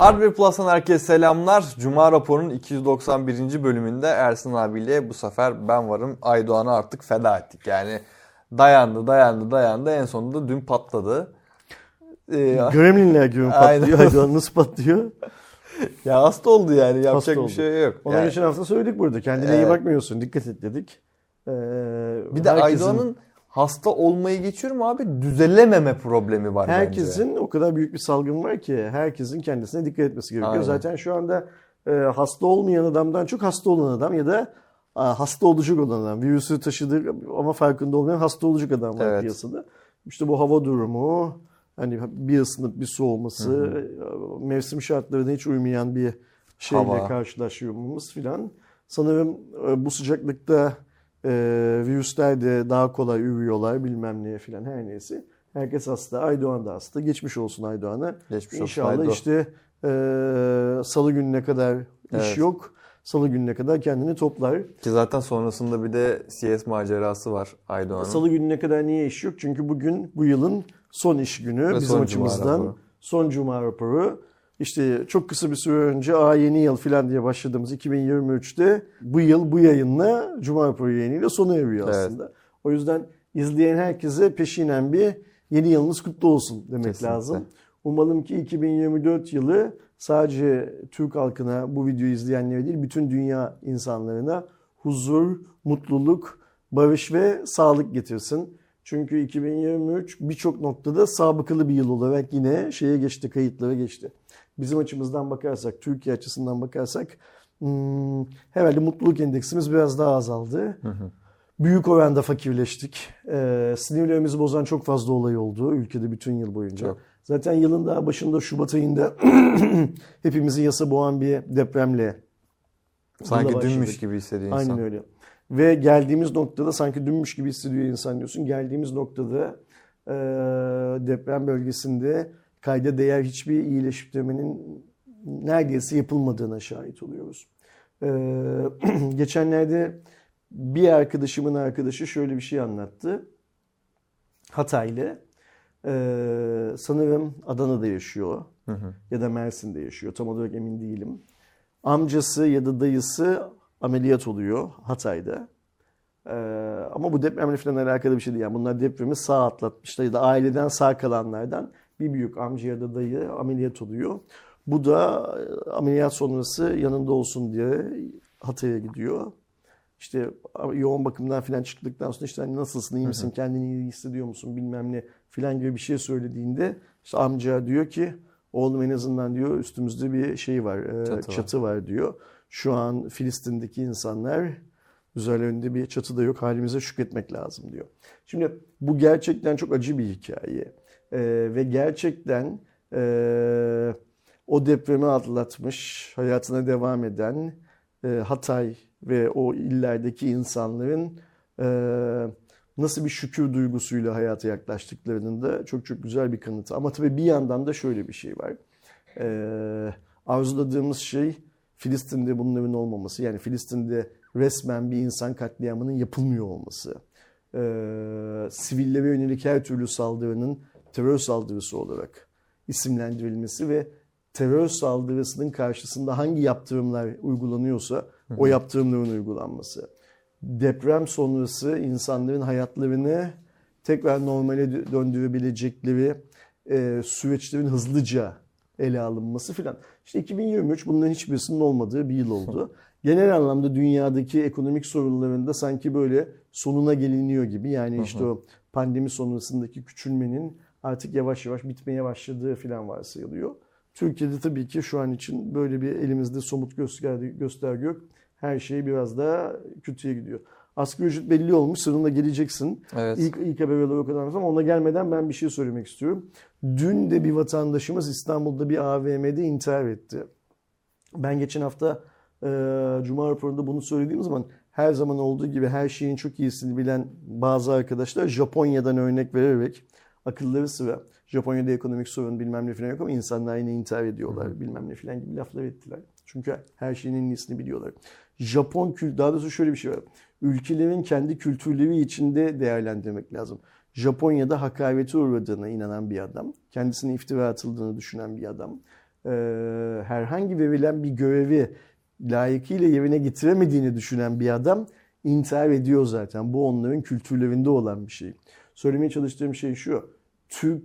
Hardware 0.00 0.32
Plus'tan 0.32 0.68
herkese 0.68 0.98
selamlar. 0.98 1.64
Cuma 1.78 2.12
raporunun 2.12 2.50
291. 2.50 3.62
bölümünde 3.64 4.06
Ersin 4.06 4.52
abiyle 4.52 5.08
bu 5.08 5.14
sefer 5.14 5.68
ben 5.68 5.88
varım. 5.88 6.18
Aydoğan'ı 6.22 6.72
artık 6.72 7.04
feda 7.04 7.38
ettik. 7.38 7.66
Yani 7.66 8.00
dayandı, 8.58 9.06
dayandı, 9.06 9.50
dayandı. 9.50 9.90
En 9.90 10.04
sonunda 10.04 10.48
dün 10.48 10.60
patladı. 10.60 11.32
Ee, 12.32 12.54
Gremlinler 12.72 13.26
gibi 13.26 13.48
patlıyor. 13.50 13.98
Aydoğan 13.98 14.34
nasıl 14.34 14.54
patlıyor? 14.54 15.10
ya 16.04 16.22
hasta 16.22 16.50
oldu 16.50 16.72
yani. 16.72 16.96
Yapacak 16.96 17.14
hasta 17.14 17.32
bir 17.32 17.36
oldu. 17.36 17.48
şey 17.48 17.82
yok. 17.82 17.94
Ona 18.04 18.16
yani. 18.16 18.24
geçen 18.24 18.42
hafta 18.42 18.64
söyledik 18.64 18.98
burada. 18.98 19.20
Kendine 19.20 19.50
evet. 19.50 19.66
iyi 19.66 19.70
bakmıyorsun. 19.70 20.20
Dikkat 20.20 20.46
et 20.46 20.62
dedik. 20.62 21.00
Ee, 21.48 21.52
bir 22.34 22.44
de 22.44 22.50
herkesin... 22.50 22.62
Aydoğan'ın 22.62 23.16
hasta 23.50 23.90
olmayı 23.90 24.42
geçiyorum 24.42 24.82
abi 24.82 25.22
düzelememe 25.22 25.98
problemi 25.98 26.54
var 26.54 26.68
Herkesin 26.68 27.28
bence. 27.28 27.40
o 27.40 27.48
kadar 27.48 27.76
büyük 27.76 27.92
bir 27.92 27.98
salgın 27.98 28.44
var 28.44 28.60
ki 28.60 28.88
herkesin 28.90 29.40
kendisine 29.40 29.84
dikkat 29.84 30.06
etmesi 30.06 30.34
gerekiyor. 30.34 30.52
Aynen. 30.52 30.62
Zaten 30.62 30.96
şu 30.96 31.14
anda 31.14 31.48
e, 31.86 31.90
hasta 31.90 32.46
olmayan 32.46 32.84
adamdan 32.84 33.26
çok 33.26 33.42
hasta 33.42 33.70
olan 33.70 33.92
adam 33.98 34.14
ya 34.14 34.26
da 34.26 34.52
a, 34.94 35.20
hasta 35.20 35.46
olacak 35.46 35.78
olan 35.78 36.02
adam. 36.02 36.22
Virüsü 36.22 36.60
taşıdığı 36.60 37.10
ama 37.38 37.52
farkında 37.52 37.96
olmayan 37.96 38.18
hasta 38.18 38.46
olacak 38.46 38.72
adam 38.72 38.98
var 38.98 39.06
evet. 39.06 39.20
piyasada. 39.20 39.64
İşte 40.06 40.28
bu 40.28 40.40
hava 40.40 40.64
durumu, 40.64 41.40
hani 41.76 42.00
bir 42.08 42.40
ısınıp 42.40 42.80
bir 42.80 42.86
soğuması, 42.86 43.52
hı 43.52 43.90
hı. 44.10 44.40
mevsim 44.40 44.82
şartlarına 44.82 45.30
hiç 45.30 45.46
uymayan 45.46 45.96
bir 45.96 46.14
şeyle 46.58 46.84
hava. 46.84 47.08
karşılaşıyorumuz 47.08 48.12
filan. 48.12 48.50
Sanırım 48.88 49.38
e, 49.68 49.84
bu 49.84 49.90
sıcaklıkta 49.90 50.72
e, 51.24 51.82
virüsler 51.86 52.40
de 52.40 52.70
daha 52.70 52.92
kolay 52.92 53.20
ürüyorlar 53.20 53.84
bilmem 53.84 54.24
neye 54.24 54.38
filan 54.38 54.64
her 54.64 54.86
neyse. 54.86 55.24
Herkes 55.52 55.86
hasta. 55.86 56.18
Aydoğan 56.18 56.66
da 56.66 56.74
hasta. 56.74 57.00
Geçmiş 57.00 57.36
olsun 57.36 57.62
Aydoğan'a. 57.62 58.14
Geçmiş 58.30 58.60
İnşallah 58.60 58.98
olsun 58.98 59.10
işte 59.10 59.46
e, 59.84 59.88
salı 60.84 61.12
gününe 61.12 61.42
kadar 61.44 61.76
evet. 62.12 62.24
iş 62.24 62.36
yok. 62.36 62.74
Salı 63.04 63.28
gününe 63.28 63.54
kadar 63.54 63.80
kendini 63.80 64.14
toplar. 64.14 64.62
Ki 64.82 64.90
zaten 64.90 65.20
sonrasında 65.20 65.84
bir 65.84 65.92
de 65.92 66.22
CS 66.28 66.66
macerası 66.66 67.32
var 67.32 67.56
Aydoğan'ın. 67.68 68.04
Salı 68.04 68.28
gününe 68.28 68.58
kadar 68.58 68.86
niye 68.86 69.06
iş 69.06 69.24
yok? 69.24 69.34
Çünkü 69.38 69.68
bugün 69.68 70.12
bu 70.14 70.24
yılın 70.24 70.64
son 70.90 71.18
iş 71.18 71.42
günü. 71.42 71.68
Ve 71.68 71.74
bizim 71.74 72.00
açımızdan. 72.00 72.56
Cuma 72.56 72.74
son 73.00 73.30
cuma 73.30 73.62
raporu. 73.62 74.22
İşte 74.60 75.04
çok 75.08 75.28
kısa 75.28 75.50
bir 75.50 75.56
süre 75.56 75.74
önce 75.74 76.16
a 76.16 76.34
yeni 76.34 76.58
yıl 76.58 76.76
falan 76.76 77.08
diye 77.08 77.22
başladığımız 77.22 77.72
2023'te 77.72 78.82
bu 79.00 79.20
yıl 79.20 79.52
bu 79.52 79.58
yayınla 79.58 80.36
Cuma 80.40 80.66
raporu 80.66 80.92
yayınıyla 80.92 81.28
sona 81.28 81.56
eriyor 81.56 81.88
evet. 81.88 81.96
aslında. 81.96 82.32
O 82.64 82.70
yüzden 82.70 83.06
izleyen 83.34 83.76
herkese 83.76 84.34
peşinen 84.34 84.92
bir 84.92 85.14
yeni 85.50 85.68
yılınız 85.68 86.00
kutlu 86.00 86.28
olsun 86.28 86.64
demek 86.68 86.84
Kesinlikle. 86.84 87.14
lazım. 87.14 87.44
Umalım 87.84 88.22
ki 88.22 88.36
2024 88.36 89.32
yılı 89.32 89.76
sadece 89.98 90.74
Türk 90.90 91.14
halkına 91.14 91.76
bu 91.76 91.86
videoyu 91.86 92.12
izleyenlere 92.12 92.66
değil 92.66 92.82
bütün 92.82 93.10
dünya 93.10 93.58
insanlarına 93.62 94.44
huzur, 94.76 95.36
mutluluk, 95.64 96.38
barış 96.72 97.12
ve 97.12 97.42
sağlık 97.46 97.94
getirsin. 97.94 98.58
Çünkü 98.84 99.20
2023 99.20 100.20
birçok 100.20 100.60
noktada 100.60 101.06
sabıkalı 101.06 101.68
bir 101.68 101.74
yıl 101.74 101.90
olarak 101.90 102.32
yine 102.32 102.72
şeye 102.72 102.98
geçti, 102.98 103.30
kayıtlara 103.30 103.74
geçti 103.74 104.12
bizim 104.60 104.78
açımızdan 104.78 105.30
bakarsak, 105.30 105.74
Türkiye 105.80 106.14
açısından 106.14 106.60
bakarsak 106.60 107.18
hmm, 107.58 108.24
herhalde 108.50 108.80
mutluluk 108.80 109.20
endeksimiz 109.20 109.72
biraz 109.72 109.98
daha 109.98 110.14
azaldı. 110.14 110.78
Hı 110.82 110.88
hı. 110.88 111.10
Büyük 111.60 111.88
oranda 111.88 112.22
fakirleştik. 112.22 113.08
Ee, 113.28 113.74
sinirlerimizi 113.78 114.38
bozan 114.38 114.64
çok 114.64 114.84
fazla 114.84 115.12
olay 115.12 115.36
oldu 115.36 115.74
ülkede 115.74 116.12
bütün 116.12 116.38
yıl 116.38 116.54
boyunca. 116.54 116.86
Çok. 116.86 116.98
Zaten 117.24 117.52
yılın 117.52 117.86
daha 117.86 118.06
başında 118.06 118.40
Şubat 118.40 118.74
ayında 118.74 119.14
hepimizi 120.22 120.62
yasa 120.62 120.90
boğan 120.90 121.20
bir 121.20 121.56
depremle 121.56 122.16
Sanki 123.24 123.60
dünmüş 123.60 123.98
gibi 123.98 124.16
hissediyor 124.16 124.52
insan. 124.52 124.70
Aynen 124.70 124.84
öyle. 124.84 125.02
Ve 125.50 125.74
geldiğimiz 125.74 126.32
noktada 126.32 126.72
sanki 126.72 127.06
dünmüş 127.06 127.34
gibi 127.34 127.48
hissediyor 127.48 127.84
insan 127.84 128.18
diyorsun. 128.18 128.46
Geldiğimiz 128.46 128.92
noktada 128.92 129.56
e, 130.06 130.12
deprem 131.06 131.46
bölgesinde 131.46 132.32
kayda 132.60 132.98
değer 132.98 133.22
hiçbir 133.22 133.64
iyileştirmenin 133.64 134.84
neredeyse 135.24 135.96
yapılmadığına 135.96 136.60
şahit 136.60 137.02
oluyoruz. 137.02 137.48
Ee, 138.02 138.06
geçenlerde 139.14 140.00
bir 140.50 140.88
arkadaşımın 140.88 141.54
arkadaşı 141.54 142.06
şöyle 142.06 142.36
bir 142.36 142.40
şey 142.40 142.60
anlattı. 142.60 143.26
Hataylı. 144.50 145.18
Ee, 145.86 146.70
sanırım 146.78 147.34
Adana'da 147.46 147.86
yaşıyor 147.86 148.44
hı 148.66 148.72
hı. 148.72 148.94
ya 149.10 149.20
da 149.20 149.28
Mersin'de 149.28 149.80
yaşıyor. 149.80 150.14
Tam 150.14 150.28
olarak 150.28 150.54
emin 150.54 150.80
değilim. 150.80 151.22
Amcası 151.82 152.46
ya 152.46 152.66
da 152.66 152.80
dayısı 152.80 153.50
ameliyat 153.80 154.28
oluyor 154.28 154.70
Hatay'da. 154.82 155.48
Ee, 156.26 156.32
ama 156.94 157.12
bu 157.12 157.22
depremle 157.22 157.56
falan 157.56 157.76
alakalı 157.76 158.16
bir 158.16 158.20
şey 158.20 158.32
değil. 158.32 158.42
Yani 158.42 158.54
bunlar 158.54 158.80
depremi 158.80 159.16
sağ 159.16 159.46
atlatmışlar 159.46 160.04
ya 160.04 160.12
da 160.12 160.20
aileden 160.20 160.68
sağ 160.68 160.96
kalanlardan 160.96 161.72
bir 162.00 162.12
büyük 162.12 162.38
amca 162.38 162.68
ya 162.68 162.80
da 162.80 162.94
dayı 162.94 163.32
ameliyat 163.32 163.82
oluyor. 163.82 164.20
Bu 164.66 164.84
da 164.84 165.34
e, 165.66 165.70
ameliyat 165.70 166.12
sonrası 166.12 166.64
yanında 166.64 167.12
olsun 167.12 167.52
diye 167.52 167.92
Hatay'a 168.40 168.78
gidiyor. 168.78 169.32
İşte 169.98 170.30
yoğun 170.74 171.04
bakımdan 171.04 171.42
falan 171.42 171.62
çıktıktan 171.62 172.10
sonra 172.10 172.24
işte 172.24 172.42
hani 172.42 172.56
nasılsın, 172.56 172.96
iyi 172.96 173.06
misin, 173.06 173.30
kendini 173.30 173.72
iyi 173.72 173.86
hissediyor 173.86 174.26
musun 174.26 174.56
bilmem 174.56 174.92
ne 174.92 175.04
filan 175.30 175.58
gibi 175.58 175.74
bir 175.74 175.80
şey 175.80 175.98
söylediğinde 175.98 176.76
işte 177.04 177.18
amca 177.18 177.66
diyor 177.66 177.90
ki 177.90 178.14
oğlum 178.52 178.82
en 178.82 178.90
azından 178.90 179.34
diyor 179.34 179.58
üstümüzde 179.58 180.12
bir 180.12 180.36
şey 180.36 180.64
var, 180.64 180.78
e, 180.78 181.06
çatı, 181.06 181.30
çatı 181.30 181.62
var. 181.62 181.76
var 181.76 181.86
diyor. 181.86 182.14
Şu 182.48 182.72
an 182.72 183.08
Filistin'deki 183.08 183.82
insanlar 183.82 184.50
üzerlerinde 185.16 185.74
bir 185.74 185.86
çatı 185.86 186.16
da 186.16 186.22
yok 186.22 186.42
halimize 186.42 186.80
şükretmek 186.80 187.32
lazım 187.32 187.72
diyor. 187.72 187.86
Şimdi 188.26 188.58
bu 188.80 188.98
gerçekten 188.98 189.56
çok 189.56 189.72
acı 189.72 189.98
bir 189.98 190.04
hikaye 190.04 190.72
e, 191.12 191.48
ve 191.54 191.62
gerçekten 191.62 192.60
e, 192.94 193.94
o 194.46 194.66
depremi 194.66 195.06
atlatmış, 195.06 196.12
hayatına 196.16 196.66
devam 196.66 197.04
eden 197.04 197.52
e, 198.04 198.08
Hatay 198.08 198.76
ve 199.02 199.30
o 199.30 199.54
illerdeki 199.54 200.28
insanların 200.28 201.18
e, 201.60 201.66
nasıl 202.78 203.04
bir 203.04 203.10
şükür 203.10 203.52
duygusuyla 203.52 204.14
hayata 204.14 204.48
yaklaştıklarının 204.48 205.42
da 205.42 205.64
çok 205.64 205.86
çok 205.86 206.02
güzel 206.02 206.32
bir 206.32 206.40
kanıtı. 206.40 206.74
Ama 206.74 206.92
tabii 206.92 207.16
bir 207.16 207.24
yandan 207.24 207.66
da 207.66 207.72
şöyle 207.72 208.08
bir 208.08 208.12
şey 208.12 208.36
var. 208.36 208.52
E, 209.18 209.94
arzuladığımız 210.26 210.98
şey 210.98 211.36
Filistin'de 211.76 212.38
bunların 212.38 212.74
olmaması. 212.74 213.22
Yani 213.22 213.38
Filistin'de 213.38 214.10
resmen 214.36 214.90
bir 214.90 214.96
insan 214.96 215.34
katliamının 215.34 215.92
yapılmıyor 215.92 216.46
olması. 216.46 216.94
E, 217.54 217.60
sivillere 218.50 219.08
yönelik 219.08 219.44
her 219.44 219.64
türlü 219.64 219.88
saldırının 219.88 220.58
terör 220.92 221.18
saldırısı 221.18 221.78
olarak 221.78 222.28
isimlendirilmesi 222.68 223.68
ve 223.68 223.88
terör 224.32 224.68
saldırısının 224.68 225.50
karşısında 225.50 226.18
hangi 226.18 226.42
yaptırımlar 226.42 227.16
uygulanıyorsa 227.22 228.06
o 228.36 228.46
yaptırımların 228.46 229.10
uygulanması. 229.10 229.90
Deprem 230.42 231.08
sonrası 231.08 231.78
insanların 231.78 232.40
hayatlarını 232.40 233.30
tekrar 233.84 234.26
normale 234.26 234.92
döndürebilecekleri 234.92 236.14
e, 236.70 237.00
süreçlerin 237.04 237.66
hızlıca 237.66 238.36
ele 238.78 239.00
alınması 239.00 239.52
filan. 239.52 239.76
İşte 240.06 240.20
2023 240.20 240.86
bunların 240.86 241.10
hiçbirisinin 241.10 241.60
olmadığı 241.60 242.08
bir 242.08 242.14
yıl 242.14 242.30
oldu. 242.30 242.74
Genel 243.04 243.36
anlamda 243.36 243.74
dünyadaki 243.74 244.42
ekonomik 244.42 244.86
sorunlarında 244.86 245.54
sanki 245.54 245.94
böyle 245.94 246.28
sonuna 246.52 246.94
geliniyor 246.94 247.44
gibi. 247.44 247.70
Yani 247.70 248.02
işte 248.02 248.24
o 248.24 248.44
pandemi 248.72 249.10
sonrasındaki 249.10 249.84
küçülmenin 249.84 250.58
artık 250.82 251.14
yavaş 251.14 251.46
yavaş 251.46 251.64
bitmeye 251.64 252.04
başladığı 252.04 252.54
falan 252.54 252.88
varsayılıyor. 252.88 253.54
Türkiye'de 253.94 254.40
tabii 254.40 254.68
ki 254.68 254.82
şu 254.82 255.00
an 255.00 255.12
için 255.12 255.54
böyle 255.54 255.82
bir 255.82 255.96
elimizde 255.96 256.40
somut 256.40 256.76
gösterge, 256.76 257.28
gösterge 257.28 257.84
yok. 257.84 258.00
Her 258.36 258.58
şey 258.58 258.86
biraz 258.86 259.18
daha 259.18 259.52
kötüye 259.82 260.14
gidiyor. 260.14 260.40
Asgari 260.76 261.08
ücret 261.08 261.30
belli 261.30 261.54
olmuş. 261.54 261.78
Sonunda 261.78 262.08
geleceksin. 262.08 262.82
Evet. 262.96 263.18
İlk, 263.18 263.36
ilk 263.36 263.60
haber 263.60 263.74
olarak 263.74 264.06
kadar 264.06 264.26
ama 264.26 264.48
ona 264.48 264.62
gelmeden 264.62 265.12
ben 265.12 265.28
bir 265.28 265.34
şey 265.34 265.50
söylemek 265.50 265.86
istiyorum. 265.86 266.30
Dün 266.62 267.10
de 267.10 267.24
bir 267.24 267.30
vatandaşımız 267.30 268.08
İstanbul'da 268.08 268.68
bir 268.68 268.78
AVM'de 268.78 269.42
intihar 269.42 269.84
etti. 269.84 270.24
Ben 271.16 271.38
geçen 271.38 271.60
hafta 271.60 272.04
e, 272.42 272.48
Cuma 273.02 273.30
raporunda 273.30 273.66
bunu 273.66 273.82
söylediğim 273.82 274.22
zaman 274.22 274.46
her 274.70 274.92
zaman 274.92 275.18
olduğu 275.18 275.46
gibi 275.46 275.68
her 275.68 275.88
şeyin 275.88 276.16
çok 276.16 276.40
iyisini 276.40 276.76
bilen 276.78 277.06
bazı 277.26 277.72
arkadaşlar 277.72 278.28
Japonya'dan 278.28 278.96
örnek 278.96 279.34
vererek 279.34 279.84
akılları 280.24 280.68
sıra. 280.68 281.02
Japonya'da 281.26 281.70
ekonomik 281.70 282.08
sorun 282.08 282.40
bilmem 282.40 282.66
ne 282.66 282.74
falan 282.74 282.88
yok 282.88 283.00
ama 283.00 283.10
insanlar 283.10 283.56
yine 283.56 283.72
intihar 283.72 284.04
ediyorlar 284.04 284.48
Hı. 284.48 284.60
bilmem 284.60 284.88
ne 284.88 284.94
falan 284.94 285.20
gibi 285.20 285.36
laflar 285.36 285.64
ettiler. 285.64 286.00
Çünkü 286.26 286.56
her 286.76 286.94
şeyin 286.94 287.14
en 287.14 287.22
iyisini 287.22 287.58
biliyorlar. 287.58 287.92
Japon 288.38 288.92
kült 288.92 289.18
daha 289.18 289.32
doğrusu 289.32 289.50
şöyle 289.50 289.72
bir 289.72 289.76
şey 289.76 289.90
var. 289.90 290.00
Ülkelerin 290.42 291.02
kendi 291.02 291.38
kültürleri 291.38 292.00
içinde 292.00 292.60
değerlendirmek 292.60 293.32
lazım. 293.32 293.60
Japonya'da 293.92 294.62
hakarete 294.62 295.18
uğradığına 295.18 295.68
inanan 295.68 296.10
bir 296.10 296.18
adam, 296.18 296.52
kendisine 296.70 297.14
iftira 297.14 297.48
atıldığını 297.48 297.96
düşünen 297.96 298.36
bir 298.36 298.50
adam 298.50 298.80
e, 299.26 299.30
herhangi 300.06 300.58
verilen 300.58 301.02
bir 301.02 301.10
görevi 301.10 301.70
layıkıyla 302.20 302.88
yerine 302.88 303.18
getiremediğini 303.18 303.94
düşünen 303.94 304.40
bir 304.40 304.50
adam 304.50 304.86
intihar 305.24 305.70
ediyor 305.70 306.04
zaten. 306.04 306.52
Bu 306.52 306.68
onların 306.68 307.02
kültürlerinde 307.02 307.70
olan 307.70 308.06
bir 308.06 308.12
şey. 308.12 308.34
Söylemeye 308.80 309.10
çalıştığım 309.10 309.54
şey 309.54 309.74
şu. 309.74 310.10
Türk 310.48 310.82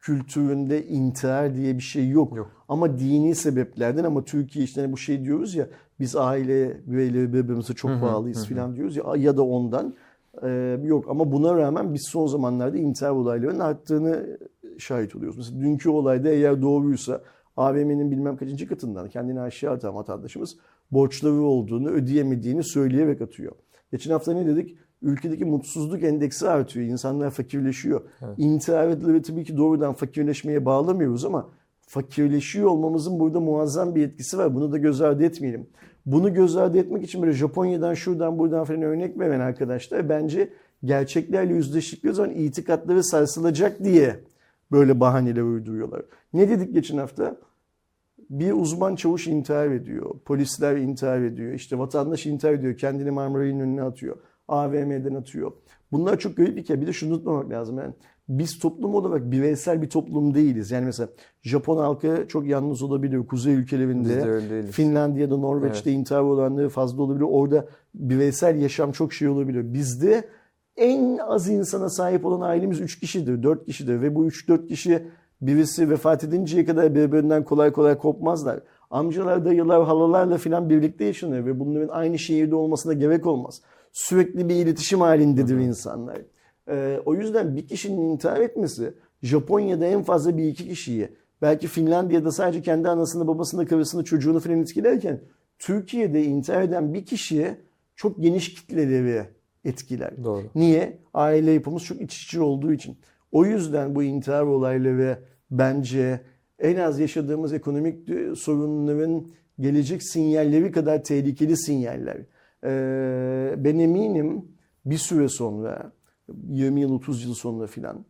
kültüründe 0.00 0.86
intihar 0.86 1.56
diye 1.56 1.76
bir 1.76 1.82
şey 1.82 2.08
yok. 2.08 2.36
Yok. 2.36 2.50
Ama 2.68 2.98
dini 2.98 3.34
sebeplerden 3.34 4.04
ama 4.04 4.24
Türkiye 4.24 4.64
işte 4.64 4.80
hani 4.80 4.92
bu 4.92 4.96
şey 4.96 5.24
diyoruz 5.24 5.54
ya 5.54 5.68
biz 6.00 6.16
aile 6.16 6.80
bireyleri 6.86 7.32
birbirimize 7.32 7.74
çok 7.74 8.02
bağlıyız 8.02 8.48
falan 8.48 8.76
diyoruz 8.76 8.96
ya 8.96 9.04
ya 9.16 9.36
da 9.36 9.42
ondan 9.42 9.94
Ee, 10.42 10.78
yok 10.84 11.04
ama 11.08 11.32
buna 11.32 11.56
rağmen 11.56 11.94
biz 11.94 12.02
son 12.08 12.26
zamanlarda 12.26 12.76
intihar 12.76 13.10
olaylarının 13.10 13.60
arttığını 13.60 14.38
şahit 14.78 15.16
oluyoruz. 15.16 15.36
Mesela 15.36 15.60
dünkü 15.60 15.90
olayda 15.90 16.28
eğer 16.28 16.62
doğruysa 16.62 17.22
AVM'nin 17.56 18.10
bilmem 18.10 18.36
kaçıncı 18.36 18.68
katından 18.68 19.08
kendini 19.08 19.40
aşağı 19.40 19.72
atan 19.72 19.94
vatandaşımız 19.94 20.56
borçları 20.90 21.42
olduğunu 21.42 21.88
ödeyemediğini 21.88 22.64
söyleyerek 22.64 23.22
atıyor. 23.22 23.52
Geçen 23.92 24.10
hafta 24.10 24.32
ne 24.32 24.46
dedik? 24.46 24.78
Ülkedeki 25.02 25.44
mutsuzluk 25.44 26.02
endeksi 26.02 26.48
artıyor. 26.48 26.86
İnsanlar 26.86 27.30
fakirleşiyor. 27.30 28.00
Evet. 28.22 28.34
İntiharları 28.38 29.22
tabii 29.22 29.44
ki 29.44 29.56
doğrudan 29.56 29.94
fakirleşmeye 29.94 30.64
bağlamıyoruz 30.64 31.24
ama 31.24 31.48
fakirleşiyor 31.80 32.68
olmamızın 32.68 33.20
burada 33.20 33.40
muazzam 33.40 33.94
bir 33.94 34.06
etkisi 34.06 34.38
var. 34.38 34.54
Bunu 34.54 34.72
da 34.72 34.78
göz 34.78 35.00
ardı 35.00 35.24
etmeyelim. 35.24 35.66
Bunu 36.06 36.34
göz 36.34 36.56
ardı 36.56 36.78
etmek 36.78 37.04
için 37.04 37.22
böyle 37.22 37.32
Japonya'dan 37.32 37.94
şuradan 37.94 38.38
buradan 38.38 38.64
falan 38.64 38.82
örnek 38.82 39.18
veren 39.18 39.40
arkadaşlar 39.40 40.08
bence 40.08 40.48
gerçeklerle 40.84 41.54
yüzleştikleri 41.54 42.14
zaman 42.14 42.30
itikatları 42.30 43.04
sarsılacak 43.04 43.84
diye 43.84 44.20
böyle 44.72 45.00
bahaneler 45.00 45.42
uyduruyorlar. 45.42 46.02
Ne 46.32 46.48
dedik 46.48 46.74
geçen 46.74 46.98
hafta? 46.98 47.36
Bir 48.30 48.52
uzman 48.52 48.96
çavuş 48.96 49.26
intihar 49.26 49.66
ediyor. 49.70 50.14
Polisler 50.24 50.76
intihar 50.76 51.20
ediyor. 51.20 51.52
İşte 51.52 51.78
vatandaş 51.78 52.26
intihar 52.26 52.52
ediyor. 52.52 52.76
Kendini 52.76 53.10
Marmaray'ın 53.10 53.60
önüne 53.60 53.82
atıyor. 53.82 54.16
AVM'den 54.48 55.14
atıyor. 55.14 55.52
Bunlar 55.92 56.18
çok 56.18 56.36
garip 56.36 56.56
bir 56.56 56.64
kere. 56.64 56.80
Bir 56.80 56.86
de 56.86 56.92
şunu 56.92 57.14
unutmamak 57.14 57.50
lazım. 57.50 57.78
Yani 57.78 57.92
biz 58.28 58.58
toplum 58.58 58.94
olarak 58.94 59.30
bireysel 59.30 59.82
bir 59.82 59.90
toplum 59.90 60.34
değiliz. 60.34 60.70
Yani 60.70 60.84
mesela 60.84 61.08
Japon 61.42 61.76
halkı 61.76 62.24
çok 62.28 62.46
yalnız 62.46 62.82
olabiliyor. 62.82 63.26
Kuzey 63.26 63.54
ülkelerinde, 63.54 64.66
Finlandiya'da, 64.70 65.36
Norveç'te 65.36 65.90
evet. 65.90 65.98
intihar 65.98 66.20
olanları 66.20 66.68
fazla 66.68 67.02
olabiliyor. 67.02 67.28
Orada 67.32 67.66
bireysel 67.94 68.60
yaşam 68.60 68.92
çok 68.92 69.12
şey 69.12 69.28
olabiliyor. 69.28 69.64
Bizde 69.64 70.28
en 70.76 71.18
az 71.18 71.48
insana 71.48 71.88
sahip 71.88 72.26
olan 72.26 72.40
ailemiz 72.40 72.80
3 72.80 73.00
kişidir, 73.00 73.42
4 73.42 73.66
kişidir 73.66 74.00
ve 74.00 74.14
bu 74.14 74.26
3-4 74.26 74.68
kişi 74.68 75.02
birisi 75.40 75.90
vefat 75.90 76.24
edinceye 76.24 76.64
kadar 76.64 76.94
birbirinden 76.94 77.44
kolay 77.44 77.72
kolay 77.72 77.98
kopmazlar. 77.98 78.60
Amcalar, 78.90 79.44
dayılar, 79.44 79.84
halalarla 79.84 80.38
filan 80.38 80.70
birlikte 80.70 81.04
yaşanıyor 81.04 81.46
ve 81.46 81.60
bunların 81.60 81.88
aynı 81.88 82.18
şehirde 82.18 82.54
olmasına 82.54 82.92
gerek 82.92 83.26
olmaz. 83.26 83.62
Sürekli 83.92 84.48
bir 84.48 84.54
iletişim 84.54 85.00
halindedir 85.00 85.56
insanlar. 85.56 86.18
Ee, 86.68 87.00
o 87.06 87.14
yüzden 87.14 87.56
bir 87.56 87.66
kişinin 87.66 88.10
intihar 88.10 88.40
etmesi 88.40 88.94
Japonya'da 89.22 89.86
en 89.86 90.02
fazla 90.02 90.36
bir 90.36 90.44
iki 90.44 90.68
kişiyi 90.68 91.08
belki 91.42 91.68
Finlandiya'da 91.68 92.32
sadece 92.32 92.62
kendi 92.62 92.88
anasını, 92.88 93.26
babasını, 93.26 93.66
karısını, 93.66 94.04
çocuğunu 94.04 94.40
falan 94.40 94.60
etkilerken 94.60 95.20
Türkiye'de 95.58 96.24
intihar 96.24 96.62
eden 96.62 96.94
bir 96.94 97.06
kişiye 97.06 97.58
çok 97.96 98.22
geniş 98.22 98.54
kitleleri 98.54 99.24
etkiler. 99.64 100.24
Doğru. 100.24 100.42
Niye? 100.54 100.98
Aile 101.14 101.50
yapımız 101.50 101.84
çok 101.84 102.00
iç 102.00 102.22
içe 102.22 102.40
olduğu 102.40 102.72
için. 102.72 102.96
O 103.32 103.44
yüzden 103.44 103.94
bu 103.94 104.02
intihar 104.02 104.42
olayları 104.42 105.18
bence 105.50 106.20
en 106.58 106.76
az 106.76 107.00
yaşadığımız 107.00 107.52
ekonomik 107.52 108.08
sorunların 108.38 109.26
gelecek 109.60 110.02
sinyalleri 110.02 110.72
kadar 110.72 111.04
tehlikeli 111.04 111.56
sinyaller. 111.56 112.18
Ben 113.64 113.78
eminim 113.78 114.44
bir 114.84 114.98
süre 114.98 115.28
sonra 115.28 115.92
20 116.48 116.80
yıl 116.80 116.92
30 116.92 117.24
yıl 117.24 117.34
sonra 117.34 117.66
filan 117.66 118.04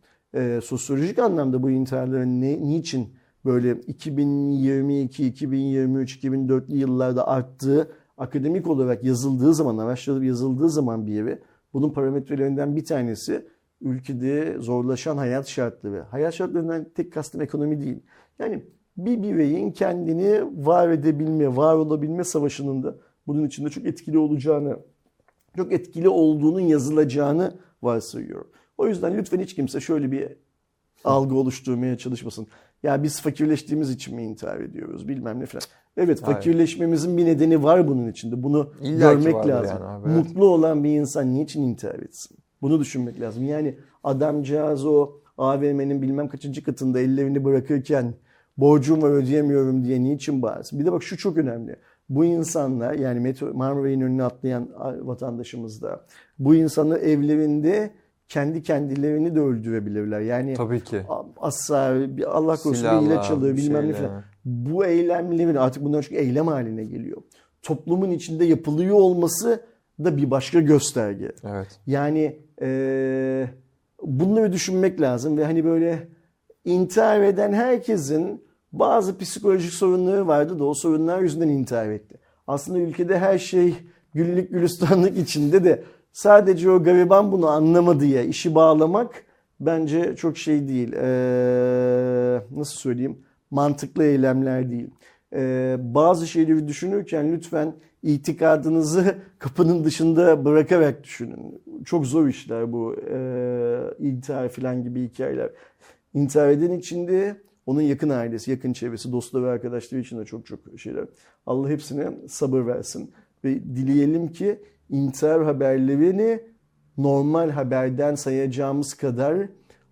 sosyolojik 0.61 1.19
anlamda 1.19 1.63
bu 1.63 1.71
intiharların 1.71 2.41
ne, 2.41 2.61
niçin 2.61 3.13
böyle 3.45 3.75
2022, 3.75 5.27
2023, 5.27 6.23
2004'lü 6.23 6.75
yıllarda 6.75 7.27
arttığı 7.27 7.91
akademik 8.17 8.67
olarak 8.67 9.03
yazıldığı 9.03 9.53
zaman, 9.53 9.77
araştırılıp 9.77 10.23
yazıldığı 10.23 10.69
zaman 10.69 11.07
bir 11.07 11.13
yere 11.13 11.39
bunun 11.73 11.89
parametrelerinden 11.89 12.75
bir 12.75 12.85
tanesi 12.85 13.47
ülkede 13.81 14.59
zorlaşan 14.59 15.17
hayat 15.17 15.47
şartları. 15.47 16.01
Hayat 16.01 16.33
şartlarından 16.33 16.85
tek 16.95 17.13
kastım 17.13 17.41
ekonomi 17.41 17.81
değil. 17.81 17.99
Yani 18.39 18.63
bir 18.97 19.23
bireyin 19.23 19.71
kendini 19.71 20.41
var 20.65 20.89
edebilme, 20.89 21.55
var 21.55 21.75
olabilme 21.75 22.23
savaşının 22.23 22.83
da 22.83 22.95
bunun 23.27 23.47
içinde 23.47 23.69
çok 23.69 23.85
etkili 23.85 24.17
olacağını, 24.17 24.79
çok 25.55 25.71
etkili 25.71 26.09
olduğunun 26.09 26.59
yazılacağını 26.59 27.59
varsayıyorum. 27.83 28.47
O 28.77 28.87
yüzden 28.87 29.17
lütfen 29.17 29.39
hiç 29.39 29.55
kimse 29.55 29.79
şöyle 29.79 30.11
bir 30.11 30.27
algı 31.03 31.35
oluşturmaya 31.35 31.97
çalışmasın. 31.97 32.47
Ya 32.83 33.03
biz 33.03 33.21
fakirleştiğimiz 33.21 33.89
için 33.89 34.15
mi 34.15 34.23
intihar 34.23 34.59
ediyoruz 34.59 35.07
bilmem 35.07 35.39
ne 35.39 35.45
falan. 35.45 35.63
Evet 35.97 36.21
fakirleşmemizin 36.21 37.17
bir 37.17 37.25
nedeni 37.25 37.63
var 37.63 37.87
bunun 37.87 38.11
içinde. 38.11 38.43
Bunu 38.43 38.73
İlla 38.81 39.13
görmek 39.13 39.47
lazım. 39.47 39.77
Yani 39.81 39.85
abi, 39.85 40.09
evet. 40.09 40.17
Mutlu 40.17 40.45
olan 40.45 40.83
bir 40.83 40.89
insan 40.89 41.33
niçin 41.33 41.63
intihar 41.63 41.99
etsin? 41.99 42.37
Bunu 42.61 42.79
düşünmek 42.79 43.19
lazım. 43.19 43.45
Yani 43.45 43.77
adamcağız 44.03 44.85
o 44.85 45.11
AVM'nin 45.37 46.01
bilmem 46.01 46.27
kaçıncı 46.27 46.63
katında 46.63 46.99
ellerini 46.99 47.43
bırakırken 47.43 48.13
borcum 48.57 49.01
var 49.01 49.11
ödeyemiyorum 49.11 49.83
diye 49.83 50.03
niçin 50.03 50.41
bağırsın? 50.41 50.79
Bir 50.79 50.85
de 50.85 50.91
bak 50.91 51.03
şu 51.03 51.17
çok 51.17 51.37
önemli. 51.37 51.75
Bu 52.09 52.25
insanlar 52.25 52.93
yani 52.93 53.19
metro 53.19 53.53
Marmaray'ın 53.53 54.01
önüne 54.01 54.23
atlayan 54.23 54.69
vatandaşımız 55.01 55.81
da 55.81 56.05
bu 56.39 56.55
insanlar 56.55 56.99
evlerinde 56.99 57.91
kendi 58.29 58.63
kendilerini 58.63 59.35
de 59.35 59.39
öldürebilirler. 59.39 60.19
Yani 60.19 60.53
Tabii 60.53 60.83
ki. 60.83 61.01
Asla 61.37 61.97
Allah 62.27 62.55
korusun 62.55 63.01
bir 63.01 63.05
ilaç 63.07 63.31
alıyor 63.31 63.57
bilmem 63.57 63.87
ne 63.87 63.93
falan. 63.93 64.23
Bu 64.45 64.85
eylemlerin 64.85 65.55
artık 65.55 65.83
bundan 65.83 66.01
çok 66.01 66.13
eylem 66.13 66.47
haline 66.47 66.83
geliyor. 66.83 67.21
Toplumun 67.61 68.11
içinde 68.11 68.45
yapılıyor 68.45 68.95
olması 68.95 69.63
da 70.03 70.17
bir 70.17 70.31
başka 70.31 70.59
gösterge. 70.59 71.31
Evet. 71.43 71.79
Yani 71.87 72.39
e, 72.61 73.47
bunları 74.01 74.53
düşünmek 74.53 75.01
lazım 75.01 75.37
ve 75.37 75.45
hani 75.45 75.65
böyle 75.65 76.07
intihar 76.65 77.21
eden 77.21 77.53
herkesin 77.53 78.43
bazı 78.73 79.17
psikolojik 79.17 79.73
sorunları 79.73 80.27
vardı 80.27 80.59
da 80.59 80.65
o 80.65 80.73
sorunlar 80.73 81.21
yüzünden 81.21 81.49
intihar 81.49 81.89
etti. 81.89 82.15
Aslında 82.47 82.79
ülkede 82.79 83.19
her 83.19 83.37
şey 83.37 83.75
güllük 84.13 84.51
gülistanlık 84.51 85.17
içinde 85.17 85.63
de 85.63 85.83
sadece 86.13 86.71
o 86.71 86.83
gariban 86.83 87.31
bunu 87.31 87.47
anlamadı 87.47 88.05
ya 88.05 88.23
işi 88.23 88.55
bağlamak 88.55 89.23
bence 89.59 90.15
çok 90.15 90.37
şey 90.37 90.67
değil. 90.67 90.93
Ee, 90.93 92.41
nasıl 92.55 92.75
söyleyeyim? 92.75 93.17
Mantıklı 93.51 94.03
eylemler 94.03 94.71
değil. 94.71 94.89
Ee, 95.33 95.77
bazı 95.79 96.27
şeyleri 96.27 96.67
düşünürken 96.67 97.33
lütfen 97.33 97.73
itikadınızı 98.03 99.15
kapının 99.39 99.83
dışında 99.83 100.45
bırakarak 100.45 101.03
düşünün. 101.03 101.61
Çok 101.85 102.05
zor 102.05 102.27
işler 102.27 102.73
bu 102.73 102.95
e, 102.95 103.17
intihar 103.99 104.49
falan 104.49 104.83
gibi 104.83 105.03
hikayeler. 105.03 105.49
İntihar 106.13 106.49
eden 106.49 106.71
içinde 106.71 107.35
onun 107.65 107.81
yakın 107.81 108.09
ailesi, 108.09 108.51
yakın 108.51 108.73
çevresi, 108.73 109.11
dostları 109.11 109.43
ve 109.43 109.49
arkadaşları 109.49 110.01
için 110.01 110.19
de 110.19 110.25
çok 110.25 110.45
çok 110.45 110.59
şeyler. 110.77 111.05
Allah 111.45 111.69
hepsine 111.69 112.11
sabır 112.27 112.65
versin. 112.65 113.11
Ve 113.43 113.63
dileyelim 113.63 114.27
ki 114.27 114.59
intihar 114.89 115.43
haberlerini 115.43 116.43
normal 116.97 117.49
haberden 117.49 118.15
sayacağımız 118.15 118.93
kadar 118.93 119.37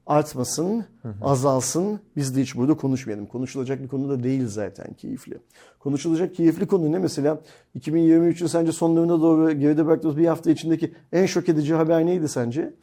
artmasın, 0.08 0.86
azalsın. 1.22 2.00
Biz 2.16 2.36
de 2.36 2.42
hiç 2.42 2.56
burada 2.56 2.78
konuşmayalım. 2.78 3.26
Konuşulacak 3.26 3.84
bir 3.84 3.88
konu 3.88 4.10
da 4.10 4.24
değil 4.24 4.48
zaten 4.48 4.94
keyifli. 4.94 5.38
Konuşulacak 5.80 6.36
keyifli 6.36 6.68
konu 6.68 6.92
ne 6.92 7.00
mesela? 7.00 7.42
2023'ün 7.80 8.48
sence 8.48 8.72
sonlarına 8.72 9.22
doğru 9.22 9.52
geride 9.52 9.86
bıraktığımız 9.86 10.18
bir 10.18 10.26
hafta 10.26 10.52
içindeki 10.52 10.94
en 11.12 11.26
şok 11.26 11.50
edici 11.50 11.74
haber 11.74 12.06
neydi 12.06 12.28
sence? 12.28 12.74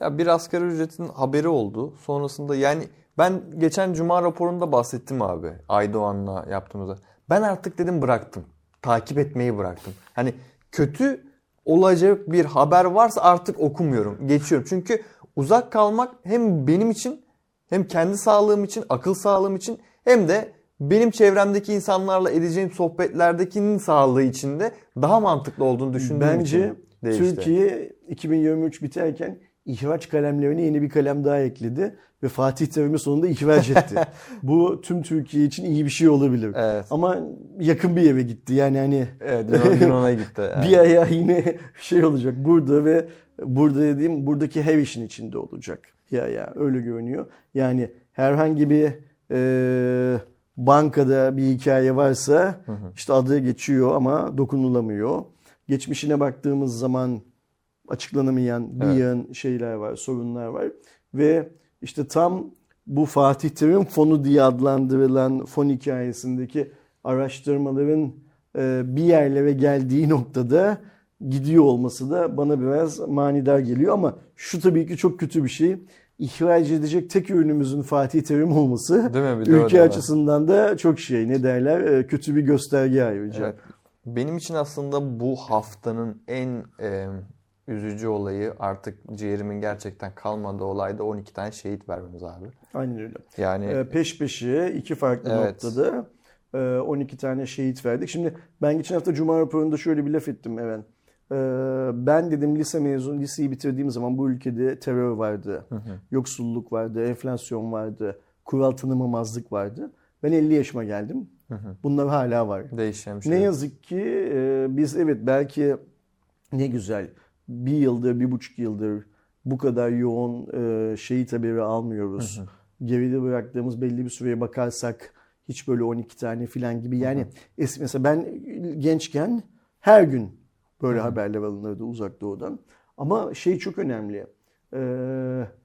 Ya 0.00 0.18
bir 0.18 0.26
asgari 0.26 0.64
ücretin 0.64 1.08
haberi 1.08 1.48
oldu. 1.48 1.94
Sonrasında 2.04 2.56
yani 2.56 2.82
ben 3.18 3.42
geçen 3.58 3.92
cuma 3.92 4.22
raporunda 4.22 4.72
bahsettim 4.72 5.22
abi 5.22 5.52
Aydoğan'la 5.68 6.46
yaptığımızda. 6.50 6.96
Ben 7.30 7.42
artık 7.42 7.78
dedim 7.78 8.02
bıraktım. 8.02 8.44
Takip 8.82 9.18
etmeyi 9.18 9.58
bıraktım. 9.58 9.92
Hani 10.14 10.34
kötü 10.72 11.24
olacak 11.64 12.32
bir 12.32 12.44
haber 12.44 12.84
varsa 12.84 13.20
artık 13.20 13.60
okumuyorum. 13.60 14.28
Geçiyorum. 14.28 14.66
Çünkü 14.68 15.02
uzak 15.36 15.72
kalmak 15.72 16.14
hem 16.22 16.66
benim 16.66 16.90
için 16.90 17.24
hem 17.68 17.88
kendi 17.88 18.16
sağlığım 18.16 18.64
için, 18.64 18.84
akıl 18.88 19.14
sağlığım 19.14 19.56
için 19.56 19.78
hem 20.04 20.28
de 20.28 20.52
benim 20.80 21.10
çevremdeki 21.10 21.72
insanlarla 21.72 22.30
edeceğim 22.30 22.72
sohbetlerdekinin 22.72 23.78
sağlığı 23.78 24.22
için 24.22 24.60
de 24.60 24.72
daha 24.96 25.20
mantıklı 25.20 25.64
olduğunu 25.64 25.92
düşündüğüm 25.92 26.20
Bence 26.20 26.58
için 26.58 26.86
Bence 27.02 27.18
Türkiye 27.18 27.92
2023 28.08 28.82
biterken 28.82 29.38
ihraç 29.64 30.08
kalemlerine 30.08 30.62
yeni 30.62 30.82
bir 30.82 30.88
kalem 30.88 31.24
daha 31.24 31.38
ekledi 31.40 31.98
ve 32.22 32.28
Fatih 32.28 32.66
Terim'i 32.66 32.98
sonunda 32.98 33.28
ihraç 33.28 33.70
etti. 33.70 33.94
Bu 34.42 34.80
tüm 34.80 35.02
Türkiye 35.02 35.44
için 35.44 35.64
iyi 35.64 35.84
bir 35.84 35.90
şey 35.90 36.08
olabilir. 36.08 36.52
Evet. 36.54 36.84
Ama 36.90 37.18
yakın 37.60 37.96
bir 37.96 38.02
yere 38.02 38.22
gitti. 38.22 38.54
Yani 38.54 38.78
hani 38.78 39.08
Evet 39.20 39.46
Yunan, 39.50 39.76
Yunan'a 39.80 40.12
gitti. 40.12 40.40
Yani. 40.56 40.68
bir 40.68 40.78
ayağı 40.78 41.12
yine 41.12 41.56
şey 41.80 42.04
olacak 42.04 42.34
burada 42.36 42.84
ve 42.84 43.08
burada 43.42 43.80
dediğim 43.80 44.26
buradaki 44.26 44.62
her 44.62 44.78
işin 44.78 45.06
içinde 45.06 45.38
olacak. 45.38 45.80
Ya 46.10 46.28
ya 46.28 46.52
öyle 46.56 46.80
görünüyor. 46.80 47.26
Yani 47.54 47.90
herhangi 48.12 48.70
bir 48.70 48.92
e, 49.30 50.18
bankada 50.56 51.36
bir 51.36 51.42
hikaye 51.42 51.96
varsa 51.96 52.60
işte 52.94 53.12
adı 53.12 53.38
geçiyor 53.38 53.94
ama 53.94 54.38
dokunulamıyor. 54.38 55.22
Geçmişine 55.68 56.20
baktığımız 56.20 56.78
zaman 56.78 57.20
açıklanamayan 57.88 58.80
bir 58.80 58.86
Evet. 58.86 58.98
yığın 58.98 59.32
şeyler 59.32 59.74
var, 59.74 59.96
sorunlar 59.96 60.46
var 60.46 60.66
ve 61.14 61.48
işte 61.82 62.08
tam 62.08 62.50
bu 62.86 63.04
Fatih 63.04 63.48
Terim 63.50 63.84
fonu 63.84 64.24
diye 64.24 64.42
adlandırılan 64.42 65.44
fon 65.44 65.68
hikayesindeki 65.68 66.72
araştırmaların 67.04 68.12
e, 68.58 68.82
bir 68.84 69.02
yerlere 69.02 69.52
geldiği 69.52 70.08
noktada 70.08 70.78
gidiyor 71.28 71.64
olması 71.64 72.10
da 72.10 72.36
bana 72.36 72.60
biraz 72.60 72.98
manidar 72.98 73.58
geliyor 73.58 73.92
ama 73.92 74.16
şu 74.36 74.60
tabii 74.60 74.86
ki 74.86 74.96
çok 74.96 75.20
kötü 75.20 75.44
bir 75.44 75.48
şey. 75.48 75.76
İhraç 76.18 76.70
edecek 76.70 77.10
tek 77.10 77.30
ürünümüzün 77.30 77.82
Fatih 77.82 78.22
Terim 78.22 78.52
olması 78.52 79.14
Değil 79.14 79.36
mi? 79.36 79.40
Bir 79.40 79.46
ülke 79.46 79.80
öyle 79.80 79.82
açısından 79.82 80.48
da 80.48 80.76
çok 80.76 81.00
şey 81.00 81.28
ne 81.28 81.42
derler 81.42 81.80
e, 81.80 82.06
kötü 82.06 82.36
bir 82.36 82.40
gösterge 82.42 83.02
ayrıca. 83.02 83.44
Evet. 83.44 83.56
Benim 84.06 84.36
için 84.36 84.54
aslında 84.54 85.20
bu 85.20 85.36
haftanın 85.36 86.22
en 86.28 86.64
e, 86.80 87.06
üzücü 87.68 88.08
olayı 88.08 88.54
artık 88.58 88.98
ciğerimin 89.14 89.60
gerçekten 89.60 90.14
kalmadığı 90.14 90.64
olayda 90.64 91.04
12 91.04 91.32
tane 91.34 91.52
şehit 91.52 91.88
vermemiz 91.88 92.22
abi. 92.22 92.46
Aynen 92.74 92.98
öyle. 93.00 93.14
Yani 93.36 93.64
E, 93.66 93.88
peş 93.88 94.18
peşe 94.18 94.72
iki 94.76 94.94
farklı 94.94 95.30
Evet. 95.32 95.64
noktada 95.64 96.06
e, 96.54 96.78
12 96.78 97.16
tane 97.16 97.46
şehit 97.46 97.84
verdik. 97.86 98.08
Şimdi 98.08 98.34
ben 98.62 98.76
geçen 98.76 98.94
hafta 98.94 99.14
Cuma 99.14 99.40
raporunda 99.40 99.76
şöyle 99.76 100.06
bir 100.06 100.10
laf 100.10 100.28
ettim 100.28 100.58
Eren. 100.58 100.84
E, 101.32 101.36
Ben 102.06 102.30
dedim 102.30 102.56
lise 102.56 102.80
mezun, 102.80 103.18
liseyi 103.20 103.50
bitirdiğim 103.50 103.90
zaman 103.90 104.18
bu 104.18 104.30
ülkede 104.30 104.78
terör 104.80 105.10
vardı, 105.10 105.66
yoksulluk 106.10 106.72
vardı, 106.72 107.04
enflasyon 107.06 107.72
vardı, 107.72 108.20
kural 108.44 108.70
tanımamazlık 108.70 109.52
vardı. 109.52 109.92
Ben 110.22 110.32
50 110.32 110.54
yaşıma 110.54 110.84
geldim. 110.84 111.30
Bunlar 111.82 112.08
hala 112.08 112.48
var. 112.48 112.76
değişen 112.78 113.20
şey. 113.20 113.32
Ne 113.32 113.38
yazık 113.40 113.82
ki 113.82 114.28
e, 114.34 114.66
biz 114.70 114.96
evet 114.96 115.18
belki 115.22 115.76
ne 116.52 116.66
güzel 116.66 117.08
bir 117.48 117.76
yıldır, 117.76 118.20
bir 118.20 118.30
buçuk 118.30 118.58
yıldır 118.58 119.06
bu 119.44 119.58
kadar 119.58 119.90
yoğun 119.90 120.46
e, 120.54 120.96
şehit 120.96 121.32
haberi 121.32 121.62
almıyoruz. 121.62 122.40
Geride 122.84 123.22
bıraktığımız 123.22 123.82
belli 123.82 124.04
bir 124.04 124.10
süreye 124.10 124.40
bakarsak 124.40 125.14
hiç 125.48 125.68
böyle 125.68 125.84
12 125.84 126.16
tane 126.16 126.46
falan 126.46 126.82
gibi. 126.82 126.98
Yani 126.98 127.26
eski 127.58 127.80
mesela 127.80 128.04
ben 128.04 128.26
gençken 128.80 129.42
her 129.80 130.02
gün 130.02 130.30
böyle 130.82 131.00
haberler 131.00 131.38
alınırdı 131.42 131.84
uzak 131.84 132.20
doğudan. 132.20 132.58
Ama 132.96 133.34
şey 133.34 133.58
çok 133.58 133.78
önemli. 133.78 134.26
E, 134.74 134.80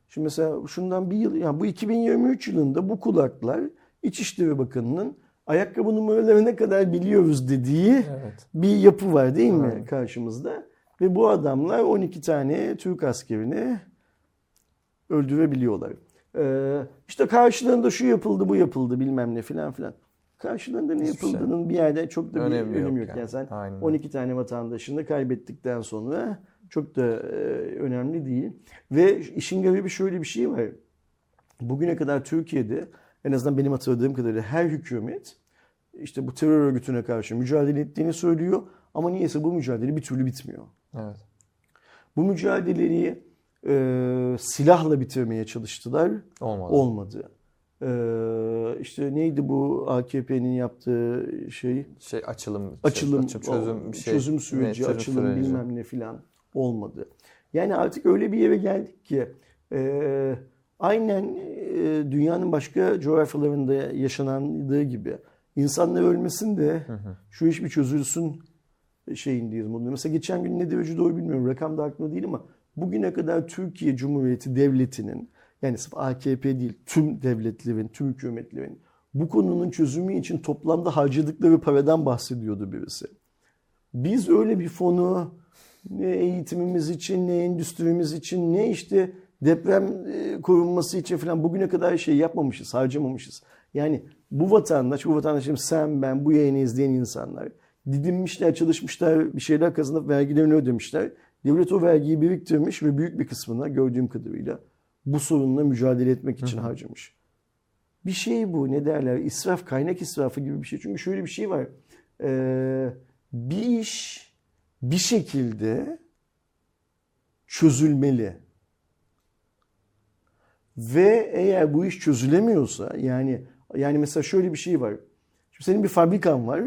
şimdi 0.09 0.25
mesela 0.25 0.67
şundan 0.67 1.11
bir 1.11 1.17
yıl, 1.17 1.35
yani 1.35 1.59
bu 1.59 1.65
2023 1.65 2.47
yılında 2.47 2.89
bu 2.89 2.99
kulaklar 2.99 3.61
İçişleri 4.03 4.57
Bakanı'nın 4.57 5.17
ayakkabı 5.47 5.95
numaralarına 5.95 6.55
kadar 6.55 6.93
biliyoruz 6.93 7.49
dediği 7.49 7.91
Evet. 7.91 8.47
bir 8.53 8.75
yapı 8.75 9.13
var 9.13 9.35
değil 9.35 9.53
mi 9.53 9.71
Evet. 9.75 9.89
karşımızda? 9.89 10.70
Ve 11.01 11.15
bu 11.15 11.29
adamlar 11.29 11.79
12 11.79 12.21
tane 12.21 12.75
Türk 12.77 13.03
askerini 13.03 13.79
öldürebiliyorlar. 15.09 15.93
Ee, 16.37 16.81
işte 17.07 17.27
karşılığında 17.27 17.89
şu 17.89 18.05
yapıldı 18.05 18.49
bu 18.49 18.55
yapıldı 18.55 18.99
bilmem 18.99 19.35
ne 19.35 19.41
filan 19.41 19.71
filan. 19.71 19.93
Karşılığında 20.37 20.93
ne 20.93 21.03
Hiçbir 21.03 21.19
şey. 21.19 21.31
yapıldığının 21.31 21.69
bir 21.69 21.73
yerde 21.75 22.09
çok 22.09 22.33
da 22.33 22.35
bir 22.35 22.41
Önemi 22.41 22.69
önemi, 22.69 22.81
yok 22.81 22.97
yok. 22.97 23.07
yani. 23.09 23.19
Yani, 23.19 23.29
sen 23.29 23.47
Aynen. 23.51 23.81
12 23.81 24.09
tane 24.09 24.35
vatandaşını 24.35 25.05
kaybettikten 25.05 25.81
sonra 25.81 26.39
çok 26.69 26.95
da 26.95 27.05
e, 27.05 27.35
önemli 27.79 28.25
değil. 28.25 28.51
Ve 28.91 29.19
işin 29.19 29.63
garibi 29.63 29.89
şöyle 29.89 30.21
bir 30.21 30.27
şey 30.27 30.51
var. 30.51 30.61
Bugüne 31.61 31.95
kadar 31.95 32.23
Türkiye'de 32.23 32.87
en 33.25 33.31
azından 33.31 33.57
benim 33.57 33.71
hatırladığım 33.71 34.13
kadarıyla 34.13 34.41
her 34.41 34.65
hükümet 34.65 35.37
işte 35.93 36.27
bu 36.27 36.33
terör 36.33 36.59
örgütüne 36.59 37.03
karşı 37.03 37.35
mücadele 37.35 37.79
ettiğini 37.79 38.13
söylüyor. 38.13 38.63
Ama 38.93 39.09
niyeyse 39.09 39.43
bu 39.43 39.53
mücadele 39.53 39.95
bir 39.95 40.01
türlü 40.01 40.25
bitmiyor. 40.25 40.63
Evet. 40.95 41.17
Bu 42.15 42.23
mücadeleyi 42.23 43.19
e, 43.67 44.35
silahla 44.39 44.99
bitirmeye 44.99 45.45
çalıştılar. 45.45 46.11
Olmadı. 46.41 46.73
Olmadı. 46.73 47.31
E, 47.81 47.89
işte 48.81 49.15
neydi 49.15 49.49
bu 49.49 49.85
AKP'nin 49.89 50.51
yaptığı 50.53 51.29
şey? 51.51 51.85
şey 51.99 52.21
açılım, 52.25 52.77
Açılım, 52.83 53.23
açı- 53.25 53.39
çözüm 53.41 53.91
bir 53.91 53.97
şey. 53.97 54.13
çözüm 54.13 54.39
süreci, 54.39 54.87
açılım 54.87 55.25
süreci. 55.25 55.41
bilmem 55.41 55.75
ne 55.75 55.83
filan 55.83 56.21
olmadı. 56.53 57.09
Yani 57.53 57.75
artık 57.75 58.05
öyle 58.05 58.31
bir 58.31 58.37
yere 58.37 58.57
geldik 58.57 59.05
ki 59.05 59.27
e, 59.71 60.35
aynen 60.79 61.23
e, 61.75 62.11
dünyanın 62.11 62.51
başka 62.51 62.99
coğrafyalarında 62.99 63.73
yaşanandığı 63.73 64.83
gibi 64.83 65.17
insanlar 65.55 66.03
ölmesin 66.03 66.57
de 66.57 66.83
şu 67.31 67.47
iş 67.47 67.63
bir 67.63 67.69
çözülsün 67.69 68.41
şeyindeyiz. 69.15 69.67
modunda. 69.67 69.91
Mesela 69.91 70.13
geçen 70.13 70.43
gün 70.43 70.59
ne 70.59 70.71
derece 70.71 70.97
doğru 70.97 71.17
bilmiyorum. 71.17 71.47
Rakam 71.47 71.77
da 71.77 71.83
aklımda 71.83 72.13
değil 72.13 72.25
ama 72.25 72.45
bugüne 72.77 73.13
kadar 73.13 73.47
Türkiye 73.47 73.95
Cumhuriyeti 73.95 74.55
Devleti'nin 74.55 75.29
yani 75.61 75.77
sırf 75.77 75.97
AKP 75.97 76.59
değil 76.59 76.73
tüm 76.85 77.21
devletlerin, 77.21 77.87
tüm 77.87 78.07
hükümetlerin 78.07 78.79
bu 79.13 79.29
konunun 79.29 79.69
çözümü 79.71 80.19
için 80.19 80.37
toplamda 80.37 80.97
harcadıkları 80.97 81.61
paradan 81.61 82.05
bahsediyordu 82.05 82.71
birisi. 82.71 83.05
Biz 83.93 84.29
öyle 84.29 84.59
bir 84.59 84.69
fonu 84.69 85.33
ne 85.89 86.15
eğitimimiz 86.15 86.89
için, 86.89 87.27
ne 87.27 87.37
endüstrimiz 87.37 88.13
için, 88.13 88.53
ne 88.53 88.69
işte 88.69 89.11
deprem 89.41 90.07
e, 90.07 90.41
korunması 90.41 90.97
için 90.97 91.17
falan 91.17 91.43
bugüne 91.43 91.69
kadar 91.69 91.97
şey 91.97 92.15
yapmamışız, 92.15 92.73
harcamamışız. 92.73 93.43
Yani 93.73 94.03
bu 94.31 94.51
vatandaş, 94.51 95.05
bu 95.05 95.15
vatandaşım 95.15 95.57
sen, 95.57 96.01
ben, 96.01 96.25
bu 96.25 96.31
yayını 96.31 96.57
izleyen 96.57 96.89
insanlar 96.89 97.49
didinmişler, 97.87 98.55
çalışmışlar, 98.55 99.33
bir 99.33 99.41
şeyler 99.41 99.73
kazanıp 99.73 100.09
vergilerini 100.09 100.53
ödemişler. 100.53 101.11
Devlet 101.45 101.71
o 101.71 101.81
vergiyi 101.81 102.21
biriktirmiş 102.21 102.83
ve 102.83 102.97
büyük 102.97 103.19
bir 103.19 103.27
kısmını 103.27 103.69
gördüğüm 103.69 104.07
kadarıyla 104.07 104.59
bu 105.05 105.19
sorunla 105.19 105.63
mücadele 105.63 106.11
etmek 106.11 106.43
için 106.43 106.57
harcamış. 106.57 107.15
Bir 108.05 108.11
şey 108.11 108.53
bu 108.53 108.71
ne 108.71 108.85
derler 108.85 109.17
israf 109.17 109.65
kaynak 109.65 110.01
israfı 110.01 110.41
gibi 110.41 110.61
bir 110.61 110.67
şey. 110.67 110.79
Çünkü 110.79 110.99
şöyle 110.99 111.23
bir 111.23 111.29
şey 111.29 111.49
var. 111.49 111.67
Ee, 112.23 112.93
bir 113.33 113.79
iş 113.79 114.31
bir 114.81 114.97
şekilde 114.97 115.99
çözülmeli. 117.47 118.37
Ve 120.77 121.31
eğer 121.33 121.73
bu 121.73 121.85
iş 121.85 121.99
çözülemiyorsa 121.99 122.93
yani 122.97 123.45
yani 123.75 123.97
mesela 123.97 124.23
şöyle 124.23 124.53
bir 124.53 124.57
şey 124.57 124.81
var. 124.81 124.93
Şimdi 125.51 125.63
senin 125.63 125.83
bir 125.83 125.89
fabrikan 125.89 126.47
var. 126.47 126.63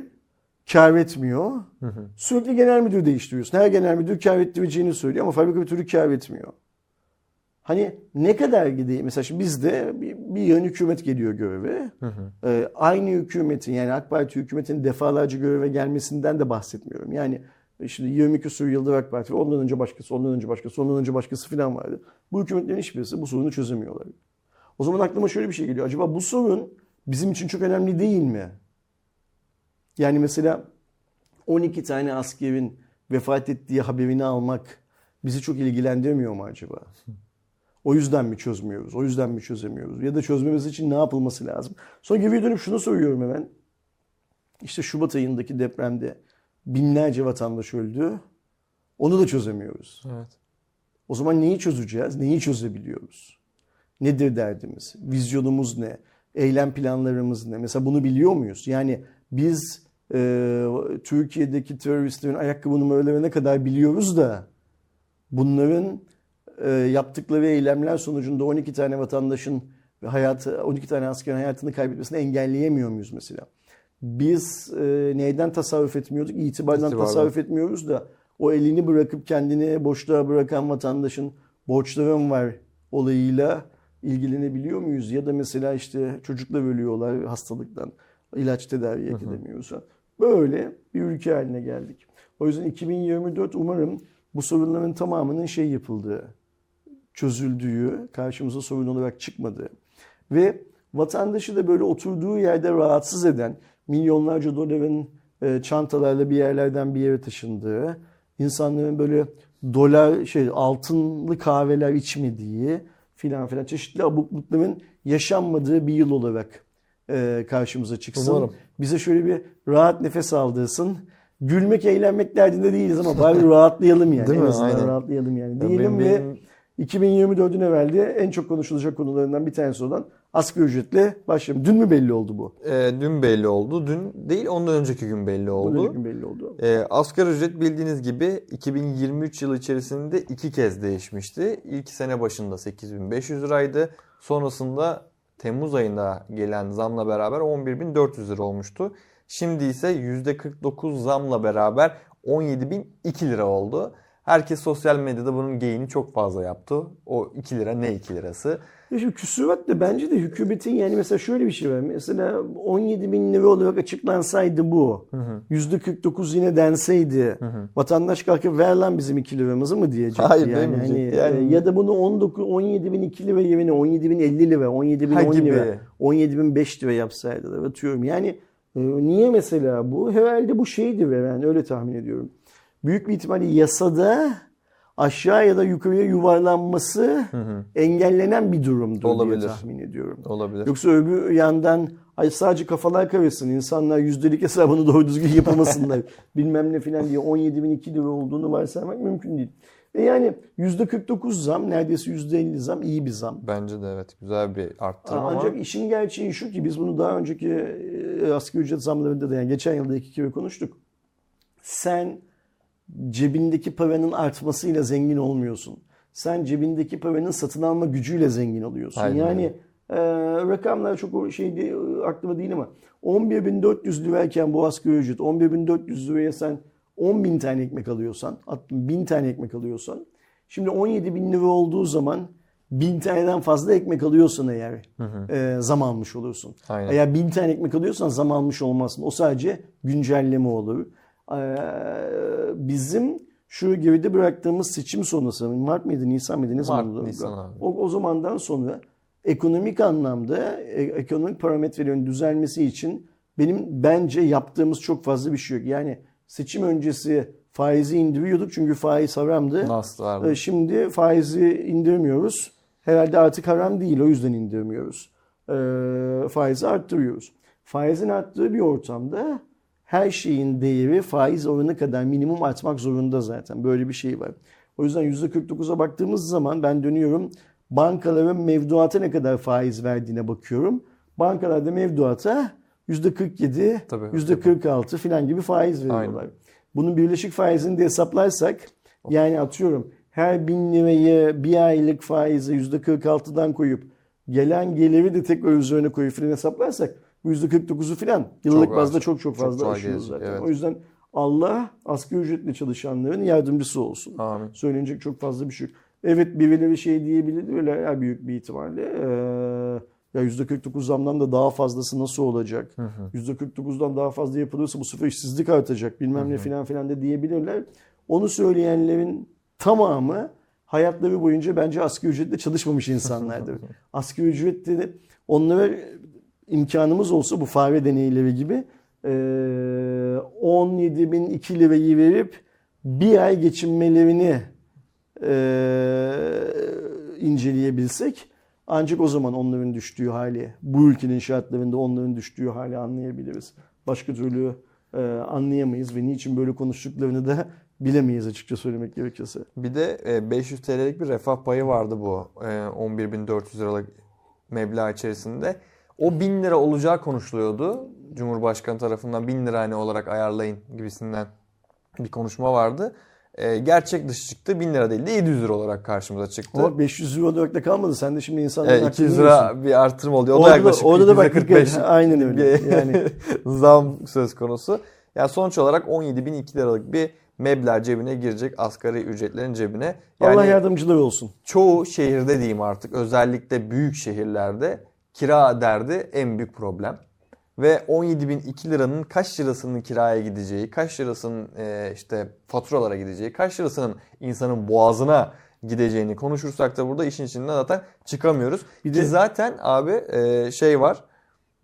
Kar 0.72 0.94
etmiyor. 0.94 1.52
Sürekli 2.16 2.56
genel 2.56 2.80
müdür 2.80 3.04
değiştiriyorsun. 3.04 3.58
Her 3.58 3.66
genel 3.66 3.96
müdür 3.96 4.20
kar 4.20 4.38
ettireceğini 4.38 4.94
söylüyor 4.94 5.24
ama 5.24 5.32
fabrika 5.32 5.60
bir 5.60 5.66
türlü 5.66 5.86
kar 5.86 6.08
etmiyor. 6.10 6.52
Hani 7.62 7.94
ne 8.14 8.36
kadar 8.36 8.66
gideyim? 8.66 9.04
Mesela 9.04 9.24
şimdi 9.24 9.40
bizde 9.40 9.92
bir, 10.00 10.16
bir 10.18 10.40
yön 10.42 10.64
hükümet 10.64 11.04
geliyor 11.04 11.32
göreve. 11.32 11.90
Ee, 12.44 12.68
aynı 12.74 13.10
hükümetin 13.10 13.72
yani 13.72 13.92
AK 13.92 14.10
Parti 14.10 14.40
hükümetinin 14.40 14.84
defalarca 14.84 15.38
göreve 15.38 15.68
gelmesinden 15.68 16.38
de 16.38 16.50
bahsetmiyorum. 16.50 17.12
Yani 17.12 17.42
şimdi 17.86 18.10
20 18.10 18.40
küsur 18.40 18.68
yıldır 18.68 18.94
AK 18.94 19.10
Parti, 19.10 19.34
ondan 19.34 19.60
önce 19.60 19.78
başkası, 19.78 20.14
ondan 20.14 20.32
önce 20.32 20.48
başkası, 20.48 20.82
ondan 20.82 20.96
önce 20.96 21.14
başkası 21.14 21.48
falan 21.56 21.76
vardı. 21.76 22.00
Bu 22.32 22.42
hükümetlerin 22.42 22.78
hiçbirisi 22.78 23.20
bu 23.20 23.26
sorunu 23.26 23.52
çözemiyorlar. 23.52 24.06
O 24.78 24.84
zaman 24.84 25.00
aklıma 25.00 25.28
şöyle 25.28 25.48
bir 25.48 25.54
şey 25.54 25.66
geliyor. 25.66 25.86
Acaba 25.86 26.14
bu 26.14 26.20
sorun 26.20 26.72
bizim 27.06 27.32
için 27.32 27.48
çok 27.48 27.62
önemli 27.62 27.98
değil 27.98 28.22
mi? 28.22 28.50
Yani 29.98 30.18
mesela 30.18 30.64
12 31.46 31.82
tane 31.82 32.14
askerin 32.14 32.78
vefat 33.10 33.48
ettiği 33.48 33.80
haberini 33.80 34.24
almak 34.24 34.78
bizi 35.24 35.40
çok 35.40 35.58
ilgilendirmiyor 35.58 36.32
mu 36.32 36.44
acaba? 36.44 36.80
O 37.84 37.94
yüzden 37.94 38.24
mi 38.24 38.38
çözmüyoruz? 38.38 38.94
O 38.94 39.02
yüzden 39.02 39.30
mi 39.30 39.42
çözemiyoruz? 39.42 40.02
Ya 40.02 40.14
da 40.14 40.22
çözmemiz 40.22 40.66
için 40.66 40.90
ne 40.90 40.94
yapılması 40.94 41.46
lazım? 41.46 41.74
Sonra 42.02 42.20
geriye 42.20 42.42
dönüp 42.42 42.58
şunu 42.58 42.78
soruyorum 42.78 43.22
hemen. 43.22 43.48
İşte 44.62 44.82
Şubat 44.82 45.14
ayındaki 45.14 45.58
depremde 45.58 46.18
binlerce 46.66 47.24
vatandaş 47.24 47.74
öldü. 47.74 48.20
Onu 48.98 49.20
da 49.20 49.26
çözemiyoruz. 49.26 50.02
Evet. 50.06 50.28
O 51.08 51.14
zaman 51.14 51.40
neyi 51.40 51.58
çözeceğiz? 51.58 52.16
Neyi 52.16 52.40
çözebiliyoruz? 52.40 53.38
Nedir 54.00 54.36
derdimiz? 54.36 54.94
Vizyonumuz 54.98 55.78
ne? 55.78 55.96
Eylem 56.34 56.74
planlarımız 56.74 57.46
ne? 57.46 57.58
Mesela 57.58 57.84
bunu 57.84 58.04
biliyor 58.04 58.32
muyuz? 58.32 58.66
Yani 58.66 59.04
biz 59.32 59.83
e, 60.14 60.64
Türkiye'deki 61.04 61.78
teröristlerin 61.78 62.34
ayakkabı 62.34 62.80
numaralarına 62.80 63.30
kadar 63.30 63.64
biliyoruz 63.64 64.16
da 64.16 64.46
bunların 65.32 66.00
e, 66.58 66.70
yaptıkları 66.70 67.46
eylemler 67.46 67.96
sonucunda 67.96 68.44
12 68.44 68.72
tane 68.72 68.98
vatandaşın 68.98 69.62
hayatı 70.06 70.64
12 70.64 70.88
tane 70.88 71.08
askerin 71.08 71.36
hayatını 71.36 71.72
kaybetmesini 71.72 72.18
engelleyemiyor 72.18 72.88
muyuz 72.88 73.12
mesela? 73.12 73.46
Biz 74.02 74.74
e, 74.80 75.12
neyden 75.16 75.52
tasarruf 75.52 75.96
etmiyorduk? 75.96 76.36
İtibardan 76.36 76.88
İtibardan. 76.88 77.06
tasarruf 77.06 77.38
etmiyoruz 77.38 77.88
da 77.88 78.06
o 78.38 78.52
elini 78.52 78.86
bırakıp 78.86 79.26
kendini 79.26 79.84
boşluğa 79.84 80.28
bırakan 80.28 80.70
vatandaşın 80.70 81.32
borçlarım 81.68 82.30
var 82.30 82.54
olayıyla 82.92 83.64
ilgilenebiliyor 84.02 84.80
muyuz? 84.80 85.12
Ya 85.12 85.26
da 85.26 85.32
mesela 85.32 85.74
işte 85.74 86.20
çocuklar 86.22 86.62
ölüyorlar 86.62 87.24
hastalıktan. 87.24 87.92
ilaç 88.36 88.66
tedaviye 88.66 89.12
gidemiyoruz. 89.12 89.72
Böyle 90.20 90.72
bir 90.94 91.00
ülke 91.00 91.32
haline 91.32 91.60
geldik. 91.60 92.06
O 92.40 92.46
yüzden 92.46 92.64
2024 92.64 93.54
umarım 93.54 94.00
bu 94.34 94.42
sorunların 94.42 94.94
tamamının 94.94 95.46
şey 95.46 95.68
yapıldığı, 95.68 96.34
çözüldüğü, 97.14 98.08
karşımıza 98.12 98.60
sorun 98.60 98.86
olarak 98.86 99.20
çıkmadığı 99.20 99.68
ve 100.30 100.62
vatandaşı 100.94 101.56
da 101.56 101.68
böyle 101.68 101.84
oturduğu 101.84 102.38
yerde 102.38 102.70
rahatsız 102.70 103.24
eden 103.26 103.56
milyonlarca 103.88 104.56
doların 104.56 105.08
e, 105.42 105.62
çantalarla 105.62 106.30
bir 106.30 106.36
yerlerden 106.36 106.94
bir 106.94 107.00
yere 107.00 107.20
taşındığı, 107.20 108.00
insanların 108.38 108.98
böyle 108.98 109.26
dolar 109.74 110.24
şey 110.24 110.48
altınlı 110.52 111.38
kahveler 111.38 111.92
içmediği 111.92 112.80
filan 113.16 113.46
filan 113.46 113.64
çeşitli 113.64 114.02
abuklukların 114.02 114.82
yaşanmadığı 115.04 115.86
bir 115.86 115.94
yıl 115.94 116.10
olarak 116.10 116.64
e, 117.10 117.46
karşımıza 117.50 117.96
çıksın. 117.96 118.32
Umarım. 118.32 118.54
Bize 118.80 118.98
şöyle 118.98 119.26
bir 119.26 119.42
rahat 119.68 120.00
nefes 120.00 120.32
aldırsın. 120.32 120.98
Gülmek, 121.40 121.84
eğlenmek 121.84 122.36
derdinde 122.36 122.72
değiliz 122.72 122.98
ama 123.00 123.18
bari 123.18 123.42
rahatlayalım 123.48 124.12
yani. 124.12 124.26
Değil 124.26 124.38
en 124.38 124.42
mi? 124.44 124.48
azından 124.48 124.68
Aynen. 124.70 124.88
rahatlayalım 124.88 125.36
yani. 125.36 125.54
Ya 125.62 125.68
Diyelim 125.68 125.98
ve 125.98 126.04
benim- 126.04 126.38
2024'ün 126.78 127.60
evvelde 127.60 128.02
en 128.02 128.30
çok 128.30 128.48
konuşulacak 128.48 128.96
konularından 128.96 129.46
bir 129.46 129.52
tanesi 129.52 129.84
olan 129.84 130.06
asgari 130.32 130.64
ücretle 130.64 131.16
başlayalım. 131.28 131.64
Dün 131.64 131.76
mü 131.76 131.90
belli 131.90 132.12
oldu 132.12 132.38
bu? 132.38 132.54
E, 132.70 132.90
dün 133.00 133.22
belli 133.22 133.48
oldu. 133.48 133.86
Dün 133.86 134.12
değil 134.14 134.46
ondan 134.46 134.74
önceki 134.74 135.06
gün 135.08 135.26
belli 135.26 135.50
oldu. 135.50 135.74
Bundan 135.78 135.92
gün 135.92 136.04
belli 136.04 136.26
oldu. 136.26 136.56
E, 136.62 136.78
asgari 136.90 137.30
ücret 137.30 137.60
bildiğiniz 137.60 138.02
gibi 138.02 138.40
2023 138.50 139.42
yılı 139.42 139.56
içerisinde 139.56 140.20
iki 140.20 140.52
kez 140.52 140.82
değişmişti. 140.82 141.60
İlk 141.64 141.88
sene 141.88 142.20
başında 142.20 142.58
8500 142.58 143.42
liraydı. 143.42 143.90
Sonrasında 144.20 145.02
Temmuz 145.38 145.74
ayında 145.74 146.26
gelen 146.34 146.70
zamla 146.70 147.06
beraber 147.08 147.38
11.400 147.38 148.30
lira 148.30 148.42
olmuştu. 148.42 148.94
Şimdi 149.28 149.64
ise 149.64 149.88
%49 149.92 150.96
zamla 151.02 151.42
beraber 151.42 151.96
17.002 152.24 153.30
lira 153.30 153.46
oldu. 153.46 153.94
Herkes 154.24 154.60
sosyal 154.60 154.98
medyada 154.98 155.34
bunun 155.34 155.58
geyini 155.58 155.88
çok 155.88 156.14
fazla 156.14 156.42
yaptı. 156.42 156.74
O 157.06 157.32
2 157.36 157.58
lira 157.58 157.72
ne 157.72 157.94
2 157.94 158.14
lirası? 158.16 158.58
Ya 158.90 158.98
şimdi 158.98 159.14
küsurat 159.14 159.68
da 159.68 159.80
bence 159.80 160.10
de 160.10 160.16
hükümetin 160.16 160.74
yani 160.74 160.96
mesela 160.96 161.18
şöyle 161.18 161.46
bir 161.46 161.50
şey 161.50 161.70
var. 161.70 161.80
Mesela 161.80 162.40
17 162.64 163.12
bin 163.12 163.34
lira 163.34 163.46
olarak 163.48 163.78
açıklansaydı 163.78 164.70
bu. 164.70 165.06
%49 165.50 166.36
yine 166.36 166.56
denseydi. 166.56 167.38
Vatandaş 167.76 168.22
kalkıp 168.22 168.58
ver 168.58 168.74
lan 168.74 168.98
bizim 168.98 169.18
2 169.18 169.38
liramızı 169.38 169.76
mı 169.76 169.92
diyecekti 169.92 170.22
Hayır, 170.22 170.46
yani. 170.46 170.76
Hani, 170.76 171.00
Yani- 171.00 171.52
e, 171.52 171.54
Ya 171.54 171.66
da 171.66 171.76
bunu 171.76 171.92
19, 171.92 172.44
17 172.44 172.92
bin 172.92 173.02
2 173.02 173.26
lira 173.26 173.40
yerine 173.40 173.72
17 173.72 174.10
bin 174.10 174.18
50 174.18 174.50
lira, 174.50 174.70
17 174.70 175.10
bin 175.10 175.14
Ha 175.14 175.22
10 175.26 175.32
gibi. 175.32 175.44
lira, 175.44 175.64
17 175.98 176.38
bin 176.38 176.54
5 176.54 176.82
lira 176.82 176.92
yapsaydı. 176.92 177.66
Atıyorum 177.66 178.04
yani 178.04 178.28
e, 178.76 178.80
niye 178.80 179.30
mesela 179.30 179.90
bu? 179.92 180.12
Herhalde 180.12 180.58
bu 180.58 180.66
şeydi 180.66 181.10
ve 181.10 181.24
ben 181.24 181.42
öyle 181.42 181.64
tahmin 181.64 181.94
ediyorum. 181.94 182.30
Büyük 182.84 183.08
bir 183.08 183.14
ihtimalle 183.14 183.44
yasada 183.44 184.34
aşağı 184.96 185.48
ya 185.48 185.56
da 185.56 185.64
yukarıya 185.64 186.02
yuvarlanması 186.02 187.24
engellenen 187.74 188.52
bir 188.52 188.64
durumdu 188.64 189.08
Olabilir. 189.08 189.40
diye 189.40 189.48
tahmin 189.48 189.78
ediyorum. 189.78 190.22
Olabilir. 190.24 190.66
Yoksa 190.66 190.88
öbür 190.88 191.30
yandan 191.30 191.88
ay 192.16 192.30
sadece 192.30 192.66
kafalar 192.66 193.08
karışsın. 193.08 193.48
insanlar 193.48 193.98
yüzdelik 193.98 194.42
hesabını 194.42 194.86
doğru 194.92 195.08
düzgün 195.08 195.28
yapamasınlar. 195.28 196.00
bilmem 196.36 196.72
ne 196.72 196.80
filan 196.80 197.08
diye 197.08 197.18
17 197.18 197.62
bin 197.62 197.70
2 197.70 197.94
lira 197.94 198.08
olduğunu 198.08 198.52
varsaymak 198.52 199.00
mümkün 199.00 199.36
değil. 199.36 199.48
Ve 199.94 200.02
yani 200.02 200.32
%49 200.58 201.32
zam 201.32 201.70
neredeyse 201.70 202.10
%50 202.10 202.56
zam 202.56 202.82
iyi 202.82 203.06
bir 203.06 203.10
zam. 203.10 203.40
Bence 203.42 203.82
de 203.82 203.86
evet 203.94 204.16
güzel 204.20 204.56
bir 204.56 204.72
arttırma 204.78 205.20
ama 205.20 205.30
Ancak 205.30 205.60
işin 205.60 205.88
gerçeği 205.88 206.34
şu 206.34 206.50
ki 206.50 206.64
biz 206.64 206.78
bunu 206.78 206.98
daha 206.98 207.18
önceki 207.18 207.48
e, 207.48 208.32
asgari 208.32 208.62
ücret 208.62 208.82
zamlarında 208.82 209.30
da 209.30 209.34
yani 209.34 209.48
geçen 209.48 209.74
yılda 209.74 209.96
iki 209.96 210.12
kere 210.12 210.30
konuştuk. 210.30 210.76
Sen 211.62 212.18
cebindeki 213.10 213.76
paranın 213.76 214.12
artmasıyla 214.12 214.82
zengin 214.82 215.16
olmuyorsun. 215.16 215.78
Sen 216.12 216.44
cebindeki 216.44 217.00
paranın 217.00 217.30
satın 217.30 217.62
alma 217.62 217.86
gücüyle 217.86 218.28
zengin 218.28 218.62
oluyorsun. 218.62 219.00
Aynen 219.00 219.16
yani 219.26 219.52
e, 219.90 219.96
rakamlar 220.48 220.96
çok 220.96 221.32
şey 221.32 221.56
değil, 221.56 221.74
aklıma 222.06 222.38
değil 222.38 222.52
ama 222.52 222.68
11.400 223.02 224.04
lirayken 224.04 224.52
bu 224.52 224.66
asgari 224.66 224.96
ücret 224.96 225.18
11.400 225.18 226.08
liraya 226.08 226.32
sen 226.32 226.58
10.000 226.98 227.38
tane 227.38 227.62
ekmek 227.62 227.88
alıyorsan, 227.88 228.38
1000 228.70 229.04
tane 229.04 229.28
ekmek 229.28 229.54
alıyorsan 229.54 230.06
şimdi 230.48 230.70
17.000 230.70 231.32
lira 231.32 231.46
olduğu 231.46 231.84
zaman 231.84 232.28
1000 232.70 233.00
taneden 233.00 233.40
fazla 233.40 233.74
ekmek 233.74 234.02
alıyorsan 234.02 234.48
eğer 234.48 234.82
e, 235.30 235.60
zam 235.60 235.82
almış 235.82 236.16
olursun. 236.16 236.54
Aynen. 236.68 236.92
Eğer 236.92 237.14
1000 237.14 237.30
tane 237.30 237.52
ekmek 237.52 237.74
alıyorsan 237.74 238.08
zam 238.08 238.32
almış 238.32 238.62
olmazsın. 238.62 239.02
O 239.02 239.10
sadece 239.10 239.60
güncelleme 239.84 240.48
olur. 240.48 240.86
Ee, 241.32 241.56
bizim 242.54 243.22
şu 243.48 243.74
geride 243.80 244.12
bıraktığımız 244.14 244.70
seçim 244.70 245.04
sonrası 245.04 245.48
Mart 245.48 245.86
mıydı 245.86 246.08
Nisan 246.08 246.38
mıydı 246.38 246.56
ne 246.56 246.62
zaman? 246.62 247.04
Nisan 247.04 247.32
abi. 247.32 247.58
O, 247.60 247.82
o 247.84 247.88
zamandan 247.88 248.36
sonra 248.36 248.80
ekonomik 249.24 249.80
anlamda 249.80 250.60
e, 250.60 250.82
ekonomik 250.82 251.40
parametrelerin 251.40 252.06
düzelmesi 252.06 252.64
için 252.64 253.06
benim 253.38 253.66
bence 253.70 254.20
yaptığımız 254.20 254.80
çok 254.80 255.04
fazla 255.04 255.32
bir 255.32 255.38
şey 255.38 255.58
yok. 255.58 255.66
Yani 255.66 255.98
seçim 256.26 256.62
öncesi 256.62 257.30
faizi 257.52 257.96
indiriyorduk 257.98 258.52
çünkü 258.52 258.74
faiz 258.74 259.16
haramdı. 259.16 259.68
nasıl 259.68 260.04
vardı? 260.04 260.30
Ee, 260.30 260.34
Şimdi 260.34 260.90
faizi 260.90 261.64
indirmiyoruz. 261.66 262.52
Herhalde 262.80 263.18
artık 263.18 263.46
haram 263.46 263.80
değil 263.80 264.00
o 264.00 264.06
yüzden 264.06 264.32
indirmiyoruz. 264.32 265.10
Ee, 265.48 266.28
faizi 266.28 266.66
arttırıyoruz. 266.66 267.32
Faizin 267.64 268.08
arttığı 268.08 268.54
bir 268.54 268.60
ortamda 268.60 269.40
her 269.84 270.10
şeyin 270.10 270.60
değeri 270.60 271.02
faiz 271.02 271.46
oranı 271.46 271.76
kadar 271.76 272.04
minimum 272.04 272.42
artmak 272.42 272.80
zorunda 272.80 273.20
zaten. 273.20 273.64
Böyle 273.64 273.88
bir 273.88 273.94
şey 273.94 274.20
var. 274.20 274.30
O 274.78 274.84
yüzden 274.84 275.04
%49'a 275.04 275.78
baktığımız 275.78 276.28
zaman 276.28 276.62
ben 276.62 276.82
dönüyorum 276.82 277.30
bankaların 277.70 278.40
mevduata 278.40 278.98
ne 278.98 279.10
kadar 279.10 279.38
faiz 279.38 279.84
verdiğine 279.84 280.28
bakıyorum. 280.28 280.82
Bankalarda 281.18 281.70
mevduata 281.70 282.52
%47, 282.88 283.80
Tabii, 283.88 284.04
%46 284.04 284.96
filan 284.96 285.28
gibi 285.28 285.40
faiz 285.40 285.84
veriyorlar. 285.84 286.20
Aynen. 286.20 286.32
Bunun 286.74 286.96
birleşik 286.96 287.32
faizini 287.32 287.78
de 287.78 287.84
hesaplarsak 287.84 288.60
yani 289.10 289.40
atıyorum 289.40 289.90
her 290.10 290.48
bin 290.48 290.72
lirayı 290.72 291.44
bir 291.44 291.66
aylık 291.66 292.02
faize 292.02 292.54
%46'dan 292.54 293.52
koyup 293.52 293.84
gelen 294.30 294.74
geliri 294.74 295.14
de 295.14 295.22
tekrar 295.22 295.52
üzerine 295.52 295.88
koyup 295.88 296.12
filan 296.12 296.30
hesaplarsak 296.30 296.94
bu 297.24 297.32
%49'u 297.32 297.94
filan 297.96 298.26
yıllık 298.44 298.68
Çok 298.68 298.76
bazda 298.76 298.96
az. 298.98 299.02
çok 299.02 299.20
çok 299.20 299.36
Çok 299.36 299.44
fazla 299.46 299.68
aşıyoruz 299.68 300.08
gelecek, 300.08 300.20
zaten. 300.20 300.32
evet. 300.32 300.40
O 300.42 300.48
yüzden 300.48 300.76
Allah 301.12 301.70
asgari 301.84 302.20
ücretle 302.20 302.54
çalışanların 302.54 303.22
yardımcısı 303.24 303.80
olsun. 303.80 304.18
Amin. 304.18 304.48
Söylenecek 304.52 305.00
çok 305.00 305.20
fazla 305.20 305.48
bir 305.48 305.54
şey 305.54 305.66
yok. 305.66 305.76
Evet 306.04 306.38
birileri 306.38 306.78
şey 306.78 307.04
diyebilir 307.04 307.56
öyle 307.56 307.70
ya 307.70 308.00
büyük 308.00 308.26
bir 308.28 308.34
ihtimalle. 308.34 308.82
Ee, 308.82 309.80
ya 310.14 310.22
%49 310.24 310.80
zamdan 310.82 311.20
da 311.20 311.32
daha 311.32 311.50
fazlası 311.50 311.98
nasıl 311.98 312.22
olacak? 312.22 312.76
%49'dan 313.14 313.96
daha 313.96 314.10
fazla 314.10 314.38
yapılırsa 314.38 314.80
bu 314.80 314.84
sefer 314.84 315.06
işsizlik 315.06 315.48
artacak 315.48 316.00
bilmem 316.00 316.30
ne 316.30 316.38
filan 316.38 316.64
filan 316.64 316.88
da 316.88 317.02
diyebilirler. 317.02 317.64
Onu 318.08 318.28
söyleyenlerin 318.28 319.28
tamamı 319.58 320.30
hayatları 320.64 321.22
boyunca 321.22 321.56
bence 321.56 321.82
asgari 321.82 322.12
ücretle 322.12 322.38
çalışmamış 322.38 322.88
insanlardır. 322.88 323.56
asgari 323.92 324.28
ücretle 324.28 324.92
onlara 325.28 325.70
imkanımız 326.46 327.12
olsa 327.12 327.40
bu 327.40 327.46
fare 327.46 327.84
deneyleri 327.84 328.34
gibi 328.34 328.64
e, 329.04 330.18
17 330.40 331.12
bin 331.12 331.26
2 331.26 331.58
lirayı 331.58 331.96
verip 331.96 332.44
bir 332.84 333.18
ay 333.18 333.40
geçinmelerini 333.40 334.42
e, 335.22 335.32
inceleyebilsek 337.20 338.28
ancak 338.66 339.00
o 339.00 339.08
zaman 339.08 339.34
onların 339.34 339.74
düştüğü 339.74 340.08
hali, 340.08 340.54
bu 340.62 340.90
ülkenin 340.90 341.18
şartlarında 341.18 341.76
onların 341.76 342.16
düştüğü 342.16 342.48
hali 342.48 342.76
anlayabiliriz. 342.76 343.54
Başka 343.86 344.14
türlü 344.14 344.54
e, 344.94 345.02
anlayamayız 345.06 345.96
ve 345.96 346.06
niçin 346.06 346.36
böyle 346.36 346.54
konuştuklarını 346.54 347.26
da 347.26 347.48
bilemeyiz 347.80 348.26
açıkça 348.26 348.56
söylemek 348.56 348.94
gerekirse. 348.94 349.40
Bir 349.56 349.74
de 349.74 350.00
e, 350.06 350.30
500 350.30 350.60
TL'lik 350.60 351.00
bir 351.00 351.08
refah 351.08 351.44
payı 351.44 351.64
vardı 351.64 352.00
bu 352.00 352.28
e, 352.40 352.46
11.400 352.46 353.58
liralık 353.58 353.88
meblağ 354.50 354.90
içerisinde. 354.90 355.56
O 355.98 356.20
1000 356.20 356.42
lira 356.42 356.56
olacağı 356.56 357.00
konuşuluyordu. 357.00 357.88
Cumhurbaşkanı 358.14 358.78
tarafından 358.78 359.28
1000 359.28 359.46
lira 359.46 359.60
hani 359.60 359.74
olarak 359.74 360.08
ayarlayın 360.08 360.58
gibisinden 360.76 361.26
bir 361.98 362.10
konuşma 362.10 362.52
vardı. 362.52 362.94
e, 363.34 363.58
gerçek 363.58 364.08
dışı 364.08 364.28
çıktı. 364.28 364.60
1000 364.60 364.74
lira 364.74 364.90
değil 364.90 365.06
de 365.06 365.10
700 365.10 365.42
lira 365.42 365.52
olarak 365.52 365.84
karşımıza 365.84 366.26
çıktı. 366.26 366.50
Ama 366.64 366.78
500 366.78 367.18
euro 367.18 367.28
olarak 367.28 367.54
da 367.54 367.62
kalmadı. 367.62 367.94
Sen 367.94 368.16
de 368.16 368.20
şimdi 368.20 368.40
Evet, 368.40 368.58
aklını 368.58 368.88
200 368.88 368.98
yiyorsun. 369.18 369.22
lira 369.22 369.64
bir 369.64 369.80
artırım 369.84 370.14
oluyor. 370.14 370.36
O 370.36 370.40
da 370.40 370.42
Orada 370.42 370.52
da- 370.52 370.56
yaklaşık 370.56 370.86
orada 370.86 371.06
da 371.06 371.16
bak 371.16 371.26
245 371.26 371.68
dikkat- 371.74 371.88
aynen 371.90 372.20
öyle. 372.22 372.54
bir 372.64 372.72
Yani. 372.72 373.02
zam 373.46 374.06
söz 374.06 374.34
konusu. 374.34 374.80
Yani 375.14 375.28
sonuç 375.28 375.58
olarak 375.58 375.88
17.002 375.88 376.56
liralık 376.56 376.92
bir 376.92 377.10
meblağ 377.38 377.82
cebine 377.82 378.14
girecek 378.14 378.54
asgari 378.58 379.00
ücretlerin 379.00 379.54
cebine. 379.54 379.94
Yani 380.20 380.34
Allah 380.34 380.44
yardımcıları 380.44 380.98
olsun. 380.98 381.30
çoğu 381.44 381.86
şehirde 381.86 382.38
diyeyim 382.38 382.60
artık 382.60 382.92
özellikle 382.94 383.70
büyük 383.70 383.94
şehirlerde 383.94 384.80
kira 385.14 385.60
derdi 385.60 386.10
en 386.12 386.38
büyük 386.38 386.54
problem. 386.54 386.98
Ve 387.58 387.82
17.002 387.88 388.70
liranın 388.70 389.02
kaç 389.02 389.40
lirasının 389.40 389.80
kiraya 389.82 390.20
gideceği, 390.20 390.70
kaç 390.70 391.00
lirasının 391.00 391.48
e, 391.58 391.90
işte 391.94 392.28
faturalara 392.48 392.96
gideceği, 392.96 393.32
kaç 393.32 393.60
lirasının 393.60 393.96
insanın 394.20 394.68
boğazına 394.68 395.32
gideceğini 395.62 396.16
konuşursak 396.16 396.76
da 396.76 396.88
burada 396.88 397.04
işin 397.04 397.24
içinden 397.24 397.52
zaten 397.54 397.82
çıkamıyoruz. 398.04 398.60
Bir 398.84 398.92
Ki 398.92 398.98
de- 399.00 399.04
zaten 399.04 399.54
abi 399.62 399.92
e, 399.92 400.50
şey 400.50 400.80
var. 400.80 401.04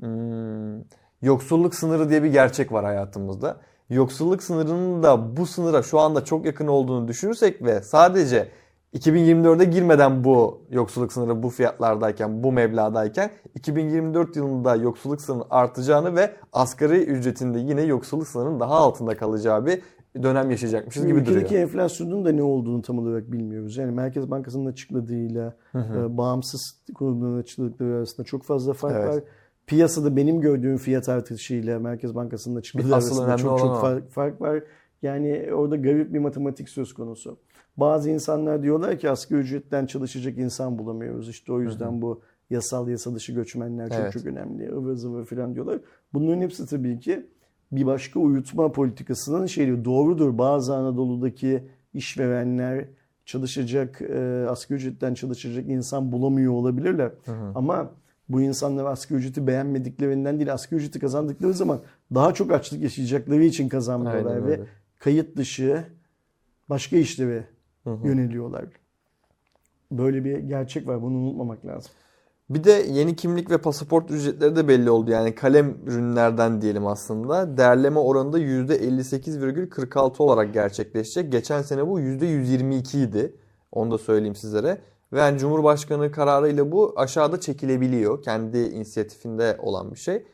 hmm, 0.00 0.80
yoksulluk 1.22 1.74
sınırı 1.74 2.10
diye 2.10 2.22
bir 2.22 2.32
gerçek 2.32 2.72
var 2.72 2.84
hayatımızda. 2.84 3.56
Yoksulluk 3.90 4.42
sınırının 4.42 5.02
da 5.02 5.36
bu 5.36 5.46
sınıra 5.46 5.82
şu 5.82 5.98
anda 6.00 6.24
çok 6.24 6.46
yakın 6.46 6.66
olduğunu 6.66 7.08
düşünürsek 7.08 7.62
ve 7.64 7.82
sadece 7.82 8.48
2024'e 8.94 9.64
girmeden 9.64 10.24
bu 10.24 10.62
yoksulluk 10.70 11.12
sınırı 11.12 11.42
bu 11.42 11.50
fiyatlardayken, 11.50 12.42
bu 12.42 12.52
meblağdayken 12.52 13.30
2024 13.54 14.36
yılında 14.36 14.76
yoksulluk 14.76 15.20
sınırının 15.20 15.46
artacağını 15.50 16.16
ve 16.16 16.30
asgari 16.52 17.04
ücretinde 17.04 17.58
yine 17.58 17.82
yoksulluk 17.82 18.28
sınırının 18.28 18.60
daha 18.60 18.74
altında 18.74 19.16
kalacağı 19.16 19.66
bir 19.66 19.82
dönem 20.22 20.50
yaşayacakmışız 20.50 21.06
gibi 21.06 21.18
Ülkedeki 21.18 21.44
duruyor. 21.46 21.62
enflasyonun 21.62 22.24
da 22.24 22.32
ne 22.32 22.42
olduğunu 22.42 22.82
tam 22.82 22.98
olarak 22.98 23.32
bilmiyoruz. 23.32 23.76
Yani 23.76 23.92
Merkez 23.92 24.30
Bankası'nın 24.30 24.66
açıkladığıyla 24.66 25.56
e, 25.74 26.16
bağımsız 26.16 26.76
kurumların 26.94 27.40
açıkladıkları 27.40 27.96
arasında 27.96 28.24
çok 28.26 28.42
fazla 28.42 28.72
fark 28.72 28.96
Evet. 28.96 29.08
var. 29.08 29.22
Piyasada 29.66 30.16
benim 30.16 30.40
gördüğüm 30.40 30.76
fiyat 30.76 31.08
artışıyla 31.08 31.78
Merkez 31.78 32.14
Bankası'nın 32.14 32.56
açıkladığı 32.56 32.94
arasında 32.94 33.36
çok 33.36 33.58
çok 33.58 33.80
fark, 33.80 34.10
fark 34.10 34.40
var. 34.40 34.62
Yani 35.02 35.48
orada 35.54 35.76
garip 35.76 36.14
bir 36.14 36.18
matematik 36.18 36.68
söz 36.68 36.92
konusu. 36.92 37.36
Bazı 37.80 38.10
insanlar 38.10 38.62
diyorlar 38.62 38.98
ki 38.98 39.10
asgari 39.10 39.40
ücretten 39.40 39.86
çalışacak 39.86 40.38
insan 40.38 40.78
bulamıyoruz. 40.78 41.28
İşte 41.28 41.52
o 41.52 41.60
yüzden 41.60 42.02
bu 42.02 42.20
yasal 42.50 42.88
yasa 42.88 43.14
dışı 43.14 43.32
göçmenler 43.32 43.88
çok 43.88 43.98
Evet. 43.98 44.12
çok 44.12 44.26
önemli. 44.26 44.72
ıvır 44.72 44.94
zıvır 44.94 45.24
falan 45.24 45.54
diyorlar. 45.54 45.80
Bunların 46.12 46.40
hepsi 46.40 46.66
tabii 46.66 47.00
ki 47.00 47.26
bir 47.72 47.86
başka 47.86 48.20
uyutma 48.20 48.72
politikasının 48.72 49.46
şeyi 49.46 49.84
doğrudur. 49.84 50.38
Bazı 50.38 50.74
Anadolu'daki 50.76 51.62
işverenler 51.94 52.84
çalışacak, 53.24 54.02
e, 54.02 54.46
asgari 54.48 54.76
ücretten 54.78 55.14
çalışacak 55.14 55.68
insan 55.68 56.12
bulamıyor 56.12 56.52
olabilirler. 56.52 57.12
Ama 57.54 57.90
bu 58.28 58.40
insanlar 58.40 58.84
asgari 58.84 59.18
ücreti 59.18 59.46
beğenmediklerinden 59.46 60.38
değil, 60.38 60.52
asgari 60.52 60.80
ücreti 60.80 60.98
kazandıkları 60.98 61.54
zaman 61.54 61.80
daha 62.14 62.34
çok 62.34 62.52
açlık 62.52 62.82
yaşayacakları 62.82 63.44
için 63.44 63.68
kazanmıyorlar 63.68 64.34
Aynen 64.34 64.46
ve 64.46 64.50
öyle. 64.52 64.64
kayıt 64.98 65.36
dışı 65.36 65.84
başka 66.68 66.96
işlere 67.86 68.08
yöneliyorlar. 68.08 68.64
Böyle 69.92 70.24
bir 70.24 70.38
gerçek 70.38 70.86
var. 70.86 71.02
Bunu 71.02 71.16
unutmamak 71.16 71.66
lazım. 71.66 71.92
Bir 72.50 72.64
de 72.64 72.70
yeni 72.70 73.16
kimlik 73.16 73.50
ve 73.50 73.58
pasaport 73.58 74.10
ücretleri 74.10 74.56
de 74.56 74.68
belli 74.68 74.90
oldu. 74.90 75.10
Yani 75.10 75.34
kalem 75.34 75.76
ürünlerden 75.86 76.60
diyelim 76.60 76.86
aslında. 76.86 77.56
Değerleme 77.56 77.98
oranında 77.98 78.38
%58,46 78.38 80.22
olarak 80.22 80.54
gerçekleşecek. 80.54 81.32
Geçen 81.32 81.62
sene 81.62 81.88
bu 81.88 82.00
%122 82.00 83.04
idi. 83.04 83.36
Onu 83.72 83.90
da 83.90 83.98
söyleyeyim 83.98 84.34
sizlere. 84.34 84.78
Ve 85.12 85.20
yani 85.20 85.38
Cumhurbaşkanı 85.38 86.12
kararıyla 86.12 86.72
bu 86.72 86.92
aşağıda 86.96 87.40
çekilebiliyor. 87.40 88.22
Kendi 88.22 88.58
inisiyatifinde 88.58 89.56
olan 89.58 89.92
bir 89.92 89.98
şey. 89.98 90.24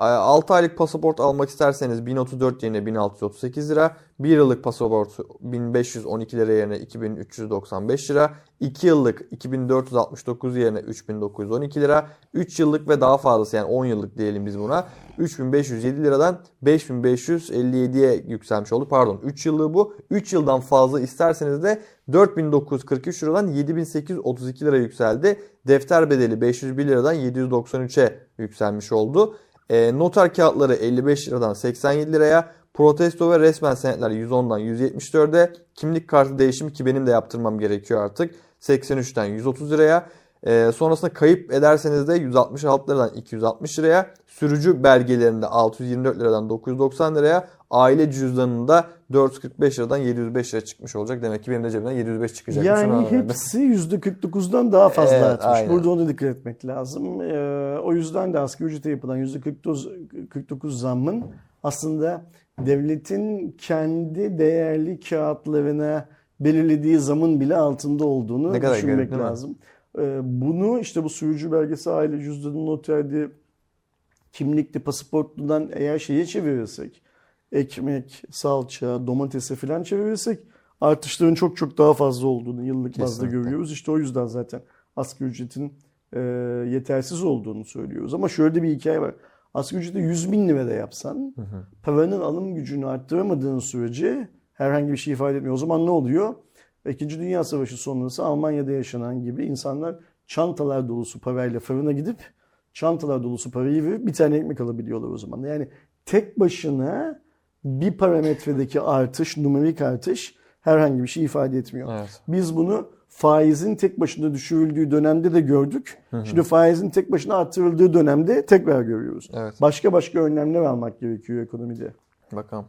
6 0.00 0.54
aylık 0.54 0.78
pasaport 0.78 1.20
almak 1.20 1.48
isterseniz 1.48 2.06
1034 2.06 2.62
yerine 2.62 2.86
1638 2.86 3.70
lira. 3.70 3.96
1 4.18 4.28
yıllık 4.28 4.64
pasaport 4.64 5.18
1512 5.40 6.36
lira 6.36 6.52
yerine 6.52 6.78
2395 6.78 8.10
lira. 8.10 8.30
2 8.60 8.86
yıllık 8.86 9.22
2469 9.30 10.56
yerine 10.56 10.78
3912 10.78 11.80
lira. 11.80 12.08
3 12.34 12.60
yıllık 12.60 12.88
ve 12.88 13.00
daha 13.00 13.18
fazlası 13.18 13.56
yani 13.56 13.64
10 13.64 13.84
yıllık 13.84 14.18
diyelim 14.18 14.46
biz 14.46 14.58
buna. 14.58 14.86
3507 15.18 16.04
liradan 16.04 16.40
5557'ye 16.64 18.24
yükselmiş 18.28 18.72
oldu. 18.72 18.88
Pardon 18.88 19.20
3 19.22 19.46
yıllığı 19.46 19.74
bu. 19.74 19.94
3 20.10 20.32
yıldan 20.32 20.60
fazla 20.60 21.00
isterseniz 21.00 21.62
de 21.62 21.82
4943 22.12 23.22
liradan 23.22 23.46
7832 23.46 24.64
lira 24.64 24.76
yükseldi. 24.76 25.40
Defter 25.66 26.10
bedeli 26.10 26.40
501 26.40 26.88
liradan 26.88 27.14
793'e 27.14 28.18
yükselmiş 28.38 28.92
oldu. 28.92 29.36
E, 29.70 29.98
noter 29.98 30.34
kağıtları 30.34 30.74
55 30.74 31.28
liradan 31.28 31.52
87 31.52 32.12
liraya, 32.12 32.48
protesto 32.74 33.30
ve 33.30 33.40
resmen 33.40 33.74
senetler 33.74 34.10
110'dan 34.10 34.60
174'e, 34.60 35.52
kimlik 35.74 36.08
kartı 36.08 36.38
değişimi 36.38 36.72
ki 36.72 36.86
benim 36.86 37.06
de 37.06 37.10
yaptırmam 37.10 37.58
gerekiyor 37.58 38.04
artık 38.04 38.34
83'ten 38.60 39.24
130 39.24 39.72
liraya. 39.72 40.06
E, 40.46 40.72
sonrasında 40.76 41.12
kayıp 41.12 41.52
ederseniz 41.52 42.08
de 42.08 42.14
166 42.14 42.92
liradan 42.92 43.10
260 43.14 43.78
liraya, 43.78 44.14
sürücü 44.26 44.82
belgelerinde 44.82 45.46
624 45.46 46.18
liradan 46.18 46.50
990 46.50 47.14
liraya, 47.14 47.48
aile 47.70 48.12
cüzdanında 48.12 48.86
445 49.12 49.78
liradan 49.78 49.96
705 49.96 50.54
lira 50.54 50.64
çıkmış 50.64 50.96
olacak. 50.96 51.22
Demek 51.22 51.44
ki 51.44 51.50
benim 51.50 51.64
de 51.64 51.70
cebimden 51.70 51.92
705 51.92 52.34
çıkacak. 52.34 52.64
Yani 52.64 53.06
hepsi 53.10 53.58
%49'dan 53.58 54.72
daha 54.72 54.88
fazla 54.88 55.14
Evet, 55.14 55.24
artmış. 55.24 55.46
aynen. 55.46 55.70
Burada 55.70 55.90
onu 55.90 56.08
dikkat 56.08 56.36
etmek 56.36 56.66
lazım. 56.66 57.22
Ee, 57.22 57.78
o 57.78 57.92
yüzden 57.92 58.32
de 58.32 58.38
asgari 58.38 58.68
ücrete 58.68 58.90
yapılan 58.90 59.18
%49 59.18 60.28
49 60.28 60.80
zammın 60.80 61.24
aslında 61.62 62.22
devletin 62.58 63.56
kendi 63.58 64.38
değerli 64.38 65.00
kağıtlarına 65.00 66.08
belirlediği 66.40 66.98
zamın 66.98 67.40
bile 67.40 67.56
altında 67.56 68.04
olduğunu 68.04 68.52
Ne 68.52 68.60
kadar 68.60 68.76
düşünmek 68.76 69.10
garip, 69.10 69.24
lazım. 69.24 69.58
Ee, 69.98 70.20
bunu 70.22 70.78
işte 70.80 71.04
bu 71.04 71.10
sürücü 71.10 71.52
belgesi, 71.52 71.90
aile 71.90 72.20
cüzdanı, 72.20 72.66
noterdi, 72.66 73.30
kimlikli, 74.32 74.80
pasaportludan 74.80 75.70
eğer 75.72 75.98
şeye 75.98 76.26
çevirirsek, 76.26 77.02
ekmek, 77.52 78.22
salça, 78.30 79.06
domatese 79.06 79.56
falan 79.56 79.82
çevirirsek 79.82 80.38
artışların 80.80 81.34
çok 81.34 81.56
çok 81.56 81.78
daha 81.78 81.94
fazla 81.94 82.28
olduğunu 82.28 82.64
yıllık 82.64 82.98
bazda 82.98 83.26
görüyoruz. 83.26 83.72
İşte 83.72 83.90
o 83.90 83.98
yüzden 83.98 84.26
zaten 84.26 84.62
asgari 84.96 85.28
ücretin 85.28 85.72
e, 86.12 86.20
yetersiz 86.68 87.24
olduğunu 87.24 87.64
söylüyoruz. 87.64 88.14
Ama 88.14 88.28
şöyle 88.28 88.62
bir 88.62 88.68
hikaye 88.68 89.00
var. 89.00 89.14
Asgari 89.54 89.82
ücreti 89.82 89.98
100 89.98 90.32
bin 90.32 90.48
lira 90.48 90.66
da 90.66 90.72
yapsan 90.72 91.34
paranın 91.82 92.20
alım 92.20 92.54
gücünü 92.54 92.86
arttıramadığın 92.86 93.58
sürece 93.58 94.28
herhangi 94.52 94.92
bir 94.92 94.96
şey 94.96 95.12
ifade 95.12 95.36
etmiyor. 95.36 95.54
O 95.54 95.58
zaman 95.58 95.86
ne 95.86 95.90
oluyor? 95.90 96.34
İkinci 96.88 97.18
Dünya 97.18 97.44
Savaşı 97.44 97.76
sonrası 97.76 98.24
Almanya'da 98.24 98.72
yaşanan 98.72 99.22
gibi 99.22 99.44
insanlar 99.44 99.96
çantalar 100.26 100.88
dolusu 100.88 101.20
parayla 101.20 101.60
fırına 101.60 101.92
gidip 101.92 102.16
çantalar 102.72 103.22
dolusu 103.22 103.50
parayı 103.50 103.84
verip 103.84 104.06
bir 104.06 104.12
tane 104.12 104.36
ekmek 104.36 104.60
alabiliyorlar 104.60 105.08
o 105.08 105.18
zaman. 105.18 105.48
Yani 105.48 105.68
tek 106.04 106.40
başına 106.40 107.22
bir 107.64 107.98
parametredeki 107.98 108.80
artış, 108.80 109.36
numerik 109.36 109.80
artış 109.80 110.34
herhangi 110.60 111.02
bir 111.02 111.08
şey 111.08 111.24
ifade 111.24 111.58
etmiyor. 111.58 111.92
Evet. 111.98 112.20
Biz 112.28 112.56
bunu 112.56 112.88
faizin 113.08 113.76
tek 113.76 114.00
başına 114.00 114.34
düşürüldüğü 114.34 114.90
dönemde 114.90 115.34
de 115.34 115.40
gördük. 115.40 115.98
Şimdi 116.24 116.42
faizin 116.42 116.90
tek 116.90 117.12
başına 117.12 117.36
artırıldığı 117.36 117.94
dönemde 117.94 118.46
tekrar 118.46 118.82
görüyoruz. 118.82 119.30
Evet. 119.34 119.54
Başka 119.60 119.92
başka 119.92 120.18
önlemler 120.18 120.60
almak 120.60 121.00
gerekiyor 121.00 121.42
ekonomide. 121.42 121.92
Bakalım. 122.32 122.64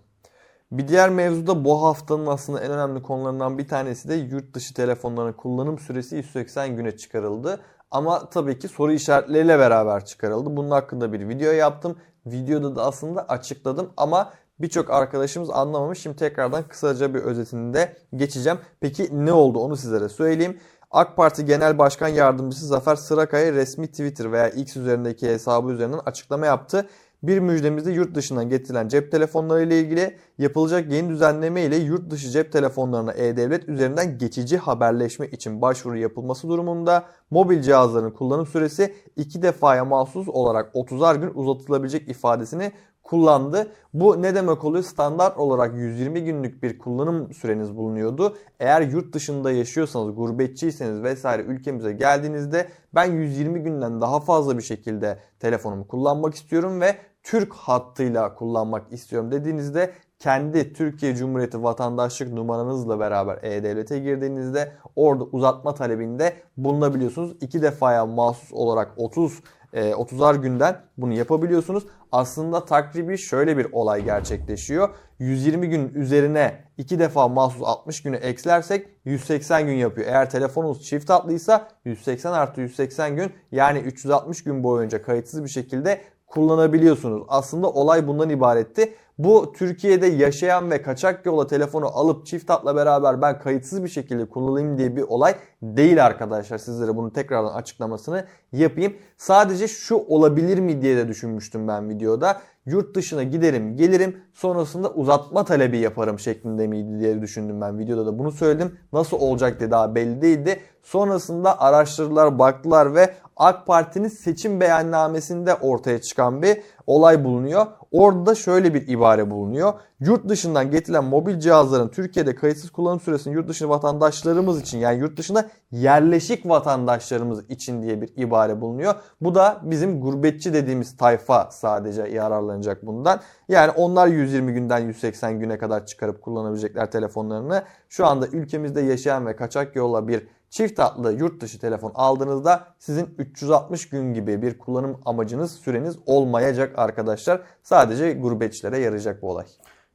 Bir 0.72 0.88
diğer 0.88 1.10
mevzu 1.10 1.48
da 1.48 1.66
bu 1.66 1.84
haftanın 1.84 2.28
aslında 2.28 2.60
en 2.60 2.72
önemli 2.72 3.02
konularından 3.02 3.58
bir 3.58 3.68
tanesi 3.68 4.10
de 4.10 4.16
yurt 4.16 4.54
dışı 4.54 4.74
telefonların 4.74 5.34
kullanım 5.34 5.80
süresi 5.80 6.16
180 6.16 6.76
güne 6.76 6.98
çıkarıldı. 6.98 7.60
Ama 7.92 8.30
tabii 8.30 8.60
ki 8.60 8.68
soru 8.68 8.92
işaretleriyle 8.92 9.60
beraber 9.60 10.06
çıkarıldı. 10.06 10.58
Bunun 10.58 10.72
hakkında 10.72 11.14
bir 11.14 11.30
video 11.30 11.52
yaptım. 11.52 11.96
Videoda 12.26 12.76
da 12.76 12.86
aslında 12.86 13.24
açıkladım 13.24 13.90
ama 13.98 14.34
birçok 14.62 14.90
arkadaşımız 14.90 15.50
anlamamış. 15.50 16.00
Şimdi 16.00 16.16
tekrardan 16.16 16.64
kısaca 16.68 17.14
bir 17.14 17.20
özetini 17.20 17.74
de 17.74 17.96
geçeceğim. 18.16 18.60
Peki 18.80 19.26
ne 19.26 19.34
oldu 19.34 19.60
onu 19.60 19.78
sizlere 19.78 20.10
söyleyeyim. 20.10 20.58
AK 20.92 21.18
Parti 21.18 21.46
Genel 21.46 21.78
Başkan 21.78 22.08
Yardımcısı 22.08 22.66
Zafer 22.66 22.96
Sırakaya 22.96 23.54
resmi 23.54 23.88
Twitter 23.88 24.32
veya 24.32 24.50
X 24.50 24.78
üzerindeki 24.78 25.28
hesabı 25.28 25.72
üzerinden 25.72 26.00
açıklama 26.06 26.46
yaptı. 26.46 26.88
Bir 27.24 27.40
müjdemizde 27.40 27.92
yurt 27.92 28.16
dışından 28.16 28.50
getirilen 28.50 28.88
cep 28.88 29.12
telefonları 29.12 29.64
ile 29.64 29.80
ilgili 29.80 30.18
yapılacak 30.38 30.92
yeni 30.92 31.10
düzenleme 31.10 31.62
ile 31.62 31.76
yurt 31.76 32.10
dışı 32.10 32.30
cep 32.30 32.52
telefonlarına 32.52 33.14
e-devlet 33.14 33.70
üzerinden 33.70 34.18
geçici 34.18 34.58
haberleşme 34.58 35.28
için 35.28 35.62
başvuru 35.62 35.98
yapılması 35.98 36.50
durumunda 36.50 37.06
mobil 37.32 37.62
cihazların 37.62 38.12
kullanım 38.12 38.46
süresi 38.46 38.94
iki 39.16 39.42
defaya 39.42 39.86
mahsus 39.86 40.28
olarak 40.28 40.76
30'ar 40.76 41.20
gün 41.20 41.32
uzatılabilecek 41.34 42.10
ifadesini 42.10 42.72
kullandı. 43.04 43.72
Bu 43.94 44.22
ne 44.22 44.36
demek 44.36 44.64
oluyor? 44.64 44.84
Standart 44.84 45.38
olarak 45.38 45.76
120 45.76 46.24
günlük 46.24 46.64
bir 46.64 46.80
kullanım 46.80 47.34
süreniz 47.34 47.76
bulunuyordu. 47.76 48.38
Eğer 48.60 48.82
yurt 48.82 49.14
dışında 49.14 49.52
yaşıyorsanız, 49.52 50.16
gurbetçiyseniz 50.16 51.04
vesaire 51.04 51.42
ülkemize 51.42 51.94
geldiğinizde 51.94 52.68
ben 52.96 53.12
120 53.12 53.60
günden 53.60 54.02
daha 54.02 54.20
fazla 54.20 54.58
bir 54.58 54.64
şekilde 54.64 55.20
telefonumu 55.40 55.88
kullanmak 55.88 56.36
istiyorum 56.36 56.82
ve 56.82 56.96
Türk 57.24 57.54
hattıyla 57.54 58.36
kullanmak 58.36 58.94
istiyorum 58.94 59.32
dediğinizde 59.32 59.92
kendi 60.20 60.74
Türkiye 60.74 61.16
Cumhuriyeti 61.16 61.64
vatandaşlık 61.64 62.34
numaranızla 62.34 63.00
beraber 63.00 63.40
E-Devlet'e 63.42 64.00
girdiğinizde 64.00 64.72
orada 64.96 65.24
uzatma 65.24 65.74
talebinde 65.74 66.34
bulunabiliyorsunuz. 66.58 67.36
İki 67.42 67.62
defaya 67.62 68.06
mahsus 68.06 68.54
olarak 68.54 68.92
30 68.98 69.34
e, 69.34 69.42
30'ar 69.74 70.42
günden 70.42 70.82
bunu 70.98 71.14
yapabiliyorsunuz. 71.14 71.84
Aslında 72.12 72.66
takribi 72.66 73.18
şöyle 73.18 73.58
bir 73.58 73.68
olay 73.72 74.04
gerçekleşiyor. 74.04 74.90
120 75.20 75.70
gün 75.70 75.94
üzerine 75.94 76.64
2 76.78 77.00
defa 77.00 77.28
mahsus 77.28 77.62
60 77.66 78.04
günü 78.04 78.16
eklersek 78.16 78.88
180 79.06 79.66
gün 79.66 79.74
yapıyor. 79.74 80.08
Eğer 80.08 80.30
telefonunuz 80.30 80.84
çift 80.84 81.10
hatlıysa 81.10 81.68
180 81.86 82.32
artı 82.32 82.62
180 82.62 83.16
gün 83.16 83.32
yani 83.52 83.80
360 83.80 84.44
gün 84.44 84.64
boyunca 84.64 85.02
kayıtsız 85.02 85.44
bir 85.44 85.50
şekilde 85.50 86.02
kullanabiliyorsunuz. 86.28 87.24
Aslında 87.28 87.70
olay 87.70 88.08
bundan 88.08 88.30
ibaretti. 88.30 88.94
Bu 89.18 89.54
Türkiye'de 89.54 90.08
yaşayan 90.08 90.72
ve 90.72 90.82
kaçak 90.82 91.26
yola 91.26 91.48
telefonu 91.48 91.86
alıp 91.86 92.26
çift 92.26 92.50
hatla 92.50 92.76
beraber 92.76 93.22
ben 93.22 93.40
kayıtsız 93.40 93.84
bir 93.84 93.90
şekilde 93.90 94.26
kullanayım 94.26 94.78
diye 94.78 94.96
bir 94.96 95.02
olay 95.02 95.36
değil 95.62 96.06
arkadaşlar. 96.06 96.58
Sizlere 96.58 96.96
bunu 96.96 97.14
tekrardan 97.14 97.54
açıklamasını 97.54 98.26
yapayım. 98.52 98.94
Sadece 99.18 99.68
şu 99.68 99.96
olabilir 99.96 100.60
mi 100.60 100.82
diye 100.82 100.98
de 100.98 101.08
düşünmüştüm 101.08 101.68
ben 101.68 101.90
videoda. 101.90 102.42
Yurt 102.66 102.96
dışına 102.96 103.24
giderim 103.24 103.78
gelirim 103.78 104.18
sonrasında 104.34 104.90
uzatma 104.94 105.46
talebi 105.46 105.78
yaparım 105.78 106.20
şeklinde 106.20 106.68
miydi 106.68 107.00
diye 107.00 107.22
düşündüm 107.22 107.62
ben 107.62 107.80
videoda 107.80 108.06
da 108.06 108.20
bunu 108.20 108.32
söyledim. 108.32 108.78
Nasıl 108.94 109.18
olacak 109.18 109.60
diye 109.60 109.72
daha 109.72 109.96
belli 109.96 110.22
değildi. 110.22 110.60
Sonrasında 110.84 111.62
araştırdılar 111.62 112.40
baktılar 112.40 112.96
ve 112.96 113.14
AK 113.38 113.68
Parti'nin 113.68 114.08
seçim 114.08 114.60
beyannamesinde 114.62 115.56
ortaya 115.56 116.02
çıkan 116.02 116.42
bir 116.42 116.62
olay 116.92 117.24
bulunuyor. 117.24 117.66
Orada 117.92 118.26
da 118.26 118.36
şöyle 118.36 118.74
bir 118.74 118.88
ibare 118.88 119.32
bulunuyor. 119.32 119.74
Yurt 120.00 120.30
dışından 120.30 120.72
getirilen 120.72 121.04
mobil 121.04 121.40
cihazların 121.40 121.88
Türkiye'de 121.88 122.36
kayıtsız 122.36 122.70
kullanım 122.70 123.00
süresinin 123.00 123.36
yurt 123.36 123.48
dışı 123.48 123.70
vatandaşlarımız 123.70 124.62
için 124.62 124.78
yani 124.78 125.00
yurt 125.00 125.18
dışında 125.18 125.50
yerleşik 125.72 126.50
vatandaşlarımız 126.50 127.50
için 127.50 127.84
diye 127.84 128.02
bir 128.02 128.10
ibare 128.16 128.62
bulunuyor. 128.62 128.94
Bu 129.22 129.36
da 129.36 129.62
bizim 129.64 130.02
gurbetçi 130.02 130.54
dediğimiz 130.54 130.98
tayfa 130.98 131.50
sadece 131.52 132.02
yararlanacak 132.02 132.86
bundan. 132.86 133.20
Yani 133.50 133.72
onlar 133.72 134.08
120 134.08 134.54
günden 134.54 134.80
180 134.80 135.40
güne 135.40 135.58
kadar 135.58 135.86
çıkarıp 135.86 136.22
kullanabilecekler 136.22 136.92
telefonlarını. 136.92 137.64
Şu 137.90 138.06
anda 138.06 138.28
ülkemizde 138.28 138.82
yaşayan 138.82 139.26
ve 139.26 139.36
kaçak 139.36 139.76
yolla 139.76 140.08
bir 140.08 140.28
Çift 140.52 140.80
hatlı 140.80 141.14
yurt 141.14 141.42
dışı 141.42 141.60
telefon 141.60 141.92
aldığınızda 141.96 142.68
sizin 142.80 143.10
360 143.18 143.90
gün 143.90 144.14
gibi 144.14 144.42
bir 144.42 144.58
kullanım 144.58 145.02
amacınız 145.06 145.52
süreniz 145.52 145.98
olmayacak 146.06 146.80
arkadaşlar. 146.80 147.42
Sadece 147.64 148.14
gurbetçilere 148.14 148.80
yarayacak 148.80 149.22
bu 149.22 149.30
olay. 149.30 149.46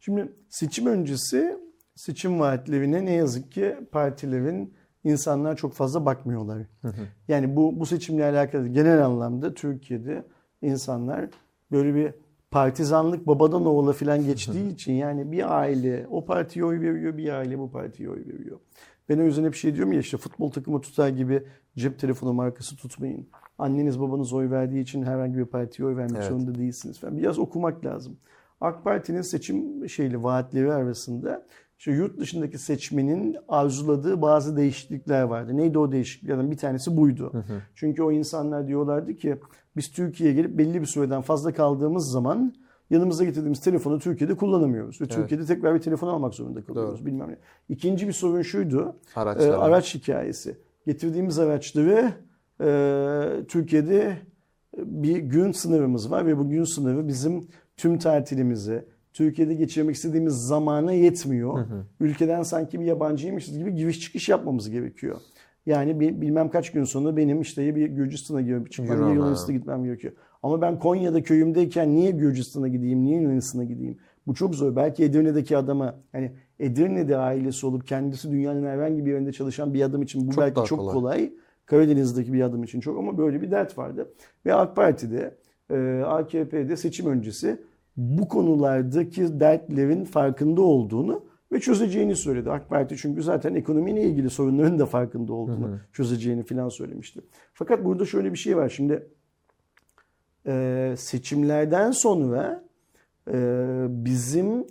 Şimdi 0.01 0.33
seçim 0.49 0.87
öncesi 0.87 1.59
seçim 1.95 2.41
vaatlerine 2.41 3.05
ne 3.05 3.13
yazık 3.13 3.53
ki 3.53 3.77
partilerin 3.93 4.75
insanlar 5.05 5.57
çok 5.57 5.73
fazla 5.73 6.07
bakmıyorlar. 6.07 6.59
Yani 7.29 7.57
bu 7.57 7.81
bu 7.81 7.87
seçimle 7.87 8.25
alakalı 8.25 8.69
genel 8.69 9.05
anlamda 9.05 9.55
Türkiye'de 9.55 10.25
insanlar 10.63 11.29
böyle 11.73 11.95
bir 11.95 12.15
partizanlık 12.51 13.27
babadan 13.27 13.67
oğula 13.67 13.93
falan 13.93 14.25
geçtiği 14.25 14.73
için 14.73 14.93
yani 14.93 15.33
bir 15.33 15.59
aile 15.59 16.07
o 16.11 16.25
partiye 16.25 16.65
oy 16.65 16.81
veriyor, 16.81 17.17
bir 17.17 17.29
aile 17.29 17.59
bu 17.59 17.71
partiye 17.71 18.11
oy 18.11 18.21
veriyor. 18.27 18.59
Ben 19.09 19.19
o 19.19 19.23
yüzden 19.23 19.45
hep 19.45 19.55
şey 19.55 19.75
diyorum 19.75 19.93
ya 19.93 20.01
işte 20.01 20.17
futbol 20.17 20.51
takımı 20.51 20.81
tutar 20.81 21.09
gibi 21.09 21.43
cep 21.77 21.99
telefonu 21.99 22.33
markası 22.33 22.77
tutmayın. 22.77 23.27
Anneniz 23.59 24.01
babanız 24.01 24.33
oy 24.33 24.51
verdiği 24.51 24.81
için 24.81 25.03
herhangi 25.03 25.37
bir 25.39 25.45
partiye 25.45 25.89
oy 25.89 25.97
vermek 25.97 26.17
Evet. 26.17 26.29
zorunda 26.29 26.55
değilsiniz 26.55 26.99
falan. 26.99 27.19
Biraz 27.19 27.39
okumak 27.39 27.85
lazım. 27.85 28.17
AK 28.61 28.85
Parti'nin 28.85 29.23
seçim 29.23 29.89
şeyli 29.89 30.23
vaatleri 30.23 30.73
arasında 30.73 31.47
işte 31.79 31.93
yurt 31.93 32.19
dışındaki 32.21 32.59
seçmenin 32.59 33.37
arzuladığı 33.49 34.23
bazı 34.23 34.57
değişiklikler 34.57 35.23
vardı. 35.23 35.57
Neydi 35.57 35.79
o 35.79 35.93
değişikliklerden 35.93 36.51
bir 36.51 36.57
tanesi 36.57 36.97
buydu. 36.97 37.33
Çünkü 37.75 38.03
o 38.03 38.13
insanlar 38.13 38.69
diyorlardı 38.69 39.15
ki 39.17 39.37
biz 39.77 39.93
Türkiye'ye 39.93 40.35
gelip 40.35 40.59
belli 40.59 40.81
bir 40.81 40.87
süreden 40.87 41.23
fazla 41.23 41.53
kaldığımız 41.53 42.11
zaman 42.11 42.55
yanımıza 42.91 43.25
getirdiğimiz 43.25 43.61
telefonu 43.61 43.99
Türkiye'de 43.99 44.37
kullanamıyoruz. 44.37 45.01
Ve 45.01 45.07
Türkiye'de 45.07 45.45
tekrar 45.45 45.75
bir 45.75 45.81
telefon 45.81 46.09
almak 46.09 46.35
zorunda 46.35 46.65
kalıyoruz. 46.65 47.07
Bilmem 47.07 47.29
ne. 47.31 47.37
İkinci 47.69 48.09
bir 48.09 48.13
sorun 48.13 48.43
şuydu. 48.43 48.97
Araçlar. 49.17 49.49
e, 49.49 49.53
araç 49.57 49.95
hikayesi. 49.95 50.57
Getirdiğimiz 50.87 51.39
araçları 51.39 52.13
e, 52.61 53.47
Türkiye'de 53.49 54.17
bir 54.77 55.17
gün 55.17 55.53
sınırımız 55.53 56.11
var 56.11 56.27
ve 56.27 56.39
bu 56.39 56.49
gün 56.49 56.65
sınırı 56.65 57.09
bizim 57.09 57.49
tüm 57.77 57.99
tatilimizi, 57.99 58.85
Türkiye'de 59.13 59.55
geçirmek 59.55 59.97
istediğimiz 59.97 60.35
zamana 60.47 60.93
yetmiyor. 60.93 61.67
Ülkeden 62.01 62.43
sanki 62.43 62.81
bir 62.81 62.85
yabancıymışız 62.85 63.59
gibi 63.59 63.75
giriş 63.75 64.01
çıkış 64.01 64.29
yapmamız 64.29 64.71
gerekiyor. 64.71 65.17
Yani 65.67 66.01
bilmem 66.01 66.51
kaç 66.51 66.73
gün 66.73 66.85
sonra 66.85 67.17
benim 67.17 67.41
işte 67.41 67.75
bir 67.77 67.87
Gürcistan'a 67.87 68.41
girip 68.41 68.73
çıkmam 68.73 68.99
Yunanistan'a 69.15 69.57
gitmem 69.57 69.85
gerekiyor. 69.85 70.13
Ama 70.43 70.63
ben 70.63 70.79
Konya'da 70.79 71.23
köyümdeyken 71.23 71.95
niye 71.97 72.11
Gürcistan'a 72.11 72.69
gideyim, 72.69 73.03
niye 73.03 73.21
Yunanistan'a 73.21 73.65
gideyim? 73.65 73.99
Bu 74.27 74.35
çok 74.35 74.55
zor. 74.55 74.77
Belki 74.77 75.05
Edirne'deki 75.05 75.57
adama, 75.57 75.95
yani 76.15 76.33
Edirne'de 76.61 77.17
ailesi 77.17 77.67
olup 77.67 77.87
kendisi 77.87 78.31
dünyanın 78.31 78.67
herhangi 78.67 79.07
bir 79.07 79.11
yerinde 79.13 79.33
çalışan 79.33 79.75
bir 79.75 79.83
adam 79.83 80.03
için 80.03 80.27
bu 80.29 80.33
Çok 80.33 80.45
belki 80.45 80.65
çok 80.65 80.79
kolay. 80.79 80.95
kolay. 80.95 81.33
Karadeniz'deki 81.67 82.33
bir 82.33 82.41
adam 82.41 82.65
için 82.65 82.81
çok 82.81 82.99
ama 82.99 83.19
böyle 83.19 83.43
bir 83.43 83.51
dert 83.51 83.79
vardı. 83.79 84.13
Ve 84.47 84.55
AK 84.55 84.77
Parti'de, 84.77 85.35
e, 85.71 86.03
AKP'de 86.07 86.77
seçim 86.77 87.07
öncesi 87.07 87.61
bu 87.97 88.29
konulardaki 88.29 89.41
dertlerin 89.41 90.05
farkında 90.05 90.63
olduğunu 90.63 91.25
ve 91.53 91.61
çözeceğini 91.61 92.17
söyledi. 92.17 92.51
AK 92.51 92.69
Parti 92.69 92.97
çünkü 92.97 93.23
zaten 93.23 93.55
ekonomiyle 93.55 94.03
ilgili 94.03 94.31
sorunların 94.31 94.79
da 94.79 94.87
farkında 94.87 95.33
olduğunu 95.33 95.79
çözeceğini 95.93 96.43
filan 96.43 96.69
söylemişti. 96.69 97.21
Fakat 97.55 97.85
burada 97.85 98.05
şöyle 98.05 98.33
bir 98.33 98.39
şey 98.39 98.57
var. 98.57 98.69
Şimdi 98.69 99.07
e, 100.47 100.95
seçimlerden 100.99 101.91
sonra 101.91 102.65
e, 103.33 103.37
bizim 103.89 104.67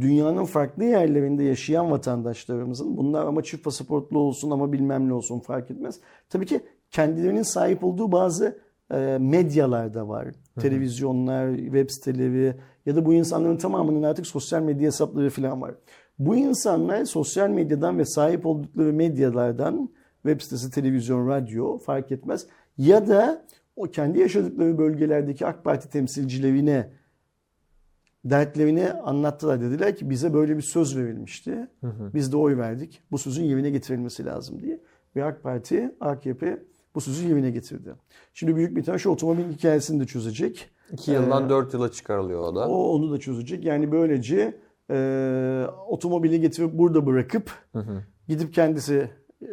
dünyanın 0.00 0.44
farklı 0.44 0.84
yerlerinde 0.84 1.44
yaşayan 1.44 1.90
vatandaşlarımızın 1.90 2.96
bunlar 2.96 3.26
ama 3.26 3.42
çift 3.42 3.64
pasaportlu 3.64 4.18
olsun 4.18 4.50
ama 4.50 4.72
bilmem 4.72 5.08
ne 5.08 5.14
olsun 5.14 5.40
fark 5.40 5.70
etmez. 5.70 6.00
Tabii 6.28 6.46
ki 6.46 6.60
kendilerinin 6.90 7.42
sahip 7.42 7.84
olduğu 7.84 8.12
bazı 8.12 8.58
e, 8.92 9.18
medyalar 9.20 9.94
da 9.94 10.08
var. 10.08 10.28
Televizyonlar, 10.60 11.56
web 11.56 11.90
siteleri 11.90 12.56
ya 12.86 12.96
da 12.96 13.06
bu 13.06 13.14
insanların 13.14 13.56
tamamının 13.56 14.02
artık 14.02 14.26
sosyal 14.26 14.62
medya 14.62 14.86
hesapları 14.86 15.30
falan 15.30 15.62
var. 15.62 15.74
Bu 16.18 16.36
insanlar 16.36 17.04
sosyal 17.04 17.48
medyadan 17.48 17.98
ve 17.98 18.04
sahip 18.04 18.46
oldukları 18.46 18.92
medyalardan 18.92 19.90
web 20.22 20.40
sitesi, 20.40 20.70
televizyon, 20.70 21.28
radyo 21.28 21.78
fark 21.78 22.12
etmez 22.12 22.46
ya 22.78 23.08
da 23.08 23.42
o 23.80 23.84
kendi 23.84 24.18
yaşadıkları 24.18 24.78
bölgelerdeki 24.78 25.46
AK 25.46 25.64
Parti 25.64 25.90
temsilcilerine 25.90 26.90
dertlerini 28.24 28.92
anlattılar. 28.92 29.60
Dediler 29.60 29.96
ki 29.96 30.10
bize 30.10 30.34
böyle 30.34 30.56
bir 30.56 30.62
söz 30.62 30.96
verilmişti. 30.96 31.68
Biz 32.14 32.32
de 32.32 32.36
oy 32.36 32.56
verdik. 32.56 33.02
Bu 33.10 33.18
sözün 33.18 33.44
yerine 33.44 33.70
getirilmesi 33.70 34.24
lazım 34.24 34.62
diye. 34.62 34.80
Ve 35.16 35.24
AK 35.24 35.42
Parti, 35.42 35.94
AKP 36.00 36.62
bu 36.94 37.00
sözü 37.00 37.28
yerine 37.28 37.50
getirdi. 37.50 37.94
Şimdi 38.34 38.56
büyük 38.56 38.76
bir 38.76 38.84
tane 38.84 38.98
şu 38.98 39.10
otomobil 39.10 39.52
hikayesini 39.52 40.00
de 40.00 40.06
çözecek. 40.06 40.70
2 40.92 41.10
yıldan 41.10 41.50
4 41.50 41.74
yıla 41.74 41.90
çıkarılıyor 41.90 42.40
o 42.40 42.54
da. 42.54 42.68
O 42.68 42.74
onu 42.74 43.12
da 43.12 43.18
çözecek. 43.18 43.64
Yani 43.64 43.92
böylece 43.92 44.56
e, 44.90 45.66
otomobili 45.88 46.40
getirip 46.40 46.72
burada 46.72 47.06
bırakıp 47.06 47.50
gidip 48.28 48.54
kendisi 48.54 49.10
e, 49.42 49.46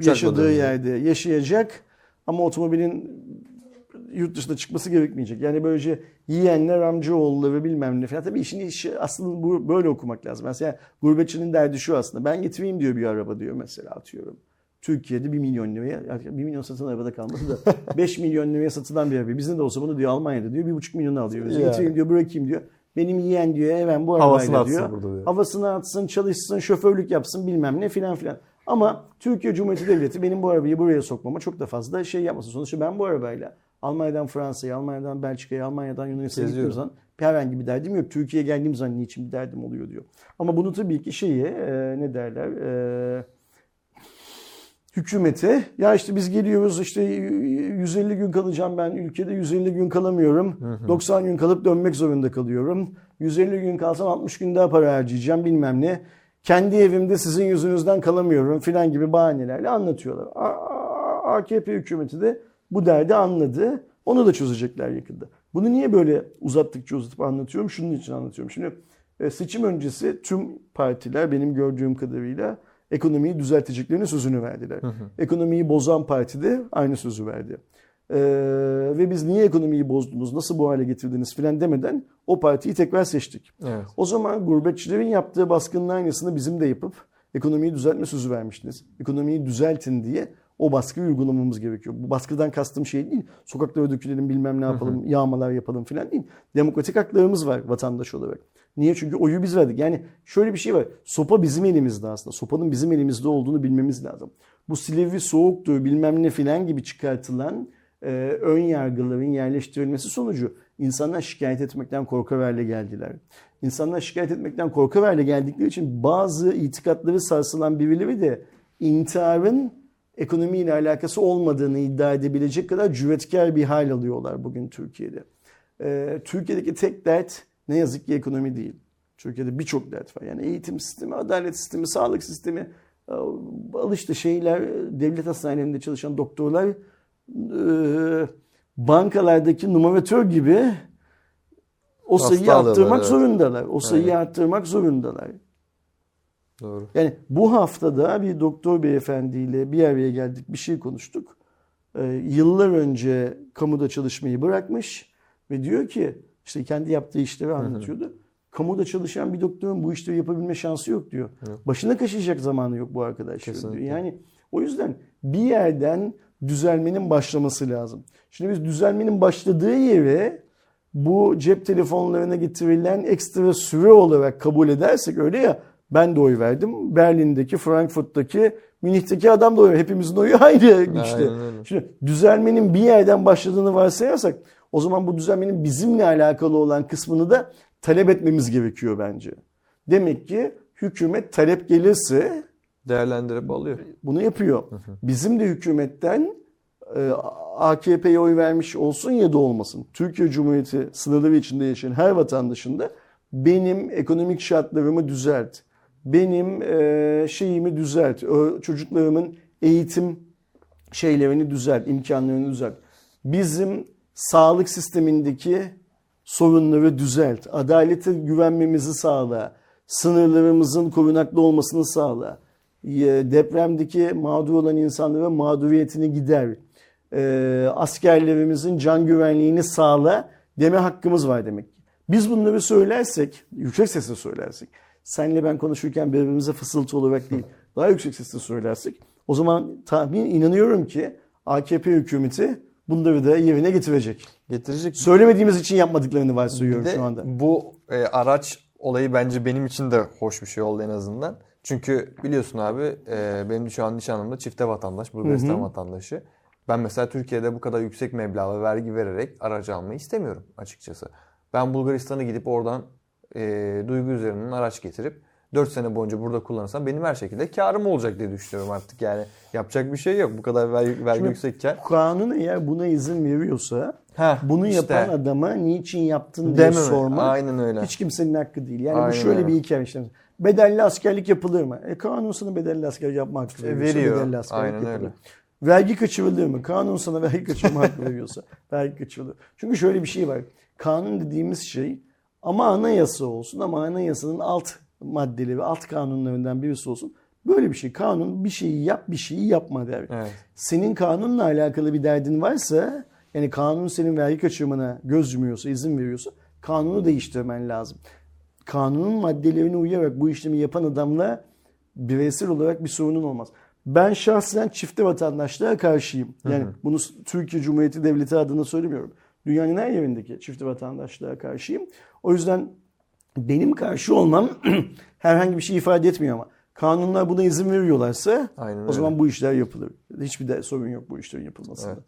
yaşadığı 0.00 0.52
yerde 0.52 0.90
yaşayacak. 0.90 1.82
Ama 2.26 2.42
otomobilin 2.42 3.24
yurt 4.16 4.36
dışına 4.36 4.56
çıkması 4.56 4.90
gerekmeyecek. 4.90 5.42
Yani 5.42 5.64
böylece 5.64 6.00
yiyenler, 6.28 6.80
amcaoğulları 6.80 7.54
ve 7.54 7.64
bilmem 7.64 8.00
ne 8.00 8.06
falan. 8.06 8.22
Tabii 8.22 8.40
işin 8.40 8.60
işi 8.60 8.98
aslında 8.98 9.42
bu 9.42 9.68
böyle 9.68 9.88
okumak 9.88 10.26
lazım. 10.26 10.46
Mesela 10.46 10.78
gurbetçinin 11.02 11.52
derdi 11.52 11.78
şu 11.78 11.96
aslında. 11.96 12.24
Ben 12.24 12.42
getireyim 12.42 12.80
diyor 12.80 12.96
bir 12.96 13.04
araba 13.04 13.40
diyor 13.40 13.54
mesela 13.56 13.90
atıyorum. 13.90 14.36
Türkiye'de 14.82 15.32
1 15.32 15.38
milyon 15.38 15.74
liraya, 15.74 16.20
1 16.24 16.44
milyon 16.44 16.62
satılan 16.62 16.90
arabada 16.90 17.12
kalmadı 17.12 17.40
da 17.66 17.74
5 17.96 18.18
milyon 18.18 18.54
liraya 18.54 18.70
satılan 18.70 19.10
bir 19.10 19.16
araba. 19.16 19.38
Bizde 19.38 19.58
de 19.58 19.62
olsa 19.62 19.80
bunu 19.80 19.98
diyor 19.98 20.10
Almanya'da 20.10 20.52
diyor 20.52 20.66
1,5 20.66 20.96
milyon 20.96 21.16
alıyor. 21.16 21.46
Ya. 21.46 21.58
Getireyim 21.58 21.94
diyor 21.94 22.08
bırakayım 22.08 22.48
diyor. 22.48 22.62
Benim 22.96 23.18
yeğen 23.18 23.54
diyor 23.54 23.76
hemen 23.76 24.06
bu 24.06 24.20
Havasını 24.20 24.56
arabayla 24.56 24.60
atsın 24.60 24.76
diyor. 24.76 24.90
burada 24.90 25.14
diyor. 25.14 25.24
Havasını 25.24 25.72
atsın, 25.72 26.06
çalışsın, 26.06 26.58
şoförlük 26.58 27.10
yapsın 27.10 27.46
bilmem 27.46 27.80
ne 27.80 27.88
filan 27.88 28.16
filan. 28.16 28.38
Ama 28.66 29.04
Türkiye 29.20 29.54
Cumhuriyeti 29.54 29.88
Devleti 29.88 30.22
benim 30.22 30.42
bu 30.42 30.50
arabayı 30.50 30.78
buraya 30.78 31.02
sokmama 31.02 31.40
çok 31.40 31.60
da 31.60 31.66
fazla 31.66 32.04
şey 32.04 32.22
yapmasın. 32.22 32.50
Sonuçta 32.50 32.80
ben 32.80 32.98
bu 32.98 33.04
arabayla 33.04 33.56
Almanya'dan 33.86 34.26
Fransa'ya, 34.26 34.76
Almanya'dan 34.76 35.22
Belçika'ya, 35.22 35.66
Almanya'dan 35.66 36.06
Yunanistan'a 36.06 36.46
gittiğim 36.46 36.72
zaman 36.72 36.90
herhangi 37.16 37.60
bir 37.60 37.66
derdim 37.66 37.96
yok. 37.96 38.10
Türkiye'ye 38.10 38.46
geldiğim 38.46 38.74
zaman 38.74 38.98
niçin 39.00 39.26
bir 39.26 39.32
derdim 39.32 39.64
oluyor 39.64 39.88
diyor. 39.90 40.04
Ama 40.38 40.56
bunu 40.56 40.72
tabii 40.72 41.02
ki 41.02 41.12
şeye 41.12 41.46
e, 41.46 41.96
ne 41.98 42.14
derler 42.14 42.48
e, 42.48 43.24
hükümete 44.96 45.62
ya 45.78 45.94
işte 45.94 46.16
biz 46.16 46.30
geliyoruz 46.30 46.80
işte 46.80 47.02
150 47.02 48.16
gün 48.16 48.30
kalacağım 48.30 48.78
ben 48.78 48.90
ülkede 48.90 49.32
150 49.32 49.72
gün 49.72 49.88
kalamıyorum. 49.88 50.78
90 50.88 51.24
gün 51.24 51.36
kalıp 51.36 51.64
dönmek 51.64 51.96
zorunda 51.96 52.30
kalıyorum. 52.30 52.94
150 53.20 53.60
gün 53.60 53.76
kalsam 53.76 54.08
60 54.08 54.38
gün 54.38 54.54
daha 54.54 54.70
para 54.70 54.94
harcayacağım 54.94 55.44
bilmem 55.44 55.80
ne. 55.80 56.00
Kendi 56.42 56.76
evimde 56.76 57.18
sizin 57.18 57.44
yüzünüzden 57.44 58.00
kalamıyorum 58.00 58.60
filan 58.60 58.92
gibi 58.92 59.12
bahanelerle 59.12 59.68
anlatıyorlar. 59.68 60.28
AKP 61.24 61.72
hükümeti 61.72 62.20
de 62.20 62.40
bu 62.76 62.86
derdi 62.86 63.14
anladı. 63.14 63.84
Onu 64.06 64.26
da 64.26 64.32
çözecekler 64.32 64.88
yakında. 64.88 65.28
Bunu 65.54 65.72
niye 65.72 65.92
böyle 65.92 66.24
uzattıkça 66.40 66.96
uzatıp 66.96 67.20
anlatıyorum? 67.20 67.70
Şunun 67.70 67.92
için 67.92 68.12
anlatıyorum. 68.12 68.50
Şimdi 68.50 68.74
e, 69.20 69.30
seçim 69.30 69.64
öncesi 69.64 70.22
tüm 70.22 70.58
partiler 70.74 71.32
benim 71.32 71.54
gördüğüm 71.54 71.94
kadarıyla 71.94 72.58
ekonomiyi 72.90 73.38
düzelteceklerine 73.38 74.06
sözünü 74.06 74.42
verdiler. 74.42 74.80
Ekonomiyi 75.18 75.68
bozan 75.68 76.06
parti 76.06 76.42
de 76.42 76.62
aynı 76.72 76.96
sözü 76.96 77.26
verdi. 77.26 77.56
Ee, 78.10 78.16
ve 78.98 79.10
biz 79.10 79.24
niye 79.24 79.44
ekonomiyi 79.44 79.88
bozdunuz, 79.88 80.32
nasıl 80.32 80.58
bu 80.58 80.68
hale 80.68 80.84
getirdiniz 80.84 81.34
filan 81.34 81.60
demeden 81.60 82.04
o 82.26 82.40
partiyi 82.40 82.74
tekrar 82.74 83.04
seçtik. 83.04 83.50
Evet. 83.62 83.84
O 83.96 84.06
zaman 84.06 84.46
gurbetçilerin 84.46 85.06
yaptığı 85.06 85.50
baskının 85.50 85.88
aynısını 85.88 86.36
bizim 86.36 86.60
de 86.60 86.66
yapıp 86.66 86.94
ekonomiyi 87.34 87.74
düzeltme 87.74 88.06
sözü 88.06 88.30
vermiştiniz. 88.30 88.84
Ekonomiyi 89.00 89.46
düzeltin 89.46 90.04
diye 90.04 90.28
o 90.58 90.72
baskıyı 90.72 91.06
uygulamamız 91.06 91.60
gerekiyor. 91.60 91.94
Bu 91.98 92.10
baskıdan 92.10 92.50
kastım 92.50 92.86
şey 92.86 93.10
değil. 93.10 93.22
Sokaklara 93.44 93.90
dökülelim 93.90 94.28
bilmem 94.28 94.60
ne 94.60 94.64
yapalım, 94.64 95.06
yağmalar 95.06 95.50
yapalım 95.50 95.84
filan 95.84 96.10
değil. 96.10 96.22
Demokratik 96.56 96.96
haklarımız 96.96 97.46
var 97.46 97.62
vatandaş 97.66 98.14
olarak. 98.14 98.38
Niye? 98.76 98.94
Çünkü 98.94 99.16
oyu 99.16 99.42
biz 99.42 99.56
verdik. 99.56 99.78
Yani 99.78 100.02
şöyle 100.24 100.52
bir 100.52 100.58
şey 100.58 100.74
var. 100.74 100.86
Sopa 101.04 101.42
bizim 101.42 101.64
elimizde 101.64 102.08
aslında. 102.08 102.36
Sopanın 102.36 102.70
bizim 102.70 102.92
elimizde 102.92 103.28
olduğunu 103.28 103.62
bilmemiz 103.62 104.04
lazım. 104.04 104.30
Bu 104.68 104.76
Silivri 104.76 105.20
soğuktur 105.20 105.84
bilmem 105.84 106.22
ne 106.22 106.30
filan 106.30 106.66
gibi 106.66 106.82
çıkartılan 106.82 107.68
e, 108.02 108.10
ön 108.42 108.58
yargıların 108.58 109.32
yerleştirilmesi 109.32 110.08
sonucu 110.08 110.54
insanlar 110.78 111.20
şikayet 111.20 111.60
etmekten 111.60 112.04
korkar 112.04 112.42
hale 112.42 112.64
geldiler. 112.64 113.12
İnsanlar 113.62 114.00
şikayet 114.00 114.30
etmekten 114.30 114.72
korkar 114.72 115.04
hale 115.04 115.22
geldikleri 115.22 115.68
için 115.68 116.02
bazı 116.02 116.52
itikatları 116.52 117.20
sarsılan 117.20 117.78
birileri 117.78 118.20
de 118.20 118.42
intiharın 118.80 119.72
ekonomiyle 120.16 120.72
alakası 120.72 121.20
olmadığını 121.20 121.78
iddia 121.78 122.12
edebilecek 122.12 122.68
kadar 122.68 122.92
cüretkar 122.92 123.56
bir 123.56 123.64
hal 123.64 123.90
alıyorlar 123.90 124.44
bugün 124.44 124.68
Türkiye'de. 124.68 125.24
Ee, 125.80 126.20
Türkiye'deki 126.24 126.74
tek 126.74 127.06
dert 127.06 127.42
ne 127.68 127.76
yazık 127.76 128.06
ki 128.06 128.14
ekonomi 128.14 128.56
değil. 128.56 128.76
Türkiye'de 129.16 129.58
birçok 129.58 129.92
dert 129.92 130.16
var. 130.16 130.22
Yani 130.22 130.46
eğitim 130.46 130.80
sistemi, 130.80 131.14
adalet 131.14 131.56
sistemi, 131.56 131.86
sağlık 131.86 132.22
sistemi, 132.22 132.70
e, 133.08 133.12
al 133.74 133.92
işte 133.92 134.14
şeyler, 134.14 134.62
devlet 135.00 135.26
hastanelerinde 135.26 135.80
çalışan 135.80 136.18
doktorlar 136.18 136.68
e, 136.68 138.28
bankalardaki 138.76 139.72
numaratör 139.72 140.30
gibi 140.30 140.74
o 142.06 142.14
Hasta 142.14 142.28
sayıyı 142.28 142.52
alıyorlar, 142.52 142.70
arttırmak 142.70 142.98
evet. 142.98 143.08
zorundalar. 143.08 143.66
O 143.70 143.80
sayıyı 143.80 144.06
Evet. 144.06 144.16
arttırmak 144.16 144.66
zorundalar. 144.66 145.30
Doğru. 146.62 146.88
Yani 146.94 147.14
bu 147.30 147.52
haftada 147.52 148.22
bir 148.22 148.40
doktor 148.40 148.82
beyefendiyle 148.82 149.72
bir 149.72 149.84
araya 149.84 150.10
geldik, 150.10 150.44
bir 150.48 150.58
şey 150.58 150.78
konuştuk. 150.78 151.36
Ee, 151.98 152.04
yıllar 152.24 152.68
önce 152.68 153.38
kamuda 153.54 153.88
çalışmayı 153.88 154.42
bırakmış 154.42 155.10
ve 155.50 155.64
diyor 155.64 155.88
ki 155.88 156.18
işte 156.44 156.64
kendi 156.64 156.92
yaptığı 156.92 157.18
işleri 157.18 157.54
anlatıyordu. 157.54 158.12
Kamuda 158.50 158.84
çalışan 158.84 159.32
bir 159.32 159.40
doktorun 159.40 159.84
bu 159.84 159.92
işleri 159.92 160.16
yapabilme 160.16 160.54
şansı 160.54 160.90
yok 160.90 161.10
diyor. 161.10 161.30
Başına 161.66 161.96
kaşıyacak 161.96 162.40
zamanı 162.40 162.76
yok 162.76 162.94
bu 162.94 163.02
arkadaşların 163.02 163.72
diyor. 163.72 163.84
Yani 163.84 164.18
o 164.52 164.60
yüzden 164.60 164.96
bir 165.22 165.38
yerden 165.38 166.14
düzelmenin 166.48 167.10
başlaması 167.10 167.70
lazım. 167.70 168.04
Şimdi 168.30 168.50
biz 168.50 168.64
düzelmenin 168.64 169.20
başladığı 169.20 169.76
yere 169.76 170.42
bu 170.94 171.38
cep 171.38 171.66
telefonlarına 171.66 172.36
getirilen 172.36 173.02
ekstra 173.02 173.54
süre 173.54 173.92
olarak 173.92 174.40
kabul 174.40 174.68
edersek 174.68 175.18
öyle 175.18 175.38
ya 175.38 175.62
ben 175.90 176.16
de 176.16 176.20
oy 176.20 176.38
verdim. 176.38 176.96
Berlin'deki, 176.96 177.56
Frankfurt'taki, 177.56 178.56
Münih'teki 178.82 179.30
adam 179.30 179.56
da 179.56 179.60
oy 179.60 179.76
Hepimizin 179.76 180.16
oyu 180.16 180.36
aynı 180.40 180.84
güçte. 180.84 181.28
Şimdi 181.64 181.88
düzelmenin 182.06 182.74
bir 182.74 182.80
yerden 182.80 183.24
başladığını 183.24 183.74
varsayarsak 183.74 184.38
o 184.72 184.80
zaman 184.80 185.06
bu 185.06 185.18
düzelmenin 185.18 185.64
bizimle 185.64 186.04
alakalı 186.04 186.56
olan 186.56 186.86
kısmını 186.86 187.30
da 187.30 187.52
talep 187.82 188.10
etmemiz 188.10 188.50
gerekiyor 188.50 188.98
bence. 188.98 189.30
Demek 189.90 190.28
ki 190.28 190.54
hükümet 190.82 191.32
talep 191.32 191.68
gelirse 191.68 192.42
Değerlendirip 192.88 193.50
alıyor. 193.50 193.78
bunu 194.04 194.22
yapıyor. 194.22 194.62
Bizim 195.02 195.40
de 195.40 195.44
hükümetten 195.44 196.34
e, 196.96 197.10
AKP'ye 197.56 198.20
oy 198.20 198.36
vermiş 198.36 198.76
olsun 198.76 199.10
ya 199.10 199.32
da 199.32 199.38
olmasın. 199.38 199.86
Türkiye 199.92 200.28
Cumhuriyeti 200.28 200.88
sınırları 200.92 201.36
içinde 201.36 201.64
yaşayan 201.64 201.92
her 201.92 202.10
vatandaşın 202.10 202.78
da 202.78 202.90
benim 203.32 203.90
ekonomik 203.90 204.40
şartlarımı 204.40 205.08
düzelt. 205.08 205.58
Benim 206.06 206.62
e, 206.62 207.28
şeyimi 207.28 207.76
düzelt. 207.76 208.20
Çocuklarımın 208.62 209.34
eğitim 209.62 210.20
şeylerini 210.92 211.50
düzelt, 211.50 211.88
imkanlarını 211.88 212.50
düzelt. 212.50 212.74
Bizim 213.24 213.84
sağlık 214.14 214.68
sistemindeki 214.68 215.62
sorunları 216.24 216.98
düzelt. 216.98 217.46
Adalete 217.52 218.12
güvenmemizi 218.12 218.94
sağla. 218.94 219.56
Sınırlarımızın 219.86 220.90
korunaklı 220.90 221.40
olmasını 221.40 221.86
sağla. 221.86 222.38
Depremdeki 223.24 224.12
mağdur 224.14 224.54
olan 224.54 224.76
insanlara 224.76 225.30
mağduriyetini 225.30 226.12
gider. 226.12 226.56
E, 227.12 227.68
askerlerimizin 227.74 228.78
can 228.78 229.06
güvenliğini 229.06 229.62
sağla 229.62 230.28
deme 230.60 230.76
hakkımız 230.76 231.28
var 231.28 231.46
demek. 231.46 231.66
Biz 232.08 232.30
bunları 232.30 232.60
söylersek, 232.60 233.42
yüksek 233.52 233.88
sesle 233.88 234.14
söylersek, 234.14 234.68
senle 235.06 235.44
ben 235.44 235.58
konuşurken 235.58 236.12
birbirimize 236.12 236.52
fısıltı 236.52 236.98
olarak 236.98 237.30
değil, 237.30 237.42
daha 237.76 237.88
yüksek 237.88 238.14
sesle 238.14 238.38
söylersek, 238.38 239.00
o 239.28 239.34
zaman 239.34 239.84
tahmin 239.86 240.26
inanıyorum 240.26 240.86
ki 240.86 241.16
AKP 241.46 241.90
hükümeti 241.90 242.62
bunları 242.88 243.24
da 243.24 243.36
yerine 243.36 243.70
getirecek. 243.70 244.28
Getirecek. 244.48 244.96
Söylemediğimiz 244.96 245.60
için 245.60 245.76
yapmadıklarını 245.76 246.36
varsayıyorum 246.36 246.86
şu 246.86 247.02
anda. 247.02 247.22
bu 247.40 247.74
e, 247.90 248.04
araç 248.04 248.58
olayı 248.78 249.12
bence 249.12 249.44
benim 249.44 249.66
için 249.66 249.90
de 249.90 250.00
hoş 250.18 250.42
bir 250.42 250.46
şey 250.46 250.62
oldu 250.62 250.82
en 250.82 250.88
azından. 250.88 251.38
Çünkü 251.62 252.14
biliyorsun 252.24 252.58
abi 252.58 252.82
e, 253.10 253.46
benim 253.50 253.70
şu 253.70 253.84
an 253.84 253.96
nişanlım 253.96 254.32
da 254.32 254.38
çifte 254.38 254.68
vatandaş, 254.68 255.14
Bulgaristan 255.14 255.62
vatandaşı. 255.62 256.22
Ben 256.68 256.80
mesela 256.80 257.08
Türkiye'de 257.08 257.54
bu 257.54 257.60
kadar 257.60 257.80
yüksek 257.80 258.12
meblağ 258.12 258.62
vergi 258.62 258.94
vererek 258.94 259.36
aracı 259.40 259.74
almayı 259.74 259.96
istemiyorum 259.96 260.46
açıkçası. 260.56 261.08
Ben 261.52 261.74
Bulgaristan'a 261.74 262.22
gidip 262.22 262.46
oradan 262.46 262.82
e, 263.36 263.40
duygu 263.88 264.10
üzerinden 264.10 264.52
araç 264.52 264.82
getirip 264.82 265.20
4 265.54 265.68
sene 265.72 265.94
boyunca 265.94 266.20
burada 266.20 266.40
kullanırsam 266.42 266.86
benim 266.86 267.04
her 267.04 267.14
şekilde 267.14 267.50
karım 267.50 267.86
olacak 267.86 268.18
diye 268.18 268.30
düşünüyorum 268.32 268.72
artık. 268.72 269.02
Yani 269.02 269.24
yapacak 269.52 269.92
bir 269.92 269.96
şey 269.98 270.18
yok. 270.18 270.32
Bu 270.38 270.42
kadar 270.42 270.72
vergi, 270.72 271.04
vergi 271.04 271.16
Şimdi- 271.18 271.28
yüksekken. 271.28 271.76
Kanun 271.88 272.30
eğer 272.40 272.66
buna 272.66 272.86
izin 272.86 273.24
veriyorsa 273.24 273.92
Heh, 274.14 274.38
bunu 274.42 274.66
işte. 274.68 274.94
yapan 274.94 275.14
adama 275.14 275.52
niçin 275.52 276.00
yaptın 276.00 276.56
diye 276.56 276.72
sormak 276.72 277.18
Aynen 277.22 277.58
öyle. 277.58 277.82
hiç 277.82 277.96
kimsenin 277.96 278.34
hakkı 278.34 278.66
değil. 278.66 278.80
Yani 278.80 278.96
bu 278.96 279.00
Aynen 279.00 279.10
şöyle 279.12 279.38
öyle. 279.38 279.48
bir 279.48 279.54
hikaye 279.54 279.82
işte. 279.82 280.02
Bedelli 280.40 280.82
askerlik 280.82 281.28
yapılır 281.28 281.62
mı? 281.64 281.80
E, 281.86 281.98
kanun 281.98 282.32
sana 282.32 282.56
bedelli 282.56 282.86
askerlik 282.86 283.16
yapma 283.16 283.40
hakkı 283.40 283.62
veriyorsa 283.62 283.98
veriyor. 283.98 284.16
bedelli 284.16 284.38
askerlik 284.38 284.64
Aynen 284.64 284.76
yapılır. 284.76 284.94
öyle. 284.94 285.08
Vergi 285.62 285.96
kaçırılır 285.96 286.46
mı? 286.46 286.62
Kanun 286.62 286.96
sana 286.96 287.22
vergi 287.22 287.44
kaçırma 287.44 287.80
hakkı 287.80 288.02
veriyorsa 288.02 288.42
vergi 288.72 288.96
kaçırılır. 288.98 289.34
Çünkü 289.56 289.76
şöyle 289.76 290.02
bir 290.02 290.08
şey 290.08 290.28
var. 290.28 290.38
Kanun 290.76 291.20
dediğimiz 291.20 291.60
şey 291.62 292.00
ama 292.46 292.66
anayasa 292.66 293.24
olsun 293.24 293.60
ama 293.60 293.84
anayasanın 293.84 294.38
alt 294.38 294.70
maddeleri, 295.00 295.62
alt 295.62 295.86
kanunlarından 295.86 296.62
birisi 296.62 296.90
olsun. 296.90 297.14
Böyle 297.46 297.70
bir 297.70 297.76
şey. 297.76 297.92
Kanun 297.92 298.44
bir 298.44 298.50
şeyi 298.50 298.84
yap, 298.84 299.04
bir 299.08 299.16
şeyi 299.16 299.46
yapma 299.46 299.86
der. 299.86 300.06
Evet. 300.10 300.30
Senin 300.54 300.94
kanunla 300.94 301.42
alakalı 301.42 301.92
bir 301.92 302.02
derdin 302.02 302.42
varsa, 302.42 303.04
yani 303.34 303.50
kanun 303.50 303.88
senin 303.88 304.16
vergi 304.16 304.38
kaçırmana 304.38 304.98
göz 305.04 305.34
yumuyorsa, 305.34 305.70
izin 305.70 305.98
veriyorsa 305.98 306.30
kanunu 306.60 307.04
değiştirmen 307.04 307.68
lazım. 307.68 307.98
Kanunun 308.64 309.12
maddelerine 309.12 309.76
uyarak 309.76 310.20
bu 310.20 310.30
işlemi 310.30 310.58
yapan 310.58 310.84
adamla 310.84 311.44
bireysel 311.96 312.48
olarak 312.48 312.84
bir 312.84 312.88
sorunun 312.88 313.22
olmaz. 313.22 313.48
Ben 313.86 314.12
şahsen 314.12 314.68
çifte 314.68 315.04
vatandaşlığa 315.04 315.76
karşıyım. 315.76 316.34
Yani 316.44 316.66
bunu 316.84 316.96
Türkiye 317.24 317.62
Cumhuriyeti 317.62 318.04
Devleti 318.04 318.36
adına 318.36 318.64
söylemiyorum. 318.64 319.12
Dünyanın 319.46 319.76
her 319.76 319.90
yerindeki 319.90 320.40
çifte 320.40 320.64
vatandaşlığa 320.64 321.38
karşıyım. 321.38 321.82
O 322.22 322.32
yüzden 322.32 322.70
benim 323.36 323.72
karşı 323.72 324.14
olmam 324.14 324.50
herhangi 325.18 325.56
bir 325.56 325.62
şey 325.62 325.76
ifade 325.76 326.08
etmiyor 326.08 326.34
ama 326.34 326.48
kanunlar 326.74 327.28
buna 327.28 327.44
izin 327.44 327.70
veriyorlarsa 327.70 328.48
Aynen 328.56 328.88
o 328.88 328.92
zaman 328.92 329.18
bu 329.18 329.28
işler 329.28 329.52
yapılır. 329.52 329.90
Hiçbir 330.20 330.48
de 330.48 330.62
sorun 330.62 330.88
yok 330.88 331.10
bu 331.10 331.18
işlerin 331.18 331.44
yapılmasında. 331.44 331.92
Evet. 331.92 332.02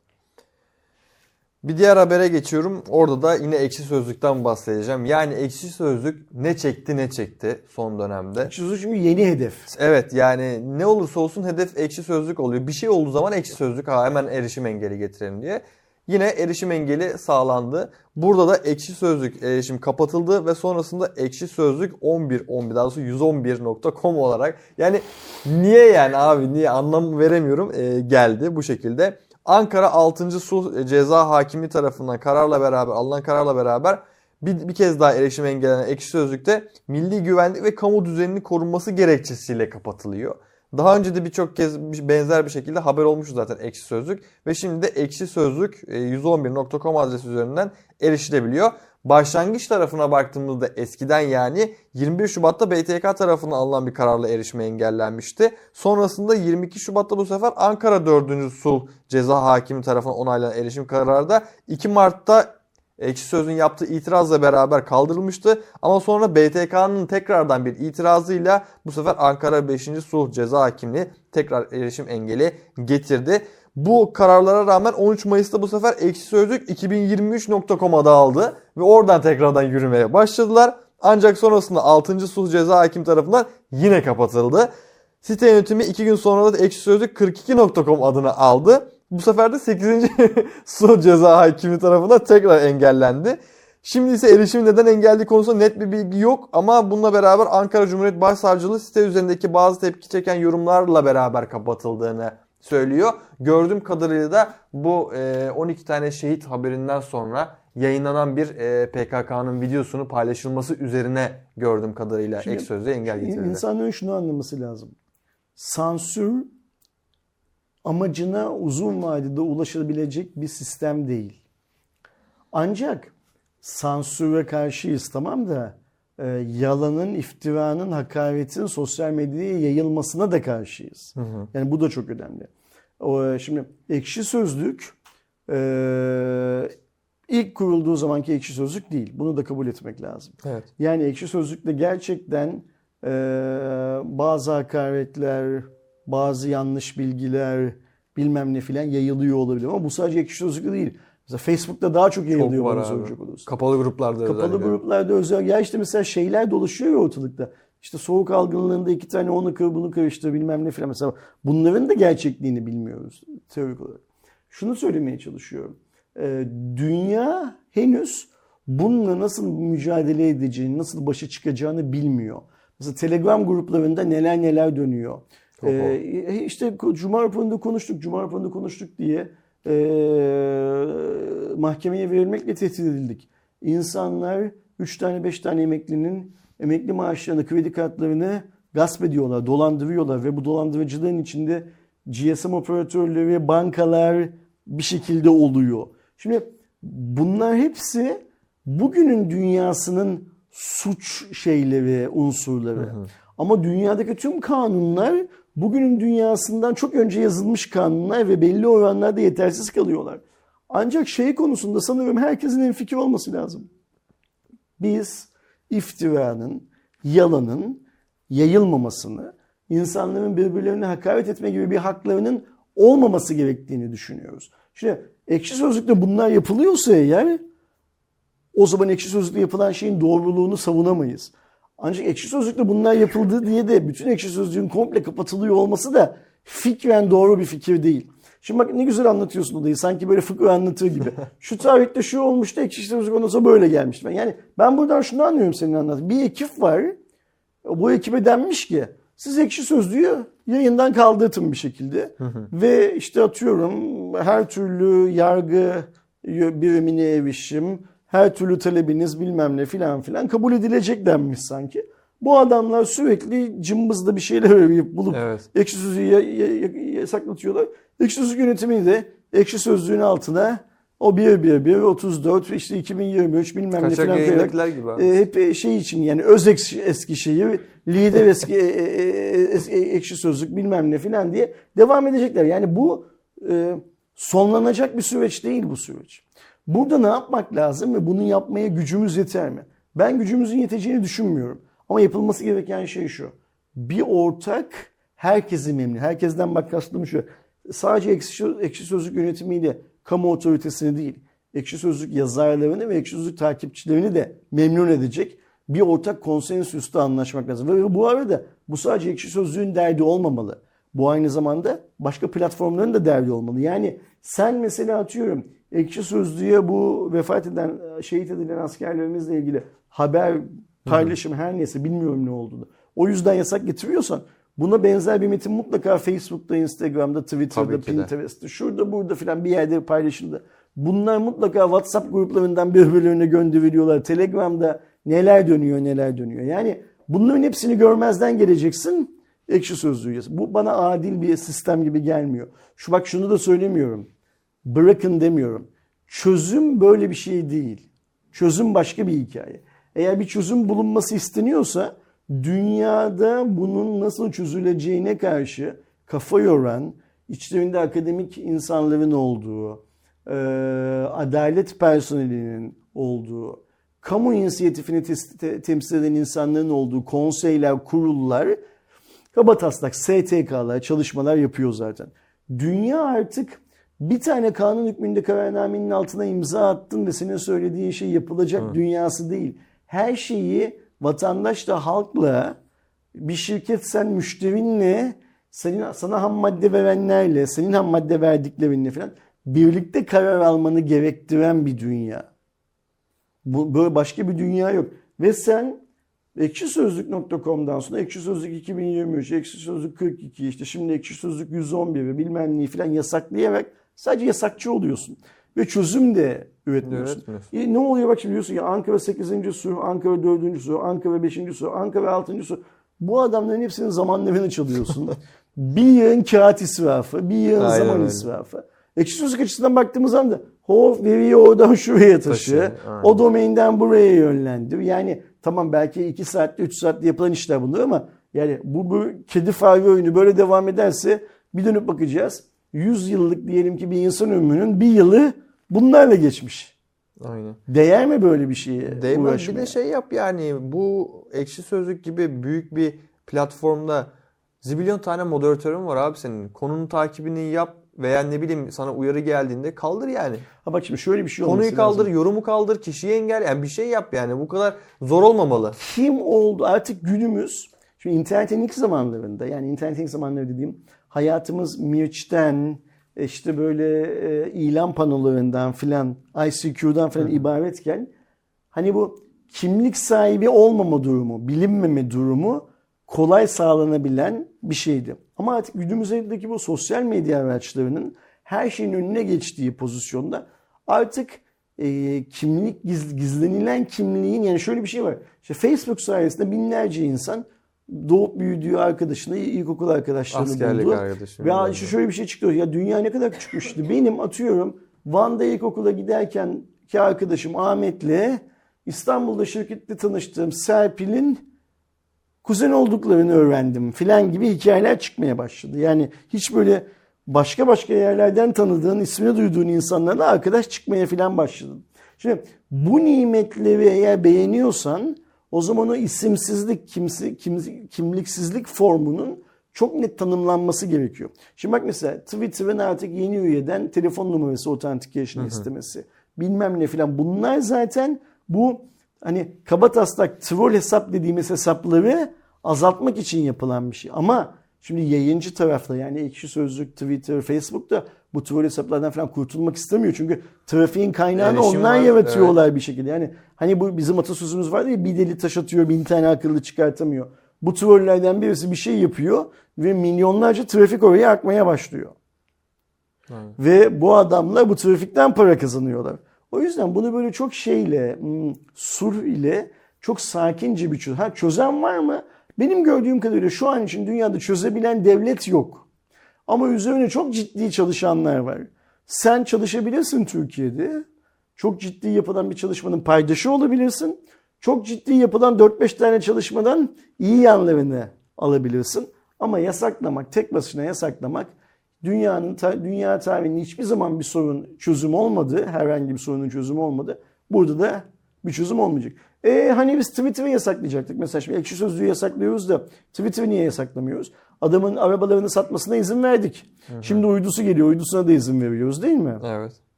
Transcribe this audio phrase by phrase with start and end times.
[1.64, 2.84] Bir diğer habere geçiyorum.
[2.88, 5.04] Orada da yine ekşi sözlükten bahsedeceğim.
[5.04, 8.42] Yani ekşi sözlük ne çekti ne çekti son dönemde.
[8.42, 9.54] Ekşi Sözlük çünkü yeni hedef.
[9.78, 12.66] Evet yani ne olursa olsun hedef ekşi sözlük oluyor.
[12.66, 15.62] Bir şey olduğu zaman ekşi sözlük ha hemen erişim engeli getirelim diye.
[16.08, 17.92] Yine erişim engeli sağlandı.
[18.16, 24.18] Burada da ekşi sözlük erişim kapatıldı ve sonrasında ekşi sözlük 11 11 daha doğrusu 111.com
[24.18, 25.00] olarak yani
[25.46, 29.18] niye yani abi niye anlam veremiyorum e, geldi bu şekilde.
[29.44, 30.30] Ankara 6.
[30.30, 33.98] Sulh Ceza Hakimi tarafından kararla beraber alınan kararla beraber
[34.42, 39.70] bir, bir kez daha erişim engellenen ekşi sözlükte milli güvenlik ve kamu düzeninin korunması gerekçesiyle
[39.70, 40.34] kapatılıyor.
[40.76, 44.82] Daha önce de birçok kez benzer bir şekilde haber olmuştu zaten ekşi sözlük ve şimdi
[44.82, 48.72] de ekşi sözlük e, 111.com adresi üzerinden erişilebiliyor.
[49.04, 55.54] Başlangıç tarafına baktığımızda eskiden yani 21 Şubat'ta BTK tarafından alınan bir kararla erişime engellenmişti.
[55.72, 58.52] Sonrasında 22 Şubat'ta bu sefer Ankara 4.
[58.52, 62.57] Sulh Ceza Hakimi tarafından onaylanan erişim kararı da 2 Mart'ta
[62.98, 65.62] Ekşi Söz'ün yaptığı itirazla beraber kaldırılmıştı.
[65.82, 69.88] Ama sonra BTK'nın tekrardan bir itirazıyla bu sefer Ankara 5.
[70.08, 72.52] Sulh Ceza Hakimliği tekrar erişim engeli
[72.84, 73.42] getirdi.
[73.76, 79.62] Bu kararlara rağmen 13 Mayıs'ta bu sefer Ekşi Sözlük 2023.com adı aldı ve oradan tekrardan
[79.62, 80.74] yürümeye başladılar.
[81.00, 82.20] Ancak sonrasında 6.
[82.20, 84.68] Sulh Ceza Hakim tarafından yine kapatıldı.
[85.20, 88.92] Site yönetimi 2 gün sonra da Ekşi Sözlük 42.com adını aldı.
[89.10, 90.04] Bu sefer de 8.
[90.64, 93.38] Sulh Ceza Hakimi tarafından tekrar engellendi.
[93.82, 98.20] Şimdi ise erişim neden engelli konusunda net bir bilgi yok ama bununla beraber Ankara Cumhuriyet
[98.20, 103.12] Başsavcılığı site üzerindeki bazı tepki çeken yorumlarla beraber kapatıldığını söylüyor.
[103.40, 110.08] Gördüğüm kadarıyla da bu e, 12 tane şehit haberinden sonra yayınlanan bir e, PKK'nın videosunu
[110.08, 113.48] paylaşılması üzerine gördüğüm kadarıyla Şimdi ek sözlüğe engel getirildi.
[113.48, 114.90] İnsanların şunu anlaması lazım.
[115.54, 116.44] Sansür
[117.88, 121.42] amacına uzun vadede ulaşabilecek bir sistem değil.
[122.52, 123.12] Ancak
[123.60, 125.78] sansüre karşıyız tamam da
[126.18, 131.14] e, yalanın, iftiranın, hakaretin sosyal medyaya yayılmasına da karşıyız.
[131.54, 132.46] Yani bu da çok önemli.
[133.00, 134.92] O, şimdi ekşi sözlük
[135.50, 135.58] e,
[137.28, 139.12] ilk kurulduğu zamanki ekşi sözlük değil.
[139.14, 140.34] Bunu da kabul etmek lazım.
[140.46, 140.64] Evet.
[140.78, 142.62] Yani ekşi sözlükte gerçekten
[143.04, 143.10] e,
[144.04, 145.62] bazı hakaretler,
[146.12, 147.72] bazı yanlış bilgiler,
[148.16, 149.66] bilmem ne filan yayılıyor olabilir.
[149.66, 150.98] Ama bu sadece ekşi sözlükte değil.
[151.28, 153.50] Mesela Facebook'ta daha çok yayılıyor var bana söyleyecek olursa.
[153.50, 154.64] Kapalı gruplarda Kapalı özellikle.
[154.68, 155.46] gruplarda özel.
[155.46, 157.50] Ya işte mesela şeyler dolaşıyor ya ortalıkta.
[157.82, 160.88] İşte soğuk algınlığında iki tane onu kır bunu karıştır bilmem ne filan.
[160.88, 164.00] Mesela bunların da gerçekliğini bilmiyoruz teorik olarak.
[164.48, 165.76] Şunu söylemeye çalışıyorum.
[166.20, 168.28] Ee, dünya henüz
[168.66, 172.40] bununla nasıl mücadele edeceğini, nasıl başa çıkacağını bilmiyor.
[172.80, 175.18] Mesela Telegram gruplarında neler neler dönüyor.
[175.62, 175.70] Oho.
[175.70, 179.28] Ee, işte Cuma raporunda konuştuk, Cuma raporunda konuştuk diye
[179.66, 179.74] e,
[181.56, 183.28] mahkemeye verilmekle tehdit edildik.
[183.62, 188.42] İnsanlar 3 tane 5 tane emeklinin emekli maaşlarını, kredi kartlarını
[188.72, 191.64] gasp ediyorlar, dolandırıyorlar ve bu dolandırıcılığın içinde
[192.06, 194.28] GSM operatörleri, bankalar
[194.66, 195.86] bir şekilde oluyor.
[196.16, 196.40] Şimdi
[196.82, 198.20] bunlar hepsi
[198.66, 202.92] bugünün dünyasının suç şeyleri, unsurları.
[203.38, 205.26] Ama dünyadaki tüm kanunlar
[205.60, 210.20] bugünün dünyasından çok önce yazılmış kanunlar ve belli oranlarda yetersiz kalıyorlar.
[210.68, 213.70] Ancak şey konusunda sanırım herkesin en fikir olması lazım.
[214.80, 215.28] Biz
[215.70, 216.62] iftiranın,
[217.04, 217.82] yalanın
[218.30, 219.32] yayılmamasını,
[219.70, 222.44] insanların birbirlerine hakaret etme gibi bir haklarının
[222.76, 224.50] olmaması gerektiğini düşünüyoruz.
[224.74, 227.40] Şimdi ekşi sözlükte bunlar yapılıyorsa eğer
[228.54, 231.32] o zaman ekşi sözlükte yapılan şeyin doğruluğunu savunamayız.
[231.78, 237.10] Ancak ekşi sözlükte bunlar yapıldı diye de bütün ekşi sözlüğün komple kapatılıyor olması da fikren
[237.10, 238.06] doğru bir fikir değil.
[238.40, 239.76] Şimdi bak ne güzel anlatıyorsun olayı.
[239.76, 241.10] Sanki böyle fıkıh anlatır gibi.
[241.40, 244.08] Şu tarihte şu olmuştu, ekşi sözlük ondan sonra böyle gelmişti.
[244.12, 246.10] Yani ben buradan şunu anlıyorum senin anlattığın.
[246.10, 246.84] Bir ekip var.
[247.64, 248.84] Bu ekibe denmiş ki
[249.16, 252.14] siz ekşi sözlüğü yayından kaldırtın bir şekilde.
[252.52, 255.84] Ve işte atıyorum her türlü yargı
[256.24, 261.86] birimine erişim, her türlü talebiniz bilmem ne filan filan kabul edilecek denmiş sanki.
[262.20, 265.40] Bu adamlar sürekli cımbızda bir şeyler arayıp bulup Evet.
[265.54, 267.66] ekşi sözlüğü ya- ya- ya- yasaklatıyorlar.
[268.00, 270.60] Ekşi sözlük yönetimi de ekşi sözlüğün altına
[271.00, 275.04] o 1 1 1 34 işte 2023 bilmem ne Kaçak filan koyarak yayındakiler gibi abi.
[275.04, 279.78] e, hep şey için yani öz ekşi, Eskişehir, lider eski e, e, e, es- e,
[279.78, 282.44] ekşi sözlük bilmem ne filan diye devam edecekler.
[282.44, 283.06] Yani bu
[283.50, 283.74] e,
[284.14, 286.22] sonlanacak bir süreç değil bu süreç.
[286.68, 289.64] Burada ne yapmak lazım ve bunu yapmaya gücümüz yeter mi?
[289.96, 291.60] Ben gücümüzün yeteceğini düşünmüyorum.
[291.88, 293.30] Ama yapılması gereken şey şu.
[293.76, 295.98] Bir ortak herkesi memnun.
[295.98, 297.24] Herkesten bak kastım şu.
[297.72, 301.18] Sadece ekşi, ekşi sözlük yönetimiyle kamu otoritesini değil,
[301.54, 305.38] ekşi sözlük yazarlarını ve ekşi sözlük takipçilerini de memnun edecek
[305.68, 307.68] bir ortak konsensüste anlaşmak lazım.
[307.68, 310.62] Ve bu arada bu sadece ekşi sözlüğün derdi olmamalı.
[310.94, 313.60] Bu aynı zamanda başka platformların da derdi olmalı.
[313.60, 317.72] Yani sen mesela atıyorum ekşi sözlüğe bu vefat eden,
[318.02, 320.34] şehit edilen askerlerimizle ilgili haber
[320.84, 322.68] paylaşım her neyse bilmiyorum ne olduğunu.
[322.96, 324.20] O yüzden yasak getiriyorsan
[324.58, 327.80] buna benzer bir metin mutlaka Facebook'ta, Instagram'da, Twitter'da.
[327.80, 330.44] Pinterest'te, şurada burada filan bir yerde paylaşıldı.
[330.76, 334.04] Bunlar mutlaka WhatsApp gruplarından birbirlerine gönderiliyorlar.
[334.04, 336.42] Telegram'da neler dönüyor neler dönüyor.
[336.42, 339.17] Yani bunların hepsini görmezden geleceksin.
[339.48, 340.38] Ekşi sözlüğü yaz.
[340.38, 342.48] Bu bana adil bir sistem gibi gelmiyor.
[342.76, 344.08] Şu bak şunu da söylemiyorum.
[344.64, 345.70] Bırakın demiyorum.
[346.06, 347.90] Çözüm böyle bir şey değil.
[348.32, 349.60] Çözüm başka bir hikaye.
[349.96, 351.96] Eğer bir çözüm bulunması isteniyorsa
[352.30, 356.94] dünyada bunun nasıl çözüleceğine karşı kafa yoran,
[357.28, 359.86] içlerinde akademik insanların olduğu,
[360.26, 360.34] e,
[361.12, 363.64] adalet personelinin olduğu,
[364.00, 365.02] kamu inisiyatifini
[365.38, 368.48] te- temsil eden insanların olduğu konseyler, kurullar,
[369.38, 372.06] kabataslak STK'lar, çalışmalar yapıyor zaten.
[372.58, 373.62] Dünya artık
[374.00, 379.58] bir tane kanun hükmünde kararnamenin altına imza attın ve senin söylediğin şey yapılacak dünyası değil.
[379.86, 382.56] Her şeyi vatandaşla, halkla,
[383.14, 385.14] bir şirket sen müşterinle,
[385.50, 389.10] senin, sana ham madde verenlerle, senin ham madde verdiklerinle falan
[389.46, 392.32] birlikte karar almanı gerektiren bir dünya.
[393.44, 394.90] Bu, böyle başka bir dünya yok.
[395.20, 395.80] Ve sen
[396.38, 402.66] ekşisözlük.com'dan sonra ekşi sözlük 2023, ekşi sözlük 42, işte şimdi ekşi sözlük 111 bilmem neyi
[402.66, 403.66] falan yasaklayarak
[403.96, 405.16] sadece yasakçı oluyorsun.
[405.56, 407.24] Ve çözüm de üretmiyorsun.
[407.52, 409.56] E, ne oluyor bak şimdi diyorsun ya Ankara 8.
[409.56, 410.60] sur, Ankara 4.
[410.60, 411.38] sur, Ankara 5.
[411.54, 412.42] sur, Ankara 6.
[412.42, 412.58] sur.
[413.00, 415.10] Bu adamların hepsinin zamanlarını çalıyorsun.
[415.56, 418.08] bir yığın kağıt israfı, bir yığın Aynen zaman öyle.
[418.08, 418.64] israfı.
[418.96, 422.58] Ekşi sözlük açısından baktığımız anda hop veriyi oradan şuraya taşı.
[422.58, 423.02] Taşı, aynen.
[423.02, 424.78] o domainden buraya yönlendir.
[424.78, 429.52] Yani tamam belki 2 saatte 3 saatte yapılan işler bunlar ama yani bu, bu kedi
[429.52, 431.24] fare oyunu böyle devam ederse
[431.54, 432.44] bir dönüp bakacağız.
[432.72, 435.32] 100 yıllık diyelim ki bir insan ömrünün bir yılı
[435.70, 436.78] bunlarla geçmiş.
[437.24, 437.54] Aynen.
[437.68, 439.18] Değer mi böyle bir şeye Değmez.
[439.18, 439.60] Bir uğraşmaya?
[439.60, 444.06] de şey yap yani bu ekşi sözlük gibi büyük bir platformda
[444.60, 446.48] zibilyon tane moderatörün var abi senin.
[446.48, 450.36] Konunun takibini yap veya ne bileyim sana uyarı geldiğinde kaldır yani.
[450.64, 452.14] Ha bak şimdi şöyle bir şey Konuyu kaldır, lazım.
[452.14, 454.38] yorumu kaldır, kişiyi engel yani bir şey yap yani.
[454.38, 455.72] Bu kadar zor olmamalı.
[455.94, 460.76] Kim oldu artık günümüz şimdi internetin ilk zamanlarında yani internetin ilk zamanları dediğim
[461.08, 462.78] hayatımız Mirç'ten
[463.16, 468.08] işte böyle e, ilan panolarından filan ICQ'dan filan ibaretken
[468.70, 472.68] hani bu kimlik sahibi olmama durumu, bilinmeme durumu
[473.08, 475.16] kolay sağlanabilen bir şeydi.
[475.36, 480.46] Ama artık günümüzdeki bu sosyal medya araçlarının her şeyin önüne geçtiği pozisyonda
[480.86, 481.30] artık
[481.78, 485.16] e, kimlik giz- gizlenilen kimliğin yani şöyle bir şey var.
[485.42, 487.44] İşte Facebook sayesinde binlerce insan
[488.08, 490.94] doğup büyüdüğü arkadaşını, ilkokul arkadaşlarını Askerlik buldu.
[490.94, 491.74] arkadaşı, Ve ne.
[491.74, 492.46] şöyle bir şey çıktı.
[492.46, 493.88] Ya dünya ne kadar küçükmüştü.
[493.88, 498.40] Benim atıyorum Van'da ilkokula giderken ki arkadaşım Ahmet'le
[498.86, 501.57] İstanbul'da şirkette tanıştığım Serpil'in
[502.48, 505.78] kuzen olduklarını öğrendim filan gibi hikayeler çıkmaya başladı.
[505.78, 506.86] Yani hiç böyle
[507.26, 511.84] başka başka yerlerden tanıdığın, ismini duyduğun insanlarla arkadaş çıkmaya filan başladın.
[512.18, 515.16] Şimdi bu nimetleri eğer beğeniyorsan
[515.50, 521.30] o zaman o isimsizlik, kimsi, kim- kimliksizlik formunun çok net tanımlanması gerekiyor.
[521.56, 526.04] Şimdi bak mesela Twitter'ın artık yeni üyeden telefon numarası authentication istemesi.
[526.38, 527.18] Bilmem ne filan.
[527.18, 528.80] Bunlar zaten bu
[529.24, 534.10] hani kaba taslak troll hesap dediğimiz hesapları azaltmak için yapılan bir şey.
[534.14, 538.04] Ama şimdi yayıncı tarafta yani ekşi sözlük, Twitter, Facebook'ta
[538.34, 540.14] bu troll hesaplardan falan kurtulmak istemiyor.
[540.16, 543.10] Çünkü trafiğin kaynağını Erişim onlar var, yaratıyorlar bir şekilde.
[543.10, 547.26] Yani hani bu bizim atasözümüz vardı ya bir deli taş atıyor bin tane akıllı çıkartamıyor.
[547.62, 549.44] Bu trollerden birisi bir şey yapıyor
[549.78, 552.10] ve milyonlarca trafik oraya akmaya başlıyor.
[553.58, 556.16] Ve bu adamlar bu trafikten para kazanıyorlar.
[556.52, 561.18] O yüzden bunu böyle çok şeyle, hmm, sur ile çok sakince bir çöz.
[561.18, 562.22] Ha çözen var mı?
[562.58, 565.88] Benim gördüğüm kadarıyla şu an için dünyada çözebilen devlet yok.
[566.46, 568.58] Ama üzerine çok ciddi çalışanlar var.
[569.06, 571.04] Sen çalışabilirsin Türkiye'de.
[571.56, 574.20] Çok ciddi yapılan bir çalışmanın paydaşı olabilirsin.
[574.60, 579.08] Çok ciddi yapılan 4-5 tane çalışmadan iyi yanlarını alabilirsin.
[579.40, 581.46] Ama yasaklamak, tek başına yasaklamak
[582.04, 585.66] dünyanın dünya tarihinin hiçbir zaman bir sorun çözüm olmadı.
[585.66, 587.22] Herhangi bir sorunun çözümü olmadı.
[587.50, 588.04] Burada da
[588.44, 589.12] Bir çözüm olmayacak.
[589.44, 591.18] E hani biz Twitter'ı yasaklayacaktık.
[591.18, 594.32] Mesela şimdi ekşi sözlüğü yasaklıyoruz da Twitter'ı niye yasaklamıyoruz?
[594.60, 596.70] Adamın arabalarını satmasına izin verdik.
[597.02, 597.88] Şimdi uydusu geliyor.
[597.88, 599.38] Uydusuna da izin veriyoruz değil mi?
[599.44, 599.72] Evet.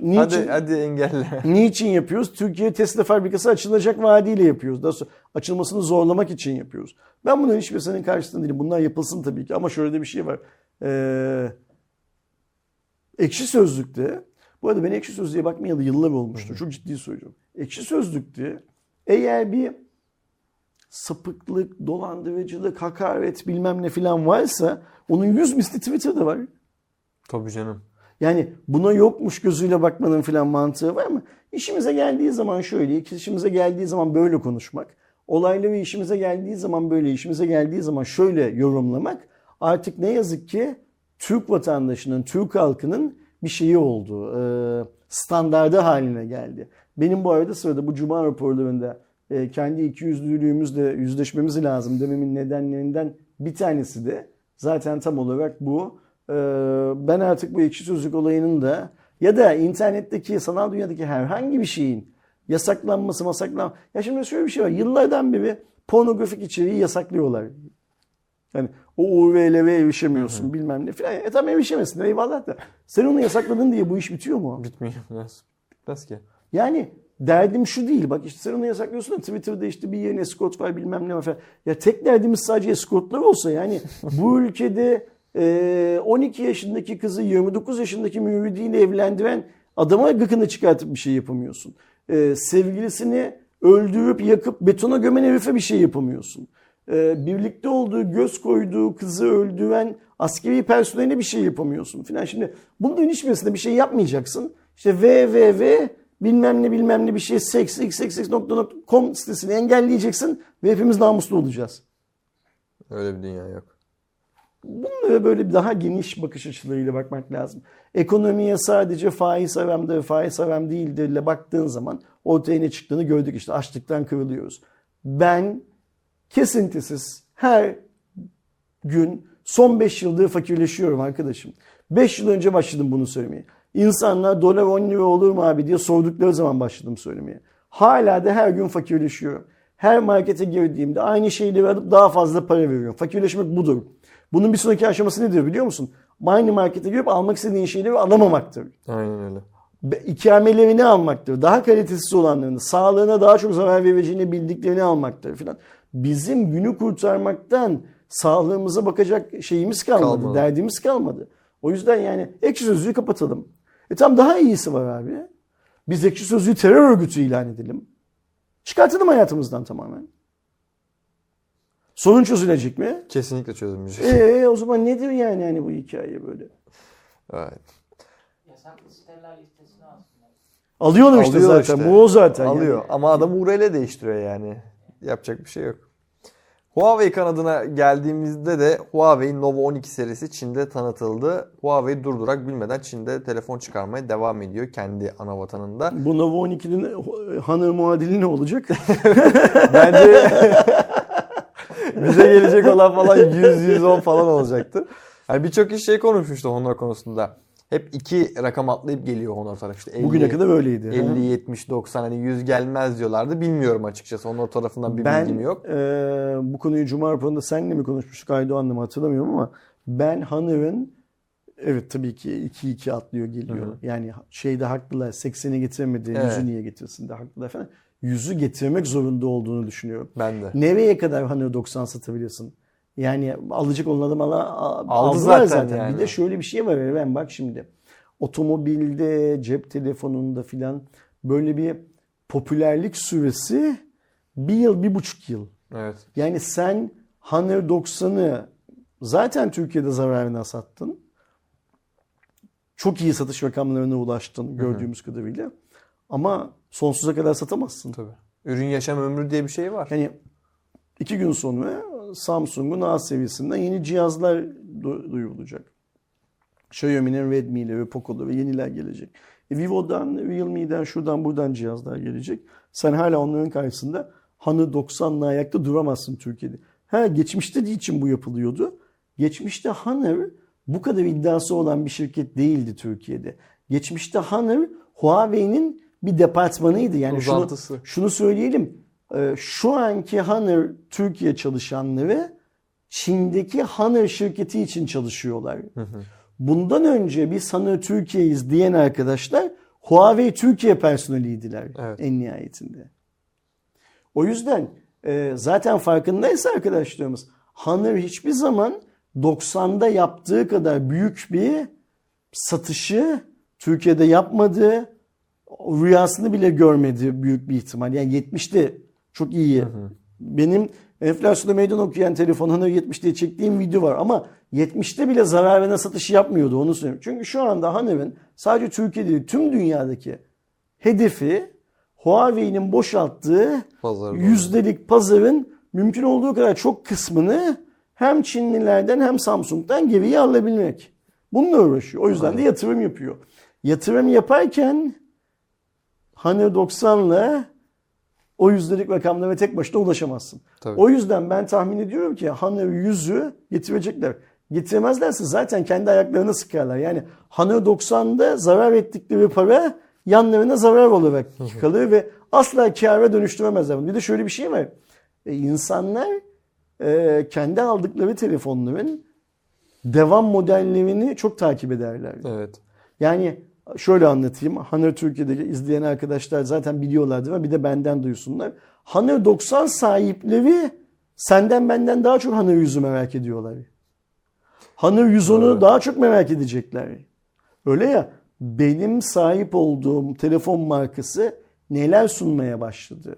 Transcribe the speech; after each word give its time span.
Niçin? 0.00 0.16
Hadi 0.16 0.46
hadi 0.48 0.72
engelle. 0.72 1.40
Niçin 1.44 1.86
yapıyoruz? 1.86 2.32
Türkiye 2.32 2.72
Tesla 2.72 3.04
fabrikası 3.04 3.50
açılacak 3.50 4.02
vaadiyle 4.02 4.44
yapıyoruz. 4.44 4.82
Daha 4.82 4.92
sonra 4.92 5.10
açılmasını 5.34 5.82
zorlamak 5.82 6.30
için 6.30 6.56
yapıyoruz. 6.56 6.96
Ben 7.24 7.42
bunların 7.42 7.60
hiçbirisinin 7.60 8.02
karşısında 8.02 8.42
değilim. 8.42 8.58
Bunlar 8.58 8.80
yapılsın 8.80 9.22
tabii 9.22 9.46
ki 9.46 9.54
ama 9.54 9.68
şöyle 9.68 9.92
de 9.92 10.00
bir 10.00 10.06
şey 10.06 10.26
var. 10.26 10.40
Ee, 10.82 11.52
ekşi 13.18 13.46
Sözlük'te, 13.46 14.24
bu 14.62 14.68
arada 14.68 14.84
ben 14.84 14.92
Ekşi 14.92 15.12
Sözlüğe 15.12 15.44
bakmayalı 15.44 15.82
yıllar 15.82 16.10
olmuştu. 16.10 16.54
Çok 16.56 16.72
ciddi 16.72 16.98
söylüyorum. 16.98 17.36
Ekşi 17.58 17.82
Sözlük'te 17.82 18.62
eğer 19.06 19.52
bir 19.52 19.72
sapıklık, 20.90 21.86
dolandırıcılık, 21.86 22.82
hakaret 22.82 23.46
bilmem 23.46 23.82
ne 23.82 23.88
filan 23.88 24.26
varsa 24.26 24.82
onun 25.08 25.24
yüz 25.24 25.54
misli 25.56 25.78
Twitter'da 25.78 26.26
var. 26.26 26.38
Tabii 27.28 27.50
canım. 27.50 27.82
Yani 28.20 28.52
buna 28.68 28.92
yokmuş 28.92 29.40
gözüyle 29.40 29.82
bakmanın 29.82 30.22
filan 30.22 30.46
mantığı 30.46 30.94
var 30.94 31.06
mı? 31.06 31.22
İşimize 31.52 31.92
geldiği 31.92 32.32
zaman 32.32 32.60
şöyle, 32.60 32.98
işimize 32.98 33.48
geldiği 33.48 33.86
zaman 33.86 34.14
böyle 34.14 34.40
konuşmak, 34.40 34.96
olayları 35.26 35.76
işimize 35.76 36.16
geldiği 36.16 36.56
zaman 36.56 36.90
böyle, 36.90 37.12
işimize 37.12 37.46
geldiği 37.46 37.82
zaman 37.82 38.02
şöyle 38.02 38.44
yorumlamak 38.44 39.28
artık 39.60 39.98
ne 39.98 40.10
yazık 40.10 40.48
ki 40.48 40.76
Türk 41.18 41.50
vatandaşının, 41.50 42.22
Türk 42.22 42.54
halkının 42.54 43.18
bir 43.42 43.48
şeyi 43.48 43.78
oldu. 43.78 44.88
Standardı 45.08 45.78
haline 45.78 46.26
geldi. 46.26 46.68
Benim 46.96 47.24
bu 47.24 47.32
arada 47.32 47.54
sırada 47.54 47.86
bu 47.86 47.94
cuma 47.94 48.24
raporlarında 48.24 49.00
e, 49.30 49.50
kendi 49.50 49.82
ikiyüzlülüğümüzle 49.82 50.82
yüzleşmemiz 50.82 51.64
lazım 51.64 52.00
dememin 52.00 52.34
nedenlerinden 52.34 53.14
bir 53.40 53.54
tanesi 53.54 54.06
de 54.06 54.30
zaten 54.56 55.00
tam 55.00 55.18
olarak 55.18 55.60
bu. 55.60 55.98
E, 56.30 56.34
ben 57.08 57.20
artık 57.20 57.54
bu 57.54 57.60
ekşi 57.60 57.84
sözlük 57.84 58.14
olayının 58.14 58.62
da 58.62 58.90
ya 59.20 59.36
da 59.36 59.54
internetteki 59.54 60.40
sanal 60.40 60.72
dünyadaki 60.72 61.06
herhangi 61.06 61.60
bir 61.60 61.64
şeyin 61.64 62.12
yasaklanması, 62.48 63.24
masaklan. 63.24 63.74
Ya 63.94 64.02
şimdi 64.02 64.26
şöyle 64.26 64.44
bir 64.44 64.50
şey 64.50 64.64
var. 64.64 64.68
Yıllardan 64.68 65.32
beri 65.32 65.62
pornografik 65.88 66.42
içeriği 66.42 66.78
yasaklıyorlar. 66.78 67.44
Yani 68.54 68.68
o 68.96 69.02
URL'e 69.02 69.76
erişemiyorsun 69.76 70.52
bilmem 70.52 70.86
ne 70.86 70.92
filan. 70.92 71.12
E 71.14 71.30
tamam 71.30 71.48
erişemesin 71.48 72.00
eyvallah 72.00 72.46
da. 72.46 72.56
Sen 72.86 73.04
onu 73.04 73.20
yasakladın 73.20 73.72
diye 73.72 73.90
bu 73.90 73.98
iş 73.98 74.10
bitiyor 74.10 74.38
mu? 74.38 74.64
Bitmiyor. 74.64 74.94
Nasıl? 75.10 75.44
Bitmez 75.72 76.06
ki. 76.06 76.18
Yani 76.52 76.88
derdim 77.20 77.66
şu 77.66 77.88
değil. 77.88 78.10
Bak 78.10 78.26
işte 78.26 78.38
sen 78.38 78.52
onu 78.52 78.66
yasaklıyorsun 78.66 79.16
da 79.16 79.20
Twitter'da 79.20 79.66
işte 79.66 79.92
bir 79.92 79.98
yeni 79.98 80.20
escort 80.20 80.60
var 80.60 80.76
bilmem 80.76 81.08
ne 81.08 81.14
var 81.14 81.22
falan. 81.22 81.38
Ya 81.66 81.74
tek 81.74 82.04
derdimiz 82.04 82.40
sadece 82.40 82.70
escortlar 82.70 83.18
olsa 83.18 83.50
yani 83.50 83.80
bu 84.20 84.40
ülkede 84.40 85.06
e, 85.36 86.00
12 86.04 86.42
yaşındaki 86.42 86.98
kızı 86.98 87.22
29 87.22 87.78
yaşındaki 87.78 88.20
müridiyle 88.20 88.80
evlendiren 88.80 89.44
adama 89.76 90.10
gıkını 90.10 90.48
çıkartıp 90.48 90.94
bir 90.94 90.98
şey 90.98 91.12
yapamıyorsun. 91.12 91.74
E, 92.08 92.34
sevgilisini 92.36 93.34
öldürüp 93.62 94.24
yakıp 94.24 94.60
betona 94.60 94.96
gömen 94.96 95.24
herife 95.24 95.54
bir 95.54 95.60
şey 95.60 95.80
yapamıyorsun. 95.80 96.48
E, 96.92 97.26
birlikte 97.26 97.68
olduğu, 97.68 98.10
göz 98.10 98.40
koyduğu 98.40 98.96
kızı 98.96 99.26
öldüren 99.26 99.96
askeri 100.18 100.62
personeline 100.62 101.18
bir 101.18 101.24
şey 101.24 101.42
yapamıyorsun 101.42 102.02
filan. 102.02 102.24
Şimdi 102.24 102.54
bunların 102.80 103.08
hiçbirisinde 103.08 103.54
bir 103.54 103.58
şey 103.58 103.72
yapmayacaksın. 103.72 104.52
İşte 104.76 104.90
www 104.90 105.88
bilmem 106.24 106.62
ne 106.62 106.72
bilmem 106.72 107.06
ne 107.06 107.14
bir 107.14 107.20
şey 107.20 107.40
seks 107.40 107.78
xxx.com 107.78 109.14
sitesini 109.14 109.52
engelleyeceksin 109.52 110.42
ve 110.64 110.70
hepimiz 110.70 111.00
namuslu 111.00 111.36
olacağız. 111.36 111.82
Öyle 112.90 113.18
bir 113.18 113.22
dünya 113.22 113.48
yok. 113.48 113.64
Bunlara 114.64 115.24
böyle 115.24 115.52
daha 115.52 115.72
geniş 115.72 116.22
bakış 116.22 116.46
açılarıyla 116.46 116.94
bakmak 116.94 117.32
lazım. 117.32 117.62
Ekonomiye 117.94 118.58
sadece 118.58 119.10
faiz 119.10 119.56
haramdır, 119.56 120.02
faiz 120.02 120.38
haram 120.38 120.70
değildir 120.70 121.08
ile 121.08 121.26
baktığın 121.26 121.66
zaman 121.66 122.00
ortaya 122.24 122.60
ne 122.60 122.70
çıktığını 122.70 123.02
gördük 123.02 123.36
işte 123.36 123.52
açlıktan 123.52 124.04
kırılıyoruz. 124.04 124.62
Ben 125.04 125.62
kesintisiz 126.30 127.24
her 127.34 127.76
gün 128.84 129.26
son 129.44 129.80
5 129.80 130.02
yıldır 130.02 130.28
fakirleşiyorum 130.28 131.00
arkadaşım. 131.00 131.52
5 131.90 132.18
yıl 132.18 132.28
önce 132.28 132.54
başladım 132.54 132.92
bunu 132.92 133.06
söylemeye. 133.06 133.44
İnsanlar 133.74 134.42
dolar 134.42 134.62
10 134.62 134.90
lira 134.90 135.02
olur 135.02 135.30
mu 135.30 135.42
abi 135.44 135.66
diye 135.66 135.78
sordukları 135.78 136.34
zaman 136.34 136.60
başladım 136.60 136.96
söylemeye. 136.96 137.40
Hala 137.68 138.24
da 138.24 138.32
her 138.32 138.48
gün 138.48 138.68
fakirleşiyorum. 138.68 139.44
Her 139.76 139.98
markete 139.98 140.44
girdiğimde 140.44 141.00
aynı 141.02 141.30
şeyleri 141.30 141.68
alıp 141.68 141.90
daha 141.90 142.08
fazla 142.08 142.46
para 142.46 142.60
veriyorum. 142.60 142.96
Fakirleşmek 142.96 143.56
budur. 143.56 143.82
Bunun 144.32 144.52
bir 144.52 144.58
sonraki 144.58 144.88
aşaması 144.88 145.24
nedir 145.24 145.46
biliyor 145.46 145.64
musun? 145.64 145.90
Aynı 146.26 146.52
markete 146.52 146.90
girip 146.90 147.08
almak 147.08 147.36
istediğin 147.36 147.66
şeyleri 147.66 147.98
alamamaktır. 147.98 148.68
Aynen 148.88 149.20
öyle. 149.24 149.38
İkamelerini 150.06 150.84
almaktır. 150.84 151.42
Daha 151.42 151.62
kalitesiz 151.62 152.14
olanlarını, 152.14 152.60
sağlığına 152.60 153.20
daha 153.20 153.38
çok 153.38 153.54
zarar 153.54 153.84
vereceğini 153.84 154.32
bildiklerini 154.32 154.82
almaktır 154.82 155.36
filan. 155.36 155.56
Bizim 155.94 156.50
günü 156.50 156.78
kurtarmaktan 156.78 157.80
sağlığımıza 158.08 158.86
bakacak 158.86 159.30
şeyimiz 159.42 159.82
kalmadı, 159.82 160.20
Kalmadı. 160.20 160.34
derdimiz 160.34 160.80
kalmadı. 160.80 161.28
O 161.62 161.70
yüzden 161.70 161.96
yani 162.00 162.32
ekşi 162.42 162.64
sözlüğü 162.64 162.92
kapatalım. 162.92 163.48
E 163.92 163.94
tam 163.94 164.16
daha 164.16 164.38
iyisi 164.38 164.72
var 164.72 165.00
abi. 165.00 165.16
Biz 165.88 166.04
ekşi 166.04 166.24
sözlüğü 166.24 166.54
terör 166.54 166.90
örgütü 166.90 167.20
ilan 167.20 167.48
edelim. 167.48 167.86
Çıkartalım 168.64 169.08
hayatımızdan 169.08 169.64
tamamen. 169.64 170.08
Sorun 171.94 172.24
çözülecek 172.24 172.78
mi? 172.78 173.04
Kesinlikle 173.08 173.54
çözülmeyecek. 173.54 174.04
Ee 174.04 174.48
o 174.48 174.56
zaman 174.56 174.86
nedir 174.86 175.10
yani 175.10 175.44
hani 175.44 175.64
bu 175.64 175.70
hikaye 175.70 176.26
böyle? 176.26 176.48
Evet. 177.32 177.60
Yasaklı 178.48 178.90
siteler 178.90 179.38
listesine 179.42 179.84
alsınlar. 179.84 180.30
Alıyorlar 180.80 181.22
işte 181.22 181.36
Alıyor 181.38 181.62
zaten. 181.62 181.76
işte. 181.76 181.90
Bu 181.90 182.02
o 182.02 182.08
zaten. 182.08 182.46
Alıyor. 182.46 182.78
Yani. 182.78 182.92
Ama 182.92 183.10
adam 183.12 183.40
URL 183.40 183.72
değiştiriyor 183.72 184.18
yani. 184.22 184.62
Yapacak 185.00 185.44
bir 185.44 185.50
şey 185.50 185.64
yok. 185.64 185.91
Huawei 186.74 187.12
kanadına 187.12 187.64
geldiğimizde 187.64 188.58
de 188.58 188.78
Huawei 188.92 189.40
Nova 189.40 189.60
12 189.60 189.88
serisi 189.88 190.30
Çin'de 190.30 190.68
tanıtıldı. 190.68 191.52
Huawei 191.60 192.04
durdurak 192.04 192.48
bilmeden 192.48 192.80
Çin'de 192.80 193.24
telefon 193.24 193.58
çıkarmaya 193.58 194.08
devam 194.08 194.42
ediyor 194.42 194.72
kendi 194.72 195.14
ana 195.18 195.38
vatanında. 195.38 195.90
Bu 195.92 196.18
Nova 196.18 196.36
12'nin 196.36 197.02
hanı 197.40 197.72
muadili 197.72 198.20
ne 198.20 198.26
olacak? 198.26 198.68
Bence 199.74 200.30
bize 201.96 202.22
gelecek 202.22 202.66
olan 202.66 202.94
falan 202.94 203.18
100-110 203.18 204.00
falan 204.00 204.26
olacaktı. 204.26 204.84
Yani 205.28 205.44
birçok 205.44 205.70
kişi 205.70 205.84
şey 205.84 205.98
konuşmuştu 205.98 206.48
Honor 206.48 206.76
konusunda. 206.76 207.36
Hep 207.72 207.94
iki 207.94 208.42
rakam 208.42 208.68
atlayıp 208.68 209.06
geliyor 209.06 209.36
Honor 209.36 209.56
tarafı. 209.56 209.78
İşte 209.78 209.90
50, 209.90 210.04
Bugüne 210.04 210.28
kadar 210.28 210.48
öyleydi. 210.48 210.86
50, 210.86 211.24
70, 211.24 211.70
90 211.70 212.02
hani 212.02 212.16
100 212.16 212.44
gelmez 212.44 212.98
diyorlardı. 212.98 213.40
Bilmiyorum 213.40 213.84
açıkçası. 213.84 214.28
Honor 214.28 214.46
tarafından 214.46 214.96
bir 214.96 215.04
ben 215.04 215.24
bilgim 215.24 215.40
yok. 215.40 215.66
e, 215.66 215.72
bu 216.42 216.58
konuyu 216.58 216.86
Cuma 216.86 217.12
raporunda 217.12 217.40
seninle 217.40 217.74
mi 217.74 217.84
konuşmuştuk 217.84 218.30
Aydoğan'la 218.30 218.74
mı 218.74 218.80
hatırlamıyorum 218.80 219.30
ama 219.30 219.50
ben 219.86 220.20
Hanır'ın 220.20 220.92
evet 221.58 221.90
tabii 221.90 222.14
ki 222.14 222.50
2-2 222.62 222.92
atlıyor 222.92 223.26
geliyor. 223.26 223.66
Hı 223.66 223.70
hı. 223.70 223.76
Yani 223.82 224.12
şeyde 224.30 224.64
haklılar 224.64 225.08
80'e 225.08 225.58
getiremedi 225.58 226.10
Evet. 226.16 226.32
100'ü 226.32 226.46
niye 226.46 226.62
getirsin 226.62 227.08
de 227.08 227.14
haklılar 227.14 227.48
falan. 227.48 227.68
100'ü 228.02 228.34
getirmek 228.34 228.86
zorunda 228.86 229.26
olduğunu 229.26 229.66
düşünüyorum. 229.66 230.10
Ben 230.18 230.42
de. 230.42 230.50
Nereye 230.54 230.98
kadar 230.98 231.26
Hanır 231.26 231.52
90 231.52 231.84
satabilirsin? 231.84 232.54
Yani 232.96 233.36
alacak 233.50 233.86
olan 233.86 234.06
adam 234.06 234.20
ala, 234.20 234.50
Aldı 234.88 235.18
zaten 235.18 235.46
zaten. 235.46 235.76
yani. 235.76 235.94
Bir 235.94 235.98
de 236.00 236.06
şöyle 236.06 236.38
bir 236.38 236.44
şey 236.44 236.66
var 236.66 236.94
ben 236.94 237.14
bak 237.14 237.30
şimdi. 237.30 237.68
Otomobilde, 238.20 239.42
cep 239.42 239.70
telefonunda 239.70 240.42
filan 240.42 240.82
böyle 241.24 241.56
bir 241.56 241.76
popülerlik 242.28 242.96
süresi 242.96 243.76
bir 244.36 244.54
yıl, 244.54 244.82
bir 244.82 244.94
buçuk 244.94 245.28
yıl. 245.28 245.46
Evet. 245.74 245.96
Yani 246.16 246.40
sen 246.40 246.90
Honor 247.20 247.62
90'ı 247.62 248.48
zaten 249.02 249.50
Türkiye'de 249.50 249.90
zararına 249.90 250.44
sattın. 250.44 251.00
Çok 252.76 253.00
iyi 253.00 253.14
satış 253.14 253.42
rakamlarına 253.42 253.96
ulaştın 253.96 254.56
gördüğümüz 254.56 255.02
kadarıyla. 255.02 255.52
Ama 256.10 256.50
sonsuza 256.70 257.14
kadar 257.14 257.34
satamazsın. 257.34 257.92
Tabii. 257.92 258.10
Ürün 258.44 258.66
yaşam 258.66 258.98
ömrü 258.98 259.30
diye 259.30 259.44
bir 259.44 259.48
şey 259.48 259.72
var. 259.72 259.88
Yani 259.90 260.10
iki 261.00 261.18
gün 261.18 261.32
sonra 261.32 261.82
Samsung'un 262.14 262.80
A 262.80 262.98
seviyesinden 262.98 263.56
yeni 263.56 263.84
cihazlar 263.84 264.38
du- 264.82 265.12
duyurulacak. 265.12 265.72
Xiaomi'nin 266.70 267.30
Redmi'leri, 267.30 267.88
Poco'ları 267.88 268.34
yeniler 268.34 268.66
gelecek. 268.66 269.10
E, 269.50 269.58
Vivo'dan, 269.58 270.18
Realme'den, 270.18 270.84
şuradan 270.84 271.24
buradan 271.24 271.52
cihazlar 271.52 271.96
gelecek. 271.96 272.40
Sen 272.72 272.92
hala 272.92 273.18
onların 273.18 273.50
karşısında 273.50 274.10
Hanı 274.38 274.62
90'la 274.62 275.26
ayakta 275.26 275.64
duramazsın 275.64 276.16
Türkiye'de. 276.16 276.56
Ha 276.86 277.06
geçmişte 277.06 277.60
için 277.60 278.02
bu 278.02 278.08
yapılıyordu. 278.08 278.76
Geçmişte 279.18 279.68
Honor 279.68 280.28
bu 280.66 280.82
kadar 280.82 281.04
iddiası 281.04 281.54
olan 281.54 281.84
bir 281.84 281.90
şirket 281.90 282.36
değildi 282.36 282.76
Türkiye'de. 282.76 283.36
Geçmişte 283.70 284.18
Honor 284.18 284.68
Huawei'nin 284.94 285.82
bir 286.02 286.18
departmanıydı. 286.18 286.96
Yani 286.96 287.22
şunu, 287.22 287.34
şunu 287.84 288.10
söyleyelim. 288.10 288.84
Ee, 289.14 289.34
Şu 289.36 289.72
anki 289.72 290.20
Honor 290.20 290.68
Türkiye 290.90 291.36
çalışanları 291.36 292.36
Çin'deki 292.88 293.62
Honor 293.62 294.06
şirketi 294.06 294.62
için 294.62 294.86
çalışıyorlar. 294.86 295.58
Bundan 296.38 296.84
önce 296.84 297.30
biz 297.30 297.54
Honor 297.54 297.80
Türkiye'yiz 297.80 298.50
diyen 298.50 298.72
arkadaşlar 298.72 299.52
Huawei 299.80 300.34
Türkiye 300.34 300.74
personeliydiler 300.74 301.68
Evet. 301.78 302.00
en 302.00 302.20
nihayetinde. 302.20 302.90
O 304.14 304.24
yüzden 304.24 304.68
e, 305.06 305.32
zaten 305.36 305.78
farkındaysa 305.78 306.50
arkadaşlarımız 306.50 307.28
Honor 307.54 307.96
hiçbir 307.96 308.30
zaman 308.30 308.82
90'da 309.16 309.88
yaptığı 309.88 310.48
kadar 310.48 310.90
büyük 310.90 311.28
bir 311.30 311.68
satışı 312.32 313.20
Türkiye'de 313.58 314.04
yapmadı. 314.04 314.96
Rüyasını 315.60 316.32
bile 316.32 316.50
görmedi 316.50 317.22
büyük 317.22 317.48
bir 317.48 317.56
ihtimal. 317.56 317.94
Yani 317.94 318.14
70'te 318.14 318.74
çok 319.12 319.34
iyi. 319.34 319.64
Benim 320.20 320.68
enflasyona 321.00 321.54
meydan 321.54 321.78
okuyan 321.78 322.14
telefon 322.14 322.50
Honor 322.50 322.66
70 322.66 323.02
diye 323.02 323.14
çektiğim 323.14 323.58
video 323.58 323.82
var 323.82 323.96
ama 323.98 324.26
70'te 324.52 325.08
bile 325.08 325.24
zararına 325.24 325.78
satışı 325.78 326.12
yapmıyordu 326.12 326.60
onu 326.60 326.74
söyleyeyim. 326.74 327.00
Çünkü 327.04 327.24
şu 327.24 327.42
anda 327.42 327.74
Honor'ın 327.74 328.14
sadece 328.36 328.70
Türkiye 328.70 329.08
değil 329.08 329.26
tüm 329.26 329.52
dünyadaki 329.52 330.18
hedefi 330.78 331.52
Huawei'nin 331.96 332.72
boşalttığı 332.72 333.62
Pazar 333.82 334.14
yüzdelik 334.14 334.88
pazarın 334.88 335.52
mümkün 335.72 336.02
olduğu 336.02 336.34
kadar 336.34 336.56
çok 336.56 336.86
kısmını 336.86 337.56
hem 337.94 338.22
Çinlilerden 338.22 339.00
hem 339.00 339.18
Samsung'dan 339.18 339.88
geriye 339.88 340.18
alabilmek. 340.18 340.92
Bununla 341.32 341.60
uğraşıyor. 341.60 342.04
O 342.04 342.08
yüzden 342.08 342.38
de 342.38 342.42
yatırım 342.42 342.80
yapıyor. 342.80 343.16
Yatırım 343.62 344.08
yaparken 344.08 344.94
Honor 346.14 346.50
90'la 346.50 347.44
o 348.38 348.50
yüzdelik 348.50 348.90
rakamlara 348.90 349.36
tek 349.36 349.56
başına 349.56 349.80
ulaşamazsın. 349.80 350.40
Tabii. 350.60 350.80
O 350.80 350.88
yüzden 350.88 351.30
ben 351.30 351.46
tahmin 351.46 351.78
ediyorum 351.78 352.14
ki 352.14 352.30
Honor 352.30 352.66
100'ü 352.66 353.32
getirecekler. 353.50 354.16
Getiremezlerse 354.52 355.24
zaten 355.24 355.64
kendi 355.64 355.90
ayaklarını 355.90 356.34
sıkarlar. 356.34 356.76
Yani 356.76 357.02
Honor 357.28 357.62
90'da 357.62 358.36
zarar 358.36 358.72
ettikleri 358.72 359.28
para 359.28 359.78
yanlarına 360.06 360.56
zarar 360.56 360.86
olarak 360.86 361.26
kalır 361.60 361.90
ve 361.90 362.10
asla 362.32 362.74
kâra 362.74 363.12
dönüştüremezler. 363.12 363.86
Bir 363.86 363.94
de 363.94 364.00
şöyle 364.00 364.24
bir 364.24 364.30
şey 364.30 364.52
var. 364.52 364.68
E, 365.26 365.34
insanlar 365.34 366.08
e, 366.80 367.26
kendi 367.30 367.62
aldıkları 367.62 368.14
telefonların 368.14 369.04
devam 369.84 370.24
modellerini 370.24 371.16
çok 371.16 371.38
takip 371.38 371.72
ederler. 371.72 372.14
Evet. 372.24 372.60
Yani 373.00 373.40
şöyle 373.76 374.06
anlatayım. 374.06 374.56
Honor 374.56 374.92
Türkiye'deki 374.92 375.42
izleyen 375.42 375.82
arkadaşlar 375.82 376.42
zaten 376.42 376.82
biliyorlardır 376.82 377.32
ama 377.32 377.44
bir 377.44 377.50
de 377.50 377.64
benden 377.64 378.02
duysunlar. 378.02 378.52
Honor 378.84 379.24
90 379.24 379.66
sahipleri 379.66 380.70
senden 381.16 381.68
benden 381.68 382.04
daha 382.04 382.18
çok 382.18 382.34
Honor 382.34 382.52
100'ü 382.54 382.80
merak 382.80 383.14
ediyorlar. 383.14 383.54
Honor 384.76 385.04
110'u 385.04 385.52
Evet. 385.52 385.62
daha 385.62 385.80
çok 385.80 385.98
merak 385.98 386.30
edecekler. 386.30 386.88
Öyle 387.66 387.84
ya 387.86 388.10
benim 388.40 389.02
sahip 389.02 389.54
olduğum 389.54 390.14
telefon 390.14 390.60
markası 390.60 391.38
neler 391.70 392.08
sunmaya 392.08 392.60
başladı 392.60 393.16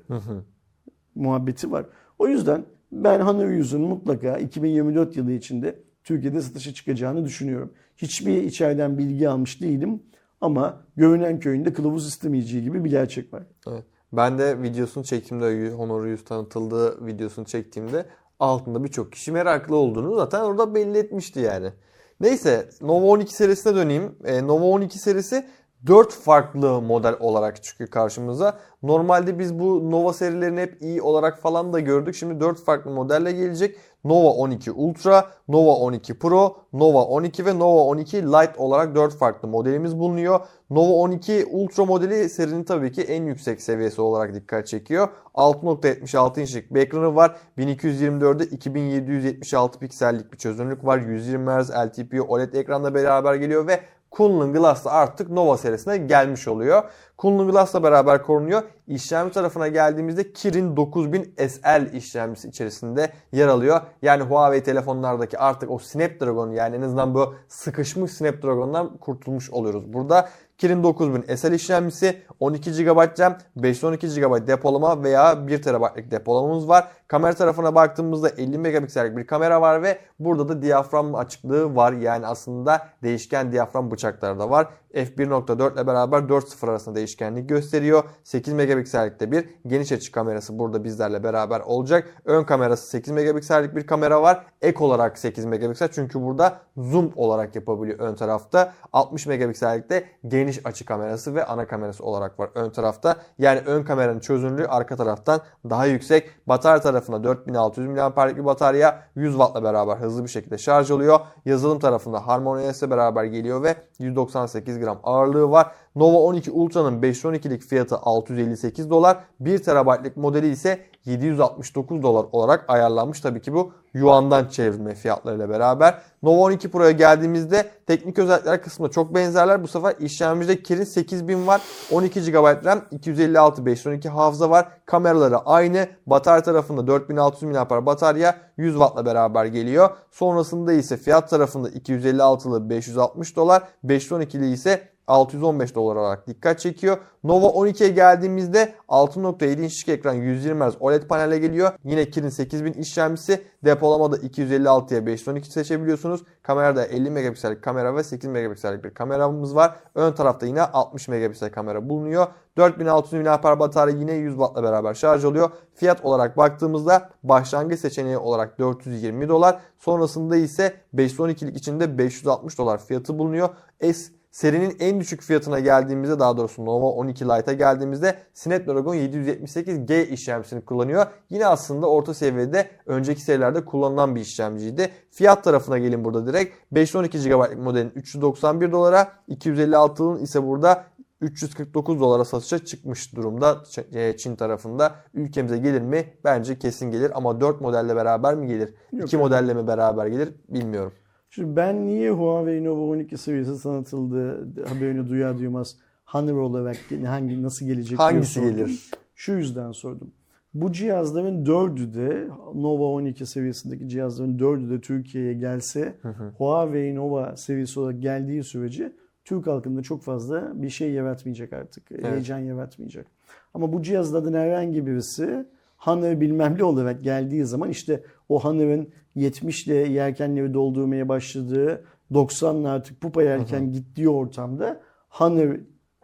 muhabbeti 1.15 1.73
var. 1.73 1.87
O 2.19 2.29
yüzden 2.29 2.65
ben 2.93 3.21
Honor 3.21 3.47
100'ün 3.47 3.81
mutlaka 3.81 4.39
2024 4.39 5.17
yılı 5.17 5.33
içinde 5.33 5.79
Türkiye'de 6.05 6.41
satışa 6.41 6.75
çıkacağını 6.75 7.25
düşünüyorum. 7.25 7.73
Hiçbir 7.97 8.43
içeriden 8.43 8.99
bilgi 8.99 9.29
almış 9.29 9.63
değilim 9.63 10.03
ama 10.45 10.81
görünen 10.97 11.41
köyünde 11.41 11.73
kılavuz 11.73 12.07
istemeyeceği 12.07 12.63
gibi 12.65 12.85
bir 12.85 12.91
gerçek 12.91 13.35
var. 13.35 13.43
Evet. 13.69 13.85
Ben 14.13 14.39
de 14.39 14.63
videosunu 14.63 15.05
çektiğimde 15.05 15.71
Honor 15.71 16.07
100 16.07 16.25
tanıtıldığı 16.25 17.07
videosunu 17.07 17.45
çektiğimde 17.45 18.07
altında 18.41 18.85
birçok 18.85 19.13
kişi 19.13 19.33
meraklı 19.33 19.77
olduğunu 19.77 20.15
zaten 20.17 20.41
orada 20.41 20.75
belli 20.75 20.99
etmişti 20.99 21.41
yani. 21.41 21.73
Neyse 22.21 22.69
Nova 22.81 23.07
12 23.07 23.35
serisine 23.35 23.75
döneyim. 23.75 24.17
E, 24.25 24.47
Nova 24.47 24.65
12 24.65 24.99
serisi 24.99 25.47
4 25.87 26.13
farklı 26.13 26.83
model 26.83 27.17
olarak 27.21 27.63
çıkıyor 27.63 27.91
karşımıza. 27.91 28.59
Normalde 28.83 29.39
biz 29.39 29.59
bu 29.59 29.91
Nova 29.91 30.13
serilerini 30.13 30.61
hep 30.61 30.83
iyi 30.83 31.03
olarak 31.03 31.39
falan 31.39 31.73
da 31.73 31.81
gördük. 31.81 32.15
Şimdi 32.15 32.41
4 32.41 32.65
farklı 32.65 32.91
modelle 32.91 33.33
gelecek. 33.33 33.77
Nova 34.05 34.29
12 34.29 34.73
Ultra, 34.73 35.31
Nova 35.49 35.73
12 35.73 36.19
Pro, 36.19 36.57
Nova 36.73 37.05
12 37.05 37.47
ve 37.47 37.59
Nova 37.59 37.81
12 37.81 38.23
Lite 38.23 38.53
olarak 38.57 38.95
4 38.95 39.17
farklı 39.17 39.49
modelimiz 39.49 39.99
bulunuyor. 39.99 40.41
Nova 40.71 40.93
12 40.93 41.47
Ultra 41.51 41.85
modeli 41.85 42.29
serinin 42.29 42.65
tabii 42.65 42.93
ki 42.93 43.03
en 43.03 43.25
yüksek 43.25 43.63
seviyesi 43.63 44.01
olarak 44.01 44.35
dikkat 44.35 44.67
çekiyor. 44.67 45.09
6.76 45.35 46.41
inçlik 46.41 46.75
bir 46.75 46.81
ekranı 46.81 47.15
var. 47.15 47.37
1224'de 47.59 48.45
2776 48.45 49.79
piksellik 49.79 50.33
bir 50.33 50.39
çözünürlük 50.39 50.85
var. 50.85 50.99
120 50.99 51.51
Hz 51.51 51.71
LTPO 51.71 52.23
OLED 52.29 52.53
ekranla 52.53 52.95
beraber 52.95 53.35
geliyor 53.35 53.67
ve 53.67 53.81
Kunlun 54.15 54.53
Glass 54.53 54.85
da 54.85 54.91
artık 54.93 55.31
Nova 55.31 55.57
serisine 55.57 55.97
gelmiş 55.97 56.49
oluyor. 56.49 56.83
Kunlun 57.17 57.51
Glass'la 57.51 57.83
beraber 57.83 58.23
korunuyor. 58.23 58.63
İşlemci 58.87 59.35
tarafına 59.35 59.69
geldiğimizde 59.69 60.33
Kirin 60.33 60.77
9000 60.77 61.35
SL 61.49 61.95
işlemcisi 61.95 62.49
içerisinde 62.49 63.13
yer 63.33 63.49
alıyor. 63.49 63.81
Yani 64.03 64.23
Huawei 64.23 64.63
telefonlardaki 64.63 65.39
artık 65.39 65.71
o 65.71 65.79
Snapdragon 65.79 66.51
yani 66.51 66.77
en 66.77 66.83
azından 66.83 67.15
bu 67.15 67.35
sıkışmış 67.49 68.13
Snapdragon'dan 68.13 68.97
kurtulmuş 68.97 69.51
oluyoruz. 69.51 69.93
Burada 69.93 70.29
Kirin 70.59 70.83
9000 70.83 71.37
SL 71.37 71.53
işlemcisi 71.53 72.23
12 72.41 72.71
GB 72.71 73.21
RAM, 73.21 73.39
512 73.57 74.21
GB 74.21 74.47
depolama 74.47 75.03
veya 75.03 75.47
1 75.47 75.63
TB'lik 75.63 76.11
depolamamız 76.11 76.69
var. 76.69 76.89
Kamera 77.09 77.35
tarafına 77.35 77.75
baktığımızda 77.75 78.29
50 78.29 78.59
megapiksellik 78.59 79.17
bir 79.17 79.27
kamera 79.27 79.61
var 79.61 79.83
ve 79.83 79.99
burada 80.19 80.49
da 80.49 80.63
diyafram 80.63 81.15
açıklığı 81.15 81.77
var. 81.77 81.93
Yani 81.93 82.27
aslında 82.27 82.89
değişken 83.03 83.53
diyafram 83.53 83.91
bıçakları 83.91 84.39
da 84.39 84.51
var. 84.51 84.69
f1.4 84.95 85.75
ile 85.75 85.87
beraber 85.87 86.19
4.0 86.19 86.71
arasında 86.71 86.95
değişkenlik 86.95 87.49
gösteriyor. 87.49 88.05
8 88.25 88.55
megapiksellikte 88.55 89.33
bir 89.33 89.49
geniş 89.67 89.93
açı 89.93 90.13
kamerası 90.13 90.59
burada 90.59 90.85
bizlerle 90.85 91.25
beraber 91.25 91.61
olacak. 91.61 92.09
Ön 92.25 92.45
kamerası 92.45 92.87
8 92.87 93.13
megapiksellik 93.13 93.77
bir 93.77 93.87
kamera 93.87 94.23
var. 94.23 94.47
Ek 94.63 94.85
olarak 94.85 95.19
8 95.19 95.45
megapiksel 95.45 95.89
çünkü 95.93 96.23
burada 96.23 96.59
zoom 96.77 97.13
olarak 97.17 97.57
yapabiliyor 97.57 97.99
ön 97.99 98.15
tarafta. 98.15 98.73
60 98.93 99.27
megapiksellikte 99.27 100.05
geniş 100.29 100.67
açı 100.67 100.85
kamerası 100.85 101.35
ve 101.35 101.45
ana 101.45 101.67
kamerası 101.67 102.05
olarak 102.05 102.39
var 102.39 102.51
ön 102.55 102.71
tarafta. 102.71 103.17
Yani 103.39 103.61
ön 103.67 103.83
kameranın 103.85 104.21
çözünürlüğü 104.21 104.67
arka 104.67 104.97
taraftan 104.97 105.41
daha 105.71 105.87
yüksek. 105.87 106.31
Batarya 106.47 106.81
tarafında 106.81 107.25
4600 107.25 107.89
mAh'lik 107.89 108.37
bir 108.37 108.45
batarya 108.45 109.03
100 109.15 109.33
Watt'la 109.33 109.63
beraber 109.65 109.97
hızlı 109.97 110.25
bir 110.25 110.29
şekilde 110.29 110.59
şarj 110.59 110.91
oluyor. 110.91 111.21
Yazılım 111.45 111.79
tarafında 111.79 112.27
Harmony 112.27 112.69
OS'le 112.69 112.91
beraber 112.91 113.25
geliyor 113.25 113.63
ve 113.63 113.75
198 113.99 114.79
gram 114.85 115.01
ağırlığı 115.03 115.51
var. 115.51 115.67
Nova 115.97 116.19
12 116.19 116.51
Ultra'nın 116.51 117.03
512'lik 117.03 117.63
fiyatı 117.63 117.97
658 117.97 118.91
dolar. 118.91 119.17
1 119.41 119.59
TB'lik 119.59 120.17
modeli 120.17 120.49
ise 120.49 120.81
769 121.07 122.03
dolar 122.03 122.27
olarak 122.33 122.65
ayarlanmış. 122.69 123.21
Tabii 123.21 123.43
ki 123.43 123.53
bu 123.53 123.73
Yuan'dan 123.95 124.49
çevrilme 124.49 124.95
fiyatlarıyla 124.95 125.49
beraber. 125.49 126.03
Nova 126.23 126.41
12 126.41 126.71
Pro'ya 126.71 126.91
geldiğimizde 126.91 127.71
teknik 127.87 128.19
özellikler 128.19 128.63
kısmında 128.63 128.91
çok 128.91 129.15
benzerler. 129.15 129.63
Bu 129.63 129.69
sefer 129.69 129.95
işlemcide 130.01 130.63
Kirin 130.63 130.85
8000 130.85 131.47
var. 131.47 131.63
12 131.93 132.33
GB 132.33 132.65
RAM, 132.65 132.83
256 132.91 133.67
512 133.67 134.09
hafıza 134.09 134.51
var. 134.51 134.69
Kameraları 134.87 135.39
aynı. 135.39 135.89
Batarya 136.07 136.43
tarafında 136.43 136.87
4600 136.87 137.53
mAh 137.53 137.87
batarya 137.87 138.37
100 138.57 138.73
Watt'la 138.73 139.07
beraber 139.07 139.45
geliyor. 139.45 139.91
Sonrasında 140.11 140.73
ise 140.73 140.97
fiyat 140.97 141.31
tarafında 141.31 141.69
256'lı 141.69 142.71
560 142.71 143.37
dolar, 143.37 143.63
512'li 143.85 144.53
ise 144.53 144.94
615 145.07 145.75
dolar 145.75 145.97
olarak 145.97 146.27
dikkat 146.27 146.61
çekiyor. 146.61 146.97
Nova 147.25 147.47
12'ye 147.47 147.91
geldiğimizde 147.91 148.75
6.7 148.89 149.63
inçlik 149.63 149.89
ekran 149.89 150.15
120 150.15 150.65
Hz 150.65 150.75
OLED 150.81 151.03
panele 151.03 151.39
geliyor. 151.39 151.73
Yine 151.85 152.11
Kirin 152.11 152.29
8000 152.29 152.73
işlemcisi. 152.73 153.43
Depolamada 153.65 154.17
256'ya 154.17 155.07
512 155.07 155.53
seçebiliyorsunuz. 155.53 156.23
Kamerada 156.43 156.85
50 156.85 157.11
megapiksellik 157.11 157.63
kamera 157.63 157.97
ve 157.97 158.05
8 158.05 158.31
megapiksellik 158.31 158.85
bir 158.85 158.95
kameramız 158.95 159.57
var. 159.57 159.77
Ön 159.95 160.13
tarafta 160.13 160.47
yine 160.47 160.63
60 160.63 161.09
megapiksel 161.09 161.53
kamera 161.53 161.89
bulunuyor. 161.89 162.27
4600 162.57 163.25
mAh 163.27 163.59
batarya 163.59 163.97
yine 163.97 164.13
100 164.13 164.35
Watt'la 164.35 164.63
beraber 164.63 164.95
şarj 164.95 165.25
oluyor. 165.25 165.51
Fiyat 165.75 166.05
olarak 166.05 166.37
baktığımızda 166.37 167.11
başlangıç 167.23 167.81
seçeneği 167.81 168.19
olarak 168.19 168.59
420 168.59 169.29
dolar. 169.29 169.61
Sonrasında 169.79 170.37
ise 170.37 170.75
512'lik 170.95 171.57
içinde 171.57 171.99
560 171.99 172.59
dolar 172.59 172.79
fiyatı 172.79 173.19
bulunuyor. 173.19 173.49
S 173.81 174.14
serinin 174.35 174.77
en 174.81 175.01
düşük 175.01 175.23
fiyatına 175.23 175.61
geldiğimizde 175.61 176.19
daha 176.19 176.37
doğrusu 176.37 176.67
Nova 176.67 176.87
12 176.87 177.25
Lite'a 177.25 177.55
geldiğimizde 177.55 178.19
Snapdragon 178.33 178.97
778G 178.97 180.07
işlemcisini 180.07 180.65
kullanıyor. 180.65 181.07
Yine 181.31 181.47
aslında 181.47 181.87
orta 181.87 182.15
seviyede 182.15 182.71
önceki 182.87 183.21
serilerde 183.21 183.65
kullanılan 183.65 184.15
bir 184.15 184.21
işlemciydi. 184.21 184.91
Fiyat 185.11 185.45
tarafına 185.45 185.79
gelin 185.79 186.05
burada 186.05 186.27
direkt. 186.27 186.55
512 186.73 187.19
GB'lık 187.19 187.59
modelin 187.59 187.93
391 187.95 188.73
dolara, 188.73 189.13
256'ın 189.29 190.19
ise 190.19 190.47
burada 190.47 190.85
349 191.21 192.01
dolara 192.01 192.25
satışa 192.25 192.65
çıkmış 192.65 193.17
durumda 193.17 193.63
e, 193.93 194.17
Çin 194.17 194.37
tarafında. 194.37 194.95
Ülkemize 195.15 195.59
gelir 195.59 195.83
mi? 195.83 196.05
Bence 196.25 196.59
kesin 196.59 196.91
gelir 196.91 197.13
ama 197.15 197.41
4 197.41 197.61
modelle 197.61 197.97
beraber 197.97 198.35
mi 198.35 198.47
gelir? 198.47 198.75
Yok, 198.93 199.09
2 199.09 199.17
evet. 199.17 199.27
modelle 199.27 199.55
mi 199.55 199.67
beraber 199.67 200.07
gelir? 200.07 200.35
Bilmiyorum. 200.49 200.93
Şimdi 201.35 201.57
ben 201.57 201.87
niye 201.87 202.11
Huawei 202.11 202.65
Nova 202.65 202.81
12 202.81 203.19
seviyesi 203.19 203.63
tanıtıldı 203.63 204.49
haberini 204.69 205.09
duyar 205.09 205.39
duymaz 205.39 205.77
Honor 206.05 206.37
olarak 206.37 206.77
hangi 207.07 207.43
nasıl 207.43 207.67
gelecek 207.67 207.99
Hangisi 207.99 208.41
gelir? 208.41 208.91
Şu 209.15 209.33
yüzden 209.33 209.73
sordum. 209.73 210.11
Bu 210.55 210.73
cihazların 210.73 211.47
dördü 211.47 211.95
de 211.95 212.29
Nova 212.55 212.85
12 212.85 213.27
seviyesindeki 213.27 213.89
cihazların 213.89 214.39
dördü 214.39 214.71
de 214.71 214.81
Türkiye'ye 214.81 215.35
gelse 215.35 215.95
Huawei 216.39 216.95
Nova 216.95 217.37
seviyesi 217.37 217.81
olarak 217.81 218.03
geldiği 218.03 218.45
sürece 218.45 218.93
Türk 219.25 219.47
halkında 219.47 219.83
çok 219.83 220.03
fazla 220.03 220.63
bir 220.63 220.71
şey 220.71 220.93
yaratmayacak 220.93 221.53
artık. 221.53 221.91
Heyecan 221.91 222.39
yaratmayacak. 222.39 223.07
Ama 223.55 223.73
bu 223.73 223.83
cihazlardan 223.83 224.33
herhangi 224.33 224.87
birisi 224.87 225.47
Honor 225.85 226.21
bilmem 226.21 226.59
ne 226.59 226.65
olarak 226.65 227.05
geldiği 227.05 227.45
zaman 227.45 227.71
işte 227.71 228.03
o 228.29 228.41
Honor'ın 228.45 228.89
70'le 229.17 229.75
yelkenleri 229.75 230.55
doldurmaya 230.55 231.09
başladığı 231.09 231.85
90'la 232.13 232.71
artık 232.71 233.01
pupa 233.01 233.23
yelken 233.23 233.73
gittiği 233.73 234.09
ortamda 234.09 234.81
Honor 235.09 235.57